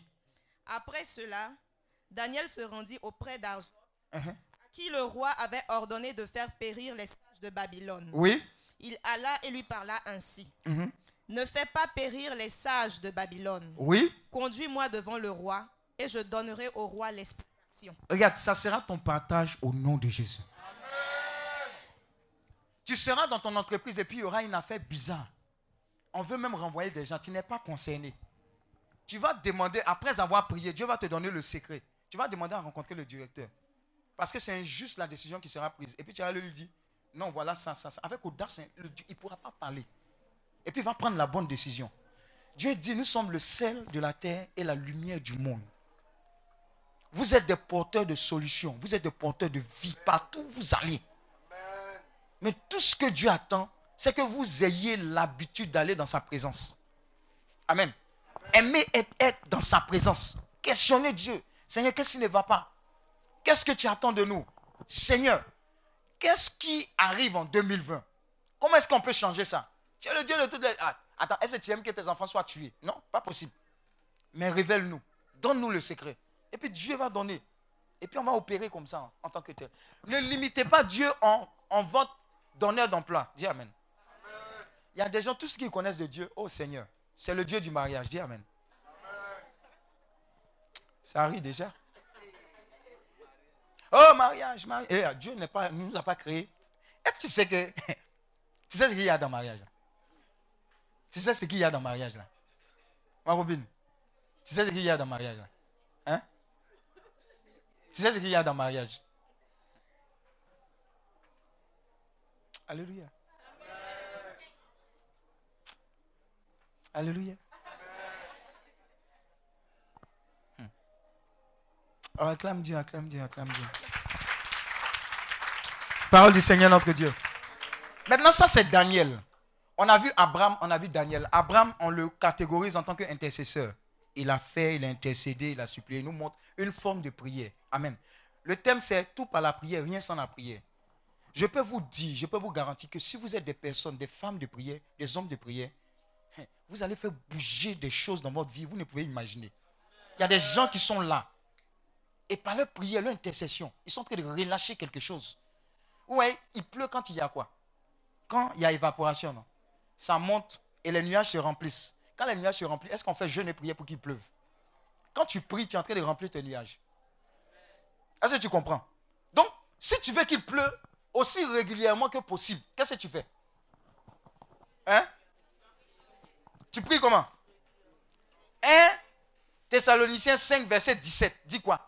[0.67, 1.53] Après cela,
[2.11, 3.71] Daniel se rendit auprès d'Arjok,
[4.13, 4.29] Uh-huh.
[4.31, 8.09] à qui le roi avait ordonné de faire périr les sages de Babylone.
[8.13, 8.43] Oui.
[8.79, 10.49] Il alla et lui parla ainsi.
[10.65, 10.91] Mhm.
[11.29, 13.75] Ne fais pas périr les sages de Babylone.
[13.77, 14.13] Oui.
[14.31, 15.67] Conduis-moi devant le roi,
[15.99, 17.97] et je donnerai au roi l'explication.
[18.09, 20.41] Regarde, ça sera ton partage au nom de Jésus.
[22.85, 25.27] Tu seras dans ton entreprise et puis il y aura une affaire bizarre.
[26.13, 27.19] On veut même renvoyer des gens.
[27.19, 28.15] Tu n'es pas concerné.
[29.07, 31.83] Tu vas demander, après avoir prié, Dieu va te donner le secret.
[32.11, 33.49] Tu vas demander à rencontrer le directeur.
[34.17, 35.95] Parce que c'est injuste la décision qui sera prise.
[35.99, 36.69] Et puis tu vas lui dire,
[37.15, 38.01] non, voilà ça, ça, ça.
[38.03, 39.85] Avec audace, le- il ne pourra pas parler.
[40.65, 41.91] Et puis il va prendre la bonne décision.
[42.57, 45.61] Dieu dit, nous sommes le sel de la terre et la lumière du monde.
[47.13, 48.77] Vous êtes des porteurs de solutions.
[48.81, 51.01] Vous êtes des porteurs de vie partout où vous allez.
[52.41, 56.77] Mais tout ce que Dieu attend, c'est que vous ayez l'habitude d'aller dans sa présence.
[57.69, 57.93] Amen.
[58.53, 60.37] Aimez être, dans sa présence.
[60.63, 61.43] Questionnez Dieu.
[61.67, 62.73] Seigneur, qu'est-ce qui ne va pas?
[63.45, 64.45] Qu'est-ce que tu attends de nous?
[64.87, 65.45] Seigneur,
[66.19, 68.03] qu'est-ce qui arrive en 2020
[68.59, 69.71] Comment est-ce qu'on peut changer ça?
[70.01, 70.75] Tu es le Dieu de toutes les...
[70.79, 72.73] Ah, attends, est-ce que tu aimes que tes enfants soient tués?
[72.83, 73.53] Non, pas possible.
[74.35, 75.01] Mais révèle-nous.
[75.35, 76.17] Donne-nous le secret.
[76.53, 77.43] Et puis Dieu va donner.
[78.01, 79.71] Et puis on va opérer comme ça en, tant que tel.
[80.07, 82.17] Ne limitez pas Dieu en, en votre
[82.55, 83.31] donneur d'emploi.
[83.37, 83.71] Dis Amen.
[84.95, 86.87] Il y a des gens, tous ceux qui connaissent de Dieu, oh Seigneur,
[87.17, 88.09] c'est le Dieu du mariage.
[88.09, 88.43] Dis Amen.
[91.03, 91.73] Ça arrive déjà.
[93.93, 94.89] Oh, mariage, mariage.
[94.91, 96.51] Eh, Dieu ne nous a pas créés.
[97.05, 97.71] Est-ce que tu sais que.
[98.69, 99.61] tu sais ce qu'il y a dans le mariage?
[101.11, 102.27] Tu sais ce qu'il y a dans le mariage là?
[104.45, 105.49] Tu sais ce qu'il y a dans le mariage là?
[106.07, 106.23] Hein?
[107.93, 109.01] Tu sais ce qu'il y a dans le mariage?
[112.69, 113.09] Alléluia.
[116.97, 117.35] Alléluia.
[120.59, 120.65] Hmm.
[122.19, 123.65] Oh, acclame Dieu, acclame Dieu, acclame Dieu.
[126.11, 127.13] Parole du Seigneur notre Dieu.
[128.09, 129.21] Maintenant, ça c'est Daniel.
[129.77, 131.29] On a vu Abraham, on a vu Daniel.
[131.31, 133.75] Abraham, on le catégorise en tant qu'intercesseur.
[134.15, 136.01] Il a fait, il a intercédé, il a supplié.
[136.01, 137.51] Il nous montre une forme de prière.
[137.71, 137.95] Amen.
[138.43, 140.63] Le thème c'est tout par la prière, rien sans la prière.
[141.35, 144.07] Je peux vous dire, je peux vous garantir que si vous êtes des personnes, des
[144.07, 145.69] femmes de prière, des hommes de prière,
[146.69, 149.53] vous allez faire bouger des choses dans votre vie, vous ne pouvez imaginer.
[150.19, 151.31] Il y a des gens qui sont là.
[152.29, 155.39] Et par leur prière, leur intercession, ils sont en train de relâcher quelque chose.
[156.09, 157.51] Ouais, il pleut quand il y a quoi?
[158.29, 159.45] Quand il y a évaporation, non?
[159.97, 161.95] Ça monte et les nuages se remplissent.
[162.17, 164.23] Quand les nuages se remplissent, est-ce qu'on fait jeûne et prière pour qu'il pleuve?
[165.15, 166.79] Quand tu pries, tu es en train de remplir tes nuages.
[168.23, 168.85] Est-ce que tu comprends?
[169.33, 169.47] Donc,
[169.79, 170.77] si tu veux qu'il pleuve
[171.13, 173.27] aussi régulièrement que possible, qu'est-ce que tu fais?
[174.87, 175.07] Hein?
[176.77, 177.25] Tu pries comment?
[178.63, 178.69] 1
[179.71, 181.35] Thessaloniciens 5, verset 17.
[181.47, 181.81] Dis quoi?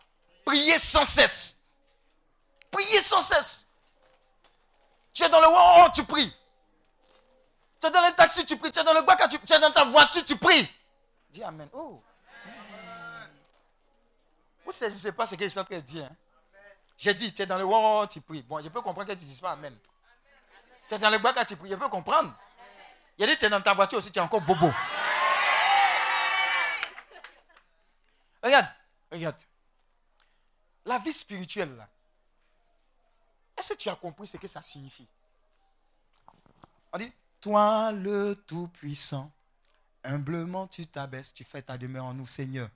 [0.43, 1.57] Priez sans cesse.
[2.71, 3.67] Priez sans cesse.
[5.13, 6.35] Tu es dans le oh, tu pries.
[7.79, 8.71] Tu es dans le taxi, tu pries.
[8.71, 10.67] Tu es dans le guaca, tu, tu es dans ta voiture, tu pries.
[11.29, 11.69] Dis Amen.
[11.71, 12.01] Oh.
[14.65, 16.05] Vous ne saisissez pas ce que je suis en train de dire.
[16.05, 16.15] hein?
[16.97, 18.41] J'ai dit, tu es dans le oh, tu pries.
[18.41, 19.77] Bon, je peux comprendre que tu ne dises pas Amen.
[20.87, 21.69] Tu es dans le guaca, tu pries.
[21.69, 22.33] Je peux comprendre.
[23.19, 24.71] Il a dit, tu es dans ta voiture aussi, tu es encore bobo.
[28.41, 28.67] Regarde,
[29.11, 29.35] regarde.
[30.85, 31.89] La vie spirituelle, là.
[33.57, 35.05] Est-ce que tu as compris ce que ça signifie?
[36.93, 39.29] On dit, toi le Tout-Puissant,
[40.05, 42.69] humblement tu t'abaisses, tu fais ta demeure en nous, Seigneur.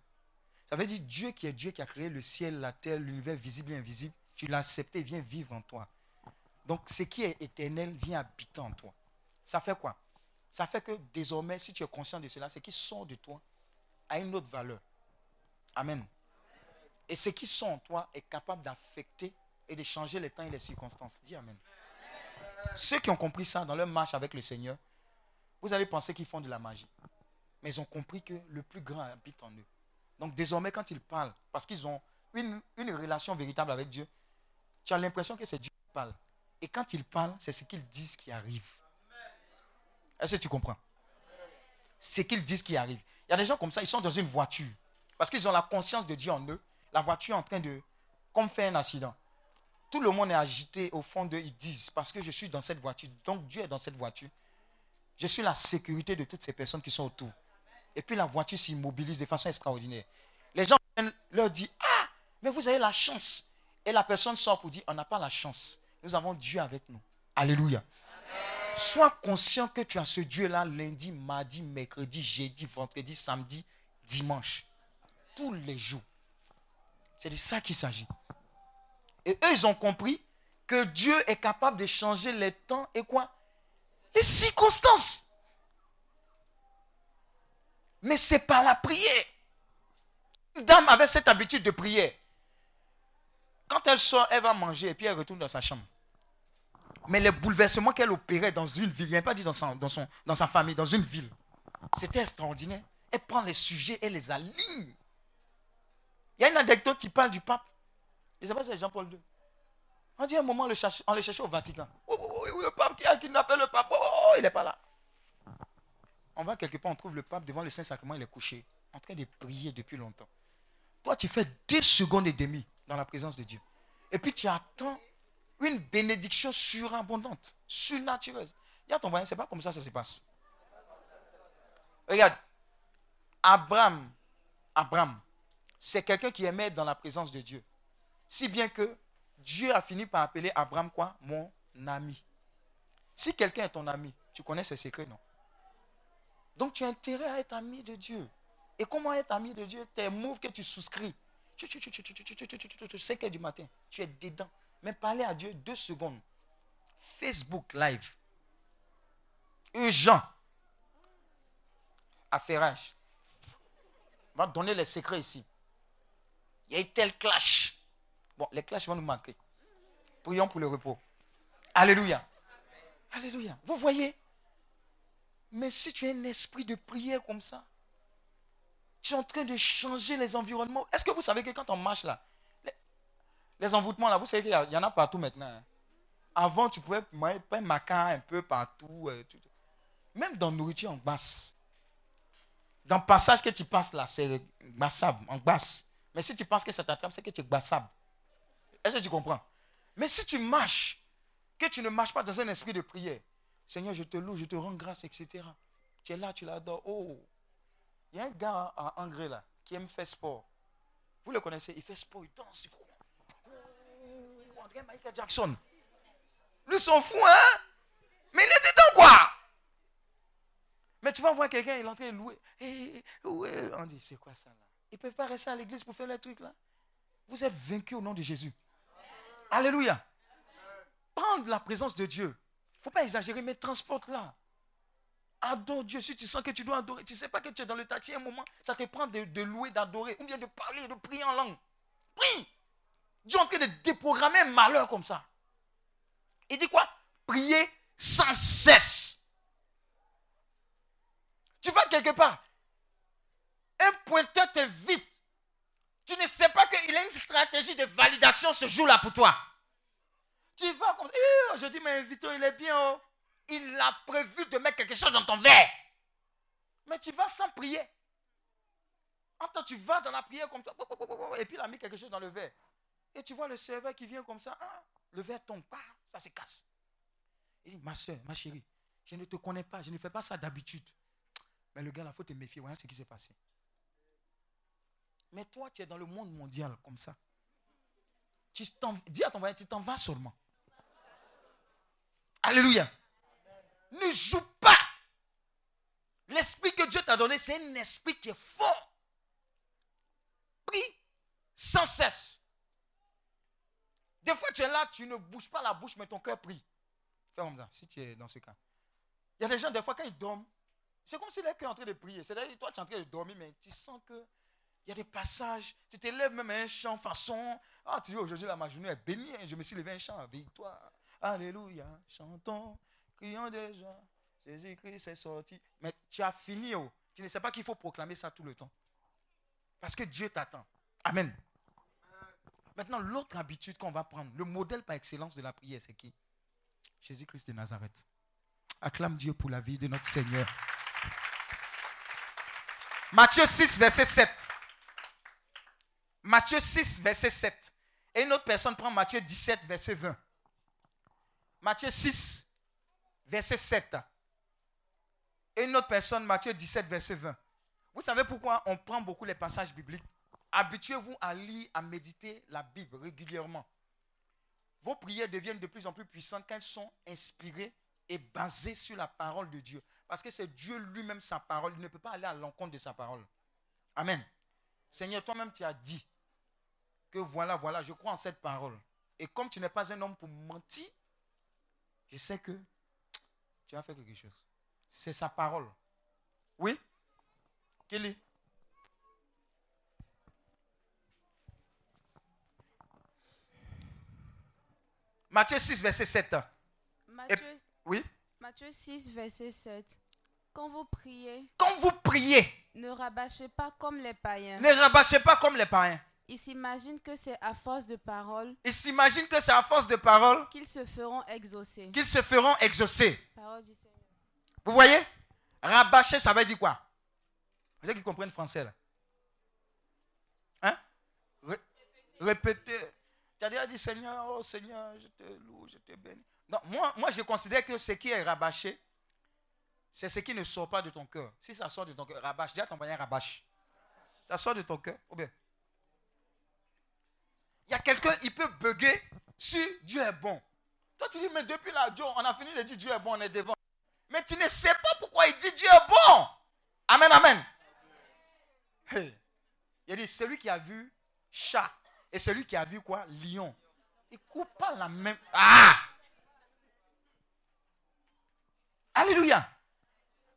[0.69, 3.37] Ça veut dire Dieu qui est Dieu qui a créé le ciel, la terre, l'univers
[3.37, 5.87] visible et invisible, tu l'as accepté, vient vivre en toi.
[6.65, 8.93] Donc ce qui est éternel vient habiter en toi.
[9.45, 9.95] Ça fait quoi?
[10.53, 13.41] Ça fait que désormais, si tu es conscient de cela, ce qui sort de toi
[14.07, 14.79] a une autre valeur.
[15.75, 16.05] Amen.
[17.09, 19.33] Et ce qui sont en toi est capable d'affecter
[19.67, 21.19] et de changer les temps et les circonstances.
[21.23, 21.57] Dis Amen.
[22.75, 24.77] Ceux qui ont compris ça dans leur marche avec le Seigneur,
[25.59, 26.87] vous allez penser qu'ils font de la magie.
[27.63, 29.65] Mais ils ont compris que le plus grand habite en eux.
[30.19, 31.99] Donc désormais, quand ils parlent, parce qu'ils ont
[32.35, 34.07] une, une relation véritable avec Dieu,
[34.85, 36.13] tu as l'impression que c'est Dieu qui parle.
[36.61, 38.82] Et quand ils parlent, c'est ce qu'ils disent qui arrive.
[40.23, 40.77] Est-ce que tu comprends?
[41.99, 42.99] Ce qu'ils disent qui arrive.
[43.27, 44.71] Il y a des gens comme ça, ils sont dans une voiture.
[45.17, 46.59] Parce qu'ils ont la conscience de Dieu en eux.
[46.93, 47.81] La voiture est en train de,
[48.31, 49.13] comme faire un accident.
[49.91, 51.39] Tout le monde est agité au fond d'eux.
[51.39, 54.29] Ils disent, parce que je suis dans cette voiture, donc Dieu est dans cette voiture.
[55.17, 57.29] Je suis la sécurité de toutes ces personnes qui sont autour.
[57.95, 60.05] Et puis la voiture s'immobilise de façon extraordinaire.
[60.55, 60.77] Les gens
[61.31, 62.07] leur disent, ah,
[62.41, 63.43] mais vous avez la chance.
[63.85, 65.77] Et la personne sort pour dire, on n'a pas la chance.
[66.01, 66.99] Nous avons Dieu avec nous.
[67.35, 67.83] Alléluia.
[68.75, 73.65] Sois conscient que tu as ce Dieu-là lundi, mardi, mercredi, jeudi, vendredi, samedi,
[74.03, 74.65] dimanche.
[75.35, 76.01] Tous les jours.
[77.19, 78.07] C'est de ça qu'il s'agit.
[79.25, 80.21] Et eux, ils ont compris
[80.67, 83.31] que Dieu est capable de changer les temps et quoi?
[84.15, 85.23] Les circonstances.
[88.01, 89.25] Mais c'est par la prière.
[90.55, 92.19] Une dame avait cette habitude de prier.
[93.67, 95.83] Quand elle sort, elle va manger et puis elle retourne dans sa chambre.
[97.07, 99.89] Mais les bouleversements qu'elle opérait dans une ville, il n'y pas dit dans, son, dans,
[99.89, 101.29] son, dans sa famille, dans une ville,
[101.97, 102.81] c'était extraordinaire.
[103.11, 104.93] Elle prend les sujets et les aligne.
[106.39, 107.63] Il y a une anecdote qui parle du pape.
[108.41, 109.19] Je ne sais pas si c'est Jean-Paul II.
[110.17, 111.87] On dit un moment, on le cherchait, on le au Vatican.
[112.07, 114.77] Oh, oh, oh, le pape qui a kidnappé le pape, oh, il n'est pas là.
[116.35, 118.99] On va quelque part, on trouve le pape devant le Saint-Sacrement, il est couché, en
[118.99, 120.27] train de prier depuis longtemps.
[121.03, 123.59] Toi, tu fais deux secondes et demie dans la présence de Dieu.
[124.11, 124.99] Et puis tu attends
[125.65, 128.47] une bénédiction surabondante, surnaturelle.
[128.87, 130.21] Il y a ton voisin, c'est pas comme ça que ça se passe.
[132.07, 132.35] Regarde,
[133.41, 134.11] Abraham,
[134.75, 135.19] Abraham,
[135.79, 137.63] c'est quelqu'un qui aimait dans la présence de Dieu.
[138.27, 138.97] Si bien que
[139.37, 141.51] Dieu a fini par appeler Abraham quoi Mon
[141.87, 142.23] ami.
[143.15, 145.19] Si quelqu'un est ton ami, tu connais ses secrets, non
[146.57, 148.27] Donc tu as intérêt à être ami de Dieu.
[148.79, 151.13] Et comment être ami de Dieu Tes moves que tu souscris.
[152.97, 154.49] 5 heures du matin, tu es dedans.
[154.83, 156.19] Mais parler à Dieu deux secondes.
[156.99, 158.13] Facebook live.
[159.73, 160.21] Urgent.
[162.29, 162.93] Affairage.
[164.35, 165.43] On va donner les secrets ici.
[166.69, 167.77] Il y a eu tel clash.
[168.37, 169.35] Bon, les clashs vont nous manquer.
[170.23, 170.97] Prions pour le repos.
[171.73, 172.25] Alléluia.
[173.11, 173.57] Alléluia.
[173.63, 174.15] Vous voyez
[175.51, 177.63] Mais si tu as un esprit de prière comme ça,
[179.01, 180.87] tu es en train de changer les environnements.
[180.91, 182.25] Est-ce que vous savez que quand on marche là,
[183.59, 185.47] les, envoûtements là, vous savez qu'il y, en a partout maintenant.
[185.47, 185.63] Hein?
[186.35, 187.01] Avant, tu pouvais
[187.51, 189.09] un macan un peu partout.
[189.09, 189.23] Euh,
[190.15, 191.53] Même dans nourriture en basse.
[192.85, 195.85] Dans le passage que tu passes là, c'est bassable, en basse.
[196.13, 197.87] Mais si tu penses que ça t'attrape, c'est que tu es bassable.
[198.83, 199.39] Est-ce que tu comprends?
[199.95, 201.01] Mais si tu marches,
[201.57, 203.19] que tu ne marches pas dans un esprit de prière,
[203.65, 205.45] Seigneur, je te loue, je te rends grâce, etc.
[206.03, 206.81] Tu es là, tu l'adores.
[206.85, 207.25] Oh,
[208.11, 210.45] il y a un gars en Angré là qui aime faire sport.
[211.25, 212.65] Vous le connaissez, il fait sport, il danse.
[212.65, 212.82] Il fait...
[214.87, 215.55] Michael Jackson.
[216.67, 217.59] Lui s'en fout, hein?
[218.33, 219.31] Mais il est dedans, quoi?
[221.01, 222.39] Mais tu vas voir quelqu'un, il est en train de louer.
[222.61, 224.55] Eh, on dit, c'est quoi ça là?
[224.91, 226.53] Ils ne peuvent pas rester à l'église pour faire les trucs là.
[227.27, 228.53] Vous êtes vaincus au nom de Jésus.
[229.49, 230.03] Alléluia.
[231.15, 232.25] Prendre la présence de Dieu.
[232.25, 234.33] Il ne faut pas exagérer, mais transporte-la.
[235.41, 235.99] Adore Dieu.
[235.99, 237.75] Si tu sens que tu dois adorer, tu ne sais pas que tu es dans
[237.75, 240.93] le taxi, un moment, ça te prend de, louer, d'adorer, ou bien de parler, de
[240.95, 241.57] prier en langue.
[242.15, 242.47] Prie.
[243.25, 245.25] Dieu est en train de déprogrammer un malheur comme ça.
[246.49, 246.87] Il dit quoi?
[247.25, 249.19] Prier sans cesse.
[251.61, 252.43] Tu vas quelque part.
[253.79, 255.07] Un pointeur t'invite.
[256.05, 259.35] Tu ne sais pas qu'il a une stratégie de validation ce jour-là pour toi.
[260.57, 261.13] Tu vas comme ça.
[261.15, 262.77] Eh, je dis, mais invité, il est bien.
[262.77, 263.01] Oh
[263.49, 265.69] il a prévu de mettre quelque chose dans ton verre.
[266.85, 267.81] Mais tu vas sans prier.
[269.39, 270.71] Attends, tu vas dans la prière comme ça.
[271.39, 272.51] Et puis il a mis quelque chose dans le verre.
[273.15, 274.57] Et tu vois le serveur qui vient comme ça.
[274.59, 275.63] Ah, le verre tombe.
[276.05, 276.65] Ça se casse.
[277.65, 278.63] Il dit, ma soeur, ma chérie,
[279.05, 279.81] je ne te connais pas.
[279.81, 280.87] Je ne fais pas ça d'habitude.
[281.75, 282.61] Mais le gars, il faut te méfier.
[282.61, 283.29] Voilà ce qui s'est passé.
[285.31, 287.15] Mais toi, tu es dans le monde mondial comme ça.
[288.53, 288.63] Tu
[289.07, 290.33] dis à ton voisin, tu t'en vas seulement.
[292.43, 292.91] Alléluia
[293.93, 294.77] ne joue pas.
[296.29, 298.91] L'esprit que Dieu t'a donné, c'est un esprit qui est fort.
[300.65, 300.81] Prie
[301.55, 302.39] sans cesse.
[304.23, 306.63] Des fois, tu es là, tu ne bouges pas la bouche, mais ton cœur prie.
[307.35, 308.55] Fais comme ça, si tu es dans ce cas.
[309.39, 310.45] Il y a des gens, des fois, quand ils dorment,
[311.05, 312.23] c'est comme si leur cœur est en train de prier.
[312.23, 314.25] C'est-à-dire, toi, tu es en train de dormir, mais tu sens que
[314.85, 315.75] il y a des passages.
[315.89, 317.59] Tu te lèves même un chant façon.
[317.85, 319.31] Ah, tu dis aujourd'hui, ma journée est bénie.
[319.47, 320.91] Je me suis levé un chant, victoire.
[321.21, 322.77] Alléluia, chantons
[323.15, 323.97] Crions déjà.
[324.45, 325.59] Jésus-Christ est sorti.
[325.79, 326.75] Mais tu as fini.
[326.75, 326.91] Oh.
[327.13, 328.69] Tu ne sais pas qu'il faut proclamer ça tout le temps.
[329.79, 330.65] Parce que Dieu t'attend.
[331.03, 331.33] Amen.
[332.75, 336.13] Maintenant, l'autre habitude qu'on va prendre, le modèle par excellence de la prière, c'est qui?
[337.01, 338.05] Jésus-Christ de Nazareth.
[338.81, 340.47] Acclame Dieu pour la vie de notre Seigneur.
[343.11, 344.47] Matthieu 6, verset 7.
[346.23, 347.73] Matthieu 6, verset 7.
[348.15, 350.17] Et une autre personne prend Matthieu 17, verset 20.
[351.61, 352.47] Matthieu 6,
[353.27, 353.97] verset 7.
[355.55, 357.35] Et une autre personne, Matthieu 17, verset 20.
[357.93, 360.03] Vous savez pourquoi on prend beaucoup les passages bibliques?
[360.55, 363.65] Habituez-vous à lire, à méditer la Bible régulièrement.
[364.83, 367.73] Vos prières deviennent de plus en plus puissantes quand elles sont inspirées
[368.07, 369.81] et basées sur la parole de Dieu.
[370.07, 371.73] Parce que c'est Dieu lui-même sa parole.
[371.75, 373.25] Il ne peut pas aller à l'encontre de sa parole.
[373.95, 374.23] Amen.
[374.91, 376.05] Seigneur, toi-même, tu as dit
[377.09, 378.77] que voilà, voilà, je crois en cette parole.
[379.17, 380.85] Et comme tu n'es pas un homme pour mentir,
[382.11, 382.51] je sais que
[383.67, 384.37] tu as fait quelque chose.
[384.87, 385.67] C'est sa parole.
[386.59, 386.79] Oui?
[387.87, 388.15] Kelly
[395.33, 396.35] Matthieu 6, verset 7.
[397.07, 397.37] Matthieu,
[397.85, 398.03] Oui?
[398.39, 399.97] Matthieu 6, verset 7.
[400.53, 404.59] Quand vous priez, Quand vous priez, ne rabâchez pas comme les païens.
[404.59, 405.99] ne rabâchez pas comme les païens.
[406.27, 409.95] Ils s'imaginent que c'est à force de paroles Ils s'imaginent que c'est à force de
[409.95, 411.89] parole qu'ils se feront exaucer.
[411.91, 413.19] qu'ils se feront exaucer.
[413.35, 413.97] Parole du Seigneur.
[414.63, 414.99] Vous voyez?
[415.63, 416.79] Rabâcher, ça veut dire quoi?
[417.81, 418.71] Vous savez qui comprennent français là
[420.61, 420.77] Hein?
[421.41, 421.59] Ré-
[423.49, 426.23] Déjà dit Seigneur, oh Seigneur, je te loue, je te bénis.
[426.47, 428.79] Non, moi, moi je considère que ce qui est rabâché,
[429.91, 431.31] c'est ce qui ne sort pas de ton cœur.
[431.41, 432.53] Si ça sort de ton cœur, rabâche.
[432.53, 433.43] Dis à ton moyen rabâche.
[434.29, 434.97] Ça sort de ton cœur.
[435.09, 435.29] Ou bien.
[437.67, 439.01] Il y a quelqu'un, il peut bugger
[439.37, 440.41] si Dieu est bon.
[440.97, 443.21] Toi, tu dis, mais depuis là, on a fini de dire Dieu est bon, on
[443.21, 443.55] est devant.
[444.09, 446.27] Mais tu ne sais pas pourquoi il dit Dieu est bon.
[446.87, 447.45] Amen, amen.
[448.87, 449.17] Hey.
[449.87, 450.93] Il dit, celui qui a vu
[451.31, 451.71] chat
[452.13, 453.05] et celui qui a vu quoi?
[453.23, 453.53] Lion.
[454.11, 455.17] Il coupe pas la même.
[455.33, 455.75] Ah
[458.93, 459.49] Alléluia.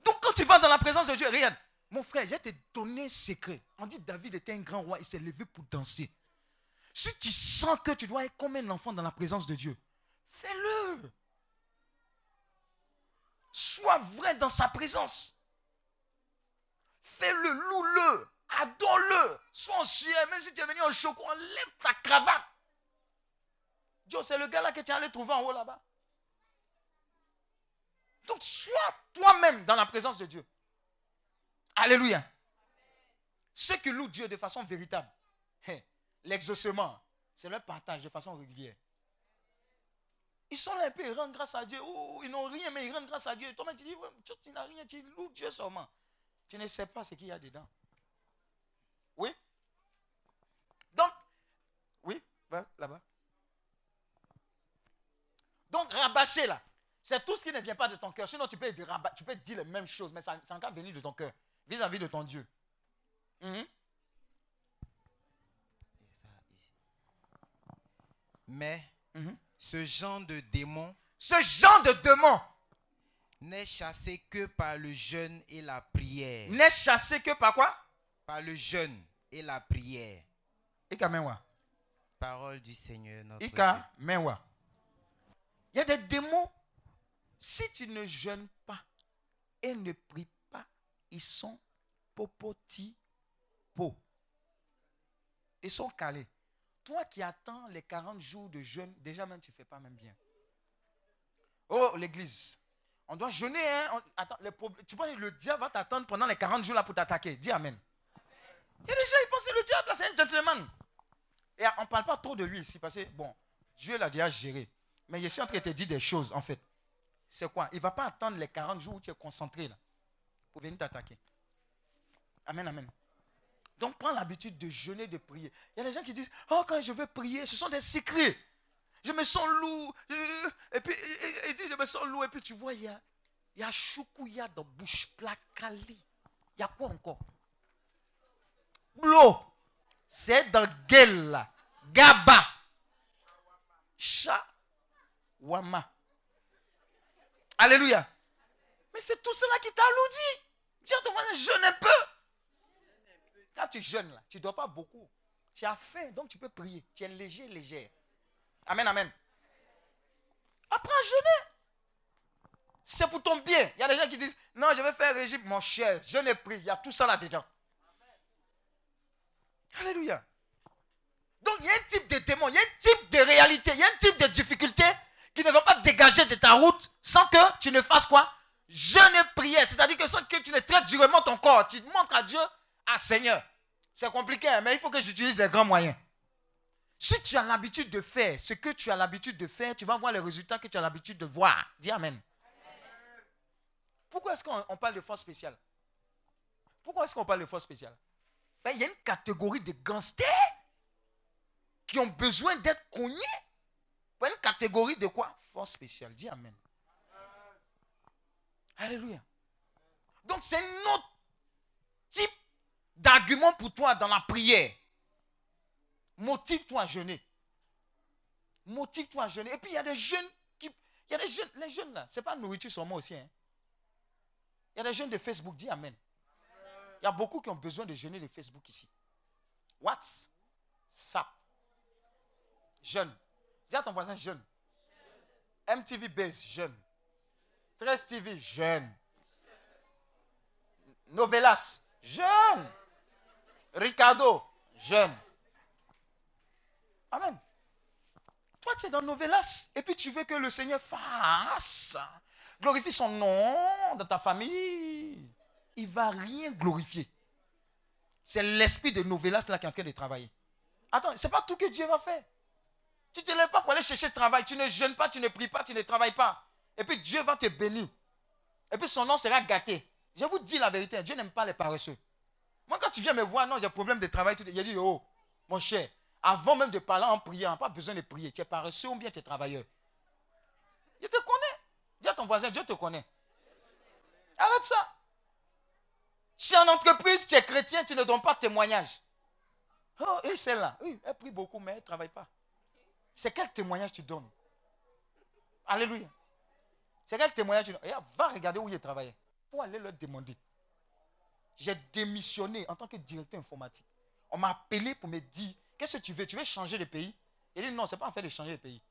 [0.02, 1.54] Donc quand tu vas dans la présence de Dieu, regarde,
[1.90, 3.60] mon frère, j'ai te donné un secret.
[3.76, 6.10] On dit David était un grand roi, il s'est levé pour danser.
[6.94, 9.76] Si tu sens que tu dois être comme un enfant dans la présence de Dieu,
[10.26, 11.12] fais-le.
[13.52, 15.34] Sois vrai dans sa présence.
[17.02, 19.40] Fais-le, loue-le, adore-le.
[19.52, 22.44] Sois en sueur, même si tu es venu en choco, enlève ta cravate.
[24.06, 25.82] Dieu, c'est le gars là que tu allé trouver en haut là-bas.
[28.26, 30.44] Donc, sois toi-même dans la présence de Dieu.
[31.76, 32.24] Alléluia.
[33.54, 35.08] Ceux qui louent Dieu de façon véritable,
[35.68, 35.78] hein,
[36.24, 37.00] l'exaucement,
[37.34, 38.74] c'est leur partage de façon régulière.
[40.50, 41.78] Ils sont là un peu, ils rendent grâce à Dieu.
[41.82, 43.52] Oh, ils n'ont rien, mais ils rendent grâce à Dieu.
[43.54, 43.94] Toi-même, tu dis,
[44.42, 45.88] tu n'as rien, tu loues Dieu seulement.
[46.48, 47.66] Tu ne sais pas ce qu'il y a dedans.
[49.16, 49.34] Oui?
[50.94, 51.10] Donc,
[52.02, 52.22] oui,
[52.78, 53.00] là-bas.
[55.70, 56.60] Donc, rabâcher là,
[57.02, 58.28] c'est tout ce qui ne vient pas de ton cœur.
[58.28, 58.86] Sinon, tu peux, dire,
[59.16, 61.32] tu peux dire les mêmes choses, mais ça, ça encore venir de ton cœur,
[61.66, 62.46] vis-à-vis de ton Dieu.
[63.40, 63.66] Mhm.
[68.48, 68.82] Mais
[69.14, 69.36] Mhm.
[69.58, 72.40] ce genre de démon Ce genre de démon
[73.40, 76.50] n'est chassé que par le jeûne et la prière.
[76.50, 77.74] n'est chassé que par quoi?
[78.26, 79.00] Par le jeûne
[79.30, 80.22] et la prière.
[80.90, 81.40] Ika menwa.
[82.18, 84.40] Parole du Seigneur notre Ika menwa.
[85.72, 86.50] Il y a des démons.
[87.38, 88.82] Si tu ne jeûnes pas
[89.62, 90.66] et ne pries pas,
[91.10, 91.58] ils sont
[92.14, 92.96] popoti
[93.74, 93.94] po.
[95.62, 96.26] Ils sont calés.
[96.82, 99.94] Toi qui attends les 40 jours de jeûne, déjà même tu ne fais pas même
[99.94, 100.14] bien.
[101.68, 102.56] Oh, l'église.
[103.08, 103.58] On doit jeûner.
[103.58, 103.90] Hein?
[103.94, 104.50] On- attends, les
[104.86, 107.36] tu penses que le diable va t'attendre pendant les 40 jours là pour t'attaquer.
[107.36, 107.78] Dis Amen.
[108.84, 110.68] Il y a des gens, ils pensent que le diable c'est un gentleman.
[111.58, 113.34] Et on ne parle pas trop de lui ici parce que, bon,
[113.76, 114.68] Dieu l'a déjà géré.
[115.08, 116.60] Mais je suis en train de te dire des choses, en fait.
[117.28, 117.68] C'est quoi?
[117.72, 119.76] Il ne va pas attendre les 40 jours où tu es concentré, là,
[120.52, 121.16] pour venir t'attaquer.
[122.46, 122.88] Amen, amen.
[123.78, 125.52] Donc, prends l'habitude de jeûner, de prier.
[125.76, 127.80] Il y a des gens qui disent, oh, quand je veux prier, ce sont des
[127.80, 128.36] secrets.
[129.04, 129.94] Je me sens lourd.
[130.72, 130.94] Et puis,
[131.48, 132.24] il dit, je me sens lourd.
[132.24, 133.00] Et puis, tu vois, il y a,
[133.56, 133.62] il
[134.32, 135.98] y a dans bouche, placali.
[136.56, 137.18] Il y a quoi encore?
[138.96, 139.38] Blo.
[140.08, 140.68] C'est dans
[141.30, 141.50] là.
[141.92, 142.46] Gaba.
[143.96, 144.46] Cha.
[145.40, 145.90] Wama.
[147.58, 148.06] Alléluia.
[148.92, 150.46] Mais c'est tout cela qui t'alourdit.
[150.82, 151.88] Dis à ton voisin, jeûne un peu.
[153.54, 155.08] Quand tu jeûnes là, tu ne dois pas beaucoup.
[155.54, 156.84] Tu as faim, donc tu peux prier.
[156.94, 157.88] Tu es léger, légère.
[158.66, 159.10] Amen, amen.
[160.70, 161.52] Apprends à jeûner.
[162.84, 163.70] C'est pour ton bien.
[163.76, 165.42] Il y a des gens qui disent, non, je vais faire régime.
[165.44, 166.58] Mon cher, je ne prie.
[166.58, 167.44] Il y a tout ça là dedans.
[169.80, 170.22] Alléluia.
[171.42, 173.70] Donc il y a un type de démon, il y a un type de réalité,
[173.74, 174.84] il y a un type de difficulté
[175.34, 178.32] qui ne va pas dégager de ta route sans que tu ne fasses quoi?
[178.68, 179.66] Jeûne et prière.
[179.66, 182.40] C'est-à-dire que sans que tu ne traites durement ton corps, tu montres à Dieu,
[182.86, 183.42] ah Seigneur,
[183.92, 185.94] c'est compliqué, hein, mais il faut que j'utilise les grands moyens.
[186.98, 189.98] Si tu as l'habitude de faire ce que tu as l'habitude de faire, tu vas
[189.98, 191.64] voir les résultats que tu as l'habitude de voir.
[191.78, 192.20] Dis Amen.
[194.08, 195.56] Pourquoi est-ce qu'on parle de force spéciale?
[196.82, 197.94] Pourquoi est-ce qu'on parle de force spéciale?
[198.66, 200.26] Ben, Il y a une catégorie de gangsters
[201.86, 203.16] qui ont besoin d'être cognés.
[204.18, 205.36] Pas une catégorie de quoi?
[205.52, 206.12] Force spéciale.
[206.14, 206.52] Dis Amen.
[208.78, 209.22] Alléluia.
[210.24, 211.08] Donc c'est un autre
[212.10, 212.30] type
[212.96, 214.72] d'argument pour toi dans la prière.
[216.16, 217.22] Motive-toi à jeûner.
[218.66, 219.52] Motive-toi à jeûner.
[219.52, 220.26] Et puis il y a des jeunes
[220.58, 220.66] qui.
[221.08, 223.14] Il y a des jeunes, les jeunes là, ce n'est pas nourriture seulement aussi.
[223.14, 223.28] Hein.
[224.74, 225.94] Il y a des jeunes de Facebook, dis Amen.
[227.06, 228.88] Y a beaucoup qui ont besoin de jeûner de Facebook ici.
[229.80, 230.28] What's
[230.90, 231.24] ça?
[232.82, 233.16] Jeune.
[233.70, 234.42] Dis à ton voisin jeune.
[235.68, 236.76] MTV Base, jeune.
[237.78, 238.92] 13 TV, jeune.
[241.06, 242.68] Novelas, jeune.
[243.74, 244.42] Ricardo,
[244.74, 245.16] jeune.
[247.12, 247.38] Amen.
[248.60, 251.96] Toi, tu es dans Novelas et puis tu veux que le Seigneur fasse.
[252.60, 254.85] Glorifie son nom dans ta famille.
[255.76, 257.08] Il ne va rien glorifier.
[258.24, 260.30] C'est l'esprit de Novelas là qui est en train de travailler.
[260.90, 262.22] Attends, ce n'est pas tout que Dieu va faire.
[263.12, 264.44] Tu ne te lèves pas pour aller chercher travail.
[264.44, 266.42] Tu ne jeûnes pas, tu ne pries pas, tu ne travailles pas.
[266.76, 267.86] Et puis Dieu va te bénir.
[268.72, 269.86] Et puis son nom sera gâté.
[270.16, 271.96] Je vous dis la vérité, Dieu n'aime pas les paresseux.
[272.66, 274.76] Moi, quand tu viens me voir, non, j'ai un problème de travail, il a dit,
[274.76, 275.00] oh,
[275.48, 275.88] mon cher,
[276.22, 278.32] avant même de parler en priant, pas besoin de prier.
[278.32, 279.62] Tu es paresseux ou bien tu es travailleur?
[281.00, 281.60] Je te connais.
[282.00, 283.04] Dis à ton voisin, Dieu te connaît.
[284.38, 284.95] Arrête ça.
[286.36, 289.00] Si en entreprise, tu es chrétien, tu ne donnes pas de témoignage.
[290.00, 292.26] Oh, et celle-là, oui, elle prie beaucoup, mais elle ne travaille pas.
[293.14, 294.28] C'est quel témoignage tu donnes?
[295.66, 296.08] Alléluia.
[297.06, 297.90] C'est quel témoignage tu donnes?
[298.18, 299.14] Va regarder où il travaillait.
[299.46, 300.36] Il faut aller leur demander.
[301.56, 303.86] J'ai démissionné en tant que directeur informatique.
[304.30, 306.26] On m'a appelé pour me dire Qu'est-ce que tu veux?
[306.26, 307.14] Tu veux changer de pays?
[307.54, 308.82] Il dit Non, ce n'est pas en fait de changer de pays.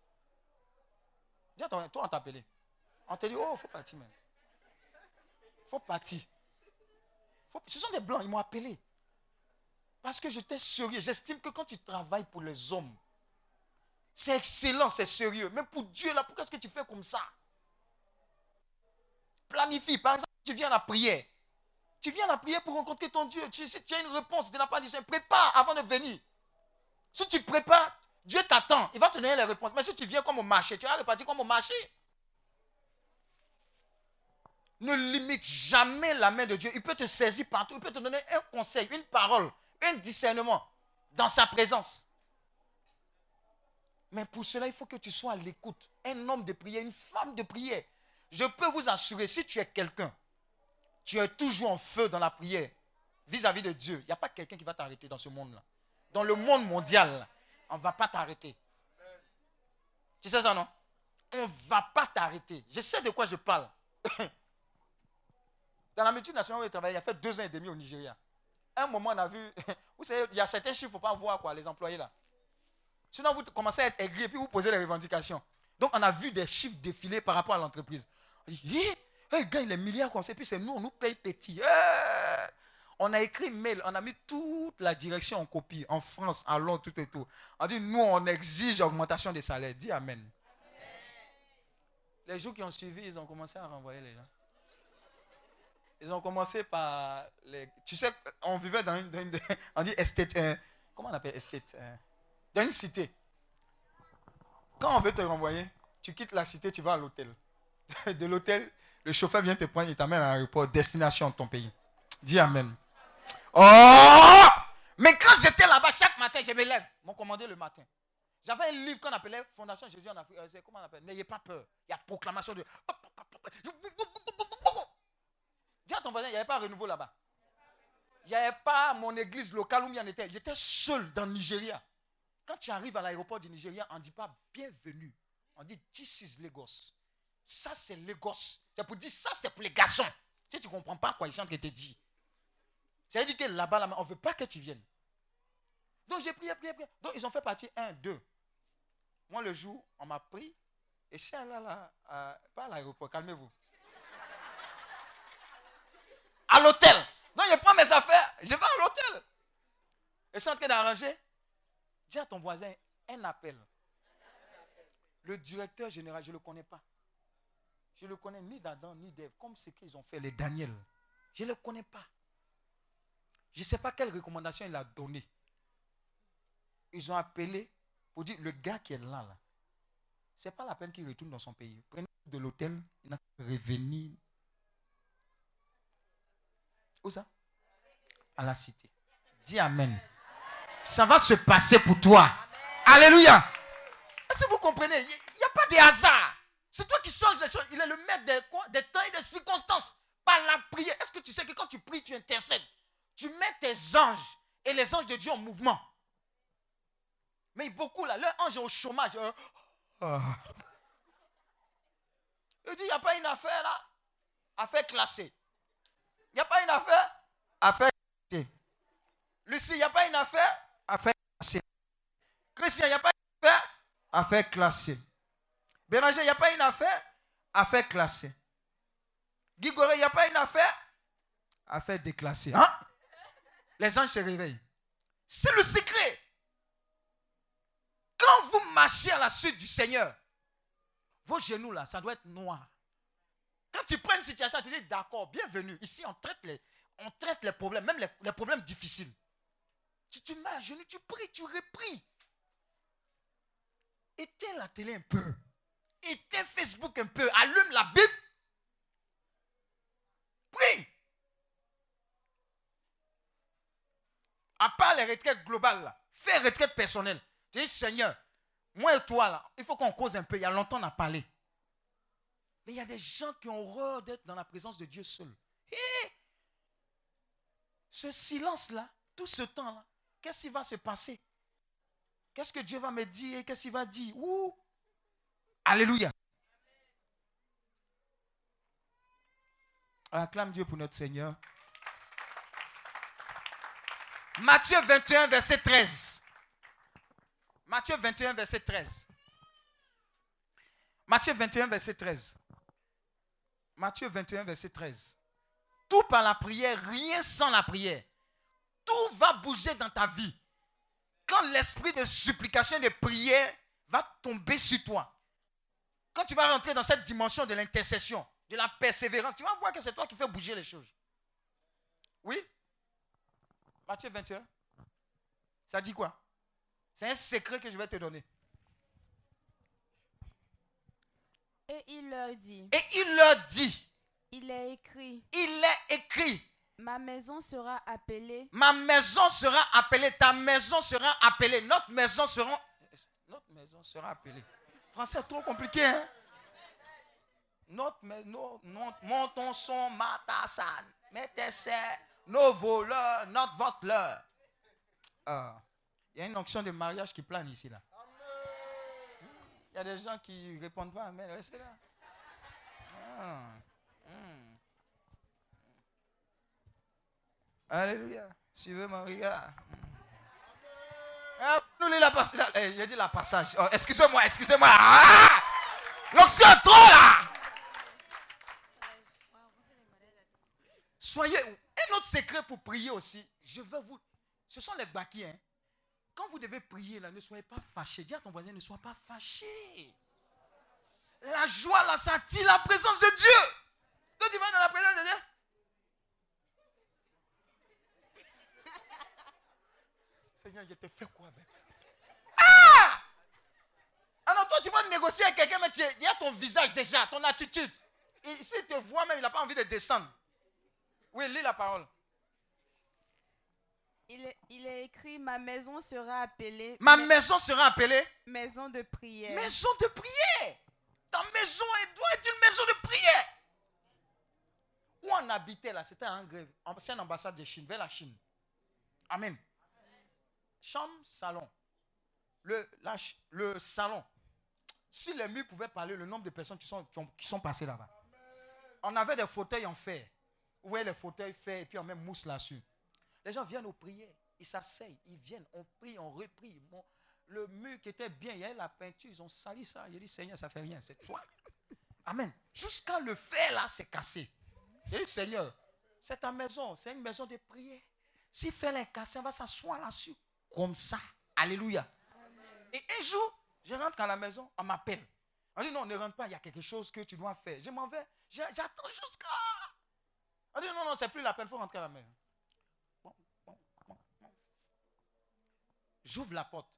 [1.55, 2.43] Dis toi, on t'a appelé.
[3.07, 3.99] On t'a dit Oh, il faut partir.
[3.99, 6.21] Il faut partir.
[7.67, 8.77] Ce sont des blancs, ils m'ont appelé.
[10.01, 10.99] Parce que j'étais sérieux.
[10.99, 12.93] J'estime que quand tu travailles pour les hommes,
[14.13, 15.49] c'est excellent, c'est sérieux.
[15.49, 17.21] Même pour Dieu, pourquoi est-ce que tu fais comme ça?
[19.49, 19.97] Planifie.
[19.97, 21.23] Par exemple, tu viens à la prière.
[21.99, 23.41] Tu viens à la prière pour rencontrer ton Dieu.
[23.51, 25.05] Tu, tu as une réponse de la part du Seigneur.
[25.05, 26.19] Prépare avant de venir.
[27.11, 28.89] Si tu prépares, Dieu t'attend.
[28.93, 29.71] Il va te donner les réponses.
[29.75, 31.73] Mais si tu viens comme au marché, tu vas repartir comme au marché.
[34.85, 36.71] Ne limite jamais la main de Dieu.
[36.75, 37.75] Il peut te saisir partout.
[37.75, 39.51] Il peut te donner un conseil, une parole,
[39.83, 40.65] un discernement
[41.13, 42.07] dans sa présence.
[44.11, 45.89] Mais pour cela, il faut que tu sois à l'écoute.
[46.05, 47.83] Un homme de prière, une femme de prière.
[48.31, 50.13] Je peux vous assurer, si tu es quelqu'un,
[51.03, 52.69] tu es toujours en feu dans la prière
[53.27, 53.99] vis-à-vis -vis de Dieu.
[54.01, 55.61] Il n'y a pas quelqu'un qui va t'arrêter dans ce monde-là
[56.15, 57.27] dans le monde mondial,
[57.69, 58.55] on ne va pas t'arrêter.
[60.21, 60.65] Tu sais ça, non?
[61.33, 62.63] On ne va pas t'arrêter.
[62.69, 63.67] Je sais de quoi je parle.
[65.95, 68.15] Dans la multinationale où je travaille, il a fait deux ans et demi au Nigeria.
[68.75, 69.39] un moment, on a vu,
[69.97, 71.97] vous savez, il y a certains chiffres, il ne faut pas voir, quoi, les employés
[71.97, 72.11] là.
[73.09, 75.41] Sinon, vous commencez à être aigri et puis vous posez les revendications.
[75.79, 78.05] Donc, on a vu des chiffres défiler par rapport à l'entreprise.
[78.47, 78.95] On dit, hé,
[79.37, 81.61] il gagne les milliards comme ça, et puis c'est nous, on nous paye petit.
[82.99, 86.57] On a écrit mail, on a mis toute la direction en copie, en France, à
[86.57, 87.25] Londres, tout et tout.
[87.59, 89.75] On dit, nous, on exige augmentation des salaires.
[89.75, 90.29] Dis Amen.
[92.27, 94.25] Les jours qui ont suivi, ils ont commencé à renvoyer les gens.
[96.01, 97.25] Ils ont commencé par.
[97.85, 98.11] Tu sais,
[98.43, 99.11] on vivait dans une...
[99.75, 100.35] on dit estate...
[100.35, 100.55] Euh,
[100.93, 101.95] comment on appelle estate euh,
[102.53, 103.13] Dans une cité.
[104.79, 105.65] Quand on veut te renvoyer,
[106.01, 107.33] tu quittes la cité, tu vas à l'hôtel.
[108.05, 108.69] De l'hôtel,
[109.03, 111.71] le chauffeur vient te prendre, il t'amène à l'aéroport, destination de ton pays.
[112.21, 112.75] Dis Amen.
[113.53, 114.45] Oh
[114.97, 116.83] Mais quand j'étais là-bas, chaque matin, je me lève.
[117.03, 117.83] Mon commandé le matin.
[118.45, 120.37] J'avais un livre qu'on appelait Fondation Jésus en Afrique.
[120.37, 121.65] Euh, comment on appelle N'ayez pas peur.
[121.87, 122.63] Il y a proclamation de.
[125.85, 127.13] Dis à ton voisin, il n'y avait pas renouveau là-bas.
[128.25, 130.29] Il n'y avait pas mon église locale où il y en était.
[130.29, 131.81] J'étais seul dans le Nigeria.
[132.45, 135.13] Quand tu arrives à l'aéroport du Nigeria, on ne dit pas bienvenue.
[135.55, 136.91] On dit this is Lagos.
[137.43, 138.59] Ça, c'est Lagos.
[138.75, 140.05] C'est pour dire ça, c'est pour les garçons.
[140.49, 141.95] Tu ne comprends pas quoi ils sont en train de te dire.
[143.11, 144.83] Dit que là-bas, on ne veut pas que tu viennes.
[146.07, 146.87] Donc j'ai prié, prié, prié.
[147.01, 148.21] Donc ils ont fait partie 1, 2.
[149.29, 150.55] Moi, le jour, on m'a pris.
[151.11, 151.93] Et je suis allé là,
[152.53, 153.49] pas à l'aéroport, calmez-vous.
[156.55, 156.95] À l'hôtel.
[157.35, 159.23] Donc je prends mes affaires, je vais à l'hôtel.
[160.33, 161.13] Et je suis en train d'arranger.
[162.09, 162.71] Dis à ton voisin,
[163.09, 163.57] un appel.
[165.23, 166.81] Le directeur général, je ne le connais pas.
[167.97, 170.73] Je le connais ni d'Adam ni d'Ève, comme ce qu'ils ont fait, les Daniel.
[171.33, 172.05] Je le connais pas.
[173.53, 175.27] Je ne sais pas quelle recommandation il a donnée.
[176.93, 177.69] Ils ont appelé
[178.13, 179.37] pour dire le gars qui est là, là,
[180.37, 181.81] c'est pas la peine qu'il retourne dans son pays.
[181.89, 184.11] Prenez de l'hôtel, il n'a qu'à revenir.
[187.05, 187.23] Où ça
[188.35, 188.89] À la cité.
[189.43, 190.01] Dis Amen.
[190.83, 192.27] Ça va se passer pour toi.
[192.83, 193.47] Alléluia.
[194.27, 194.99] Est-ce que vous comprenez?
[195.01, 196.33] Il n'y a pas de hasard.
[196.71, 197.65] C'est toi qui changes les choses.
[197.71, 198.25] Il est le maître
[198.69, 199.95] des, temps et des circonstances.
[200.25, 200.95] Par la prière.
[200.99, 202.63] Est-ce que tu sais que quand tu pries, tu intercèdes?
[203.15, 205.79] Tu mets tes anges et les anges de Dieu en mouvement.
[207.53, 209.15] Mais beaucoup là, leur ange est au chômage.
[209.15, 209.33] hein.
[210.01, 210.19] Ah.
[212.67, 213.79] Il dit, il n'y a pas une affaire là
[214.57, 215.31] Affaire classée.
[216.35, 217.15] Il n'y a pas une affaire
[217.61, 217.89] Affaire
[218.29, 218.47] classée.
[219.45, 221.61] Lucie, il n'y a pas une affaire Affaire classée.
[222.53, 223.69] Christian, il n'y a pas une affaire
[224.11, 224.99] Affaire classée.
[225.87, 227.05] Béranger, il n'y a pas une affaire
[227.53, 228.35] Affaire classée.
[229.57, 230.77] Guigoré, il n'y a pas une affaire
[231.67, 232.53] Affaire déclassée.
[232.53, 232.79] Hein?
[233.79, 234.59] Les anges se réveillent.
[235.25, 236.21] C'est le secret.
[238.17, 240.13] Quand vous marchez à la suite du Seigneur,
[241.23, 242.69] vos genoux là, ça doit être noir.
[243.75, 245.77] Quand tu prends une situation, tu dis d'accord, bienvenue.
[245.81, 246.61] Ici, on traite les,
[246.99, 249.11] on traite les problèmes, même les, problèmes difficiles.
[250.09, 252.05] Tu te mets à genoux, tu pries, tu repries.
[254.17, 255.35] Éteins la télé un peu.
[256.03, 257.29] Éteins Facebook un peu.
[257.33, 258.13] Allume la Bible.
[260.51, 260.87] Prie.
[264.59, 267.21] À part les retraites globales, fais retraite personnelle.
[267.51, 268.15] Tu dis, Seigneur,
[268.75, 270.37] moi et toi, là, il faut qu'on cause un peu.
[270.37, 271.25] Il y a longtemps, on a parlé.
[272.65, 275.03] Mais il y a des gens qui ont horreur d'être dans la présence de Dieu
[275.03, 275.33] seul.
[277.89, 279.85] Ce silence-là, tout ce temps-là,
[280.21, 281.21] qu'est-ce qui va se passer?
[282.33, 283.45] Qu'est-ce que Dieu va me dire?
[283.45, 284.13] Qu'est-ce qu'il va dire?
[285.63, 286.11] Alléluia.
[290.11, 291.35] Acclame Dieu pour notre Seigneur.
[294.39, 296.21] Matthieu 21, verset 13.
[297.67, 299.07] Matthieu 21, verset 13.
[301.07, 302.37] Matthieu 21, verset 13.
[303.77, 305.17] Matthieu 21, verset 13.
[305.89, 308.03] Tout par la prière, rien sans la prière.
[308.83, 310.33] Tout va bouger dans ta vie.
[311.27, 313.53] Quand l'esprit de supplication de prière
[313.87, 315.11] va tomber sur toi.
[316.13, 319.71] Quand tu vas rentrer dans cette dimension de l'intercession, de la persévérance, tu vas voir
[319.71, 320.87] que c'est toi qui fais bouger les choses.
[322.23, 322.37] Oui?
[323.87, 324.45] Matthieu 21.
[325.67, 326.19] Ça dit quoi?
[326.95, 328.23] C'est un secret que je vais te donner.
[331.67, 333.89] Et il leur dit, Et il leur dit,
[334.31, 336.41] il est écrit, il est écrit,
[336.77, 342.61] ma maison sera appelée, ma maison sera appelée, ta maison sera appelée, notre maison sera,
[343.27, 344.43] notre maison sera appelée.
[344.91, 346.07] Français trop compliqué, hein?
[347.69, 348.61] Notre maison,
[349.01, 351.49] montons son matassan, mettez
[352.27, 354.21] nos voleurs, notre voleur.
[355.25, 355.59] Ah,
[356.13, 357.81] il y a une onction de mariage qui plane ici là.
[359.75, 361.29] Y a des gens qui ne répondent pas Amen.
[361.31, 361.75] Restez là.
[363.19, 363.41] Ah,
[364.07, 364.55] hmm.
[367.69, 368.29] Alléluia.
[368.53, 369.53] Suivez Maria.
[371.41, 372.47] Ah, nous la passage.
[372.55, 373.57] Eh, il a dit la passage.
[373.59, 374.69] Oh, excusez-moi, excusez-moi.
[374.71, 375.43] Ah!
[376.13, 377.19] L'onction trop là.
[380.97, 381.37] Soyez.
[381.37, 383.27] Un autre secret pour prier aussi.
[383.43, 383.99] Je veux vous.
[384.47, 385.37] Ce sont les baki, hein.
[386.15, 388.05] Quand vous devez prier, là, ne soyez pas fâchés.
[388.05, 389.93] Dis à ton voisin, ne sois pas fâché.
[391.21, 393.51] La joie, là, ça attire la présence de Dieu.
[394.19, 395.15] Donc tu vas dans la présence de Dieu.
[400.41, 401.45] Seigneur, je t'ai fait quoi, même
[402.37, 403.01] Ah
[404.27, 407.07] Alors toi, tu vas négocier avec quelqu'un, mais tu il y a ton visage déjà,
[407.07, 407.71] ton attitude.
[408.23, 410.09] Et s'il te voit même, il n'a pas envie de descendre.
[411.13, 411.85] Oui, lis la parole.
[414.09, 418.69] Il est, il est écrit, ma maison sera appelée Ma ma- maison sera appelée maison
[418.69, 419.35] de prière.
[419.35, 420.57] maison de prière.
[421.11, 423.25] Ta maison elle doit être une maison de prière.
[425.03, 428.15] Où on habitait là, c'était un grève, ancienne ambassade de Chine, vers la Chine.
[429.09, 429.35] Amen.
[430.61, 431.47] Chambre, salon.
[432.43, 434.03] Le, la ch- le salon.
[434.89, 437.39] Si les murs pouvaient parler, le nombre de personnes qui sont, qui ont- qui sont
[437.39, 437.87] passées là-bas.
[438.83, 440.07] On avait des fauteuils en fer.
[440.63, 442.61] Vous voyez les fauteuils fer et puis on met mousse là-dessus.
[443.25, 446.61] Les gens viennent aux prières, ils s'asseyent, ils viennent, on prie, on reprie.
[447.27, 449.89] Le mur qui était bien, il y avait la peinture, ils ont sali ça.
[449.89, 451.19] J'ai dit, Seigneur, ça fait rien, c'est toi.
[452.05, 452.31] Amen.
[452.53, 454.29] Jusqu'à le fer là, c'est cassé.
[454.91, 455.51] J'ai dit, Seigneur,
[455.99, 457.81] c'est ta maison, c'est une maison de prière.
[458.31, 460.15] Si fait est cassé, on va s'asseoir là-dessus.
[460.53, 460.99] Comme ça.
[461.35, 461.85] Alléluia.
[462.71, 465.05] Et un jour, je rentre à la maison, on m'appelle.
[465.55, 467.59] On dit, non, ne rentre pas, il y a quelque chose que tu dois faire.
[467.61, 469.27] Je m'en vais, j'attends jusqu'à.
[470.53, 472.13] On dit, non, non, c'est plus la peine, il faut rentrer à la maison.
[473.01, 473.15] Bon,
[473.45, 473.57] bon,
[473.87, 474.33] bon, bon.
[476.05, 476.69] J'ouvre la porte.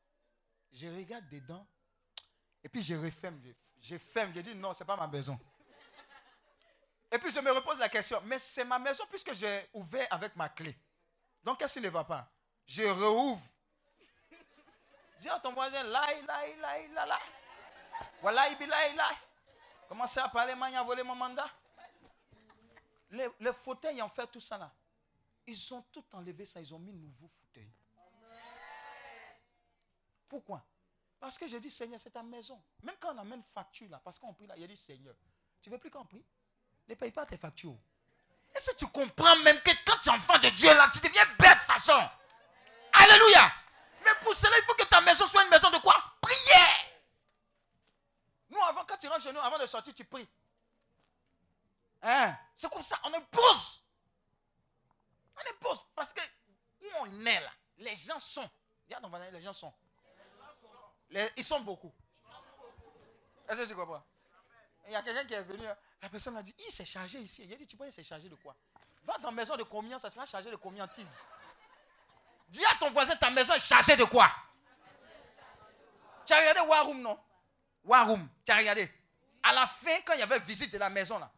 [0.72, 1.68] Je regarde dedans.
[2.64, 3.42] Et puis je referme.
[3.80, 4.34] Je, ferme.
[4.34, 5.38] Je dis non, ce n'est pas ma maison.
[7.12, 10.36] Et puis je me repose la question, mais c'est ma maison puisque j'ai ouvert avec
[10.36, 10.78] ma clé.
[11.44, 12.30] Donc qu'est-ce qui ne va pas?
[12.66, 13.42] Je rouvre.
[15.20, 17.20] Dis à ton voisin, là, là, là, là, là.
[18.22, 19.10] Voilà, il là, là.
[19.88, 21.50] Commencez à parler, man, a volé mon mandat.
[23.10, 24.72] Les, les fauteuils ont fait tout ça là.
[25.46, 27.72] Ils ont tout enlevé ça, ils ont mis nouveau fauteuil.
[30.28, 30.64] Pourquoi?
[31.20, 32.62] Parce que j'ai dit, Seigneur, c'est ta maison.
[32.84, 35.16] Même quand on amène facture là, parce qu'on prie là, il a dit, Seigneur,
[35.62, 36.24] tu veux plus qu'on prie?
[36.88, 37.78] Ne paye pas tes factures.
[38.56, 41.26] Est-ce que tu comprends même que quand tu es enfant de Dieu là, tu deviens
[41.38, 42.10] bête façon
[42.94, 43.52] Alléluia
[44.04, 45.96] Mais pour cela, il faut que ta maison soit une maison de quoi?
[46.22, 46.86] Prière
[48.50, 50.28] Nous, avant, quand tu rentres chez nous, avant de sortir, tu pries.
[52.02, 52.36] Hein?
[52.56, 53.84] C'est comme ça, on impose.
[55.36, 56.22] On impose parce que
[56.82, 58.50] où on est là, les gens sont.
[58.90, 59.74] les gens sont.
[61.36, 61.94] Ils sont beaucoup.
[63.48, 64.04] Est-ce que tu comprends?
[64.88, 65.64] Il y a quelqu'un qui est venu,
[66.02, 67.44] la personne a dit, il s'est chargé ici.
[67.44, 68.56] Il a dit, tu vois, il s'est chargé de quoi?
[69.04, 71.26] Va dans la maison de communion, ça sera chargé de communiantise.
[72.48, 74.30] Dis à ton voisin, ta maison est chargée de quoi?
[76.26, 77.20] Tu as regardé Warum, non?
[77.84, 78.92] Warum, tu as regardé?
[79.44, 81.32] À la fin, quand il y avait visite de la maison, là,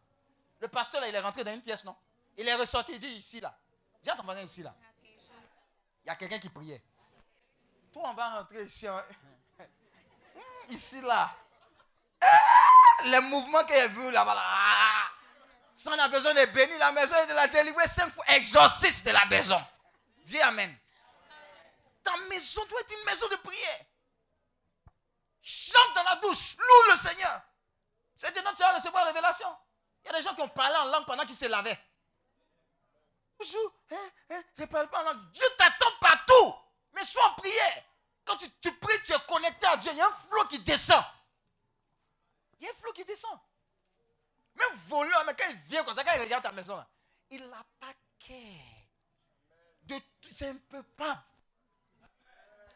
[0.60, 1.96] le pasteur, là, il est rentré dans une pièce, non?
[2.36, 3.56] Il est ressorti, il dit ici, là.
[4.02, 4.74] Dis à ton voisin ici, là.
[6.04, 6.82] Il y a quelqu'un qui priait.
[7.92, 8.86] Toi, on va rentrer ici.
[8.86, 9.04] Hein.
[10.70, 11.34] Ici, là.
[12.22, 15.10] Eh, les mouvements qu'il a vus là-bas, là.
[15.74, 18.24] Ça, on a besoin de bénir la maison et de la délivrer cinq fois.
[18.28, 19.60] Exorciste de la maison.
[20.24, 20.76] Dis Amen.
[22.02, 23.80] Ta maison doit être une maison de prière.
[25.42, 26.56] Chante dans la douche.
[26.56, 27.40] Loue le Seigneur.
[28.16, 29.56] C'est maintenant que tu vas recevoir la révélation.
[30.04, 31.78] Il y a des gens qui ont parlé en langue pendant qu'ils se lavaient.
[33.38, 35.30] Bonjour, hein, hein, je ne parle pas en langue.
[35.32, 36.54] Dieu t'attend partout.
[36.92, 37.84] Mais sois en prière.
[38.30, 39.90] Quand tu, pries, tu es connecté à Dieu.
[39.92, 41.02] Il y a un flot qui descend.
[42.60, 43.36] Il y a un flot qui descend.
[44.54, 46.84] Même voleur, mais quand il vient comme ça, quand il regarde ta maison,
[47.30, 47.92] il n'a pas
[48.24, 50.00] cœur.
[50.30, 51.24] C'est un peu pas.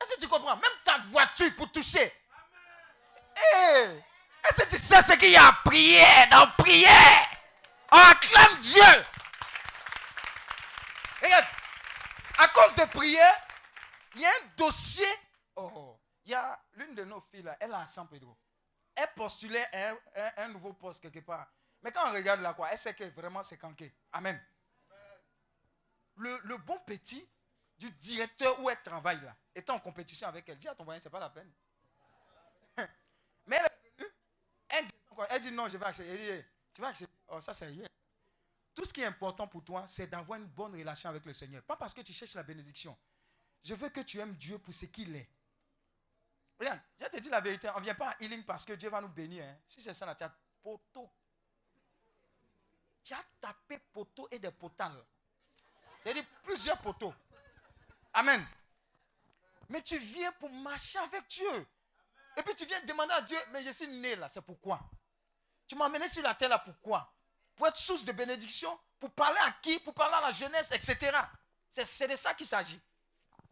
[0.00, 0.56] Est-ce que tu comprends?
[0.56, 2.12] Même ta voiture pour toucher.
[3.36, 7.28] Est-ce que tu sais ce qu'il y a à prier dans prière?
[7.92, 8.82] On acclame Dieu.
[11.22, 11.46] Regarde,
[12.38, 13.40] à cause de prière,
[14.16, 15.06] il y a un dossier.
[15.56, 18.36] Oh, il y a l'une de nos filles là, elle a un San Pedro.
[18.94, 19.96] Elle postulait un,
[20.36, 21.50] un, nouveau poste quelque part.
[21.82, 23.92] Mais quand on regarde là, quoi, elle sait que vraiment c'est canqué.
[24.12, 24.40] Amen.
[26.16, 27.28] Le, le, bon petit
[27.76, 31.00] du directeur où elle travaille là, est en compétition avec elle, dis à ton voisin,
[31.00, 31.52] c'est pas la peine.
[33.46, 33.58] Mais
[34.68, 34.88] elle,
[35.30, 36.12] elle, dit non, je vais accepter.
[36.12, 37.14] Elle dit, tu vas accepter.
[37.28, 37.86] Oh, ça c'est rien.
[38.74, 41.62] Tout ce qui est important pour toi, c'est d'avoir une bonne relation avec le Seigneur.
[41.62, 42.96] Pas parce que tu cherches la bénédiction.
[43.62, 45.28] Je veux que tu aimes Dieu pour ce qu'il est.
[46.58, 47.68] Regarde, je te dis la vérité.
[47.74, 49.44] On ne vient pas à healing parce que Dieu va nous bénir.
[49.44, 49.56] Hein.
[49.66, 50.32] Si c'est ça, là, tu as
[50.62, 51.10] poteau.
[53.02, 55.04] Tu as tapé poteau et des potales.
[56.00, 57.14] C'est-à-dire plusieurs poteaux.
[58.12, 58.46] Amen.
[59.68, 61.66] Mais tu viens pour marcher avec Dieu.
[62.36, 64.80] Et puis tu viens demander à Dieu, mais je suis né là, c'est pourquoi?
[65.66, 67.12] Tu m'as amené sur la terre là, pourquoi?
[67.54, 69.78] Pour être source de bénédiction, pour parler à qui?
[69.78, 71.16] Pour parler à la jeunesse, etc.
[71.70, 72.80] C'est de ça qu'il s'agit.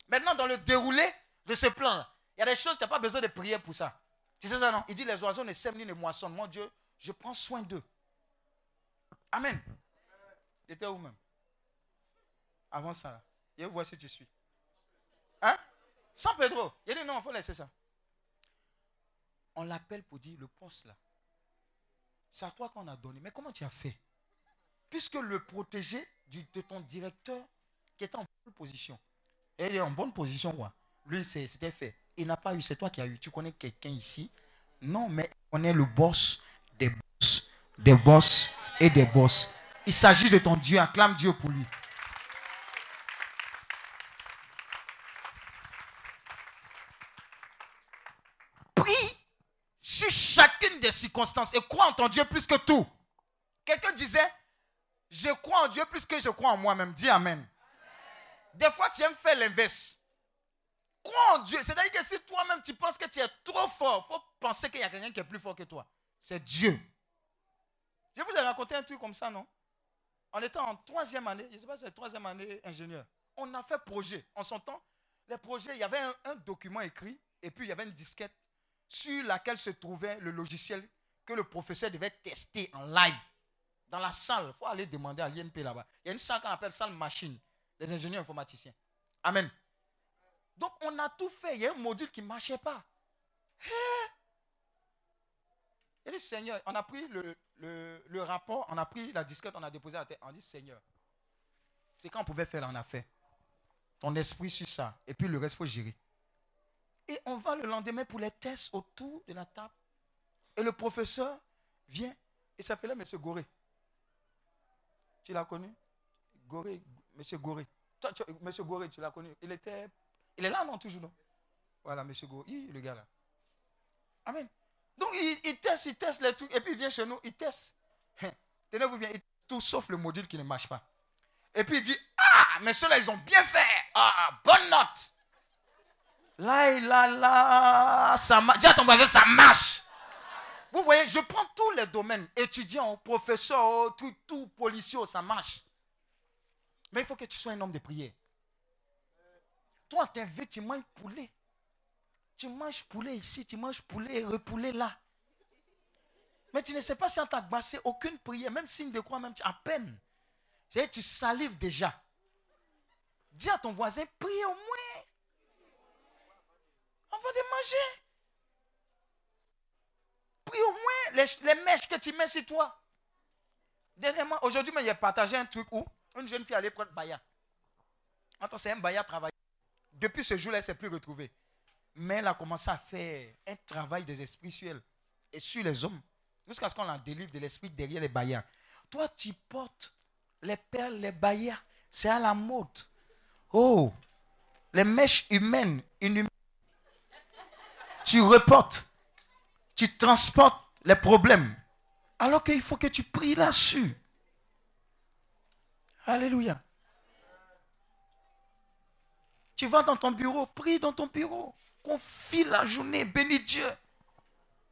[0.08, 1.08] Maintenant, dans le déroulé
[1.46, 2.06] de ce plan,
[2.36, 3.98] il y a des choses, tu n'as pas besoin de prier pour ça.
[4.40, 4.82] Tu sais ça, non?
[4.88, 6.34] Il dit les oiseaux ne sèment ni ne moissonnent.
[6.34, 6.68] Mon Dieu,
[6.98, 7.82] je prends soin d'eux.
[9.30, 9.60] Amen.
[10.66, 11.14] Tu étais où même?
[12.70, 13.22] Avant ça.
[13.56, 14.26] Et vois si tu suis.
[15.42, 15.56] Hein?
[16.16, 16.72] Sans Pedro.
[16.86, 17.68] Il dit non, il faut laisser ça.
[19.54, 20.96] On l'appelle pour dire le poste là.
[22.30, 23.20] C'est à toi qu'on a donné.
[23.20, 23.96] Mais comment tu as fait?
[24.88, 27.42] Puisque le protégé de ton directeur
[27.96, 28.98] qui était en bonne position,
[29.58, 30.72] elle est en bonne position.
[31.06, 31.96] Lui, c'était fait.
[32.16, 33.18] Il n'a pas eu, c'est toi qui as eu.
[33.18, 34.30] Tu connais quelqu'un ici?
[34.80, 36.38] Non, mais on est le boss
[36.78, 37.48] des boss,
[37.78, 39.48] des boss et des boss.
[39.86, 40.78] Il s'agit de ton Dieu.
[40.78, 41.64] Acclame Dieu pour lui.
[48.74, 49.18] Prie
[49.80, 52.86] sur chacune des circonstances et crois en ton Dieu plus que tout.
[53.64, 54.32] Quelqu'un disait,
[55.08, 56.92] je crois en Dieu plus que je crois en moi-même.
[56.92, 57.46] Dis Amen.
[58.54, 59.98] Des fois, tu aimes faire l'inverse.
[61.02, 61.58] Crois en Dieu.
[61.62, 64.80] C'est-à-dire que si toi-même tu penses que tu es trop fort, il faut penser qu'il
[64.80, 65.86] y a quelqu'un qui est plus fort que toi.
[66.20, 66.78] C'est Dieu.
[68.16, 69.46] Je vous ai raconté un truc comme ça, non?
[70.32, 73.04] On était en troisième année, je ne sais pas si c'est troisième année ingénieur.
[73.36, 74.24] On a fait projet.
[74.34, 74.82] En son temps,
[75.28, 78.32] les projets, il y avait un, document écrit et puis il y avait une disquette
[78.86, 80.86] sur laquelle se trouvait le logiciel
[81.24, 83.14] que le professeur devait tester en live
[83.88, 84.52] dans la salle.
[84.54, 85.86] Il faut aller demander à l'INP là-bas.
[86.04, 87.38] Il y a une salle qu'on appelle salle machine
[87.78, 88.74] des ingénieurs informaticiens.
[89.22, 89.50] Amen.
[90.62, 91.56] Donc on a tout fait.
[91.56, 92.84] Il y a un module qui ne marchait pas.
[96.06, 99.70] Il dit, Seigneur, on a pris le, rapport, on a pris la disquette, on a
[99.72, 100.18] déposé à terre.
[100.22, 100.80] On dit, Seigneur,
[101.96, 103.04] c'est quand on pouvait faire, on a fait.
[103.98, 104.96] Ton esprit sur ça.
[105.04, 105.96] Et puis le reste, il faut gérer.
[107.08, 109.74] Et on va le lendemain pour les tests autour de la table.
[110.56, 111.40] Et le professeur
[111.88, 112.14] vient.
[112.56, 113.02] Il s'appelait M.
[113.14, 113.44] Goré.
[115.24, 115.74] Tu l'as connu?
[116.46, 116.80] Goré,
[117.16, 117.38] M.
[117.40, 117.66] Goré.
[118.00, 118.50] Toi, tu- M.
[118.60, 119.34] Goré, tu l'as connu?
[119.42, 119.88] Il était.
[120.36, 121.12] Il est là, non, toujours, non?
[121.84, 122.12] Voilà, M.
[122.24, 122.50] Goré.
[122.50, 123.04] Hi, le gars là.
[124.26, 124.48] Amen.
[124.96, 126.54] Donc, il, il teste, il teste les trucs.
[126.54, 127.74] Et puis, il vient chez nous, il teste.
[128.22, 128.30] Hein?
[128.70, 130.82] Tenez-vous bien, il teste tout sauf le module qui ne marche pas.
[131.54, 133.84] Et puis, il dit Ah, mais ceux-là, ils ont bien fait.
[133.94, 135.12] Ah, bonne note.
[136.38, 138.58] Là, là, là, ça marche.
[138.58, 139.82] Dis à ton voisin, ça marche.
[140.72, 145.62] Vous voyez, je prends tous les domaines, étudiants, professeurs, tout, tout policiers, ça marche.
[146.90, 148.12] Mais il faut que tu sois un homme de prière.
[149.92, 151.30] Toi, veux, tu manges poulet.
[152.38, 154.98] Tu manges poulet ici, tu manges poulet et repoulet là.
[156.54, 159.20] Mais tu ne sais pas si on t'a glacé aucune prière, même signe de croix,
[159.20, 159.94] même à peine.
[160.70, 161.94] Tu salives déjà.
[163.32, 165.02] Dis à ton voisin, prie au moins.
[167.10, 168.00] Va de manger.
[170.46, 172.80] Prie au moins les, les mèches que tu mets sur toi.
[173.94, 175.84] Dernièrement, aujourd'hui, a partagé un truc où
[176.16, 177.20] une jeune fille allait prendre Baya.
[178.40, 179.32] Attends, c'est un Baya travail.
[180.02, 181.30] Depuis ce jour-là, elle ne s'est plus retrouvée.
[181.94, 184.82] Mais elle a commencé à faire un travail des esprits sur elle
[185.32, 186.00] et sur les hommes.
[186.48, 188.42] Jusqu'à ce qu'on la délivre de l'esprit derrière les Bayas.
[188.90, 189.94] Toi, tu portes
[190.42, 191.56] les perles, les Bayas.
[191.88, 192.66] C'est à la mode.
[193.52, 193.92] Oh,
[194.72, 196.28] les mèches humaines, inhumaines.
[198.04, 198.84] Tu reportes.
[199.76, 201.54] Tu transportes les problèmes.
[202.18, 203.94] Alors qu'il faut que tu pries là-dessus.
[206.06, 206.60] Alléluia.
[209.62, 211.54] Tu vas dans ton bureau, prie dans ton bureau.
[211.84, 213.64] Confie la journée, bénis Dieu.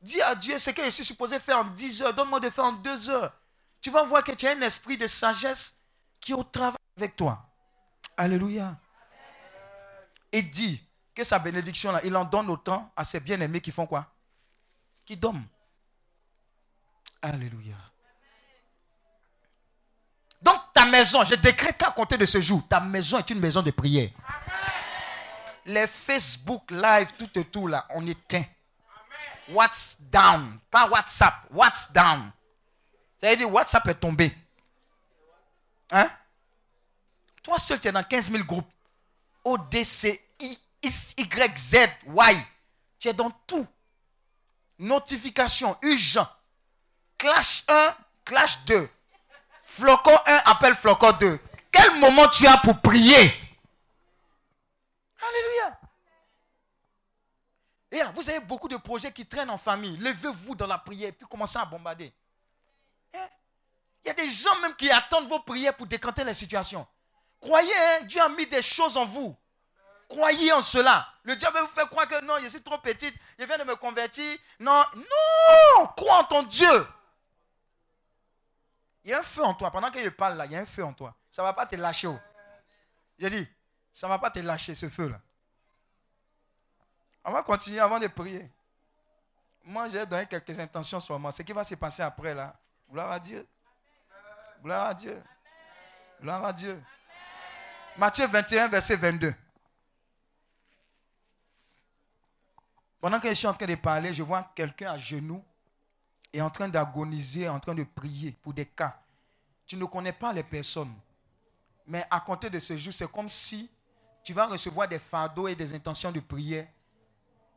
[0.02, 2.64] Dis à Dieu ce que je suis supposé faire en 10 heures, donne-moi de faire
[2.64, 3.32] en 2 heures.
[3.80, 5.76] Tu vas voir que tu as un esprit de sagesse
[6.20, 7.40] qui est au travail avec toi.
[8.16, 8.76] Alléluia.
[10.32, 13.86] Et dit que sa bénédiction, là, il en donne autant à ses bien-aimés qui font
[13.86, 14.12] quoi?
[15.06, 15.46] Qui dorment.
[17.22, 17.76] Alléluia.
[20.42, 23.62] Donc ta maison, je décrète qu'à compter de ce jour, ta maison est une maison
[23.62, 24.10] de prière.
[25.66, 28.44] Les Facebook Live, tout et tout là, on éteint.
[29.48, 32.30] What's down, pas WhatsApp, what's down?
[33.18, 34.34] Ça veut dire WhatsApp est tombé.
[35.90, 36.10] Hein?
[37.42, 38.70] Toi seul, tu es dans 15 000 groupes.
[39.44, 42.46] O, D, C, I, Y, Z, Y.
[42.98, 43.66] Tu es dans tout.
[44.78, 46.28] Notification, urgent.
[47.18, 48.88] Clash 1, clash 2.
[49.64, 51.38] Flocon 1 appelle Flocon 2.
[51.70, 53.34] Quel moment tu as pour prier?
[55.28, 55.80] Alléluia.
[57.92, 59.96] Et vous avez beaucoup de projets qui traînent en famille.
[59.96, 62.12] Levez-vous dans la prière puis commencez à bombarder.
[63.14, 63.28] Hein?
[64.04, 66.86] Il y a des gens même qui attendent vos prières pour décanter les situations.
[67.40, 69.36] Croyez, hein, Dieu a mis des choses en vous.
[70.08, 71.08] Croyez en cela.
[71.22, 73.76] Le diable vous fait croire que non, je suis trop petite, je viens de me
[73.76, 74.38] convertir.
[74.58, 76.86] Non, non, crois en ton Dieu.
[79.04, 79.70] Il y a un feu en toi.
[79.70, 81.14] Pendant que je parle là, il y a un feu en toi.
[81.30, 82.08] Ça ne va pas te lâcher.
[82.08, 82.18] oh.
[83.18, 83.48] J'ai dit,
[83.92, 85.20] ça ne va pas te lâcher ce feu-là.
[87.24, 88.50] On va continuer avant de prier.
[89.64, 91.32] Moi, j'ai donné quelques intentions sur moi.
[91.32, 92.58] Ce qui va se passer après là,
[92.90, 93.46] gloire à Dieu.
[94.62, 95.22] Gloire à Dieu.
[96.20, 96.82] Gloire à Dieu.
[97.96, 99.34] Matthieu 21, verset 22.
[103.00, 105.42] Pendant que je suis en train de parler, je vois quelqu'un à genoux
[106.32, 109.00] et en train d'agoniser, en train de prier pour des cas.
[109.66, 110.94] Tu ne connais pas les personnes.
[111.86, 113.70] Mais à compter de ce jour, c'est comme si
[114.30, 116.68] tu vas recevoir des fardeaux et des intentions de prière.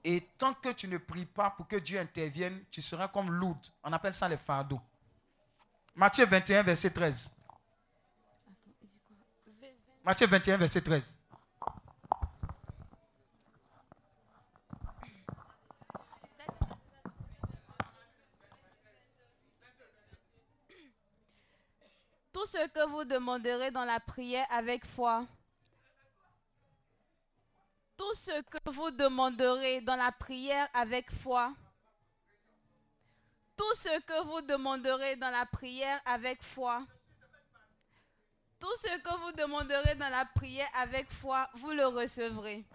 [0.04, 3.62] Et tant que tu ne pries pas pour que Dieu intervienne, tu seras comme lourd.
[3.84, 4.82] On appelle ça les fardeaux.
[5.94, 7.30] Matthieu 21, verset 13.
[10.04, 11.16] Matthieu 21, verset 13.
[22.32, 25.28] Tout ce que vous demanderez dans la prière avec foi.
[27.98, 31.54] Tout ce que vous demanderez dans la prière avec foi.
[33.56, 36.86] Tout ce que vous demanderez dans la prière avec foi.
[38.60, 42.66] Tout ce que vous demanderez dans la prière avec foi, vous le recevrez.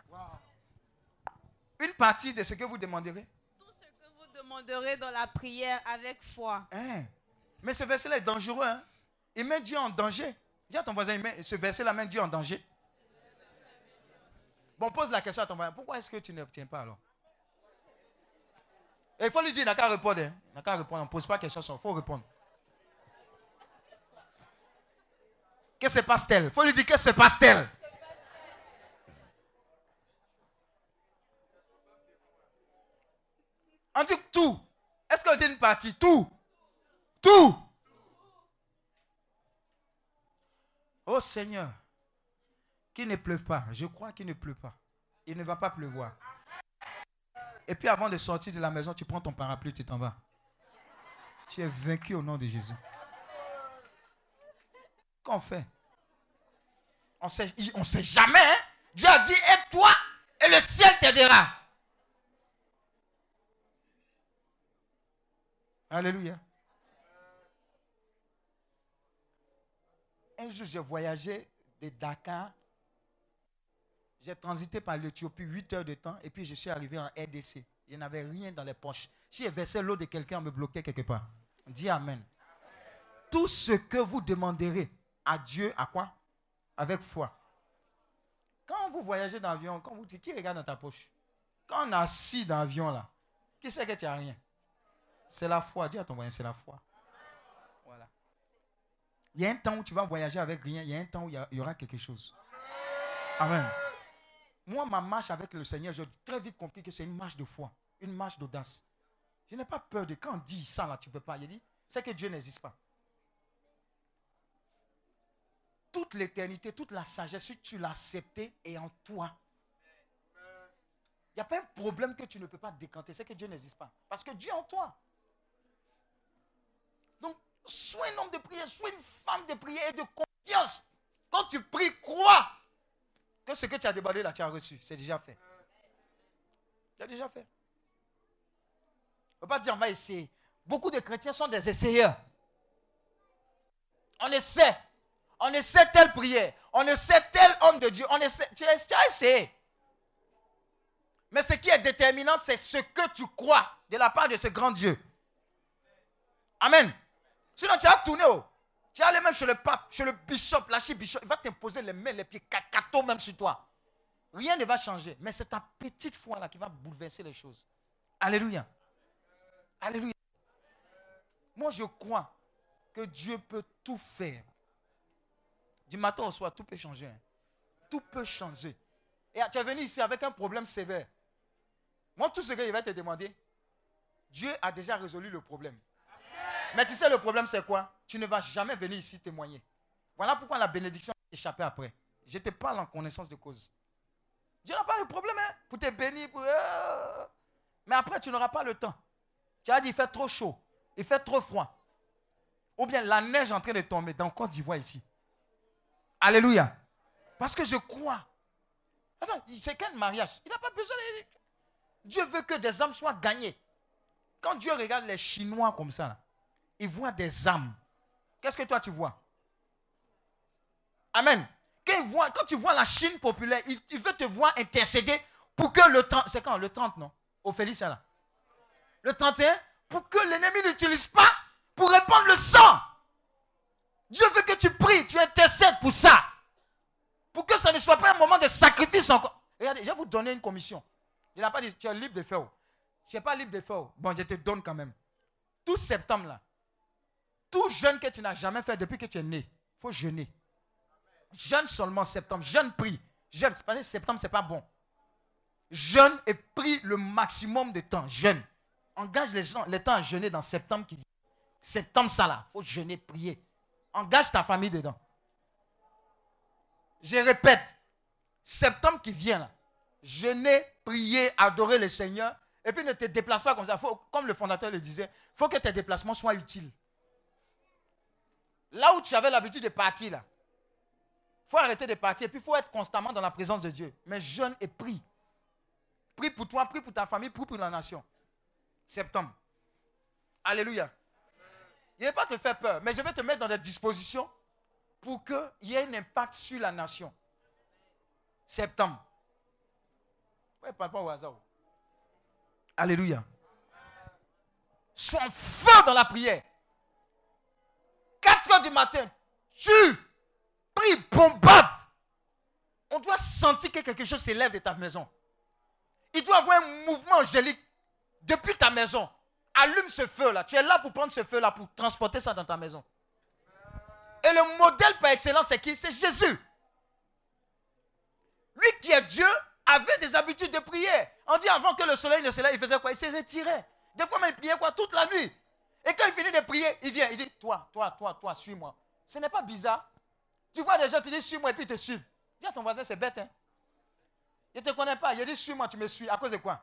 [1.81, 3.27] Une partie de ce que vous demanderez.
[3.59, 6.69] Tout ce que vous demanderez dans la prière avec foi.
[6.73, 7.05] Hein?
[7.63, 8.67] Mais ce verset-là est dangereux.
[8.67, 8.85] Hein?
[9.35, 10.35] Il met Dieu en danger.
[10.69, 12.63] Dis à ton voisin, il met, ce verset-là met Dieu en danger.
[14.79, 15.73] Bon, pose la question à ton voisin.
[15.73, 16.99] Pourquoi est-ce que tu n'obtiens pas alors?
[19.19, 20.21] Et il faut lui dire, il n'a qu'à répondre.
[20.23, 20.33] hein.
[20.51, 21.03] Il n'a qu'à répondre.
[21.03, 22.23] On ne pose pas question, il faut répondre.
[25.81, 26.45] Que se passe-t-elle?
[26.45, 27.69] Il faut lui dire, que se passe-t-elle?
[33.97, 34.61] On dit tout.
[35.11, 35.95] Est-ce qu'on dit une partie?
[35.95, 36.31] Tout.
[37.21, 37.57] Tout.
[41.11, 41.71] Oh Seigneur,
[42.99, 43.65] qu'il ne pleuve pas.
[43.71, 44.77] Je crois qu'il ne pleut pas.
[45.25, 46.17] Il ne va pas pleuvoir.
[47.69, 50.17] Et puis avant de sortir de la maison, tu prends ton parapluie, tu t'en vas.
[51.49, 52.75] Tu es vaincu au nom de Jésus.
[55.23, 55.65] Qu'en fait?
[57.21, 58.41] On sait, on sait jamais.
[58.41, 58.57] hein?
[58.93, 59.91] Dieu a dit, aide-toi
[60.45, 61.51] et le ciel t'aidera.
[65.89, 66.37] Alléluia.
[70.37, 71.49] Un jour, j'ai voyagé
[71.81, 72.51] de Dakar.
[74.21, 77.65] J'ai transité par l'Éthiopie 8 heures de temps et puis je suis arrivé en RDC.
[77.89, 79.09] Je n'avais rien dans les poches.
[79.31, 81.27] Si je versais l'eau de quelqu'un, on me bloquait quelque part.
[81.67, 82.23] Dis Amen.
[83.31, 84.91] Tout ce que vous demanderez
[85.25, 86.13] à Dieu, à quoi?
[86.77, 87.33] Avec foi.
[88.67, 91.11] Quand vous voyagez dans l'avion, quand vous qui regarde dans ta poche?
[91.67, 93.09] Quand on est assis dans l'avion là,
[93.61, 94.37] qui sait que tu n'as rien?
[95.31, 95.89] C'est la foi.
[95.89, 96.81] Dis à ton voisin, c'est la foi.
[97.85, 98.09] Voilà.
[99.35, 101.05] Il y a un temps où tu vas voyager avec rien, il y a un
[101.05, 102.35] temps où il y aura quelque chose.
[103.39, 103.67] Amen.
[104.69, 107.45] Moi, ma marche avec le Seigneur, j'ai très vite compris que c'est une marche de
[107.45, 107.73] foi,
[108.03, 108.85] une marche d'audace.
[109.51, 111.39] Je n'ai pas peur de quand on dit ça là, tu ne peux pas.
[111.39, 112.77] Il dit, c'est que Dieu n'existe pas.
[115.91, 119.35] Toute l'éternité, toute la sagesse, si tu l'as accepté, est en toi.
[120.37, 123.47] Il n'y a pas un problème que tu ne peux pas décanter, c'est que Dieu
[123.47, 123.91] n'existe pas.
[124.07, 124.95] Parce que Dieu est en toi.
[127.23, 130.85] Donc, sois un homme de prière, sois une femme de prière et de confiance.
[131.31, 132.58] Quand tu pries, crois
[133.49, 134.79] que ce que tu as demandé là, tu as reçu.
[134.81, 135.37] C'est déjà fait.
[136.97, 137.47] Tu as déjà fait.
[139.35, 140.29] On ne peut pas dire on va essayer.
[140.67, 142.15] Beaucoup de chrétiens sont des essayeurs.
[144.21, 144.77] On essaie.
[145.41, 146.53] On essaie telle prière.
[146.73, 148.05] On essaie tel homme de Dieu.
[148.11, 148.49] On essaie.
[148.55, 149.55] Tu as, tu as essayé.
[151.31, 154.49] Mais ce qui est déterminant, c'est ce que tu crois de la part de ce
[154.49, 154.99] grand Dieu.
[156.61, 156.93] Amen.
[157.55, 158.25] Sinon, tu as tourné.
[158.27, 158.45] Oh.
[158.99, 161.21] Tu as aller même chez le pape, chez le bishop, l'archibishop.
[161.23, 163.65] Il va t'imposer les mains, les pieds, cacato même sur toi.
[164.35, 165.17] Rien ne va changer.
[165.21, 167.65] Mais c'est ta petite foi là qui va bouleverser les choses.
[168.19, 168.67] Alléluia.
[169.81, 170.13] Alléluia.
[171.55, 172.35] Moi, je crois
[172.93, 174.43] que Dieu peut tout faire.
[175.87, 177.07] Du matin au soir, tout peut changer.
[177.07, 177.21] hein.
[177.89, 178.75] Tout peut changer.
[179.33, 181.07] Et tu es venu ici avec un problème sévère.
[182.17, 183.33] Moi, tout ce que je vais te demander,
[184.29, 185.79] Dieu a déjà résolu le problème.
[186.75, 187.93] Mais tu sais, le problème, c'est quoi?
[188.07, 189.63] Tu ne vas jamais venir ici témoigner.
[190.17, 191.93] Voilà pourquoi la bénédiction a échappé après.
[192.27, 193.71] Je te parle en connaissance de cause.
[194.65, 196.29] Dieu n'a pas de problème hein, pour te bénir.
[196.37, 197.27] euh.
[197.87, 198.95] Mais après, tu n'auras pas le temps.
[199.65, 200.55] Tu as dit, il fait trop chaud,
[200.97, 201.75] il fait trop froid.
[202.77, 205.03] Ou bien la neige est en train de tomber dans Côte d'Ivoire ici.
[206.21, 206.77] Alléluia.
[207.39, 208.25] Parce que je crois.
[209.21, 210.41] Attends, c'est quel mariage?
[210.45, 210.97] Il n'a pas besoin.
[212.05, 213.59] Dieu veut que des âmes soient gagnées.
[214.41, 216.21] Quand Dieu regarde les Chinois comme ça, là,
[216.79, 217.75] il voit des âmes.
[218.41, 219.21] Qu'est-ce que toi tu vois?
[221.13, 221.47] Amen.
[221.87, 225.21] Quand, il quand tu vois la Chine populaire, il, il veut te voir intercéder
[225.57, 227.11] pour que le 30, c'est quand Le 30, non?
[227.43, 228.03] Au Félicia, là.
[229.03, 229.59] Le 31,
[229.89, 231.29] pour que l'ennemi n'utilise pas
[231.75, 232.81] pour répandre le sang.
[234.11, 236.25] Dieu veut que tu pries, tu intercèdes pour ça.
[237.33, 239.41] Pour que ça ne soit pas un moment de sacrifice encore.
[239.59, 240.83] Regardez, je vais vous donner une commission.
[241.35, 242.47] Je n'ai pas dit, tu es libre de faire.
[243.11, 243.85] Je n'ai pas libre de faire.
[243.97, 244.93] Bon, je te donne quand même.
[245.65, 246.41] Tout septembre là,
[247.51, 250.29] tout jeûne que tu n'as jamais fait depuis que tu es né, il faut jeûner.
[251.33, 252.43] Jeûne seulement septembre.
[252.45, 252.99] Jeûne prie.
[253.31, 253.53] Jeûne.
[253.55, 254.63] C'est parce que septembre, ce n'est pas bon.
[255.71, 258.07] Jeûne et prie le maximum de temps.
[258.09, 258.43] Jeûne.
[258.97, 261.05] Engage les gens, les temps à jeûner dans septembre qui vient.
[261.61, 262.47] Septembre, ça là.
[262.49, 263.41] Il faut jeûner, prier.
[263.93, 264.99] Engage ta famille dedans.
[267.03, 267.77] Je répète.
[268.43, 269.51] Septembre qui vient là.
[270.03, 272.35] Jeûner, prier, adorer le Seigneur.
[272.65, 273.79] Et puis ne te déplace pas comme ça.
[274.11, 276.71] Comme le fondateur le disait, il faut que tes déplacements soient utiles.
[278.73, 280.25] Là où tu avais l'habitude de partir, là,
[281.47, 282.27] il faut arrêter de partir.
[282.27, 283.95] Et puis il faut être constamment dans la présence de Dieu.
[284.05, 285.03] Mais jeûne et prie.
[286.15, 288.05] Prie pour toi, prie pour ta famille, prie pour la nation.
[288.87, 289.33] Septembre.
[290.45, 290.91] Alléluia.
[291.99, 294.29] Je ne vais pas te faire peur, mais je vais te mettre dans des dispositions
[295.01, 297.13] pour qu'il y ait un impact sur la nation.
[298.47, 299.05] Septembre.
[300.63, 301.35] Ouais, parle pas au hasard.
[302.77, 303.25] Alléluia.
[304.95, 306.43] Sois feu dans la prière.
[308.21, 309.05] 4 heures du matin,
[309.55, 309.71] tu
[310.75, 311.81] pries, bombarde.
[312.91, 315.09] On doit sentir que quelque chose s'élève de ta maison.
[316.15, 317.59] Il doit avoir un mouvement angélique
[318.23, 319.09] depuis ta maison.
[319.55, 320.45] Allume ce feu-là.
[320.45, 322.83] Tu es là pour prendre ce feu-là, pour transporter ça dans ta maison.
[324.23, 325.77] Et le modèle par excellence, c'est qui?
[325.77, 326.39] C'est Jésus.
[328.57, 329.27] Lui qui est Dieu
[329.67, 331.09] avait des habitudes de prière.
[331.27, 332.91] On dit avant que le soleil ne se lève, il faisait quoi?
[332.91, 333.69] Il se retirait.
[333.95, 334.73] Des fois, même, il priait quoi?
[334.73, 335.33] Toute la nuit.
[335.85, 338.77] Et quand il finit de prier, il vient, il dit Toi, toi, toi, toi, suis-moi.
[339.07, 339.91] Ce n'est pas bizarre.
[340.53, 342.03] Tu vois des gens, tu dis Suis-moi et puis ils te suivent.
[342.41, 343.29] Dis à ton voisin, c'est bête, hein
[344.55, 345.15] Il ne te connaît pas.
[345.15, 346.09] Il dit Suis-moi, tu me suis.
[346.09, 346.63] À cause de quoi?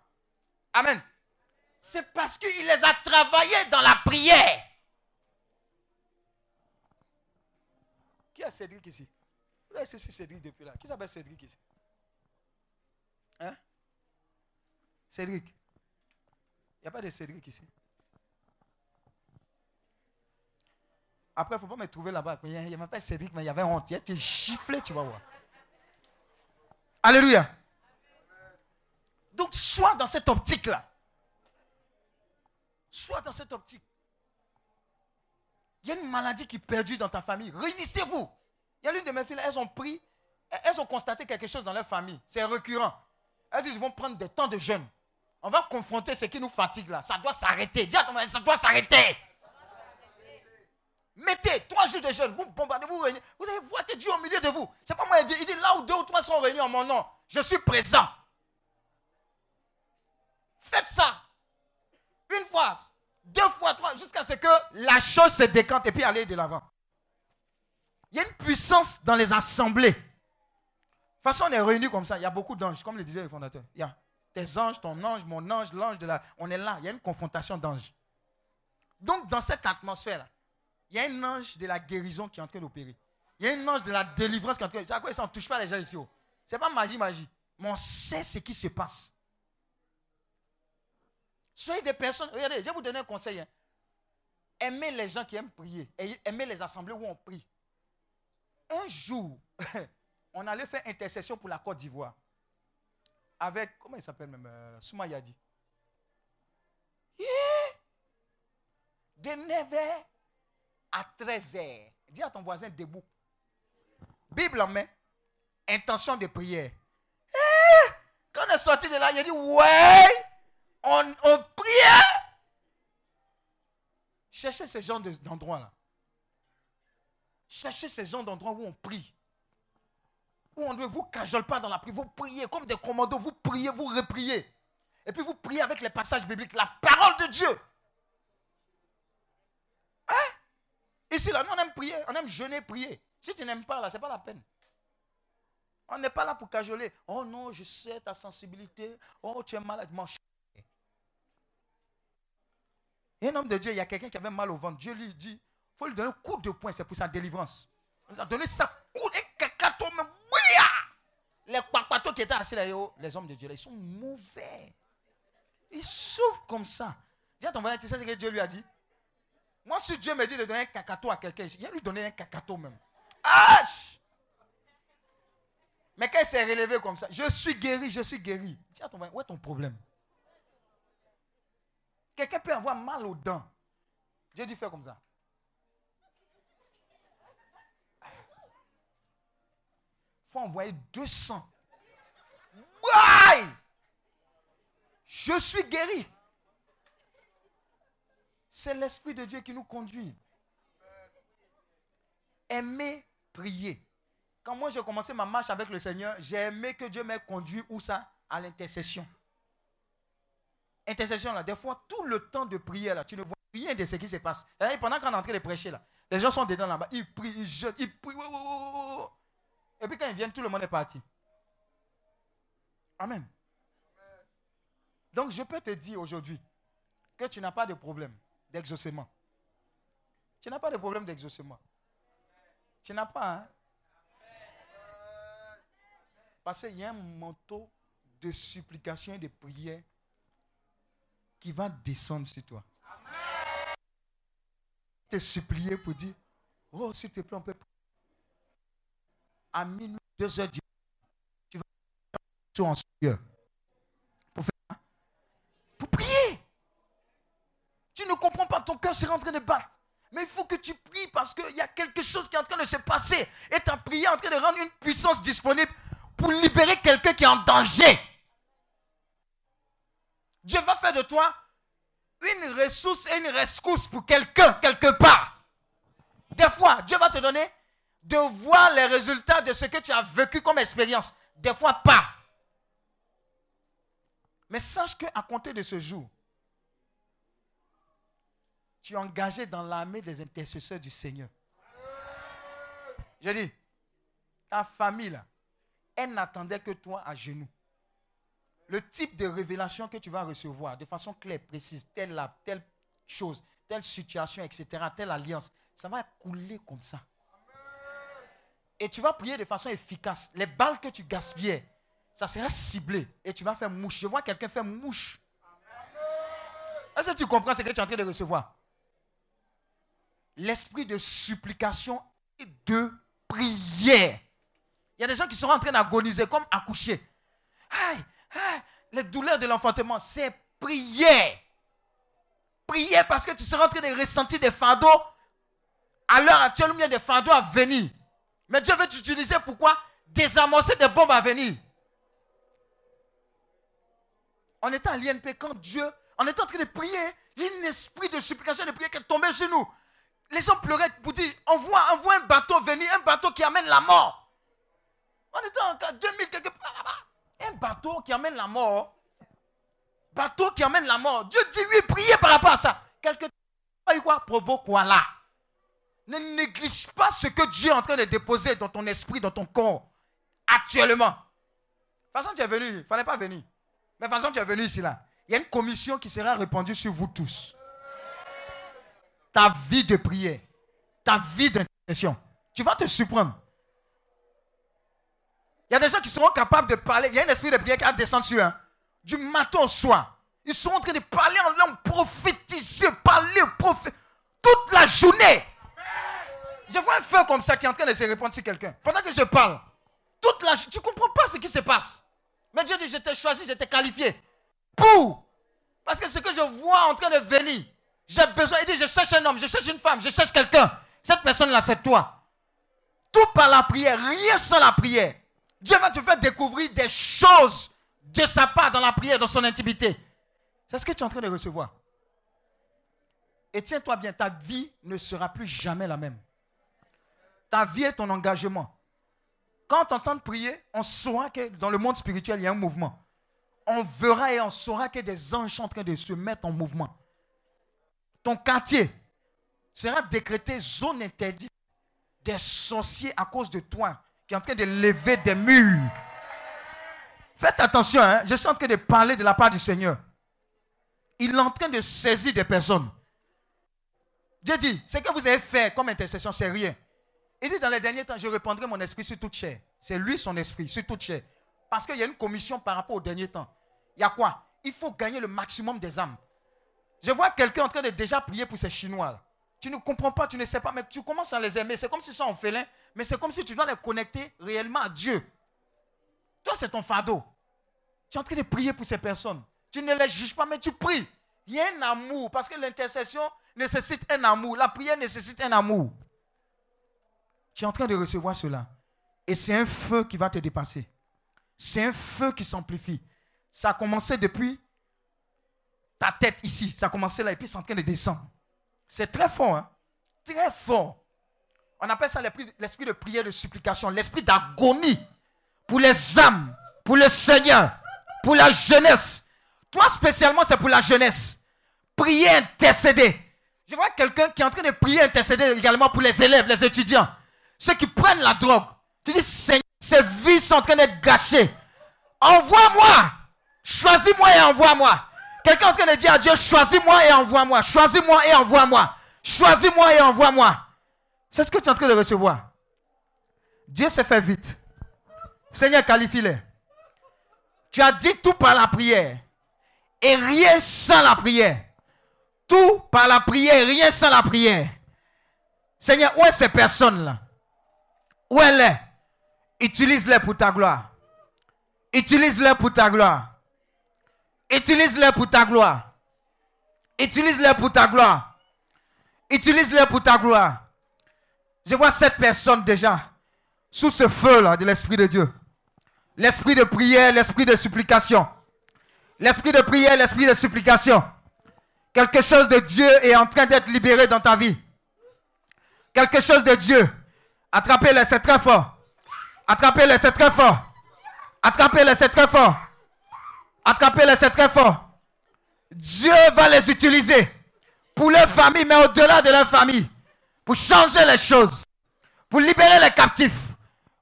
[0.74, 1.02] Amen.
[1.80, 4.64] C'est parce qu'il les a travaillés dans la prière.
[8.34, 9.08] Qui a Cédric ici?
[9.72, 11.58] Où est Cédric depuis là Qui s'appelle Cédric ici?
[13.40, 13.56] Hein?
[15.10, 15.46] Cédric.
[15.48, 17.64] Il n'y a pas de Cédric ici.
[21.36, 22.40] Après, il ne faut pas me trouver là-bas.
[22.44, 23.90] Il avait pas Cédric, mais il y avait honte.
[23.92, 25.20] Il a été giflé, tu vas voir.
[27.04, 27.50] Alléluia.
[29.34, 30.88] Donc, sois dans cette optique-là.
[32.90, 33.84] Sois dans cette optique.
[35.84, 37.52] Il y a une maladie qui est perdue dans ta famille.
[37.52, 38.30] Réunissez-vous.
[38.82, 40.02] Il y a l'une de mes filles, elles ont pris,
[40.50, 42.20] elles ont constaté quelque chose dans leur famille.
[42.28, 42.94] C'est récurrent.
[43.52, 44.86] Elles disent, ils vont prendre des temps de jeûne.
[45.42, 47.02] On va confronter ce qui nous fatigue là.
[47.04, 47.86] Ça doit s'arrêter.
[47.86, 49.16] Dis à ton ça doit s'arrêter.
[51.16, 53.24] Mettez trois jours de jeûne, vous bombardez, vous réunissez.
[53.40, 54.70] Vous allez voir que Dieu au milieu de vous.
[54.84, 56.68] C'est pas moi, il dit, il dit là où deux ou trois sont réunis en
[56.68, 58.06] mon nom, je suis présent.
[60.60, 61.22] Faites ça.
[62.38, 62.74] Une fois,
[63.24, 66.62] deux fois, trois, jusqu'à ce que la chose se décante et puis allez de l'avant.
[68.12, 69.92] Il y a une puissance dans les assemblées.
[69.92, 72.18] De toute façon, on est réunis comme ça.
[72.18, 73.64] Il y a beaucoup d'anges, comme le disait le fondateur.
[73.74, 73.96] Il y a
[74.34, 76.22] tes anges, ton ange, mon ange, l'ange de la.
[76.38, 76.76] On est là.
[76.80, 77.94] Il y a une confrontation d'anges.
[79.00, 80.28] Donc, dans cette atmosphère-là,
[80.90, 82.96] il y a un ange de la guérison qui est en train d'opérer.
[83.40, 84.86] Il y a un ange de la délivrance qui est en train de.
[84.86, 85.96] C'est quoi ne touche pas les gens ici.
[85.98, 86.08] Oh.
[86.48, 87.28] Ce n'est pas magie, magie.
[87.58, 89.14] Mais on sait ce qui se passe.
[91.54, 92.30] Soyez des personnes.
[92.34, 93.40] Regardez, je vais vous donner un conseil.
[93.40, 93.48] Hein.
[94.60, 95.90] Aimez les gens qui aiment prier.
[96.24, 97.46] Aimez les assemblées où on prie.
[98.70, 99.38] Un jour,
[100.34, 102.16] on allait faire intercession pour la Côte d'Ivoire.
[103.40, 105.36] Avec, comment il s'appelle même euh, Soumayadi.
[109.18, 110.06] De 9h
[110.96, 111.92] à 13h.
[112.10, 113.04] Dis à ton voisin debout.
[114.32, 114.86] Bible en main.
[115.68, 116.72] Intention de prière.
[117.34, 117.92] Eh,
[118.32, 120.26] quand on est sorti de là, il a dit Ouais,
[120.84, 122.16] on, on priait.
[124.32, 125.72] Cherchez ce genre d'endroit-là.
[127.48, 129.14] Cherchez ce genre d'endroit où on prie.
[130.56, 131.96] Où on ne vous cajole pas dans la prière.
[131.96, 133.18] Vous priez comme des commandos.
[133.18, 134.50] Vous priez, vous repriez.
[135.06, 136.54] Et puis vous priez avec les passages bibliques.
[136.54, 137.60] La parole de Dieu.
[140.08, 140.14] Hein?
[141.16, 141.96] Ici, là, nous, on aime prier.
[142.08, 143.02] On aime jeûner, prier.
[143.20, 144.42] Si tu n'aimes pas, là, ce n'est pas la peine.
[145.88, 146.92] On n'est pas là pour cajoler.
[147.08, 148.98] Oh non, je sais ta sensibilité.
[149.22, 149.90] Oh, tu es malade.
[153.22, 154.78] Et un homme de Dieu, il y a quelqu'un qui avait mal au ventre.
[154.78, 157.70] Dieu lui dit, il faut lui donner un coup de poing, c'est pour sa délivrance.
[158.12, 159.86] Il a donné sa coup de cacato,
[161.48, 162.66] Les papatos qui étaient assis là,
[162.98, 164.74] les hommes de Dieu, ils sont mauvais.
[165.72, 166.96] Ils souffrent comme ça.
[167.40, 168.64] Dis à ton voisin, tu sais ce que Dieu lui a dit?
[169.66, 172.06] Moi, si Dieu me dit de donner un cacato à quelqu'un, il va lui donner
[172.06, 172.78] un cacato même.
[173.24, 174.00] H
[175.98, 178.58] Mais quand il s'est relevé comme ça, je suis guéri, je suis guéri.
[178.70, 179.76] Dis à ton où est ton problème?
[182.16, 183.44] Quelqu'un peut avoir mal aux dents.
[184.34, 184.98] Dieu dit faire comme ça.
[190.28, 191.52] Il faut envoyer 200.
[195.08, 196.08] Je suis guéri.
[198.58, 200.16] C'est l'Esprit de Dieu qui nous conduit.
[202.48, 203.86] Aimer prier.
[204.46, 207.62] Quand moi j'ai commencé ma marche avec le Seigneur, j'ai aimé que Dieu m'ait conduit
[207.68, 208.10] où ça?
[208.30, 209.06] À l'intercession
[210.88, 213.84] intercession là, des fois, tout le temps de prière là, tu ne vois rien de
[213.84, 214.46] ce qui se passe.
[214.72, 217.14] Et pendant qu'on est en train de prêcher là, les gens sont dedans là-bas, ils
[217.14, 218.16] prient, ils jeûnent, ils prient.
[219.82, 221.02] Et puis quand ils viennent, tout le monde est parti.
[223.00, 223.28] Amen.
[225.12, 226.40] Donc je peux te dire aujourd'hui
[227.18, 228.18] que tu n'as pas de problème
[228.56, 229.08] d'exaucement.
[230.40, 231.60] Tu n'as pas de problème d'exaucement.
[232.82, 233.34] Tu n'as pas.
[233.34, 233.48] Hein?
[236.44, 237.70] Parce qu'il y a un manteau
[238.22, 239.82] de supplication et de prière
[241.40, 242.64] qui va descendre sur toi.
[245.10, 246.14] Te supplier pour dire,
[246.72, 247.56] oh, s'il te plaît, on peut
[249.52, 250.60] À minuit, deux heures du
[252.54, 253.20] tu vas en sueur.
[254.34, 254.80] Pour faire
[255.78, 256.40] Pour prier.
[257.96, 259.68] Tu ne comprends pas, ton cœur sera en train de battre.
[260.12, 262.44] Mais il faut que tu pries parce qu'il y a quelque chose qui est en
[262.44, 263.28] train de se passer.
[263.52, 265.72] Et ta prière est en train de rendre une puissance disponible
[266.16, 268.00] pour libérer quelqu'un qui est en danger.
[270.44, 271.34] Dieu va faire de toi
[272.58, 275.44] ressource et une rescousse pour quelqu'un quelque part.
[276.32, 277.46] Des fois, Dieu va te donner
[278.04, 281.14] de voir les résultats de ce que tu as vécu comme expérience.
[281.38, 282.06] Des fois, pas.
[284.50, 286.08] Mais sache qu'à compter de ce jour,
[288.86, 291.28] tu es engagé dans l'armée des intercesseurs du Seigneur.
[293.20, 293.52] Je dis,
[294.48, 295.26] ta famille, là,
[295.96, 297.48] elle n'attendait que toi à genoux.
[298.68, 302.64] Le type de révélation que tu vas recevoir de façon claire, précise, telle, telle
[303.08, 307.02] chose, telle situation, etc., telle alliance, ça va couler comme ça.
[308.80, 310.30] Et tu vas prier de façon efficace.
[310.36, 311.68] Les balles que tu gaspillais,
[312.14, 313.08] ça sera ciblé.
[313.24, 314.00] Et tu vas faire mouche.
[314.00, 315.20] Je vois quelqu'un faire mouche.
[316.96, 318.55] Est-ce que tu comprends ce que tu es en train de recevoir?
[320.38, 322.02] L'esprit de supplication
[322.40, 322.92] et de
[323.28, 324.20] prière.
[324.98, 327.02] Il y a des gens qui sont en train d'agoniser comme accoucher.
[327.70, 331.38] Aïe, aïe, les douleurs de l'enfantement, c'est prière.
[332.68, 334.88] Prière parce que tu seras en train de ressentir des fardeaux.
[336.08, 337.90] À l'heure actuelle, y a des fardeaux à venir.
[338.48, 339.78] Mais Dieu veut t'utiliser pourquoi?
[340.08, 341.56] Désamorcer des bombes à venir.
[344.62, 345.86] On était à l'INP quand Dieu,
[346.18, 346.98] on était en train de prier,
[347.36, 349.68] il y a un esprit de supplication, de prière qui est tombé sur nous.
[350.32, 351.82] Les gens pleuraient pour dire, on voit,
[352.16, 354.28] un bateau venir, un bateau qui amène la mort.
[355.34, 357.08] On était en 2000 quelque part.
[357.48, 358.96] Un bateau qui amène la mort.
[360.14, 361.26] Bateau qui amène la mort.
[361.26, 362.82] Dieu dit oui, priez par rapport à ça.
[363.02, 363.26] Quelque
[364.02, 364.26] quoi?
[364.26, 365.02] Probo quoi là?
[366.08, 369.32] Ne néglige pas ce que Dieu est en train de déposer dans ton esprit, dans
[369.32, 369.88] ton corps,
[370.46, 371.10] actuellement.
[371.10, 373.42] De toute façon, tu es venu, il ne fallait pas venir.
[374.00, 375.02] Mais de toute façon, tu es venu ici, là.
[375.28, 377.56] Il y a une commission qui sera répandue sur vous tous.
[379.36, 380.40] Ta vie de prière,
[381.04, 382.16] ta vie d'intercession.
[382.54, 383.38] Tu vas te surprendre.
[385.70, 387.10] Il y a des gens qui seront capables de parler.
[387.10, 388.58] Il y a un esprit de prière qui va descendre sur un.
[389.04, 390.18] Du matin au soir.
[390.46, 393.94] Ils sont en train de parler en langue, prophétiser, parler, prophétiser.
[394.42, 395.44] Toute la journée.
[396.70, 398.74] Je vois un feu comme ça qui est en train de se répandre sur quelqu'un.
[398.82, 399.60] Pendant que je parle,
[400.22, 402.06] toute la, tu ne comprends pas ce qui se passe.
[402.54, 404.16] Mais Dieu dit, je t'ai choisi, je t'ai qualifié.
[404.78, 405.26] Pour.
[405.84, 407.66] Parce que ce que je vois en train de venir,
[408.08, 408.58] j'ai besoin.
[408.62, 410.72] Il dit, je cherche un homme, je cherche une femme, je cherche quelqu'un.
[411.02, 412.24] Cette personne-là, c'est toi.
[413.12, 415.16] Tout par la prière, rien sans la prière.
[415.62, 417.72] Dieu va te faire découvrir des choses
[418.04, 419.98] de sa part dans la prière, dans son intimité.
[420.68, 421.72] C'est ce que tu es en train de recevoir.
[423.54, 426.18] Et tiens-toi bien, ta vie ne sera plus jamais la même.
[427.50, 428.76] Ta vie est ton engagement.
[429.68, 432.56] Quand on entend prier, on saura que dans le monde spirituel, il y a un
[432.56, 433.02] mouvement.
[433.66, 436.52] On verra et on saura que des anges sont en train de se mettre en
[436.52, 436.96] mouvement.
[438.26, 438.90] Ton quartier
[439.72, 441.52] sera décrété zone interdite
[442.24, 445.80] des sorciers à cause de toi qui est en train de lever des murs.
[447.36, 448.24] Faites attention, hein.
[448.26, 450.00] je suis en train de parler de la part du Seigneur.
[451.20, 452.90] Il est en train de saisir des personnes.
[454.42, 456.76] Dieu dit, ce que vous avez fait comme intercession, c'est rien.
[457.44, 459.60] Il dit dans les derniers temps, je répandrai mon esprit sur toute chair.
[459.80, 461.22] C'est lui son esprit, sur toute chair.
[461.70, 463.48] Parce qu'il y a une commission par rapport aux derniers temps.
[463.96, 464.44] Il y a quoi?
[464.64, 466.18] Il faut gagner le maximum des âmes.
[467.06, 469.24] Je vois quelqu'un en train de déjà prier pour ces Chinois.
[469.60, 471.78] Tu ne comprends pas, tu ne sais pas, mais tu commences à les aimer.
[471.78, 474.90] C'est comme si sont félin, mais c'est comme si tu dois les connecter réellement à
[474.90, 475.24] Dieu.
[476.44, 477.24] Toi, c'est ton fardeau.
[478.10, 479.44] Tu es en train de prier pour ces personnes.
[479.70, 481.08] Tu ne les juges pas, mais tu pries.
[481.46, 483.22] Il y a un amour, parce que l'intercession
[483.56, 484.58] nécessite un amour.
[484.58, 485.94] La prière nécessite un amour.
[487.54, 488.66] Tu es en train de recevoir cela.
[489.28, 490.90] Et c'est un feu qui va te dépasser.
[491.56, 493.00] C'est un feu qui s'amplifie.
[493.52, 494.60] Ça a commencé depuis
[496.12, 496.74] tête ici.
[496.78, 498.26] Ça a commencé là et puis c'est en train de descendre.
[498.88, 499.56] C'est très fort.
[499.56, 499.70] Hein?
[500.26, 500.98] Très fort.
[501.80, 502.22] On appelle ça
[502.60, 505.00] l'esprit de prière, de supplication, l'esprit d'agonie
[505.68, 507.78] pour les âmes, pour le Seigneur,
[508.24, 509.24] pour la jeunesse.
[509.70, 511.40] Toi spécialement, c'est pour la jeunesse.
[511.96, 513.20] Prier, intercéder.
[513.68, 516.64] Je vois quelqu'un qui est en train de prier, intercéder également pour les élèves, les
[516.64, 517.08] étudiants
[517.58, 518.66] ceux qui prennent la drogue.
[519.04, 521.54] Tu dis, Seigneur, ces vies sont en train d'être gâchées.
[522.20, 523.12] Envoie-moi.
[523.64, 525.04] Choisis-moi et envoie-moi.
[525.46, 527.62] Quelqu'un est en train de dire à Dieu, choisis-moi et envoie-moi.
[527.62, 528.96] Choisis-moi et envoie-moi.
[529.22, 530.58] Choisis-moi et envoie-moi.
[531.30, 532.50] C'est ce que tu es en train de recevoir.
[533.68, 534.58] Dieu s'est fait vite.
[535.52, 536.38] Seigneur, qualifie-les.
[537.72, 539.20] Tu as dit tout par la prière.
[540.02, 541.64] Et rien sans la prière.
[542.48, 544.68] Tout par la prière, rien sans la prière.
[545.78, 547.20] Seigneur, où est ces personnes-là?
[548.32, 548.82] Où elle est?
[549.60, 550.90] Utilise-les pour ta gloire.
[551.94, 553.35] Utilise-les pour ta gloire.
[554.50, 555.94] Utilise-les pour ta gloire.
[557.00, 558.38] Utilise-les pour ta gloire.
[559.30, 560.64] Utilise-les pour ta gloire.
[561.66, 563.12] Je vois cette personne déjà
[563.72, 565.32] sous ce feu-là de l'Esprit de Dieu.
[566.18, 568.28] L'esprit de prière, l'esprit de supplication.
[569.20, 571.04] L'esprit de prière, l'esprit de supplication.
[571.94, 574.58] Quelque chose de Dieu est en train d'être libéré dans ta vie.
[575.94, 576.90] Quelque chose de Dieu.
[577.52, 578.78] Attrapez-le, c'est très fort.
[579.48, 580.74] Attrapez-le, c'est très fort.
[581.42, 582.58] Attrapez-le, c'est très fort.
[583.66, 584.88] Attrapez-le, c'est très fort.
[585.72, 587.28] Dieu va les utiliser
[587.96, 589.90] pour leur famille, mais au-delà de leur famille.
[590.46, 591.64] Pour changer les choses.
[592.30, 593.32] Pour libérer les captifs.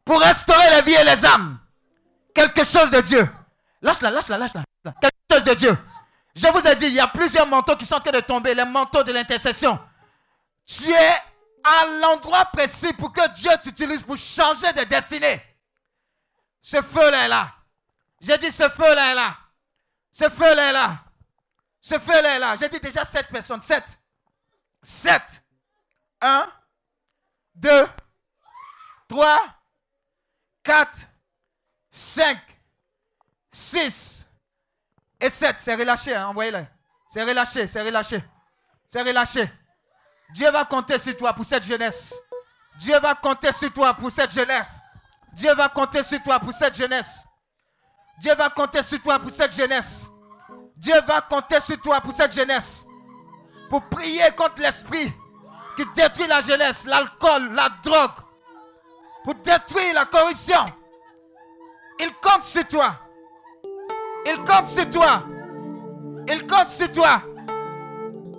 [0.04, 1.58] Pour restaurer les vies et les âmes.
[2.36, 3.30] Quelque chose de Dieu.
[3.82, 4.64] Lâche-la, lâche-la, lâche-la.
[5.00, 5.78] Quelque chose de Dieu.
[6.36, 8.54] Je vous ai dit, il y a plusieurs manteaux qui sont en train de tomber,
[8.54, 9.80] les manteaux de l'intercession.
[10.66, 11.16] Tu es
[11.64, 15.42] à l'endroit précis pour que Dieu t'utilise pour changer de destinée.
[16.62, 17.52] Ce feu-là est là.
[18.20, 19.36] J'ai dit, ce feu-là est là.
[20.14, 21.04] Ce feu-là est là.
[21.82, 22.56] Ce feu-là est là.
[22.56, 23.64] J'ai dit déjà sept personnes.
[23.64, 24.00] Sept.
[24.84, 25.44] Sept.
[26.22, 26.48] Un,
[27.56, 27.88] deux,
[29.10, 29.40] trois,
[30.62, 31.00] quatre,
[31.92, 32.40] cinq,
[33.52, 34.26] six
[35.20, 35.60] et sept.
[35.60, 36.66] C'est relâché, hein, envoyez-les.
[37.10, 38.24] C'est relâché, c'est relâché.
[38.88, 39.52] C'est relâché.
[40.30, 42.14] Dieu va compter sur toi pour cette jeunesse.
[42.78, 44.70] Dieu va compter sur toi pour cette jeunesse.
[45.34, 47.26] Dieu va compter sur toi pour cette jeunesse.
[48.20, 50.12] Dieu va compter sur toi pour cette jeunesse.
[50.78, 52.86] Dieu va compter sur toi pour cette jeunesse.
[53.70, 55.12] Pour prier contre l'esprit
[55.76, 58.12] qui détruit la jeunesse, l'alcool, la drogue.
[59.24, 60.64] Pour détruire la corruption.
[62.00, 63.00] Il compte sur toi.
[64.26, 65.24] Il compte sur toi.
[66.28, 67.22] Il compte sur toi.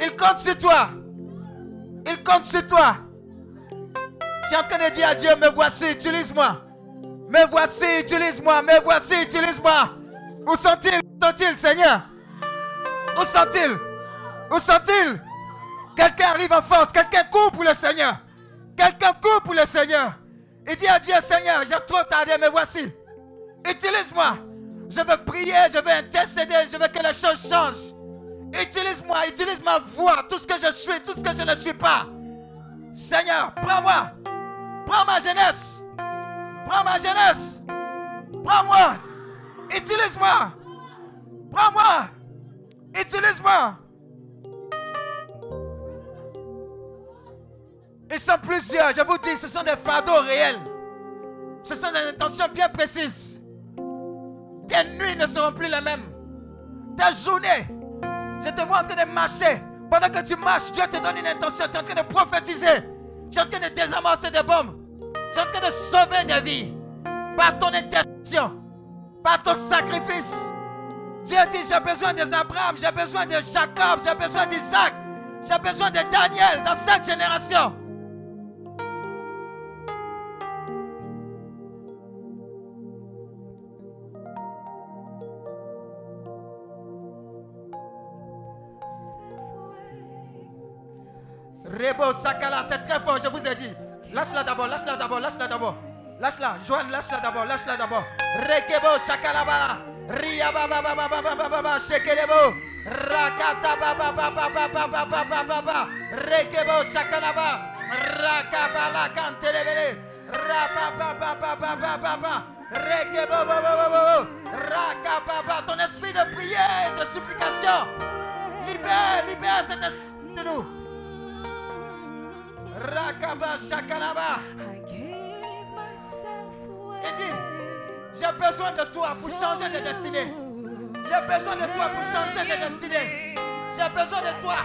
[0.00, 0.90] Il compte sur toi.
[2.06, 2.96] Il compte sur toi.
[4.48, 6.63] Tu es en train de dire à Dieu, me voici, utilise-moi.
[7.34, 8.62] Me voici, utilise-moi.
[8.62, 9.90] Me voici, utilise-moi.
[10.46, 11.00] Où sont-ils?
[11.20, 12.02] Sont-ils, Seigneur?
[13.16, 13.76] Où sont-ils?
[14.52, 15.20] Où sont-ils?
[15.96, 16.92] Quelqu'un arrive en force.
[16.92, 18.18] Quelqu'un court pour le Seigneur.
[18.76, 20.12] Quelqu'un court pour le Seigneur.
[20.68, 22.92] Il dit à Dieu, Seigneur, j'ai trop tardé, me voici.
[23.68, 24.38] Utilise-moi.
[24.88, 27.92] Je veux prier, je veux intercéder, je veux que les choses changent.
[28.62, 31.74] Utilise-moi, utilise ma voix, tout ce que je suis, tout ce que je ne suis
[31.74, 32.06] pas.
[32.92, 34.12] Seigneur, prends-moi.
[34.86, 35.84] Prends ma jeunesse.
[36.66, 37.62] Prends ma jeunesse.
[38.44, 38.96] Prends-moi.
[39.74, 40.52] Utilise-moi.
[41.50, 42.08] Prends-moi.
[43.00, 43.78] Utilise-moi.
[48.12, 50.60] Ils sont plusieurs, je vous dis, ce sont des fardeaux réels.
[51.62, 53.40] Ce sont des intentions bien précises.
[54.68, 56.04] Tes nuits ne seront plus les mêmes.
[56.96, 57.66] Tes journées,
[58.44, 59.62] je te vois en train de marcher.
[59.90, 61.66] Pendant que tu marches, Dieu te donne une intention.
[61.68, 62.82] Tu es en train de prophétiser.
[63.30, 64.83] Tu es en train de désamorcer des bombes.
[65.34, 66.72] Tu es en train de sauver des vies.
[67.36, 68.52] Par ton intercession.
[69.22, 70.52] Par ton sacrifice.
[71.24, 74.92] Dieu dit, j'ai besoin des Abraham, j'ai besoin de Jacob, j'ai besoin d'Isaac,
[75.42, 77.74] j'ai besoin de Daniel dans cette génération.
[91.72, 93.70] Rebo Sakala, c'est très fort, je vous ai dit.
[94.14, 95.74] Lâche-la d'abord, lâche-la d'abord, lâche-la d'abord.
[96.20, 98.04] Lâche-la, Joanne, lâche-la d'abord, lâche-la d'abord.
[98.46, 99.78] Rekebo Shakalabala.
[100.08, 102.54] Ria baba baba baba baba baba Shekelebo.
[102.86, 105.88] Rakata baba baba baba baba baba baba.
[106.12, 107.74] Rekebo Shakalaba.
[107.90, 109.98] Rakabala Kantelebele.
[110.30, 112.44] Rababa baba baba baba.
[112.70, 114.26] Rekebo baba baba.
[114.70, 115.62] Rakababa.
[115.66, 117.88] Ton esprit de prière de supplication.
[118.68, 120.83] Libère, libère cet esprit de nous.
[122.84, 124.40] Rakaba Shakalaba.
[127.06, 127.34] Il dit,
[128.14, 130.32] j'ai besoin de toi pour changer de destinée.
[131.04, 133.34] J'ai besoin de toi pour changer de destinée.
[133.76, 134.56] J'ai besoin de toi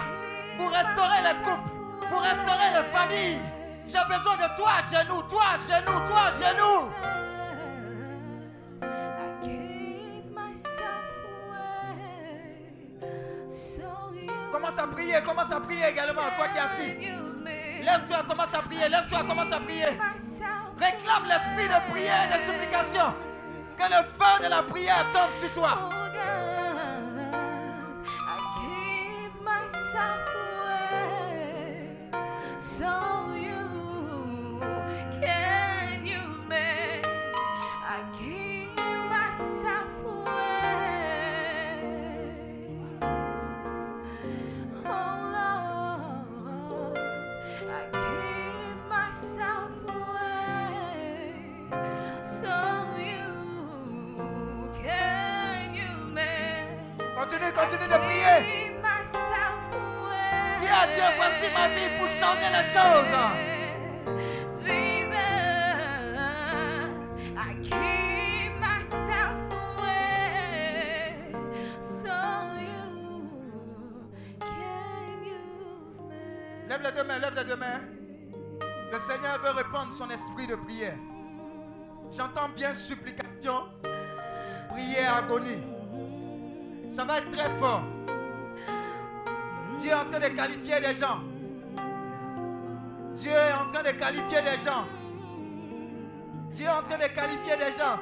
[0.58, 1.70] pour restaurer les couples,
[2.10, 3.40] pour restaurer les familles.
[3.86, 6.92] J'ai besoin de toi à genoux, toi à genoux, toi à genoux.
[14.52, 17.29] Commence à prier, commence à prier également, toi qui es assis.
[17.82, 19.98] Lève-toi, commence à prier, lève-toi, commence à prier.
[20.78, 23.14] Réclame l'esprit de prière et de supplication.
[23.76, 25.90] Que le feu de la prière tombe sur toi.
[29.92, 30.29] So
[57.52, 58.70] Continue, continue de prier.
[60.60, 63.16] Dis à Dieu, voici ma vie pour changer les choses.
[64.58, 65.16] Jesus,
[67.36, 71.32] I keep myself away
[71.80, 72.14] so
[72.60, 72.82] you
[74.40, 75.24] can
[76.68, 77.80] Lève les deux mains, lève les deux mains.
[78.92, 80.96] Le Seigneur veut répandre son esprit de prière.
[82.12, 83.68] J'entends bien supplication,
[84.68, 85.79] prière, agonie.
[86.90, 87.84] Ça va être très fort.
[89.78, 91.20] Dieu est en train de qualifier des gens.
[93.14, 94.86] Dieu est en train de qualifier des gens.
[96.52, 97.96] Dieu est en train de qualifier des gens.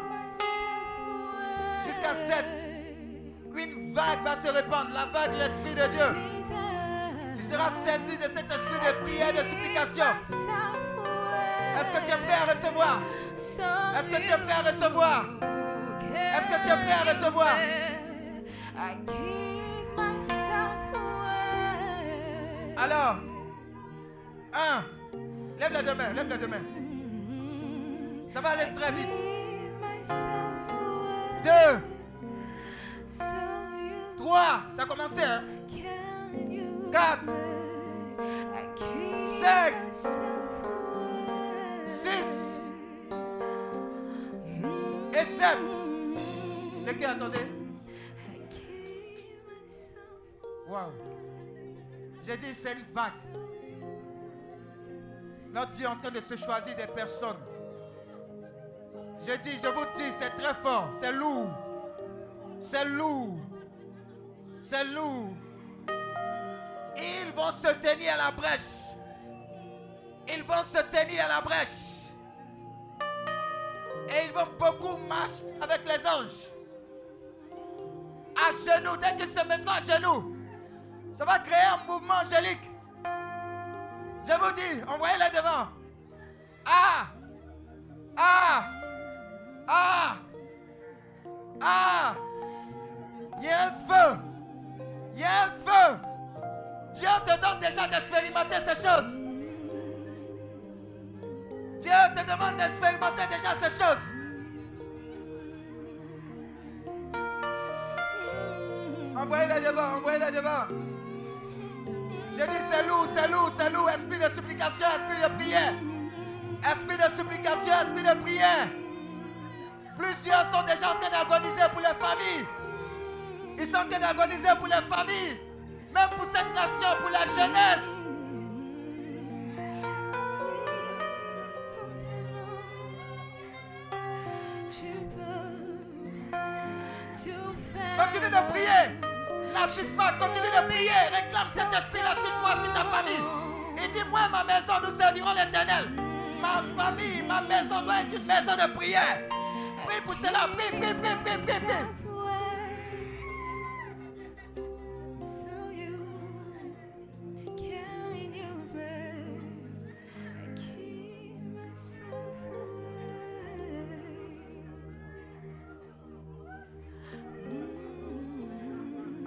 [1.87, 2.47] Jusqu'à 7.
[3.55, 6.07] Une vague va se répandre, la vague de l'Esprit de Dieu.
[7.35, 10.07] Tu seras saisi de cet esprit de prière, de supplication.
[11.79, 13.03] Est-ce que tu es prêt à recevoir?
[13.37, 15.25] Est-ce que tu es prêt à recevoir?
[16.15, 17.57] Est-ce que tu es prêt à recevoir?
[22.77, 23.17] Alors,
[24.55, 24.85] un,
[25.59, 26.63] lève les deux mains, lève les deux mains.
[28.29, 29.09] Ça va aller très vite.
[31.43, 31.81] Deux,
[34.17, 35.43] trois, ça a commencé, hein?
[36.93, 37.33] Quatre,
[39.23, 39.75] cinq,
[41.85, 42.63] six
[45.13, 45.59] et sept.
[46.87, 47.58] Les gars, attendez?
[50.69, 50.93] Wow.
[52.25, 53.13] J'ai dit, c'est une vague.
[55.51, 57.39] Notre Dieu est en train de se choisir des personnes.
[59.27, 61.49] Je dis, je vous dis, c'est très fort, c'est lourd.
[62.59, 63.39] C'est lourd.
[64.61, 65.31] C'est lourd.
[66.97, 68.89] Ils vont se tenir à la brèche.
[70.29, 72.03] Ils vont se tenir à la brèche.
[74.11, 76.51] Et ils vont beaucoup marcher avec les anges.
[78.37, 80.38] À genoux, dès qu'ils se mettront à genoux,
[81.15, 82.71] ça va créer un mouvement angélique.
[84.25, 85.69] Je vous dis, envoyez-les devant.
[86.67, 87.07] Ah!
[88.17, 88.65] Ah!
[89.67, 90.17] Ah!
[91.61, 92.15] Ah!
[93.39, 94.19] Il y a un feu.
[95.15, 95.99] Il y a un feu.
[96.95, 99.19] Dieu te donne déjà d'expérimenter ces choses.
[101.81, 104.09] Dieu te demande d'expérimenter déjà ces choses.
[109.17, 110.88] Envoyez-les devant, envoyez-les devant.
[112.39, 113.91] J'ai dit c'est lourd, c'est lourd, c'est lourd.
[113.91, 115.75] Esprit de supplication, esprit de prière.
[116.71, 118.69] Esprit de supplication, esprit de prière.
[119.99, 122.47] Plusieurs sont déjà en train d'agoniser pour les familles.
[123.59, 125.41] Ils sont en train d'agoniser pour les familles.
[125.93, 128.05] Même pour cette nation, pour la jeunesse.
[137.99, 139.08] Continue de prier.
[139.53, 140.91] N'assiste pas, continue de prier.
[141.13, 143.25] Réclame cet esprit-là sur toi, sur ta famille.
[143.83, 145.85] Et dis, moi, ma maison, nous servirons l'éternel.
[146.41, 149.21] Ma famille, ma maison doit être une maison de prière.
[149.87, 152.08] Prie pour cela, prie, prie, prie, prie, prie, prie.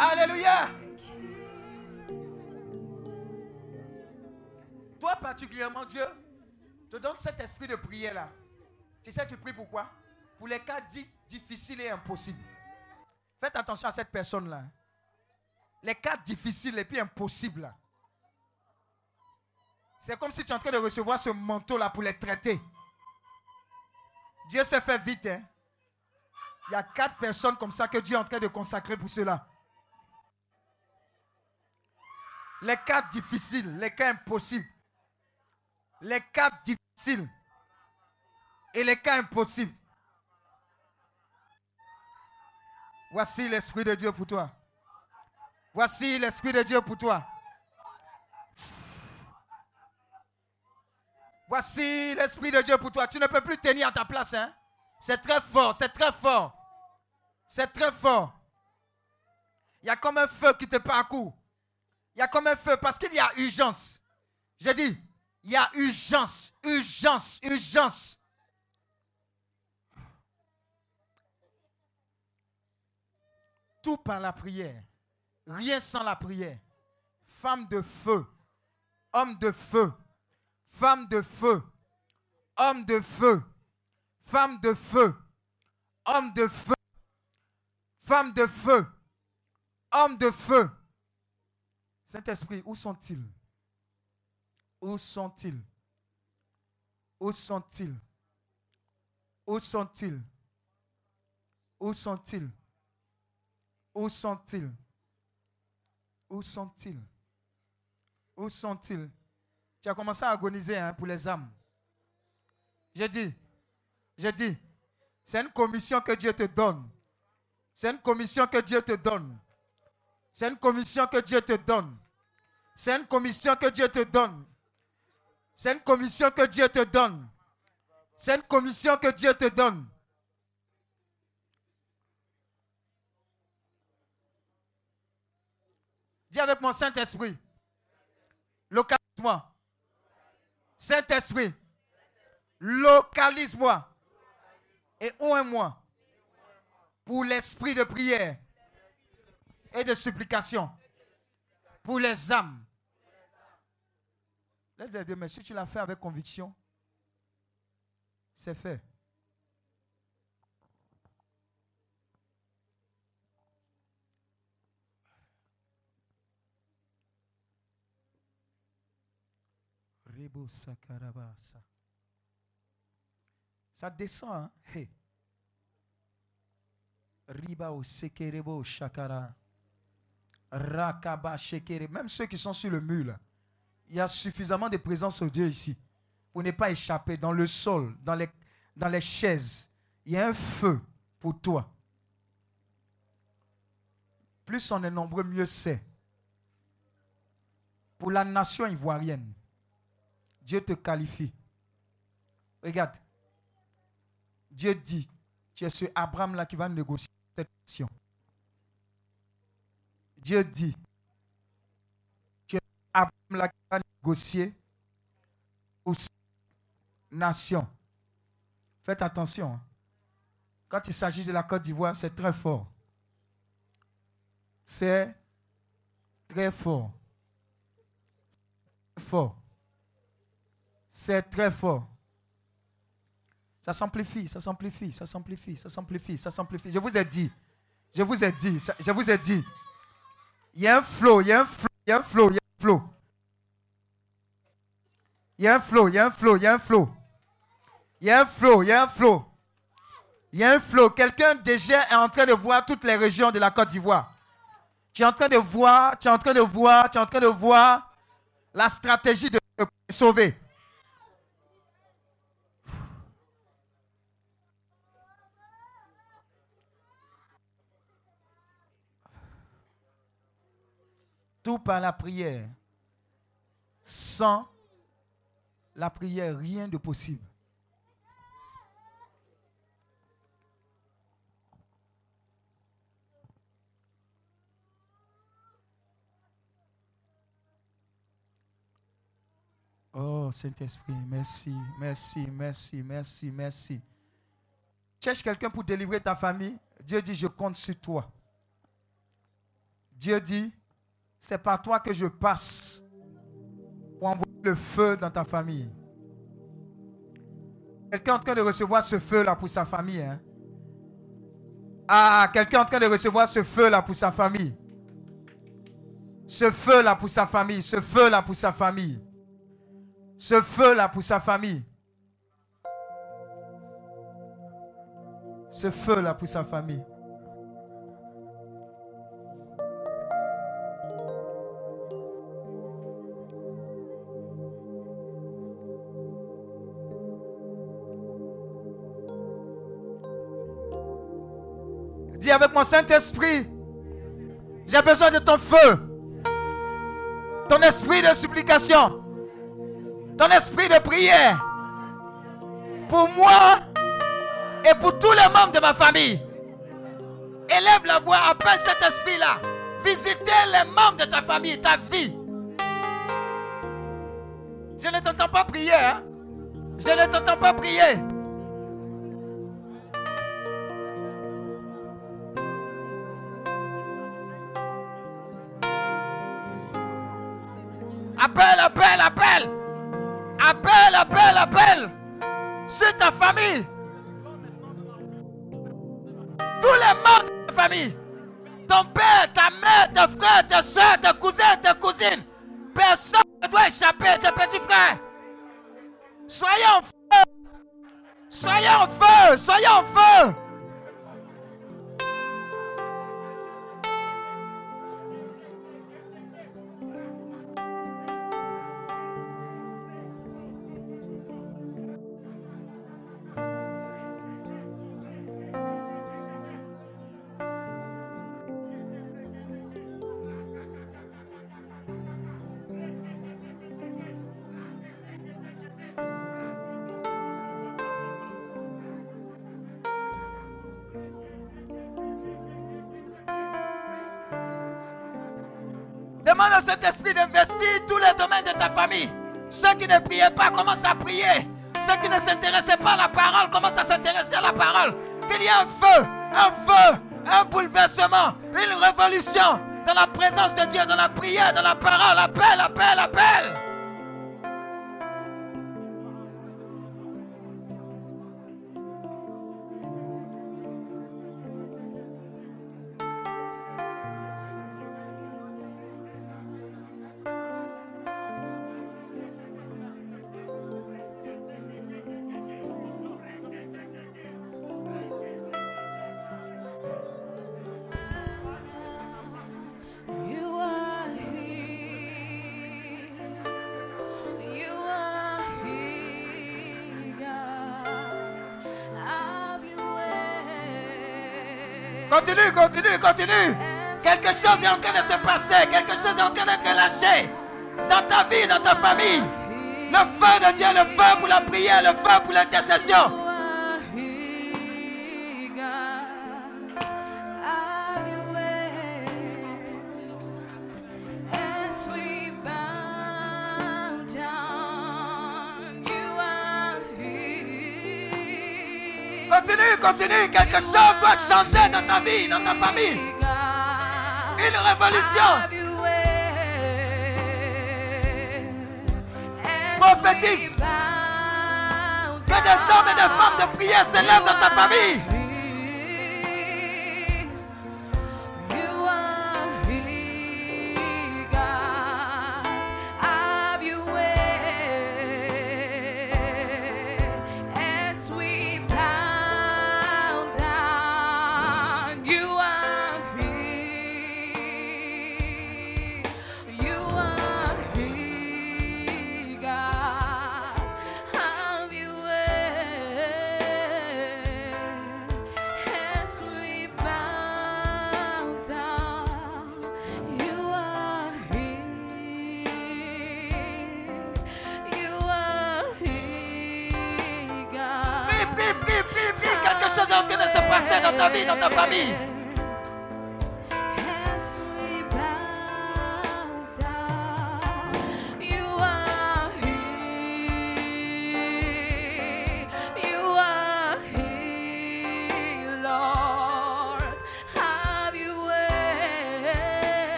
[0.00, 0.70] Alléluia.
[5.00, 6.04] Toi particulièrement, Dieu
[6.88, 8.28] te donne cet esprit de prière là.
[9.02, 9.90] Tu sais, tu pries pourquoi
[10.38, 12.42] Pour les cas dits difficiles et impossibles.
[13.40, 14.62] Faites attention à cette personne là.
[15.82, 17.74] Les cas difficiles et puis impossibles.
[19.98, 22.60] C'est comme si tu es en train de recevoir ce manteau là pour les traiter.
[24.48, 25.26] Dieu s'est fait vite.
[25.26, 25.42] Hein?
[26.68, 29.10] Il y a quatre personnes comme ça que Dieu est en train de consacrer pour
[29.10, 29.44] cela.
[32.62, 34.68] Les cas difficiles, les cas impossibles.
[36.00, 37.28] Les cas difficiles
[38.74, 39.74] et les cas impossibles.
[43.10, 44.50] Voici l'Esprit de Dieu pour toi.
[45.72, 47.26] Voici l'Esprit de Dieu pour toi.
[51.48, 53.06] Voici l'Esprit de Dieu pour toi.
[53.06, 54.34] Tu ne peux plus tenir à ta place.
[54.34, 54.52] Hein?
[55.00, 56.54] C'est très fort, c'est très fort.
[57.46, 58.34] C'est très fort.
[59.82, 61.37] Il y a comme un feu qui te parcourt.
[62.18, 64.00] Il y a comme un feu parce qu'il y a urgence.
[64.58, 65.00] J'ai dit,
[65.44, 68.18] il y a urgence, urgence, urgence.
[73.80, 74.82] Tout par la prière.
[75.46, 76.58] Rien sans la prière.
[77.40, 78.26] Femme de feu.
[79.12, 79.92] Homme de feu.
[80.66, 81.62] Femme de feu.
[82.56, 83.40] Homme de feu.
[84.22, 85.14] Femme de feu.
[86.04, 86.74] Homme de feu.
[88.00, 88.86] Femme de feu.
[89.92, 90.68] Homme de feu.
[92.08, 93.22] Saint-Esprit, où sont-ils?
[94.80, 95.60] Où sont-ils?
[97.20, 97.94] Où sont-ils?
[99.46, 100.22] Où sont-ils?
[101.78, 102.50] Où sont-ils?
[103.94, 104.70] Où sont-ils?
[106.30, 107.02] Où sont-ils?
[108.36, 109.10] Où sont-ils?
[109.82, 111.52] Tu as commencé à agoniser hein, pour les âmes.
[112.94, 113.34] J'ai dit,
[114.16, 114.56] j'ai dit,
[115.26, 116.88] c'est une commission que Dieu te donne.
[117.74, 119.38] C'est une commission que Dieu te donne.
[120.38, 121.98] C'est une commission que Dieu te donne.
[122.76, 124.46] C'est une commission que Dieu te donne.
[125.56, 127.28] C'est une commission que Dieu te donne.
[128.16, 129.84] C'est une commission que Dieu te donne.
[136.30, 137.36] Dis avec mon Saint-Esprit.
[138.70, 139.56] Localise-moi.
[140.76, 141.52] Saint-Esprit.
[142.60, 143.88] Localise-moi.
[145.00, 145.82] Et ouvre-moi.
[147.04, 148.38] Pour l'esprit de prière
[149.72, 150.70] et de supplication.
[151.82, 152.64] Pour les âmes.
[154.78, 156.54] Les deux, mais si tu l'as fait avec conviction,
[158.34, 158.80] c'est fait.
[173.72, 174.50] Ça descend, hein?
[174.74, 174.88] Hey.
[177.28, 179.34] Riba o sekerebo shakara.
[180.50, 181.88] Rakaba shekere.
[181.88, 183.16] Même ceux qui sont sur le mur,
[183.88, 185.76] il y a suffisamment de présence de Dieu ici
[186.32, 189.68] pour ne pas échapper dans le sol, dans les, chaises.
[190.04, 190.80] Il y a un feu
[191.18, 191.68] pour toi.
[194.46, 195.82] Plus on est nombreux, mieux c'est.
[197.98, 199.32] Pour la nation ivoirienne,
[200.40, 201.32] Dieu te qualifie.
[202.62, 202.96] Regarde.
[204.50, 205.08] Dieu dit,
[205.54, 207.88] tu es ce Abraham-là qui va négocier cette mission.
[210.22, 210.76] Dieu dit,
[212.46, 212.60] tu qui
[213.70, 214.54] va négocier
[215.84, 215.94] pour
[217.10, 217.66] nation.
[218.82, 219.54] Faites attention.
[219.54, 219.60] hein.
[220.68, 222.66] Quand il s'agit de la Côte d'Ivoire, c'est très fort.
[224.64, 225.14] C'est
[226.28, 226.90] très fort.
[228.94, 229.36] Très fort.
[230.90, 231.88] C'est très fort.
[233.62, 236.70] Ça s'amplifie, ça s'amplifie, ça s'amplifie, ça s'amplifie, ça s'amplifie.
[236.70, 237.30] Je vous ai dit,
[237.94, 239.44] je vous ai dit, je vous ai dit,
[240.54, 242.28] il y a un flow, il y a un flow, il y a un flow,
[242.28, 242.82] il y a un flow.
[245.38, 246.88] Il y a un flow, il y a un flow, il y a un flow.
[248.00, 249.24] Il y a un flow, il y a un.
[250.32, 250.90] Il y a un flow.
[250.90, 254.12] Quelqu'un déjà est en train de voir toutes les régions de la Côte d'Ivoire.
[254.92, 257.06] Tu es en train de voir, tu es en train de voir, tu es en
[257.06, 257.92] train de voir
[258.52, 259.38] la stratégie de
[259.88, 260.36] sauver.
[271.56, 272.48] Par la prière.
[273.84, 274.46] Sans
[275.74, 277.24] la prière, rien de possible.
[290.00, 293.80] Oh Saint-Esprit, merci, merci, merci, merci, merci.
[295.00, 296.58] Cherche quelqu'un pour délivrer ta famille.
[296.80, 298.10] Dieu dit, je compte sur toi.
[299.92, 300.52] Dieu dit,
[301.18, 302.82] c'est par toi que je passe
[303.98, 305.70] pour envoyer le feu dans ta famille.
[307.90, 310.02] Quelqu'un est en train de recevoir ce feu-là pour sa famille.
[310.02, 310.20] hein?
[311.88, 314.54] Ah, quelqu'un est en train de recevoir ce feu-là pour sa famille.
[316.26, 317.62] Ce feu-là pour sa famille.
[317.62, 319.02] Ce feu-là pour sa famille.
[320.18, 321.64] Ce feu-là pour sa famille.
[325.50, 326.82] Ce feu-là pour sa famille.
[342.30, 343.46] Avec mon Saint-Esprit,
[344.66, 345.78] j'ai besoin de ton feu.
[347.48, 349.02] Ton esprit de supplication.
[350.18, 351.38] Ton esprit de prière.
[352.88, 353.60] Pour moi
[354.64, 356.20] et pour tous les membres de ma famille.
[357.48, 359.40] Élève la voix, appelle cet esprit-là.
[359.84, 362.14] Visitez les membres de ta famille, ta vie.
[364.78, 365.72] Je ne t'entends pas prier.
[365.72, 366.02] hein.
[366.78, 367.98] Je ne t'entends pas prier.
[378.38, 379.50] Appelle, appelle, appelle.
[380.38, 381.90] Appelle, appelle, appelle.
[382.68, 383.66] C'est ta famille.
[386.60, 387.96] Tous les membres de ta famille.
[388.68, 392.24] Ton père, ta mère, tes frères, tes soeurs, tes cousins, tes cousines.
[392.74, 394.98] Personne ne doit échapper, tes petits frères.
[396.28, 397.22] Soyez en feu.
[398.28, 399.36] Soyez en feu.
[399.36, 400.34] Soyez en feu.
[436.80, 439.10] Saint-Esprit d'investir tous les domaines de ta famille.
[439.50, 441.48] Ceux qui ne priaient pas commencent à prier.
[441.78, 444.94] Ceux qui ne s'intéressaient pas à la parole commencent à s'intéresser à la parole.
[445.28, 450.64] Qu'il y ait un feu, un feu, un bouleversement, une révolution dans la présence de
[450.66, 452.18] Dieu, dans la prière, dans la parole.
[452.18, 453.67] Appelle, appelle, appelle.
[493.08, 493.56] Continue.
[494.02, 495.66] Quelque chose est en train de se passer.
[495.70, 497.30] Quelque chose est en train d'être lâché.
[497.88, 499.22] Dans ta vie, dans ta famille.
[499.90, 503.27] Le feu de Dieu, le feu pour la prière, le feu pour l'intercession.
[519.96, 523.00] Quelque chose doit changer dans ta vie, dans ta famille.
[524.36, 525.30] Une révolution.
[529.80, 530.56] Prophétise.
[532.26, 535.17] Que des hommes et des femmes de prière s'élèvent dans ta famille.
[581.24, 582.07] Dans ta famille.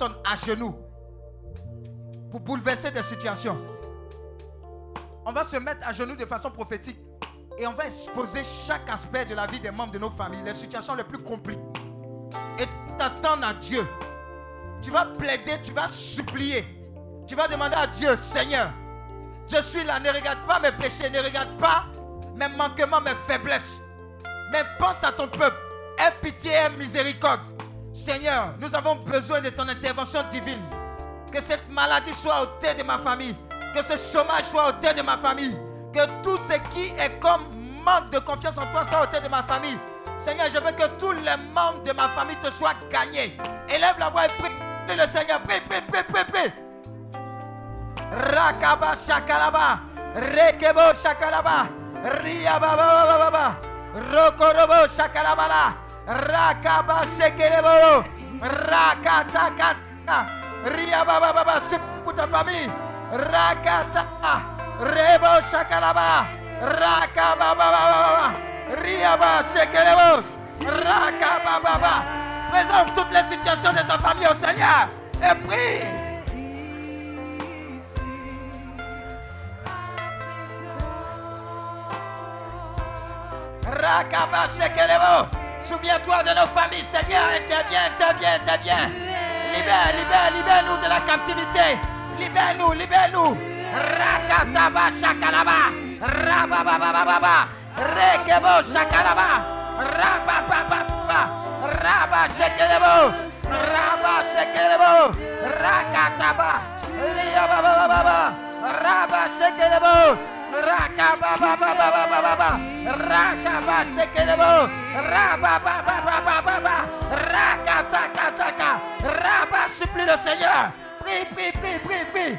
[0.00, 0.74] À genoux
[2.30, 3.56] pour bouleverser des situations.
[5.24, 6.98] On va se mettre à genoux de façon prophétique
[7.58, 10.54] et on va exposer chaque aspect de la vie des membres de nos familles, les
[10.54, 11.60] situations les plus compliquées.
[12.58, 13.86] Et t'attendre à Dieu.
[14.80, 16.64] Tu vas plaider, tu vas supplier.
[17.26, 18.72] Tu vas demander à Dieu, Seigneur,
[19.48, 21.84] je suis là, ne regarde pas mes péchés, ne regarde pas
[22.34, 23.80] mes manquements, mes faiblesses.
[24.50, 25.56] Mais pense à ton peuple.
[25.98, 27.61] Aie pitié et miséricorde.
[27.92, 30.60] Seigneur, nous avons besoin de ton intervention divine.
[31.30, 33.36] Que cette maladie soit ôtée de ma famille.
[33.74, 35.58] Que ce chômage soit ôté de ma famille.
[35.92, 37.42] Que tout ce qui est comme
[37.84, 39.76] manque de confiance en toi soit ôté de ma famille.
[40.18, 43.36] Seigneur, je veux que tous les membres de ma famille te soient gagnés.
[43.68, 44.52] Élève la voix et prie.
[44.88, 45.40] Le Seigneur.
[45.42, 46.52] Prie, prie, prie, prie, prie.
[48.10, 49.80] Rakaba shakalaba.
[50.14, 51.68] Rekebo shakalaba.
[52.22, 53.60] Ria baba baba baba.
[53.94, 55.81] Rokorobo shakalabala.
[56.06, 58.04] Rakaba shekelebo.
[58.42, 60.18] Rakatakata.
[60.64, 61.60] Ria baba baba.
[61.60, 62.70] C'est pour ta famille.
[63.12, 64.42] Rakata.
[64.80, 66.26] Rebo shakalaba.
[66.60, 68.32] Rakaba baba baba.
[68.82, 70.24] Ria baba shekelebo.
[70.66, 72.02] Rakaba baba.
[72.50, 74.88] Présente toutes les situations de ta famille au Seigneur.
[75.22, 75.86] Et prie.
[83.64, 85.28] Rakaba shekelebo.
[85.64, 87.22] Souviens-toi de nos familles, Seigneur.
[87.36, 88.90] Interviens, interviens, interviens.
[89.54, 91.78] Libère, libère, libère-nous de la captivité.
[92.18, 93.38] Libère-nous, libère-nous.
[93.72, 95.72] Rakataba shakalaba.
[96.00, 97.48] Rabababababa.
[97.76, 99.28] Rekebo shakalaba.
[99.78, 101.20] Rababababa.
[101.62, 102.94] Raba shekelebo.
[103.48, 104.92] Raba shekelebo.
[105.62, 106.52] Rakataba.
[106.92, 108.34] Riababababa.
[108.62, 110.41] Raba Shekelebo.
[110.52, 112.60] Rakababababababa,
[113.08, 116.76] Rakabasekelebo, Rababababababa,
[117.08, 120.68] Rakatakataka, Rabba supplie le Seigneur.
[120.98, 122.38] Prie, prie, prie, prie, prie.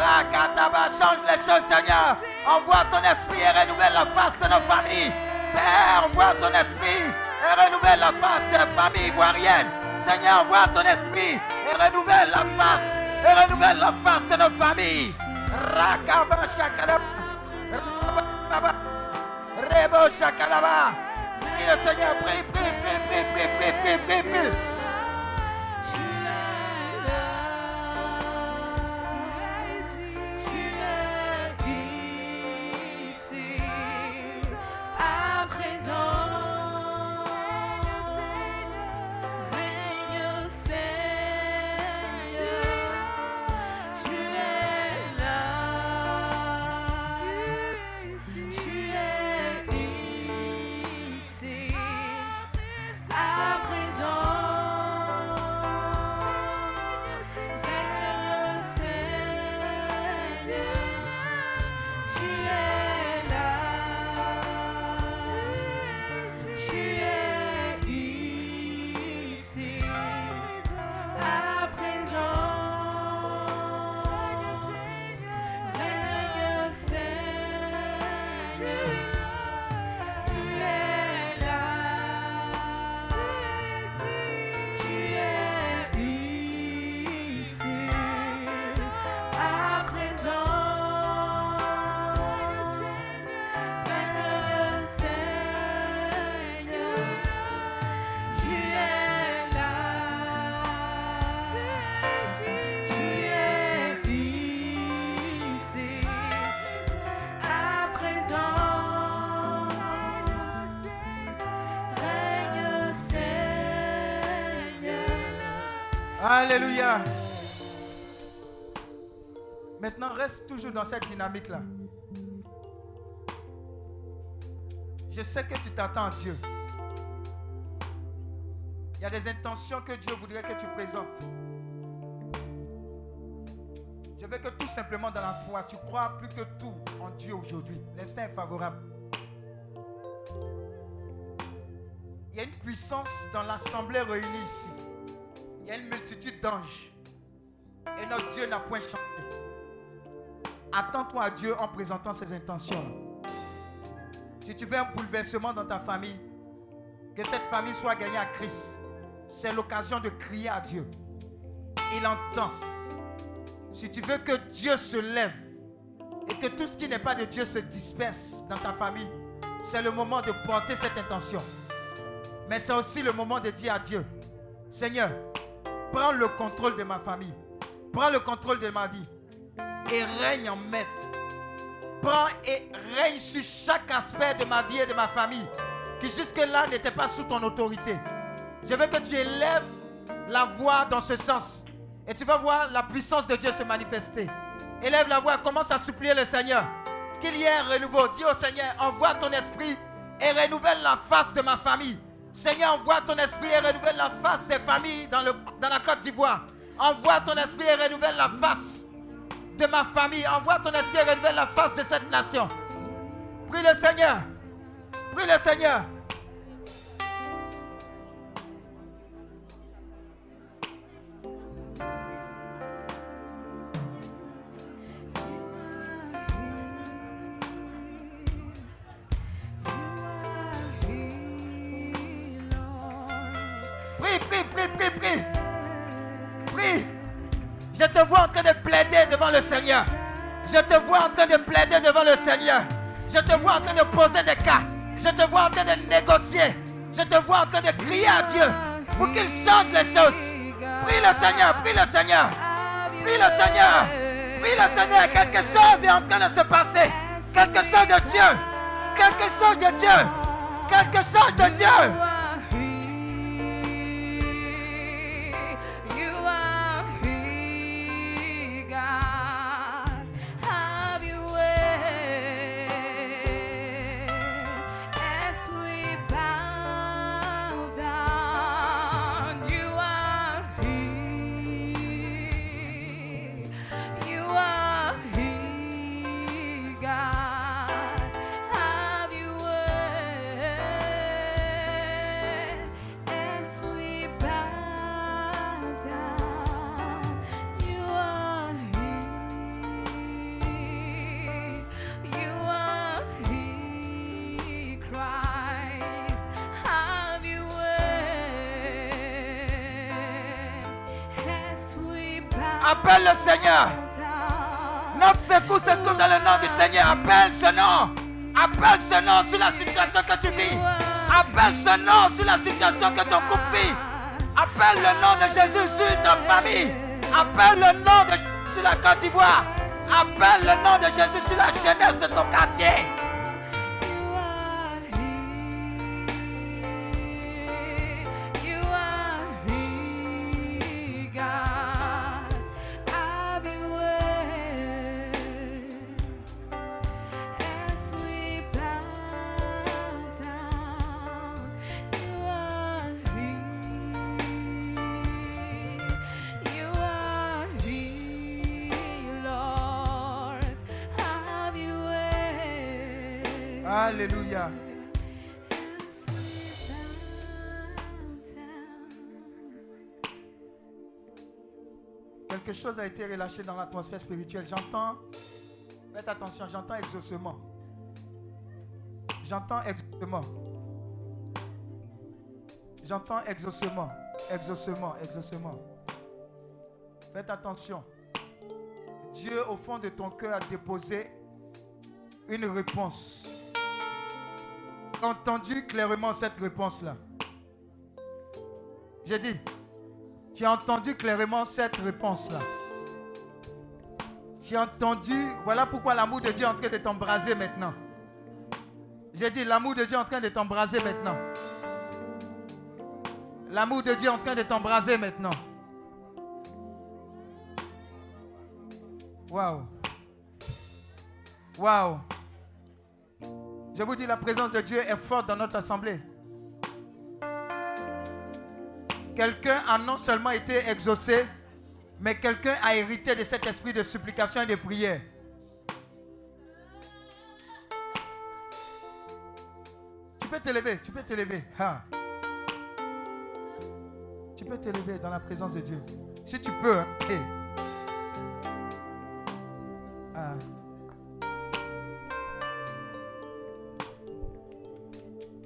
[0.00, 2.16] Rakataba, change les choses, Seigneur.
[2.46, 5.12] Envoie ton esprit et renouvelle la face de nos familles.
[5.54, 9.70] Père, envoie ton esprit et renouvelle la face de nos familles ivoiriennes.
[9.98, 15.12] Seigneur, envoie ton esprit et renouvelle la face et renouvelle la face de nos familles.
[15.52, 17.04] Rakaba shakalaba.
[19.70, 20.94] Rebo shakalaba.
[21.42, 24.50] Le Seigneur, prie, prie, prie, prie, prie, prie, prie, prie,
[120.08, 121.60] Reste toujours dans cette dynamique-là.
[125.10, 126.36] Je sais que tu t'attends à Dieu.
[128.96, 131.20] Il y a des intentions que Dieu voudrait que tu présentes.
[134.18, 137.34] Je veux que tout simplement dans la foi, tu crois plus que tout en Dieu
[137.34, 137.80] aujourd'hui.
[137.96, 138.78] L'instinct est favorable.
[142.32, 144.68] Il y a une puissance dans l'assemblée réunie ici.
[145.62, 146.92] Il y a une multitude d'anges.
[148.00, 149.49] Et notre Dieu n'a point changé.
[150.72, 152.84] Attends-toi à Dieu en présentant ses intentions.
[154.40, 156.18] Si tu veux un bouleversement dans ta famille,
[157.14, 158.78] que cette famille soit gagnée à Christ,
[159.26, 160.86] c'est l'occasion de crier à Dieu.
[161.96, 162.50] Il entend.
[163.72, 165.32] Si tu veux que Dieu se lève
[166.28, 169.08] et que tout ce qui n'est pas de Dieu se disperse dans ta famille,
[169.62, 171.40] c'est le moment de porter cette intention.
[172.48, 174.04] Mais c'est aussi le moment de dire à Dieu,
[174.70, 175.10] Seigneur,
[175.92, 177.34] prends le contrôle de ma famille,
[177.92, 179.08] prends le contrôle de ma vie
[179.92, 180.88] et règne en maître.
[182.02, 185.46] Prends et règne sur chaque aspect de ma vie et de ma famille
[186.00, 187.98] qui jusque-là n'était pas sous ton autorité.
[188.66, 189.64] Je veux que tu élèves
[190.28, 191.64] la voix dans ce sens
[192.06, 194.28] et tu vas voir la puissance de Dieu se manifester.
[194.82, 196.64] Élève la voix, commence à supplier le Seigneur
[197.20, 198.08] qu'il y ait un renouveau.
[198.08, 199.76] Dis au Seigneur, envoie ton esprit
[200.20, 201.98] et renouvelle la face de ma famille.
[202.32, 206.00] Seigneur, envoie ton esprit et renouvelle la face des familles dans, le, dans la Côte
[206.00, 206.42] d'Ivoire.
[206.78, 208.79] Envoie ton esprit et renouvelle la face
[209.60, 210.26] de ma famille.
[210.26, 212.48] Envoie ton esprit et la face de cette nation.
[213.48, 214.20] Prie le Seigneur.
[215.14, 215.84] Prie le Seigneur.
[239.30, 239.84] Le Seigneur.
[240.52, 242.62] Je te vois en train de plaider devant le Seigneur.
[243.12, 244.62] Je te vois en train de poser des cas.
[244.96, 246.56] Je te vois en train de négocier.
[246.96, 248.44] Je te vois en train de crier à Dieu
[248.98, 250.28] pour qu'il change les choses.
[250.86, 252.30] Prie le Seigneur, prie le Seigneur.
[252.88, 253.86] Prie le Seigneur.
[254.40, 255.08] Prie le Seigneur.
[255.08, 256.90] Quelque chose est en train de se passer.
[257.32, 258.28] Quelque chose de Dieu.
[258.96, 260.06] Quelque chose de Dieu.
[260.68, 262.09] Quelque chose de Dieu.
[315.60, 316.90] Secours se trouve dans le nom du Seigneur.
[316.90, 317.90] Appelle ce nom.
[318.34, 320.56] Appelle ce nom sur la situation que tu vis.
[321.10, 323.74] Appelle ce nom sur la situation que ton couple vit.
[324.36, 326.72] Appelle le nom de Jésus sur ta famille.
[327.12, 329.44] Appelle le nom de sur la Côte d'Ivoire.
[329.90, 332.99] Appelle le nom de Jésus sur la jeunesse de ton quartier.
[372.78, 374.46] A été relâché dans l'atmosphère spirituelle.
[374.46, 374.96] J'entends,
[375.94, 377.36] faites attention, j'entends exaucement.
[379.24, 380.20] J'entends exaucement.
[382.84, 383.88] J'entends exaucement,
[384.32, 385.58] exaucement, exaucement.
[387.12, 387.84] Faites attention.
[389.14, 391.10] Dieu, au fond de ton cœur, a déposé
[392.28, 393.52] une réponse.
[395.02, 396.96] Entendu clairement cette réponse-là.
[399.04, 399.36] J'ai dit,
[400.34, 402.38] tu as entendu clairement cette réponse-là.
[404.50, 405.14] J'ai entendu,
[405.44, 407.72] voilà pourquoi l'amour de Dieu est en train de t'embraser maintenant.
[409.14, 411.16] J'ai dit, l'amour de Dieu est en train de t'embraser maintenant.
[413.48, 415.30] L'amour de Dieu est en train de t'embraser maintenant.
[419.30, 419.62] Waouh.
[421.56, 421.98] Waouh.
[423.22, 426.00] Je vous dis, la présence de Dieu est forte dans notre assemblée.
[429.14, 431.24] Quelqu'un a non seulement été exaucé,
[432.00, 435.00] mais quelqu'un a hérité de cet esprit de supplication et de prière.
[440.20, 441.44] Tu peux t'élever, tu peux t'élever.
[441.58, 441.82] Ah.
[444.36, 445.82] Tu peux t'élever dans la présence de Dieu.
[446.24, 446.78] Si tu peux.
[446.78, 446.86] hein.
[450.16, 450.34] Ah.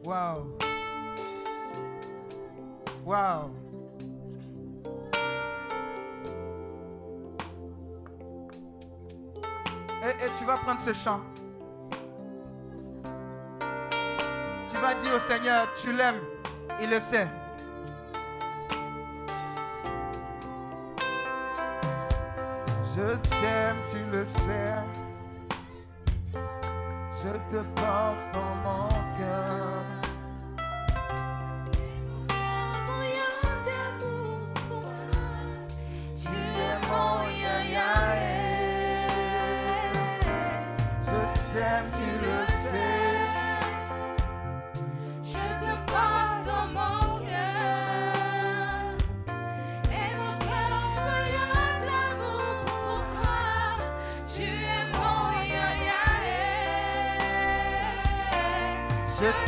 [0.04, 0.56] Wow.
[3.04, 3.63] Wow.
[10.04, 11.20] Et, et tu vas prendre ce chant.
[14.68, 16.20] Tu vas dire au Seigneur, tu l'aimes,
[16.80, 17.28] il le sait.
[22.94, 24.74] Je t'aime, tu le sais.
[27.12, 30.03] Je te porte dans mon cœur.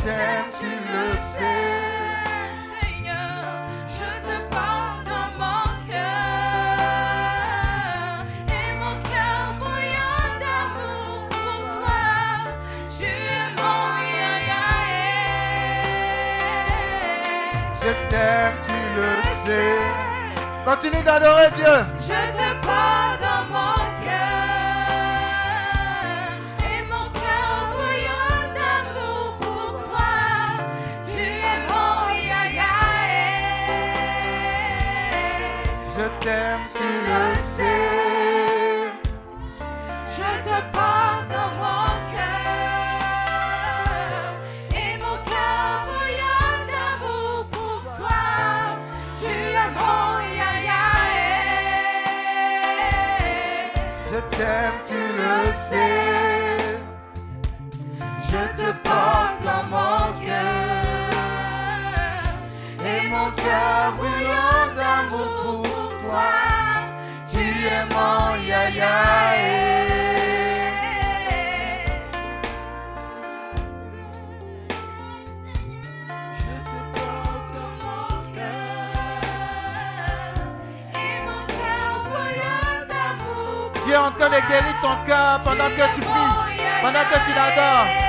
[0.07, 1.75] T'aime, tu le sais.
[2.69, 3.39] Seigneur,
[3.97, 6.77] je te porte dans mon cœur
[8.57, 12.03] et mon cœur bouillant d'amour pour toi.
[12.97, 13.83] Tu es mon
[14.17, 14.67] yaya.
[17.81, 19.11] Je t'aime, tu le
[19.45, 19.79] sais.
[20.63, 21.75] Continue d'adorer Dieu.
[21.99, 22.19] Je
[58.29, 61.07] Je te porte dans mon cœur
[62.85, 66.31] et mon cœur bouillant d'amour pour toi.
[67.31, 69.56] Tu es mon yaya.
[84.29, 88.06] De guérir ton cœur pendant que tu pries, pendant que tu l'adores.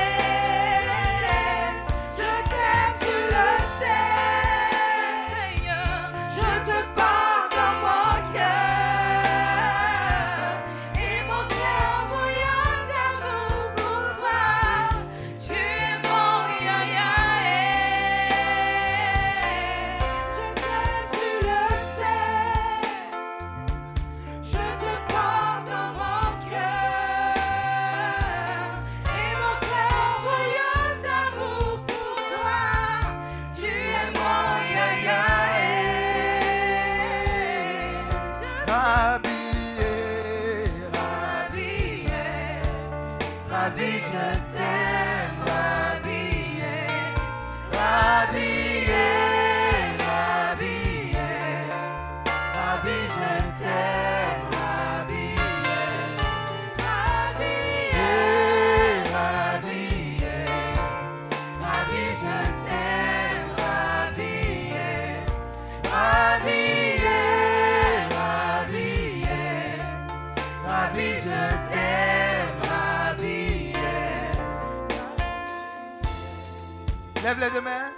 [77.29, 77.91] Lève les deux mains.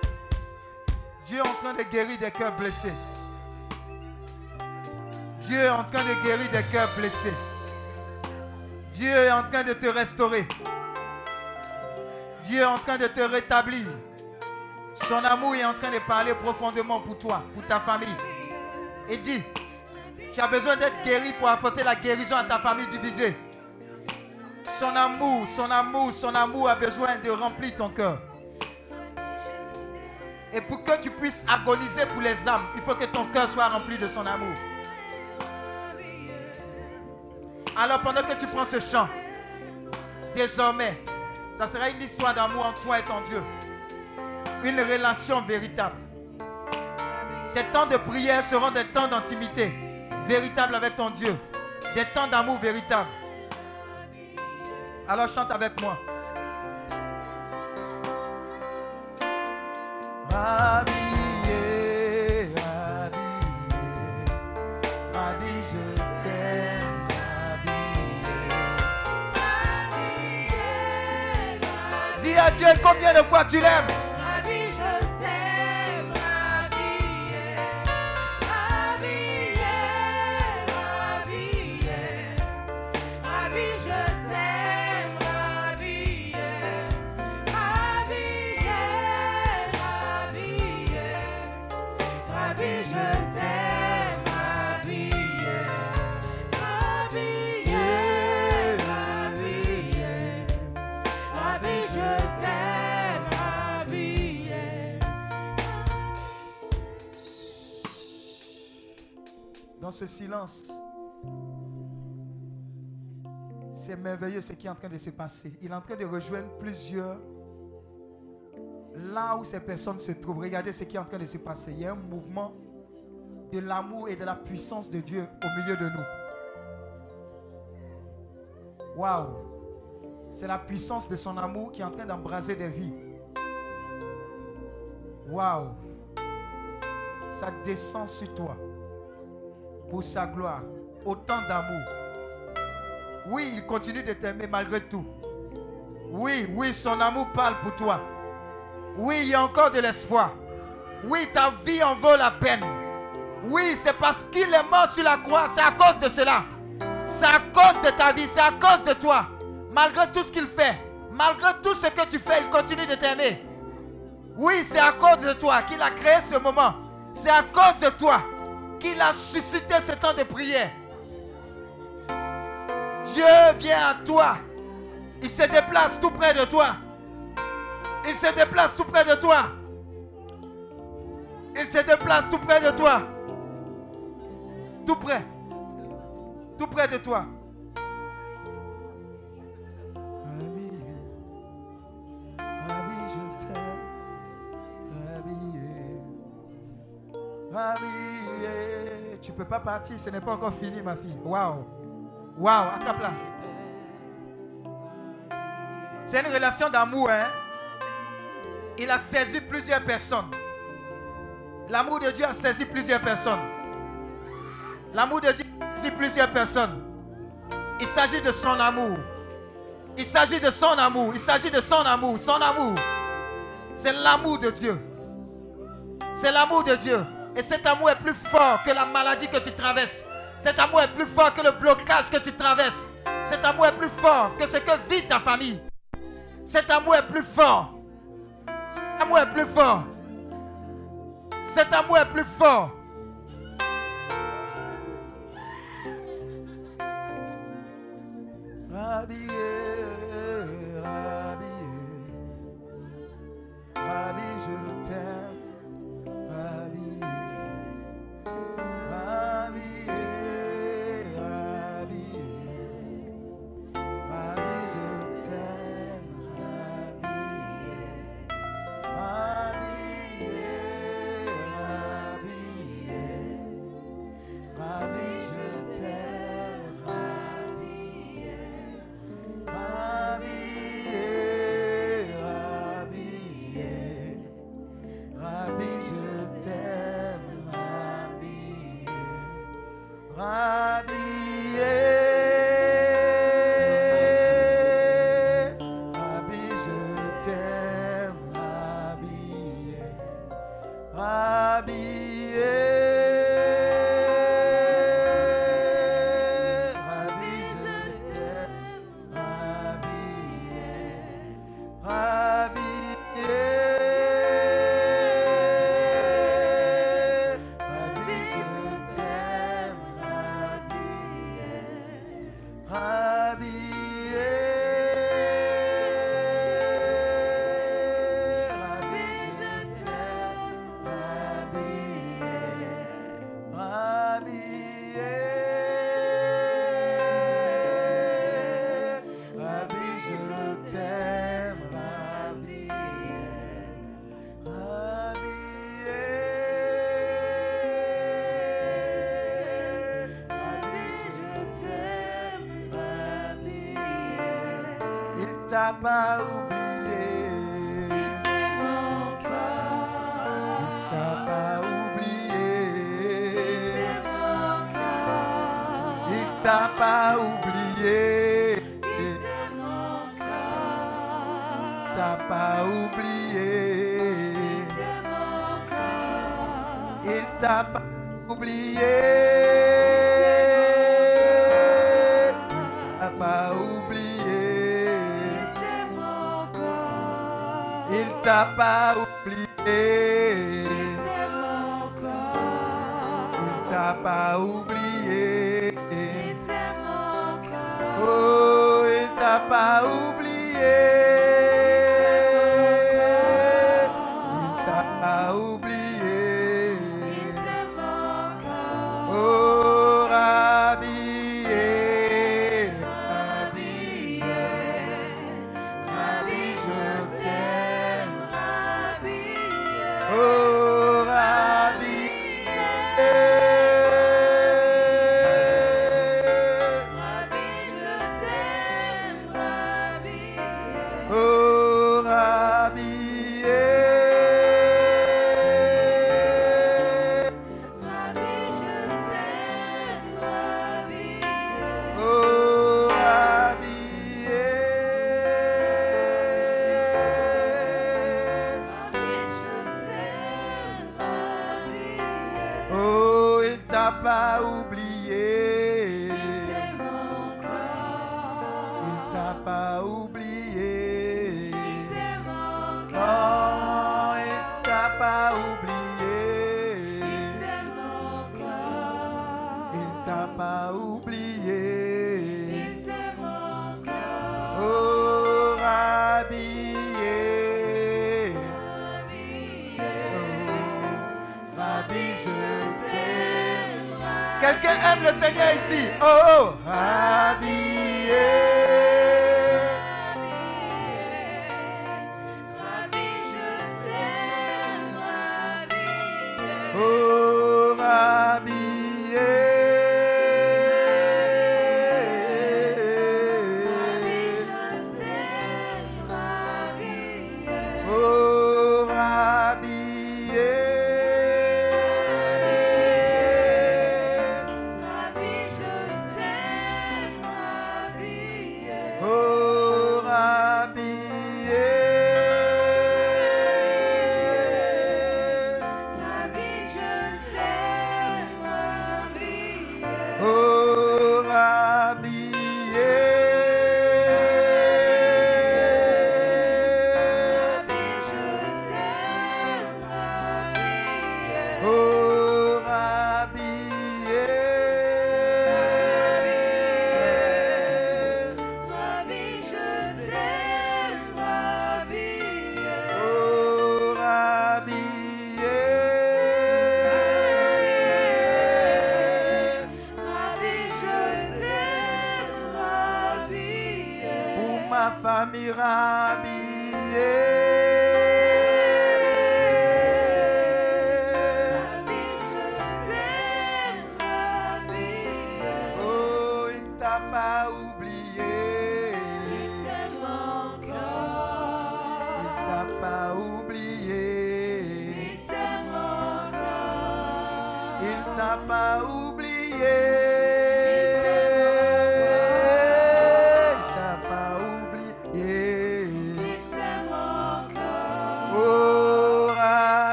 [1.25, 2.93] Dieu est en train de guérir des cœurs blessés.
[5.47, 7.33] Dieu est en train de guérir des cœurs blessés.
[8.93, 10.49] Dieu est en train de te restaurer.
[12.43, 13.87] Dieu est en train de te rétablir.
[14.95, 18.09] Son amour est en train de parler profondément pour toi, pour ta famille.
[19.09, 19.45] Et dit,
[20.33, 23.37] tu as besoin d'être guéri pour apporter la guérison à ta famille divisée.
[24.65, 28.21] Son amour, son amour, son amour a besoin de remplir ton cœur.
[30.53, 33.69] Et pour que tu puisses agoniser pour les âmes, il faut que ton cœur soit
[33.69, 34.55] rempli de son amour.
[37.77, 39.09] Alors pendant que tu prends ce chant,
[40.35, 41.01] désormais,
[41.55, 43.43] ça sera une histoire d'amour entre toi et ton Dieu.
[44.65, 45.97] Une relation véritable.
[47.55, 49.73] Tes temps de prière seront des temps d'intimité
[50.27, 51.37] véritable avec ton Dieu.
[51.95, 53.09] Des temps d'amour véritable.
[55.09, 55.97] Alors chante avec moi.
[60.33, 60.95] Habillé,
[65.13, 65.83] habillé, je
[66.23, 67.09] t'aime.
[72.23, 73.87] Dis à Dieu combien de fois tu l'aimes.
[110.01, 110.73] Ce silence,
[113.75, 115.59] c'est merveilleux ce qui est en train de se passer.
[115.61, 117.19] Il est en train de rejoindre plusieurs
[118.95, 120.39] là où ces personnes se trouvent.
[120.39, 121.73] Regardez ce qui est en train de se passer.
[121.73, 122.55] Il y a un mouvement
[123.53, 126.07] de l'amour et de la puissance de Dieu au milieu de nous.
[128.97, 129.35] Waouh!
[130.31, 132.95] C'est la puissance de son amour qui est en train d'embraser des vies.
[135.29, 135.69] Waouh!
[137.31, 138.57] Ça descend sur toi
[139.91, 140.63] pour sa gloire.
[141.05, 141.83] Autant d'amour.
[143.27, 145.05] Oui, il continue de t'aimer malgré tout.
[146.11, 148.01] Oui, oui, son amour parle pour toi.
[148.97, 150.33] Oui, il y a encore de l'espoir.
[151.05, 152.65] Oui, ta vie en vaut la peine.
[153.45, 155.47] Oui, c'est parce qu'il est mort sur la croix.
[155.49, 156.45] C'est à cause de cela.
[157.05, 158.29] C'est à cause de ta vie.
[158.29, 159.27] C'est à cause de toi.
[159.73, 160.79] Malgré tout ce qu'il fait.
[161.11, 163.43] Malgré tout ce que tu fais, il continue de t'aimer.
[164.37, 166.75] Oui, c'est à cause de toi qu'il a créé ce moment.
[167.13, 168.23] C'est à cause de toi
[168.81, 170.71] qu'il a suscité ce temps de prière.
[173.05, 173.25] Dieu
[173.59, 174.39] vient à toi.
[175.23, 176.77] Il se déplace tout près de toi.
[178.09, 179.51] Il se déplace tout près de toi.
[181.55, 183.03] Il se déplace tout près de toi.
[184.87, 185.25] Tout près.
[186.59, 187.27] Tout près de toi.
[192.39, 193.81] Habillé, je t'aime.
[197.53, 198.30] Habillé,
[199.21, 201.19] Tu peux pas partir, ce n'est pas encore fini, ma fille.
[201.25, 201.65] Waouh.
[202.39, 203.11] Waouh, attrape-la.
[206.05, 207.29] C'est une relation d'amour, hein.
[208.79, 210.31] Il a saisi plusieurs personnes.
[211.69, 213.41] L'amour de Dieu a saisi plusieurs personnes.
[214.95, 216.83] L'amour de Dieu a saisi plusieurs personnes.
[217.81, 218.99] Il s'agit de son amour.
[219.97, 221.11] Il s'agit de son amour.
[221.13, 222.19] Il s'agit de son amour.
[222.19, 222.75] Son amour.
[223.75, 224.81] C'est l'amour de Dieu.
[226.13, 227.05] C'est l'amour de Dieu.
[227.41, 230.05] Et cet amour est plus fort que la maladie que tu traverses.
[230.41, 232.87] Cet amour est plus fort que le blocage que tu traverses.
[233.23, 235.59] Cet amour est plus fort que ce que vit ta famille.
[236.45, 237.79] Cet amour est plus fort.
[238.71, 239.85] Cet amour est plus fort.
[241.43, 242.73] Cet amour est plus fort.
[248.75, 249.29] Habillé,
[250.85, 251.71] habillé,
[253.77, 255.10] habillé, je t'aime,
[355.73, 356.30] il
[399.43, 400.40] il t'a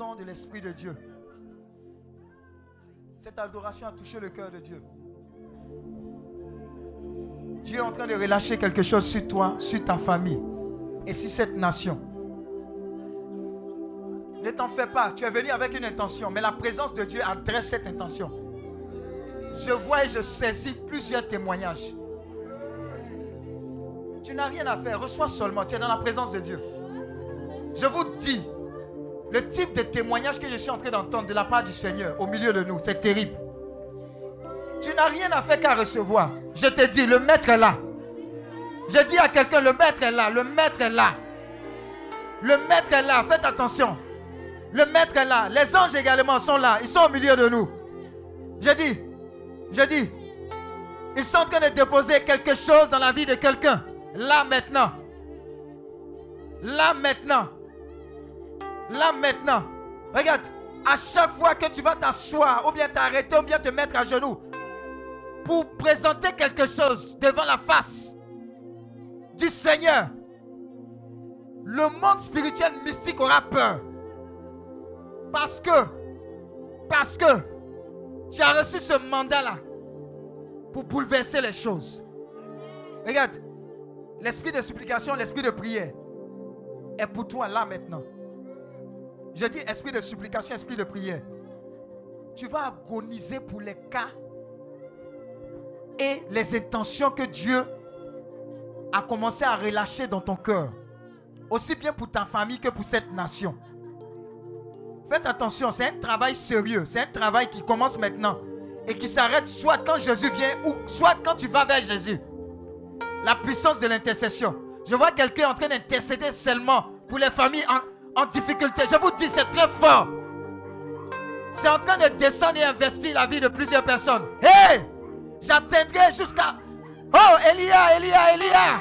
[0.00, 0.96] de l'Esprit de Dieu.
[3.20, 4.82] Cette adoration a touché le cœur de Dieu.
[7.62, 10.40] Dieu est en train de relâcher quelque chose sur toi, sur ta famille
[11.06, 12.00] et sur cette nation.
[14.42, 17.20] Ne t'en fais pas, tu es venu avec une intention, mais la présence de Dieu
[17.22, 18.30] adresse cette intention.
[19.66, 21.94] Je vois et je saisis plusieurs témoignages.
[24.24, 26.59] Tu n'as rien à faire, reçois seulement, tu es dans la présence de Dieu.
[29.32, 32.20] Le type de témoignage que je suis en train d'entendre de la part du Seigneur
[32.20, 33.32] au milieu de nous, c'est terrible.
[34.82, 36.30] Tu n'as rien à faire qu'à recevoir.
[36.54, 37.76] Je te dis, le maître est là.
[38.88, 41.14] Je dis à quelqu'un, le maître est là, le maître est là.
[42.42, 43.96] Le maître est là, faites attention.
[44.72, 45.48] Le maître est là.
[45.48, 47.68] Les anges également sont là, ils sont au milieu de nous.
[48.60, 48.98] Je dis,
[49.70, 50.10] je dis,
[51.16, 53.84] ils sont en train de déposer quelque chose dans la vie de quelqu'un.
[54.14, 54.92] Là maintenant.
[56.62, 57.48] Là maintenant.
[58.90, 59.62] Là maintenant.
[60.12, 60.42] Regarde,
[60.84, 64.04] à chaque fois que tu vas t'asseoir, ou bien t'arrêter, ou bien te mettre à
[64.04, 64.38] genoux,
[65.44, 68.16] pour présenter quelque chose devant la face
[69.36, 70.08] du Seigneur,
[71.64, 73.80] le monde spirituel mystique aura peur.
[75.32, 75.70] Parce que,
[76.88, 77.24] parce que
[78.32, 79.56] tu as reçu ce mandat-là
[80.72, 82.02] pour bouleverser les choses.
[83.06, 83.36] Regarde,
[84.20, 85.92] l'esprit de supplication, l'esprit de prière
[86.98, 88.02] est pour toi là maintenant.
[89.34, 91.22] Je dis esprit de supplication, esprit de prière.
[92.34, 94.08] Tu vas agoniser pour les cas
[95.98, 97.64] et les intentions que Dieu
[98.92, 100.72] a commencé à relâcher dans ton cœur.
[101.48, 103.54] Aussi bien pour ta famille que pour cette nation.
[105.10, 106.84] Faites attention, c'est un travail sérieux.
[106.86, 108.38] C'est un travail qui commence maintenant
[108.86, 112.18] et qui s'arrête soit quand Jésus vient ou soit quand tu vas vers Jésus.
[113.24, 114.54] La puissance de l'intercession.
[114.86, 117.66] Je vois quelqu'un en train d'intercéder seulement pour les familles
[118.26, 118.82] difficulté.
[118.90, 120.08] Je vous dis, c'est très fort.
[121.52, 124.24] C'est en train de descendre et investir la vie de plusieurs personnes.
[124.42, 124.80] Hé!
[125.40, 126.56] J'atteindrai jusqu'à...
[127.12, 128.80] Oh, Elia, Elia, Elia!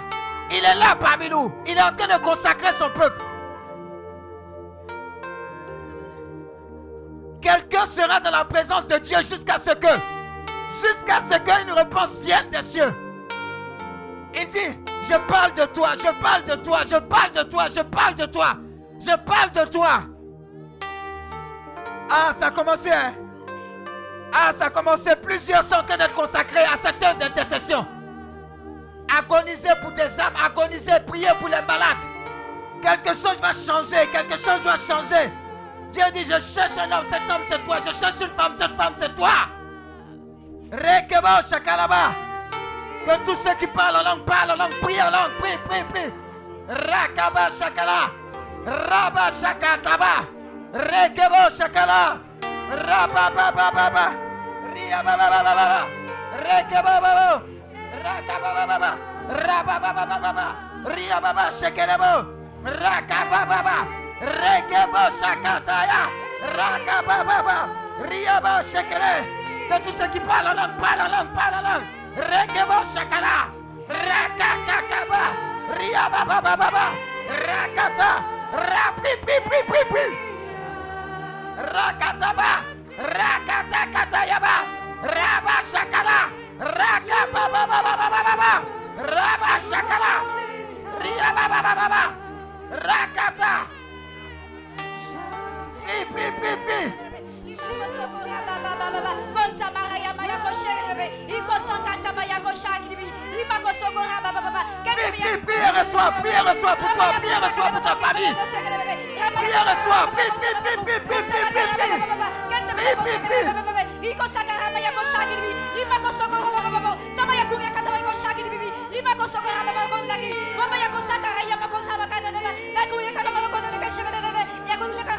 [0.51, 1.51] Il est là parmi nous.
[1.65, 3.21] Il est en train de consacrer son peuple.
[7.41, 9.87] Quelqu'un sera dans la présence de Dieu jusqu'à ce que,
[10.81, 12.93] jusqu'à ce qu'une réponse vienne des cieux.
[14.35, 17.81] Il dit, je parle de toi, je parle de toi, je parle de toi, je
[17.81, 18.57] parle de toi,
[18.99, 20.01] je parle de toi.
[22.09, 23.13] Ah, ça a commencé, hein?
[24.33, 25.15] Ah, ça a commencé.
[25.15, 27.85] Plusieurs sont en train d'être consacrés à cette œuvre d'intercession.
[29.17, 32.03] Agoniser pour des âmes, agoniser, prier pour les malades.
[32.81, 35.31] Quelque chose va changer, quelque chose doit changer.
[35.91, 37.77] Dieu dit, je cherche un homme, cet homme c'est toi.
[37.79, 39.49] Je cherche une femme, cette femme c'est toi.
[40.71, 42.15] Rekebo shakalaba.
[43.05, 45.83] Que tous ceux qui parlent en langue parlent en langue, prient en langue, prie, prie,
[45.85, 46.13] prie.
[46.67, 48.11] Rakaba shakala.
[48.65, 50.27] Raba Shakataba,
[50.73, 52.19] Rekebo Shakala,
[52.69, 54.05] Raba Baba Baba,
[54.75, 55.81] Ria Baba Baba Baba,
[56.43, 57.43] Rekebo Baba,
[58.03, 58.91] Raka Baba Baba,
[59.29, 60.45] Raba Baba Baba,
[60.93, 62.27] Ria Baba Shekelebo,
[62.63, 63.87] Raka Baba Baba,
[64.19, 66.11] Rekebo Shakataya,
[66.57, 67.57] Raka Baba Baba,
[68.09, 69.23] Ria Baba Shekele,
[69.69, 73.47] que tous ceux qui parlent en langue, parlent en langue, parlent en langue, Rekebo Shakala,
[73.87, 75.31] Raka Kakaba,
[75.77, 76.85] Ria Baba Baba Baba,
[77.29, 80.05] Rakata, Rapipipipipi.
[81.57, 82.51] Rakataba.
[82.97, 84.55] Rakatakatayaba.
[85.03, 86.19] Rabashakala.
[86.59, 88.53] Rakababababababa.
[88.97, 90.13] Rabashakala.
[91.01, 92.03] Riabababababa.
[92.71, 93.53] Rakata.
[95.85, 97.08] Pi, pi, pi, pi.
[105.19, 108.33] Prie, prie, reçois, prie, reçois pour toi, prie, reçois pour ta famille.
[109.35, 113.69] Prie, reçois, prie, prie, prie, prie, prie, prie, prie, prie, prie, prie, prie.
[124.99, 125.18] Thank you.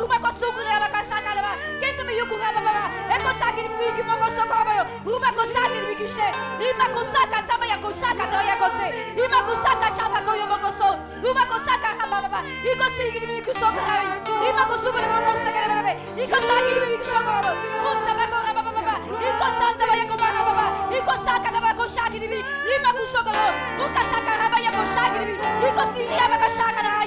[0.00, 2.84] rumakosuku rabakasakalaba kenteme yukurababa
[3.16, 6.26] ekosagiri biki mokosokobayo rumakosagiri bikishe
[6.70, 8.86] imakusaka tama yakushaka tama yakose
[9.24, 10.88] imakusaka chapakoyo mokoso
[11.24, 14.06] rumakosaka rababa ikosigiri bikisokarabe
[14.48, 17.52] imakosuku rabakosakarabe ikosagiri bikishokoro
[17.82, 18.94] kuntabako rababa
[19.28, 20.66] ikosanta bayakobarababa
[20.98, 22.38] ikosaka rabakosagiri bi.
[22.76, 23.46] Imakusokoro
[23.84, 25.34] ukasaka rabayakosagiri bi.
[25.68, 27.06] Ikosiri rabakashakarabe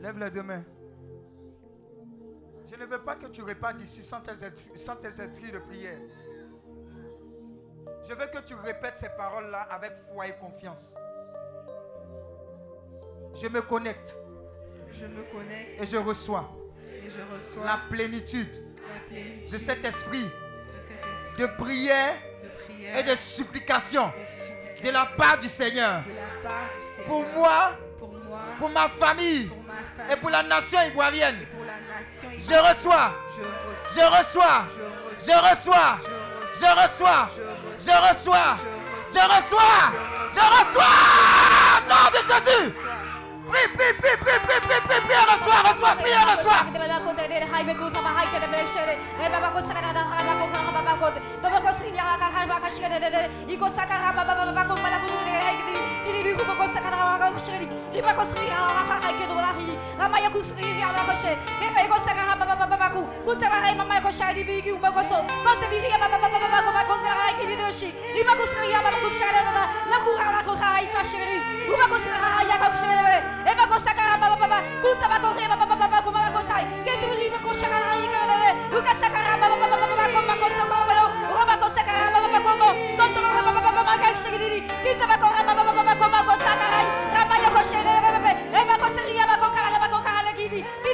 [0.00, 0.64] Lève les deux mains.
[2.66, 4.22] Je ne veux pas que tu repartes ici sans
[4.74, 5.98] sans tes esprits de prière.
[8.08, 10.94] Je veux que tu répètes ces paroles-là avec foi et confiance.
[13.34, 14.16] Je me connecte.
[14.90, 15.82] Je me connecte.
[15.82, 16.50] Et je reçois.
[17.04, 18.62] Et je reçois la plénitude,
[19.50, 20.28] de, cet esprit,
[21.38, 22.16] de prière,
[22.96, 24.12] et de supplication.
[24.82, 26.02] De, la part du Seigneur.
[27.06, 27.76] Pour moi.
[27.98, 29.50] Pour, moi, pour, ma famille,
[30.12, 31.46] et pour la nation ivoirienne.
[31.54, 31.74] Pour la.
[32.38, 33.14] Je, reçois,
[33.94, 34.74] je, reçois, je reçois.
[35.26, 35.98] Je reçois.
[36.56, 37.28] Je reçois.
[37.78, 37.90] Je reçois.
[37.90, 38.56] Je reçois.
[39.12, 39.92] Je reçois.
[40.34, 40.84] Je reçois.
[41.88, 42.93] Nom de Jésus.
[43.44, 45.24] Prie, prie, prie, prie, prie, prie, prie, prie,
[73.50, 74.58] Eba kosa kara baba baba.
[74.82, 75.48] Baba baba le.
[75.48, 76.00] Baba baba baba
[81.84, 82.68] kara baba baba.
[82.98, 83.42] Konto baba
[85.44, 86.80] baba baba baba baba kara.
[87.14, 87.36] Baba
[88.14, 88.30] baba.
[88.60, 88.74] Eba
[89.54, 89.72] kara
[90.04, 90.93] kara le.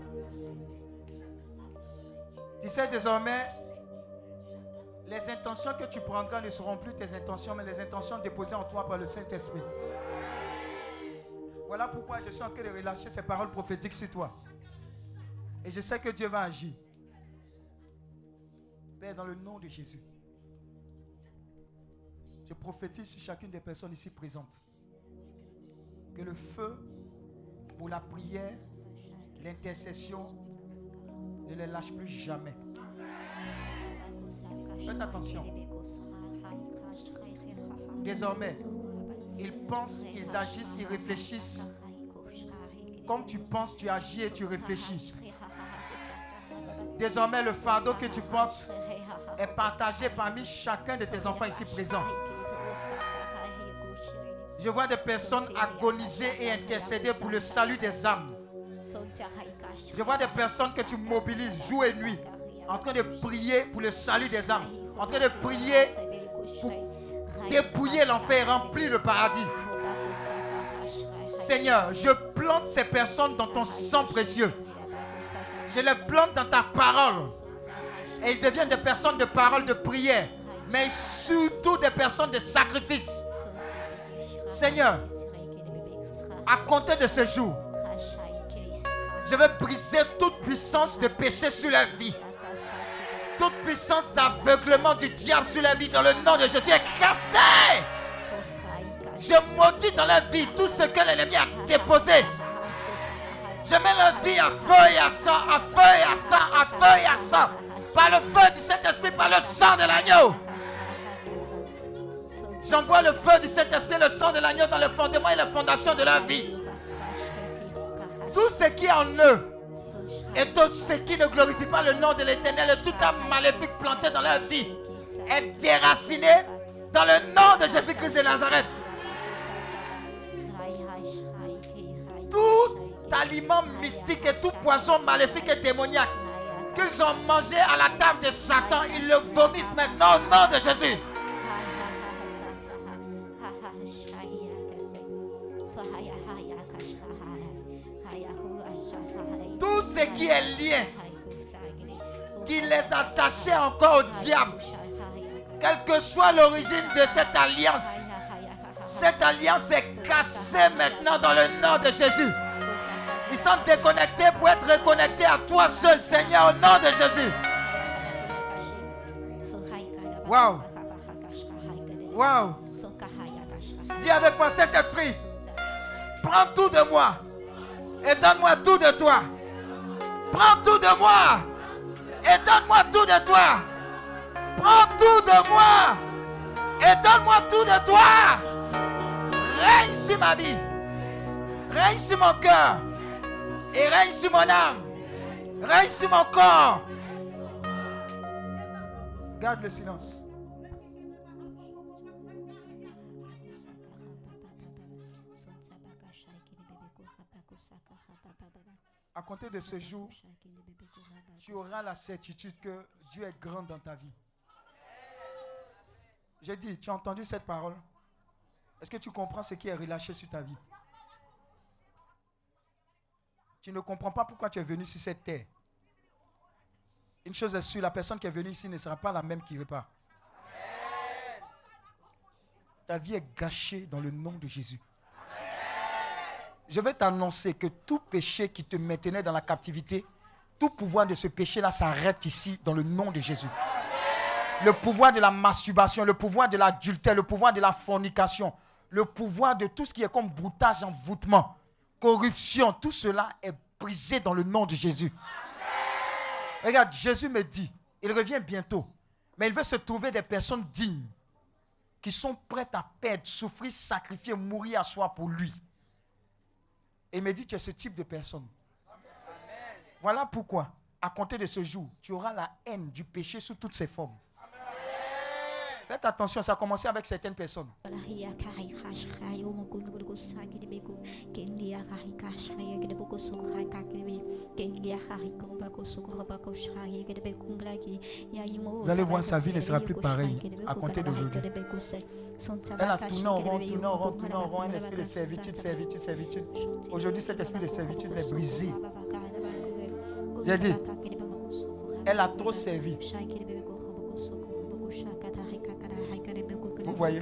[2.61, 3.47] Tu sais désormais,
[5.07, 8.63] les intentions que tu prendras ne seront plus tes intentions, mais les intentions déposées en
[8.63, 9.61] toi par le Saint-Esprit.
[11.67, 14.35] Voilà pourquoi je suis en train de relâcher ces paroles prophétiques sur toi.
[15.63, 16.73] Et je sais que Dieu va agir.
[18.99, 19.99] Père, dans le nom de Jésus,
[22.45, 24.61] je prophétise sur chacune des personnes ici présentes
[26.13, 26.77] que le feu
[27.77, 28.57] pour la prière,
[29.41, 30.27] l'intercession,
[31.51, 32.53] ne les lâche plus jamais.
[34.85, 35.45] Faites attention.
[37.97, 38.55] Désormais,
[39.37, 41.71] ils pensent, ils agissent, ils réfléchissent.
[43.05, 45.13] Comme tu penses, tu agis et tu réfléchis.
[46.97, 48.69] Désormais, le fardeau que tu portes
[49.37, 52.03] est partagé parmi chacun de tes enfants ici présents.
[54.59, 58.30] Je vois des personnes agoniser et intercéder pour le salut des âmes.
[59.95, 62.17] Je vois des personnes que tu mobilises jour et nuit,
[62.67, 65.89] en train de prier pour le salut des âmes, en train de prier
[66.61, 66.71] pour
[67.49, 69.45] dépouiller l'enfer et remplir le paradis.
[71.35, 74.53] Seigneur, je plante ces personnes dans ton sang précieux.
[75.73, 77.29] Je les plante dans ta parole.
[78.23, 80.27] Et ils deviennent des personnes de parole, de prière,
[80.69, 83.25] mais surtout des personnes de sacrifice.
[84.49, 84.99] Seigneur,
[86.45, 87.55] à compter de ce jour,
[89.31, 92.13] je veux briser toute puissance de péché sur la vie.
[93.37, 97.81] Toute puissance d'aveuglement du diable sur la vie dans le nom de Jésus est cassée.
[99.17, 102.25] Je maudis dans la vie tout ce que l'ennemi a déposé.
[103.63, 106.65] Je mets la vie à feu et à sang, à feu et à sang, à
[106.65, 107.49] feu et à sang.
[107.93, 110.35] Par le feu du Saint-Esprit, par le sang de l'agneau.
[112.69, 115.93] J'envoie le feu du Saint-Esprit, le sang de l'agneau dans le fondement et les fondations
[115.93, 116.60] de la vie.
[118.33, 119.47] Tout ce qui est en eux
[120.35, 124.09] et tout ce qui ne glorifie pas le nom de l'Éternel tout âme maléfique planté
[124.09, 124.67] dans leur vie
[125.29, 126.29] est déraciné
[126.93, 128.65] dans le nom de Jésus-Christ de Nazareth.
[132.29, 136.09] Tout aliment mystique et tout poison maléfique et démoniaque
[136.73, 140.61] qu'ils ont mangé à la table de Satan, ils le vomissent maintenant au nom de
[140.61, 140.97] Jésus.
[149.61, 150.89] Tout ce qui est lié,
[152.45, 154.53] qui les attachait encore au diable,
[155.59, 158.07] quelle que soit l'origine de cette alliance,
[158.81, 162.31] cette alliance est cassée maintenant dans le nom de Jésus.
[163.31, 167.31] Ils sont déconnectés pour être reconnectés à toi seul, Seigneur, au nom de Jésus.
[170.27, 170.61] Wow.
[172.15, 172.55] Wow.
[173.99, 175.13] Dis avec moi, Saint-Esprit,
[176.23, 177.17] prends tout de moi
[178.03, 179.21] et donne-moi tout de toi.
[180.31, 181.41] Prends tout de moi
[182.23, 183.61] et donne-moi tout de toi.
[184.57, 185.97] Prends tout de moi
[186.79, 187.99] et donne-moi tout de toi.
[189.59, 190.57] Règne sur ma vie.
[191.71, 192.77] Règne sur mon cœur.
[193.73, 194.81] Et règne sur mon âme.
[195.61, 196.81] Règne sur mon corps.
[199.39, 200.20] Garde le silence.
[209.13, 210.09] À compter de ce jour,
[211.39, 214.11] tu auras la certitude que Dieu est grand dans ta vie.
[216.41, 217.75] J'ai dit, tu as entendu cette parole?
[218.81, 220.55] Est-ce que tu comprends ce qui est relâché sur ta vie?
[223.61, 225.45] Tu ne comprends pas pourquoi tu es venu sur cette terre.
[227.23, 229.43] Une chose est sûre, la personne qui est venue ici ne sera pas la même
[229.43, 229.87] qui repart.
[232.87, 234.79] Ta vie est gâchée dans le nom de Jésus.
[236.71, 240.05] Je vais t'annoncer que tout péché qui te maintenait dans la captivité,
[240.57, 243.49] tout pouvoir de ce péché-là s'arrête ici dans le nom de Jésus.
[244.63, 248.53] Le pouvoir de la masturbation, le pouvoir de l'adultère, le pouvoir de la fornication,
[248.89, 251.57] le pouvoir de tout ce qui est comme broutage, envoûtement,
[251.99, 255.11] corruption, tout cela est brisé dans le nom de Jésus.
[256.63, 257.69] Regarde, Jésus me dit,
[258.01, 258.87] il revient bientôt,
[259.37, 261.03] mais il veut se trouver des personnes dignes
[262.01, 265.51] qui sont prêtes à perdre, souffrir, sacrifier, mourir à soi pour lui.
[267.11, 268.47] Et me dit, tu es ce type de personne.
[270.01, 273.75] Voilà pourquoi, à compter de ce jour, tu auras la haine du péché sous toutes
[273.75, 274.17] ses formes.
[275.91, 277.67] Faites attention, ça a commencé avec certaines personnes.
[288.63, 291.41] Vous allez voir, sa vie ne sera plus pareille à compter d'aujourd'hui.
[292.79, 295.57] Elle a tourné en rond, tourné en rond, tourné en rond, un esprit de servitude,
[295.57, 296.45] servitude, servitude.
[296.89, 298.73] Aujourd'hui, cet esprit de servitude est brisé.
[300.45, 300.73] J'ai dit,
[302.05, 302.97] elle a trop servi.
[306.91, 307.21] Vous voyez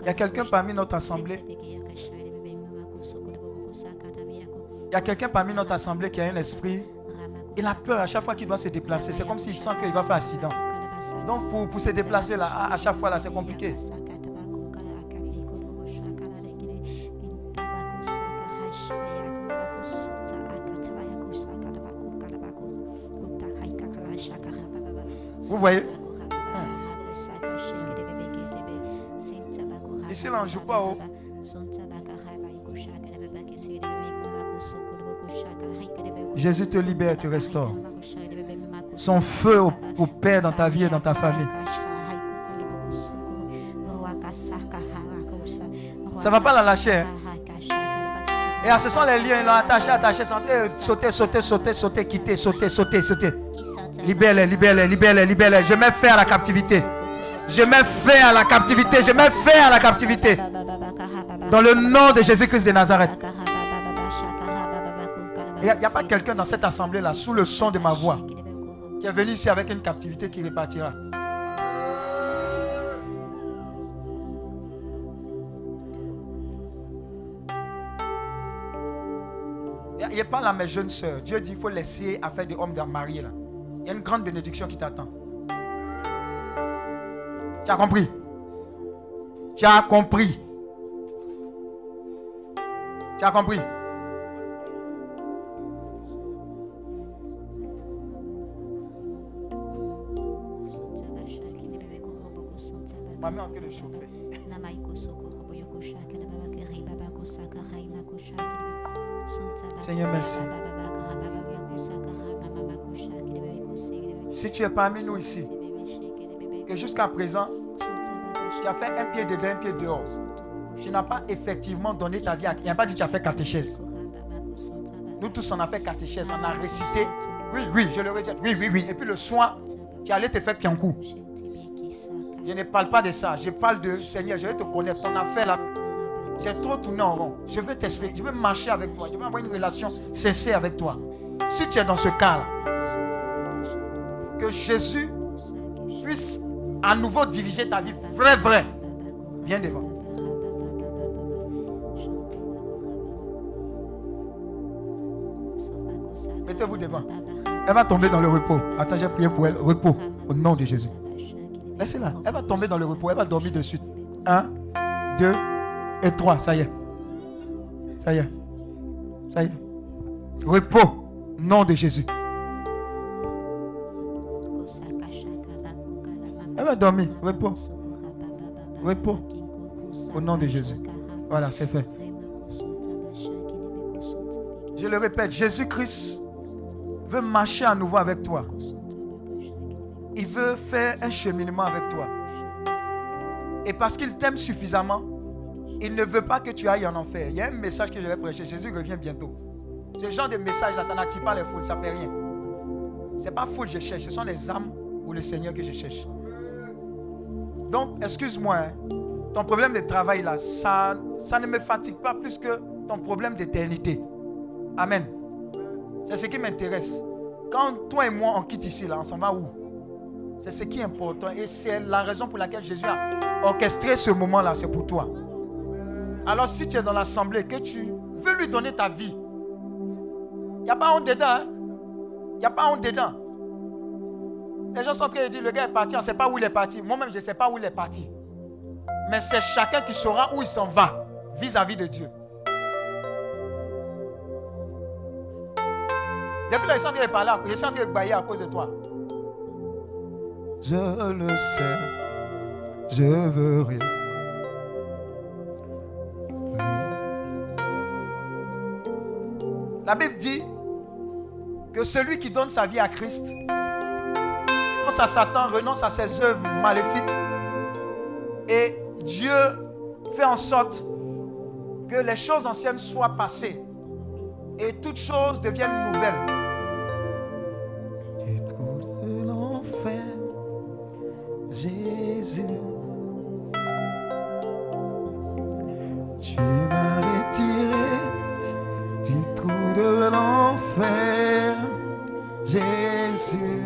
[0.00, 1.42] Il y a quelqu'un parmi notre assemblée.
[4.86, 6.82] Il y a quelqu'un parmi notre assemblée qui a un esprit.
[7.56, 9.12] Il a peur à chaque fois qu'il doit se déplacer.
[9.12, 10.50] C'est comme s'il sent qu'il va faire accident.
[11.26, 13.74] Donc pour, se déplacer là, à, à chaque fois là, c'est compliqué.
[25.62, 25.86] Voyez
[30.10, 30.98] Ici là, on ne joue pas au.
[36.34, 37.74] Jésus te libère, te restaure.
[38.96, 41.48] Son feu au, Père dans ta vie et dans ta famille.
[46.16, 46.92] Ça ne va pas la lâcher.
[46.92, 47.06] hein.
[48.64, 52.36] Et ah, ce sont les liens, ils l'ont attaché, attaché, sauter, sauter, sauter, sauter, quitter,
[52.36, 53.32] sauter, sauter, sauter.
[54.04, 55.62] Libère-les, libère-les, libère-les, libère-les.
[55.62, 56.82] Je mets fin à la captivité.
[57.48, 58.98] Je mets fin à la captivité.
[59.06, 60.36] Je mets fin à la captivité.
[61.50, 63.10] Dans le nom de Jésus-Christ de Nazareth.
[65.58, 68.18] Il n'y a, il pas quelqu'un dans cette assemblée-là, sous le son de ma voix,
[69.00, 70.92] qui est venu ici avec une captivité qui repartira.
[80.10, 81.22] Il n'y a pas là, mes jeunes sœurs.
[81.22, 83.28] Dieu dit qu'il faut laisser affaire de homme d'un marié là.
[83.82, 85.08] Il y a une grande bénédiction qui t'attend.
[87.64, 88.08] Tu as compris?
[89.56, 90.38] Tu as compris?
[93.18, 93.60] Tu as compris?
[103.20, 104.08] Maman en train de chauffer.
[109.78, 110.40] Seigneur, merci.
[114.32, 115.46] Si tu es parmi nous ici,
[116.66, 117.48] que jusqu'à présent,
[118.60, 120.04] tu as fait un pied dedans, un pied dehors.
[120.80, 122.54] Tu n'as pas effectivement donné ta vie à...
[122.56, 123.80] Il n'y a pas dit que tu as fait catéchèse.
[125.20, 127.06] Nous tous, on a fait catéchèse, on a récité.
[127.54, 128.38] Oui, oui, je le rejette.
[128.42, 128.86] Oui, oui, oui.
[128.88, 129.58] Et puis le soir,
[130.04, 130.96] tu allais te faire piancou.
[132.44, 133.36] Je ne parle pas de ça.
[133.36, 135.02] Je parle de Seigneur, je vais te connaître.
[135.02, 135.58] Ton affaire là,
[136.40, 137.34] j'ai trop tourné en rond.
[137.46, 138.14] Je veux t'expliquer.
[138.16, 139.08] Je veux marcher avec toi.
[139.12, 140.98] Je veux avoir une relation sincère avec toi.
[141.48, 142.71] Si tu es dans ce cas-là,
[144.42, 145.08] que Jésus
[146.02, 146.40] puisse
[146.82, 148.66] à nouveau diriger ta vie vrai, vrai.
[149.44, 149.88] Viens devant.
[156.44, 157.04] Mettez-vous devant.
[157.68, 158.58] Elle va tomber dans le repos.
[158.80, 159.56] Attends, j'ai prié pour elle.
[159.56, 159.96] Repos.
[160.28, 160.88] Au nom de Jésus.
[161.78, 162.12] Laissez-la.
[162.24, 163.10] Elle va tomber dans le repos.
[163.10, 163.82] Elle va dormir de suite.
[164.26, 164.46] Un,
[165.18, 165.34] deux
[166.02, 166.40] et trois.
[166.40, 166.70] Ça y est.
[168.00, 168.28] Ça y est.
[169.32, 170.44] Ça y est.
[170.44, 171.06] Repos.
[171.38, 172.04] Nom de Jésus.
[176.72, 177.08] Elle va dormir.
[177.22, 177.54] Repos.
[178.82, 179.18] Repos.
[180.14, 180.76] Au nom de Jésus.
[181.28, 181.86] Voilà, c'est fait.
[184.76, 186.22] Je le répète, Jésus-Christ
[187.06, 188.46] veut marcher à nouveau avec toi.
[190.16, 192.06] Il veut faire un cheminement avec toi.
[193.66, 195.02] Et parce qu'il t'aime suffisamment,
[195.78, 197.28] il ne veut pas que tu ailles en enfer.
[197.28, 198.46] Il y a un message que je vais prêcher.
[198.46, 199.36] Jésus revient bientôt.
[199.96, 202.10] Ce genre de message-là, ça n'attire pas les foules, ça ne fait rien.
[203.18, 204.72] Ce n'est pas foule que je cherche, ce sont les âmes
[205.04, 206.06] ou le Seigneur que je cherche.
[207.72, 208.72] Donc, excuse-moi, hein,
[209.32, 210.94] ton problème de travail là, ça,
[211.40, 213.98] ne me fatigue pas plus que ton problème d'éternité.
[214.76, 215.06] Amen.
[216.04, 217.02] C'est ce qui m'intéresse.
[217.50, 219.46] Quand toi et moi on quitte ici, là, on s'en va où?
[220.38, 221.30] C'est ce qui est important.
[221.30, 225.08] Et c'est la raison pour laquelle Jésus a orchestré ce moment-là, c'est pour toi.
[226.26, 229.16] Alors si tu es dans l'assemblée, que tu veux lui donner ta vie,
[230.58, 231.26] il n'y a pas honte dedans.
[231.26, 231.46] hein?
[232.34, 233.12] Il n'y a pas honte dedans.
[234.74, 236.28] Les gens sont en train de dire, le gars est parti, on ne sait pas
[236.28, 236.80] où il est parti.
[236.80, 238.08] Moi-même, je ne sais pas où il est parti.
[239.10, 242.08] Mais c'est chacun qui saura où il s'en va vis-à-vis de Dieu.
[246.50, 248.22] Depuis là, ils sont en train de parler, ils sont en train de bailler à
[248.22, 248.68] cause de toi.
[250.60, 251.78] Je le sais,
[252.90, 253.78] je veux rien.
[259.84, 260.44] La Bible dit
[261.72, 263.34] que celui qui donne sa vie à Christ
[264.82, 267.10] renonce à Satan, renonce à ses œuvres maléfiques
[268.48, 269.30] et Dieu
[270.14, 270.84] fait en sorte
[271.88, 273.60] que les choses anciennes soient passées
[274.58, 276.26] et toutes choses deviennent nouvelles.
[278.24, 280.02] Du trou de l'enfer,
[281.50, 282.44] Jésus,
[286.20, 287.72] tu m'as retiré
[289.04, 291.56] du trou de l'enfer,
[292.44, 293.61] Jésus.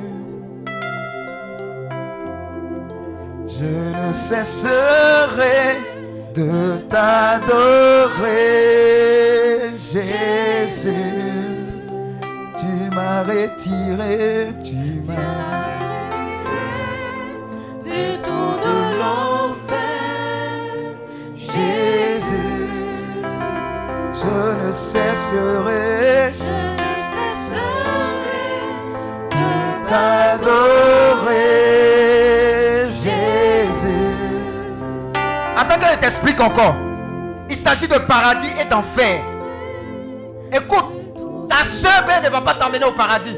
[3.58, 5.78] Je ne cesserai
[6.34, 8.20] de t'adorer,
[9.74, 10.92] Jésus,
[12.58, 15.56] tu m'as retiré, tu m'as
[17.82, 19.76] du tour de l'enfer.
[21.34, 22.68] Jésus,
[24.12, 24.36] je
[24.66, 28.52] ne cesserai Je ne cesserai
[29.30, 29.48] de
[29.88, 31.05] t'adorer,
[35.78, 36.74] Que je t'explique encore.
[37.50, 39.22] Il s'agit de paradis et d'enfer.
[40.50, 43.36] Écoute, ta soeur ne va pas t'emmener au paradis.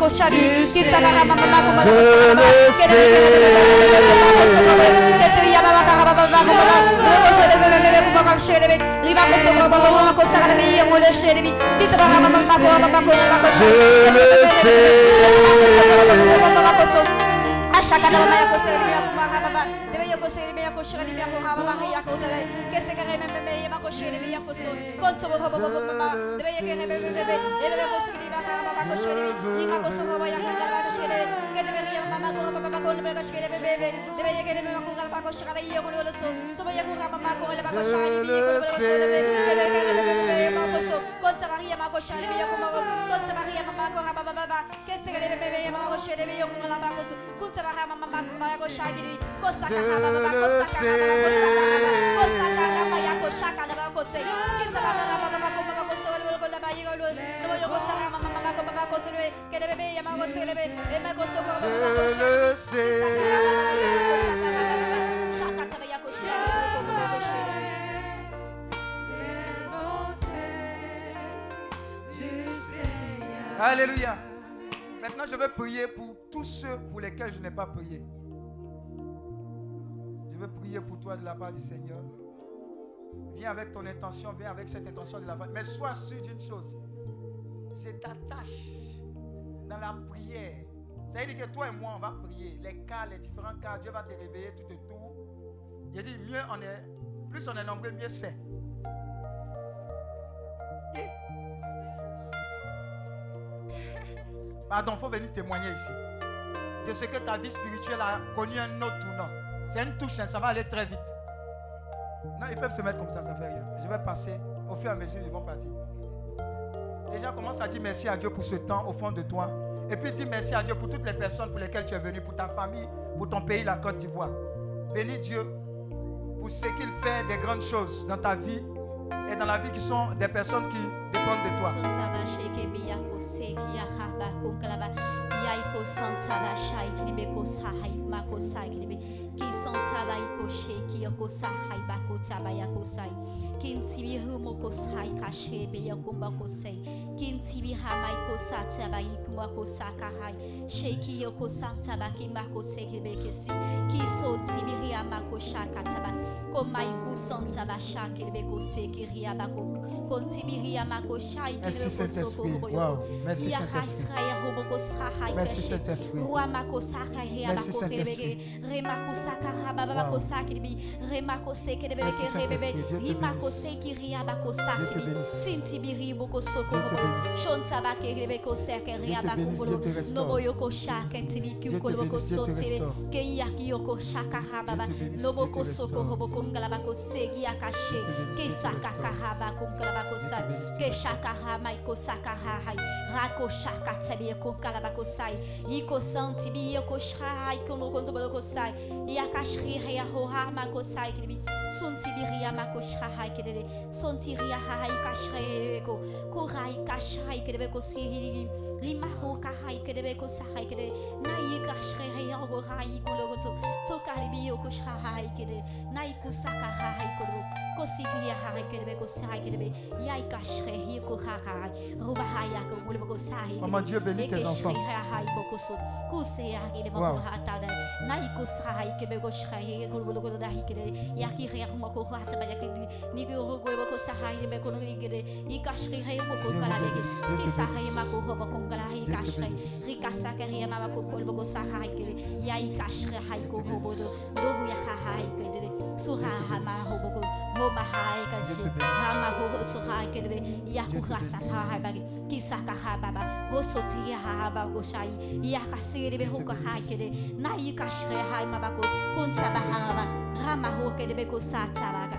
[0.00, 2.96] ko sha ni ki sa ka ha ma ma ma ko ma ko ke ne
[4.08, 4.72] ko so ko
[5.20, 6.76] ke te ya ba ba ka ha ba ba ba ko ma
[7.24, 9.36] ko so de be be be ko ma ka she de be li ma ko
[9.44, 11.52] so ko ba ba ma ko sa ka be ye mo le she de bi
[11.78, 13.76] ki ta ba ha ma ma ma ko ba ba ko ma ko she Ashaka
[14.16, 14.56] da ma ya ko se li ya ko ma ha ba ba de be ya
[14.56, 15.29] ko se li
[18.90, 19.09] ya ko
[20.90, 22.28] she li ya ko ha ba ba ya ko de
[22.72, 25.14] ke se ka re me me ya ma ko she li ya ko so kon
[25.22, 27.68] to ba ba ba ba ba de be ya ke re me me be e
[27.78, 30.26] be ko se li ba ha ba ba ko she li ma ko so ba
[30.26, 31.20] ya ka ba ko she li
[31.54, 33.48] ke de be ya ma ma ko ba ba ko le be ko she li
[33.54, 35.90] be be de be ya ke re me ko ba ko she li ya ko
[35.94, 36.26] le so
[36.56, 38.50] so ba ya ko ha ma ma ko le ba ko she li bi ko
[38.58, 41.46] le so le be ke de ke re me me ma ko so kon ta
[41.46, 43.72] ba ya ma ko she li ya ko ma ko kon ta ba ya ma
[43.78, 45.96] ma ko ha ba ba ba ke se ka re me me ya ma ko
[46.02, 48.18] she li ya ko la ba ko so kun ta ba ha ma ma ma
[48.26, 49.19] ko ma ko
[53.56, 56.10] ka le ba ko se ki sa ba ha ba ba ko ma ko so
[56.12, 58.50] le ko la ba yi ko lo no yo ko sa ka ma ma ma
[58.56, 61.10] ko ma ko so le ke de be ya ma ko se le be ma
[61.18, 62.02] ko so ko ma ko
[62.64, 64.98] she ki sa ka ha ba ba ko sa ka ha ba ba
[65.38, 67.58] sha ka ta ba ya ko she li ko ma ko she li
[73.60, 74.16] Alléluia.
[75.02, 78.00] Maintenant, je vais prier pour tous ceux pour lesquels je n'ai pas prié.
[80.40, 82.02] Vais prier pour toi de la part du Seigneur.
[83.34, 85.52] Viens avec ton intention, viens avec cette intention de la famille.
[85.52, 86.78] Mais sois sûr d'une chose.
[87.76, 88.96] Je t'attache
[89.68, 90.64] dans la prière.
[91.10, 92.58] Ça veut dire que toi et moi, on va prier.
[92.62, 95.14] Les cas, les différents cas, Dieu va te réveiller tout autour.
[95.92, 96.86] Il dit, mieux on est,
[97.28, 98.34] plus on est nombreux, mieux c'est.
[100.96, 101.06] Et?
[104.70, 105.92] Pardon, il faut venir témoigner ici.
[106.86, 109.39] De ce que ta vie spirituelle a connu un autre tournant.
[109.70, 110.98] C'est une touche, hein, ça va aller très vite.
[112.40, 113.64] Non, ils peuvent se mettre comme ça, ça fait rien.
[113.82, 114.34] Je vais passer.
[114.68, 115.70] Au fur et à mesure, ils vont partir.
[117.12, 119.48] Déjà, commence à dire merci à Dieu pour ce temps au fond de toi.
[119.88, 122.20] Et puis dis merci à Dieu pour toutes les personnes pour lesquelles tu es venu,
[122.20, 124.30] pour ta famille, pour ton pays, la Côte d'Ivoire.
[124.92, 125.46] Bénis Dieu
[126.40, 128.62] pour ce qu'il fait des grandes choses dans ta vie
[129.30, 130.80] et dans la vie qui sont des personnes qui
[131.12, 131.70] dépendent de toi.
[139.40, 141.80] ki son tabai koche, ki yoko sahai.
[143.60, 146.76] Sai kin tibi humo ko sai kashe be yako mbako sai
[147.18, 150.34] kin tibi hamai ko sataba ikuma ko saka hai
[150.68, 153.48] sheki yako santaba ki mako seki be kesi
[153.90, 156.10] ki so tibi ria mako shaka taba
[156.52, 160.84] ko mai ku santaba shaki be ko seki ria bako kon tibi ria.
[162.72, 163.04] Wow.
[163.24, 163.50] Merci
[165.20, 165.68] hai Merci kashe.
[165.68, 166.22] Saint-Esprit.
[166.22, 168.18] Ruamako saka he Merci, abako Saint-Esprit.
[168.18, 168.66] rebege.
[168.70, 170.18] Remako saka hababako Wow.
[170.18, 170.72] sakiribi.
[171.10, 172.26] Remako seke de Merci,
[173.50, 173.50] bebeke rebebe.
[173.50, 173.50] Saint-Esprit.
[173.50, 173.62] Dieu te Rimako bénisse.
[173.62, 175.02] seki riabako Dieu te satibi.
[175.02, 175.44] bénisse.
[175.44, 176.96] Sintibiri boko Dieu soko te robo.
[176.96, 177.44] bénisse.
[177.44, 179.66] Shontabake rebeko seke Dieu te riabako bénisse, bolo.
[179.66, 180.14] Dieu te restaure.
[180.14, 182.54] Noboyoko shake tibi Dieu te kukoloboko bénisse, Dieu te sotibi.
[182.54, 183.10] restaure.
[183.12, 184.86] Keyaki yoko shaka hababa.
[184.86, 186.08] Dieu te bénisse, Loboko Dieu te soko restaure.
[186.10, 187.90] roboko ngalabako segi akashe.
[187.90, 189.02] Dieu te bénisse, Dieu te Kesaka restaure.
[189.02, 190.42] kahaba kungalabako Dieu te sa.
[190.42, 192.76] bénisse, Dieu te Ke shaka hama iko saka hahai.
[193.14, 195.36] Rako shaka tsebi ko kalabako sai.
[195.70, 198.72] Iko santi bi yoko shai kono konto baloko sai.
[199.08, 201.38] Yakashri ya hoha mako sai kibi.
[201.80, 203.64] Sonti bi ria mako shai kidede.
[203.90, 206.00] Sonti ria hahai kashre ko.
[206.32, 208.48] Kurai kashai kidebe ko si.
[208.80, 210.92] Rimaho kahai kidebe ko sahai kidede.
[211.22, 213.50] Nai kashre ya go hai ko logo to.
[213.88, 215.64] To kalibi yoko shai kidede.
[215.92, 217.24] Nai kusaka hai ko
[217.80, 219.72] Kosikria hai kidebe ko sai kidebe.
[220.04, 221.96] Yai kashre hi ko hakai.
[221.98, 223.56] Ruba hai ya ko mulebo ko sai.
[223.60, 224.78] Maman, Dieu bénit tes enfants.
[226.94, 227.18] Wow.
[233.36, 237.02] kuweba kusahaye mekunigire ikashri haye mukukalabege
[237.42, 239.48] kisahaye makuhoba kungalahi kashri
[239.86, 245.70] rikasakari mama kukolba kusahayire ya ikashri haye kuhobodo dobu ya hahayire
[246.04, 247.20] suha hama hobogo
[247.58, 250.42] homa haye kashi hama hoho suhayire
[250.72, 255.10] ya kuhasa hahayage kisaka hababa hosoti ya haba goshai
[255.42, 258.82] ya kasiri be hukahayire na ikashri haye mabako
[259.14, 260.04] kunsabahaba
[260.46, 262.18] rama hokede be kusatsaraga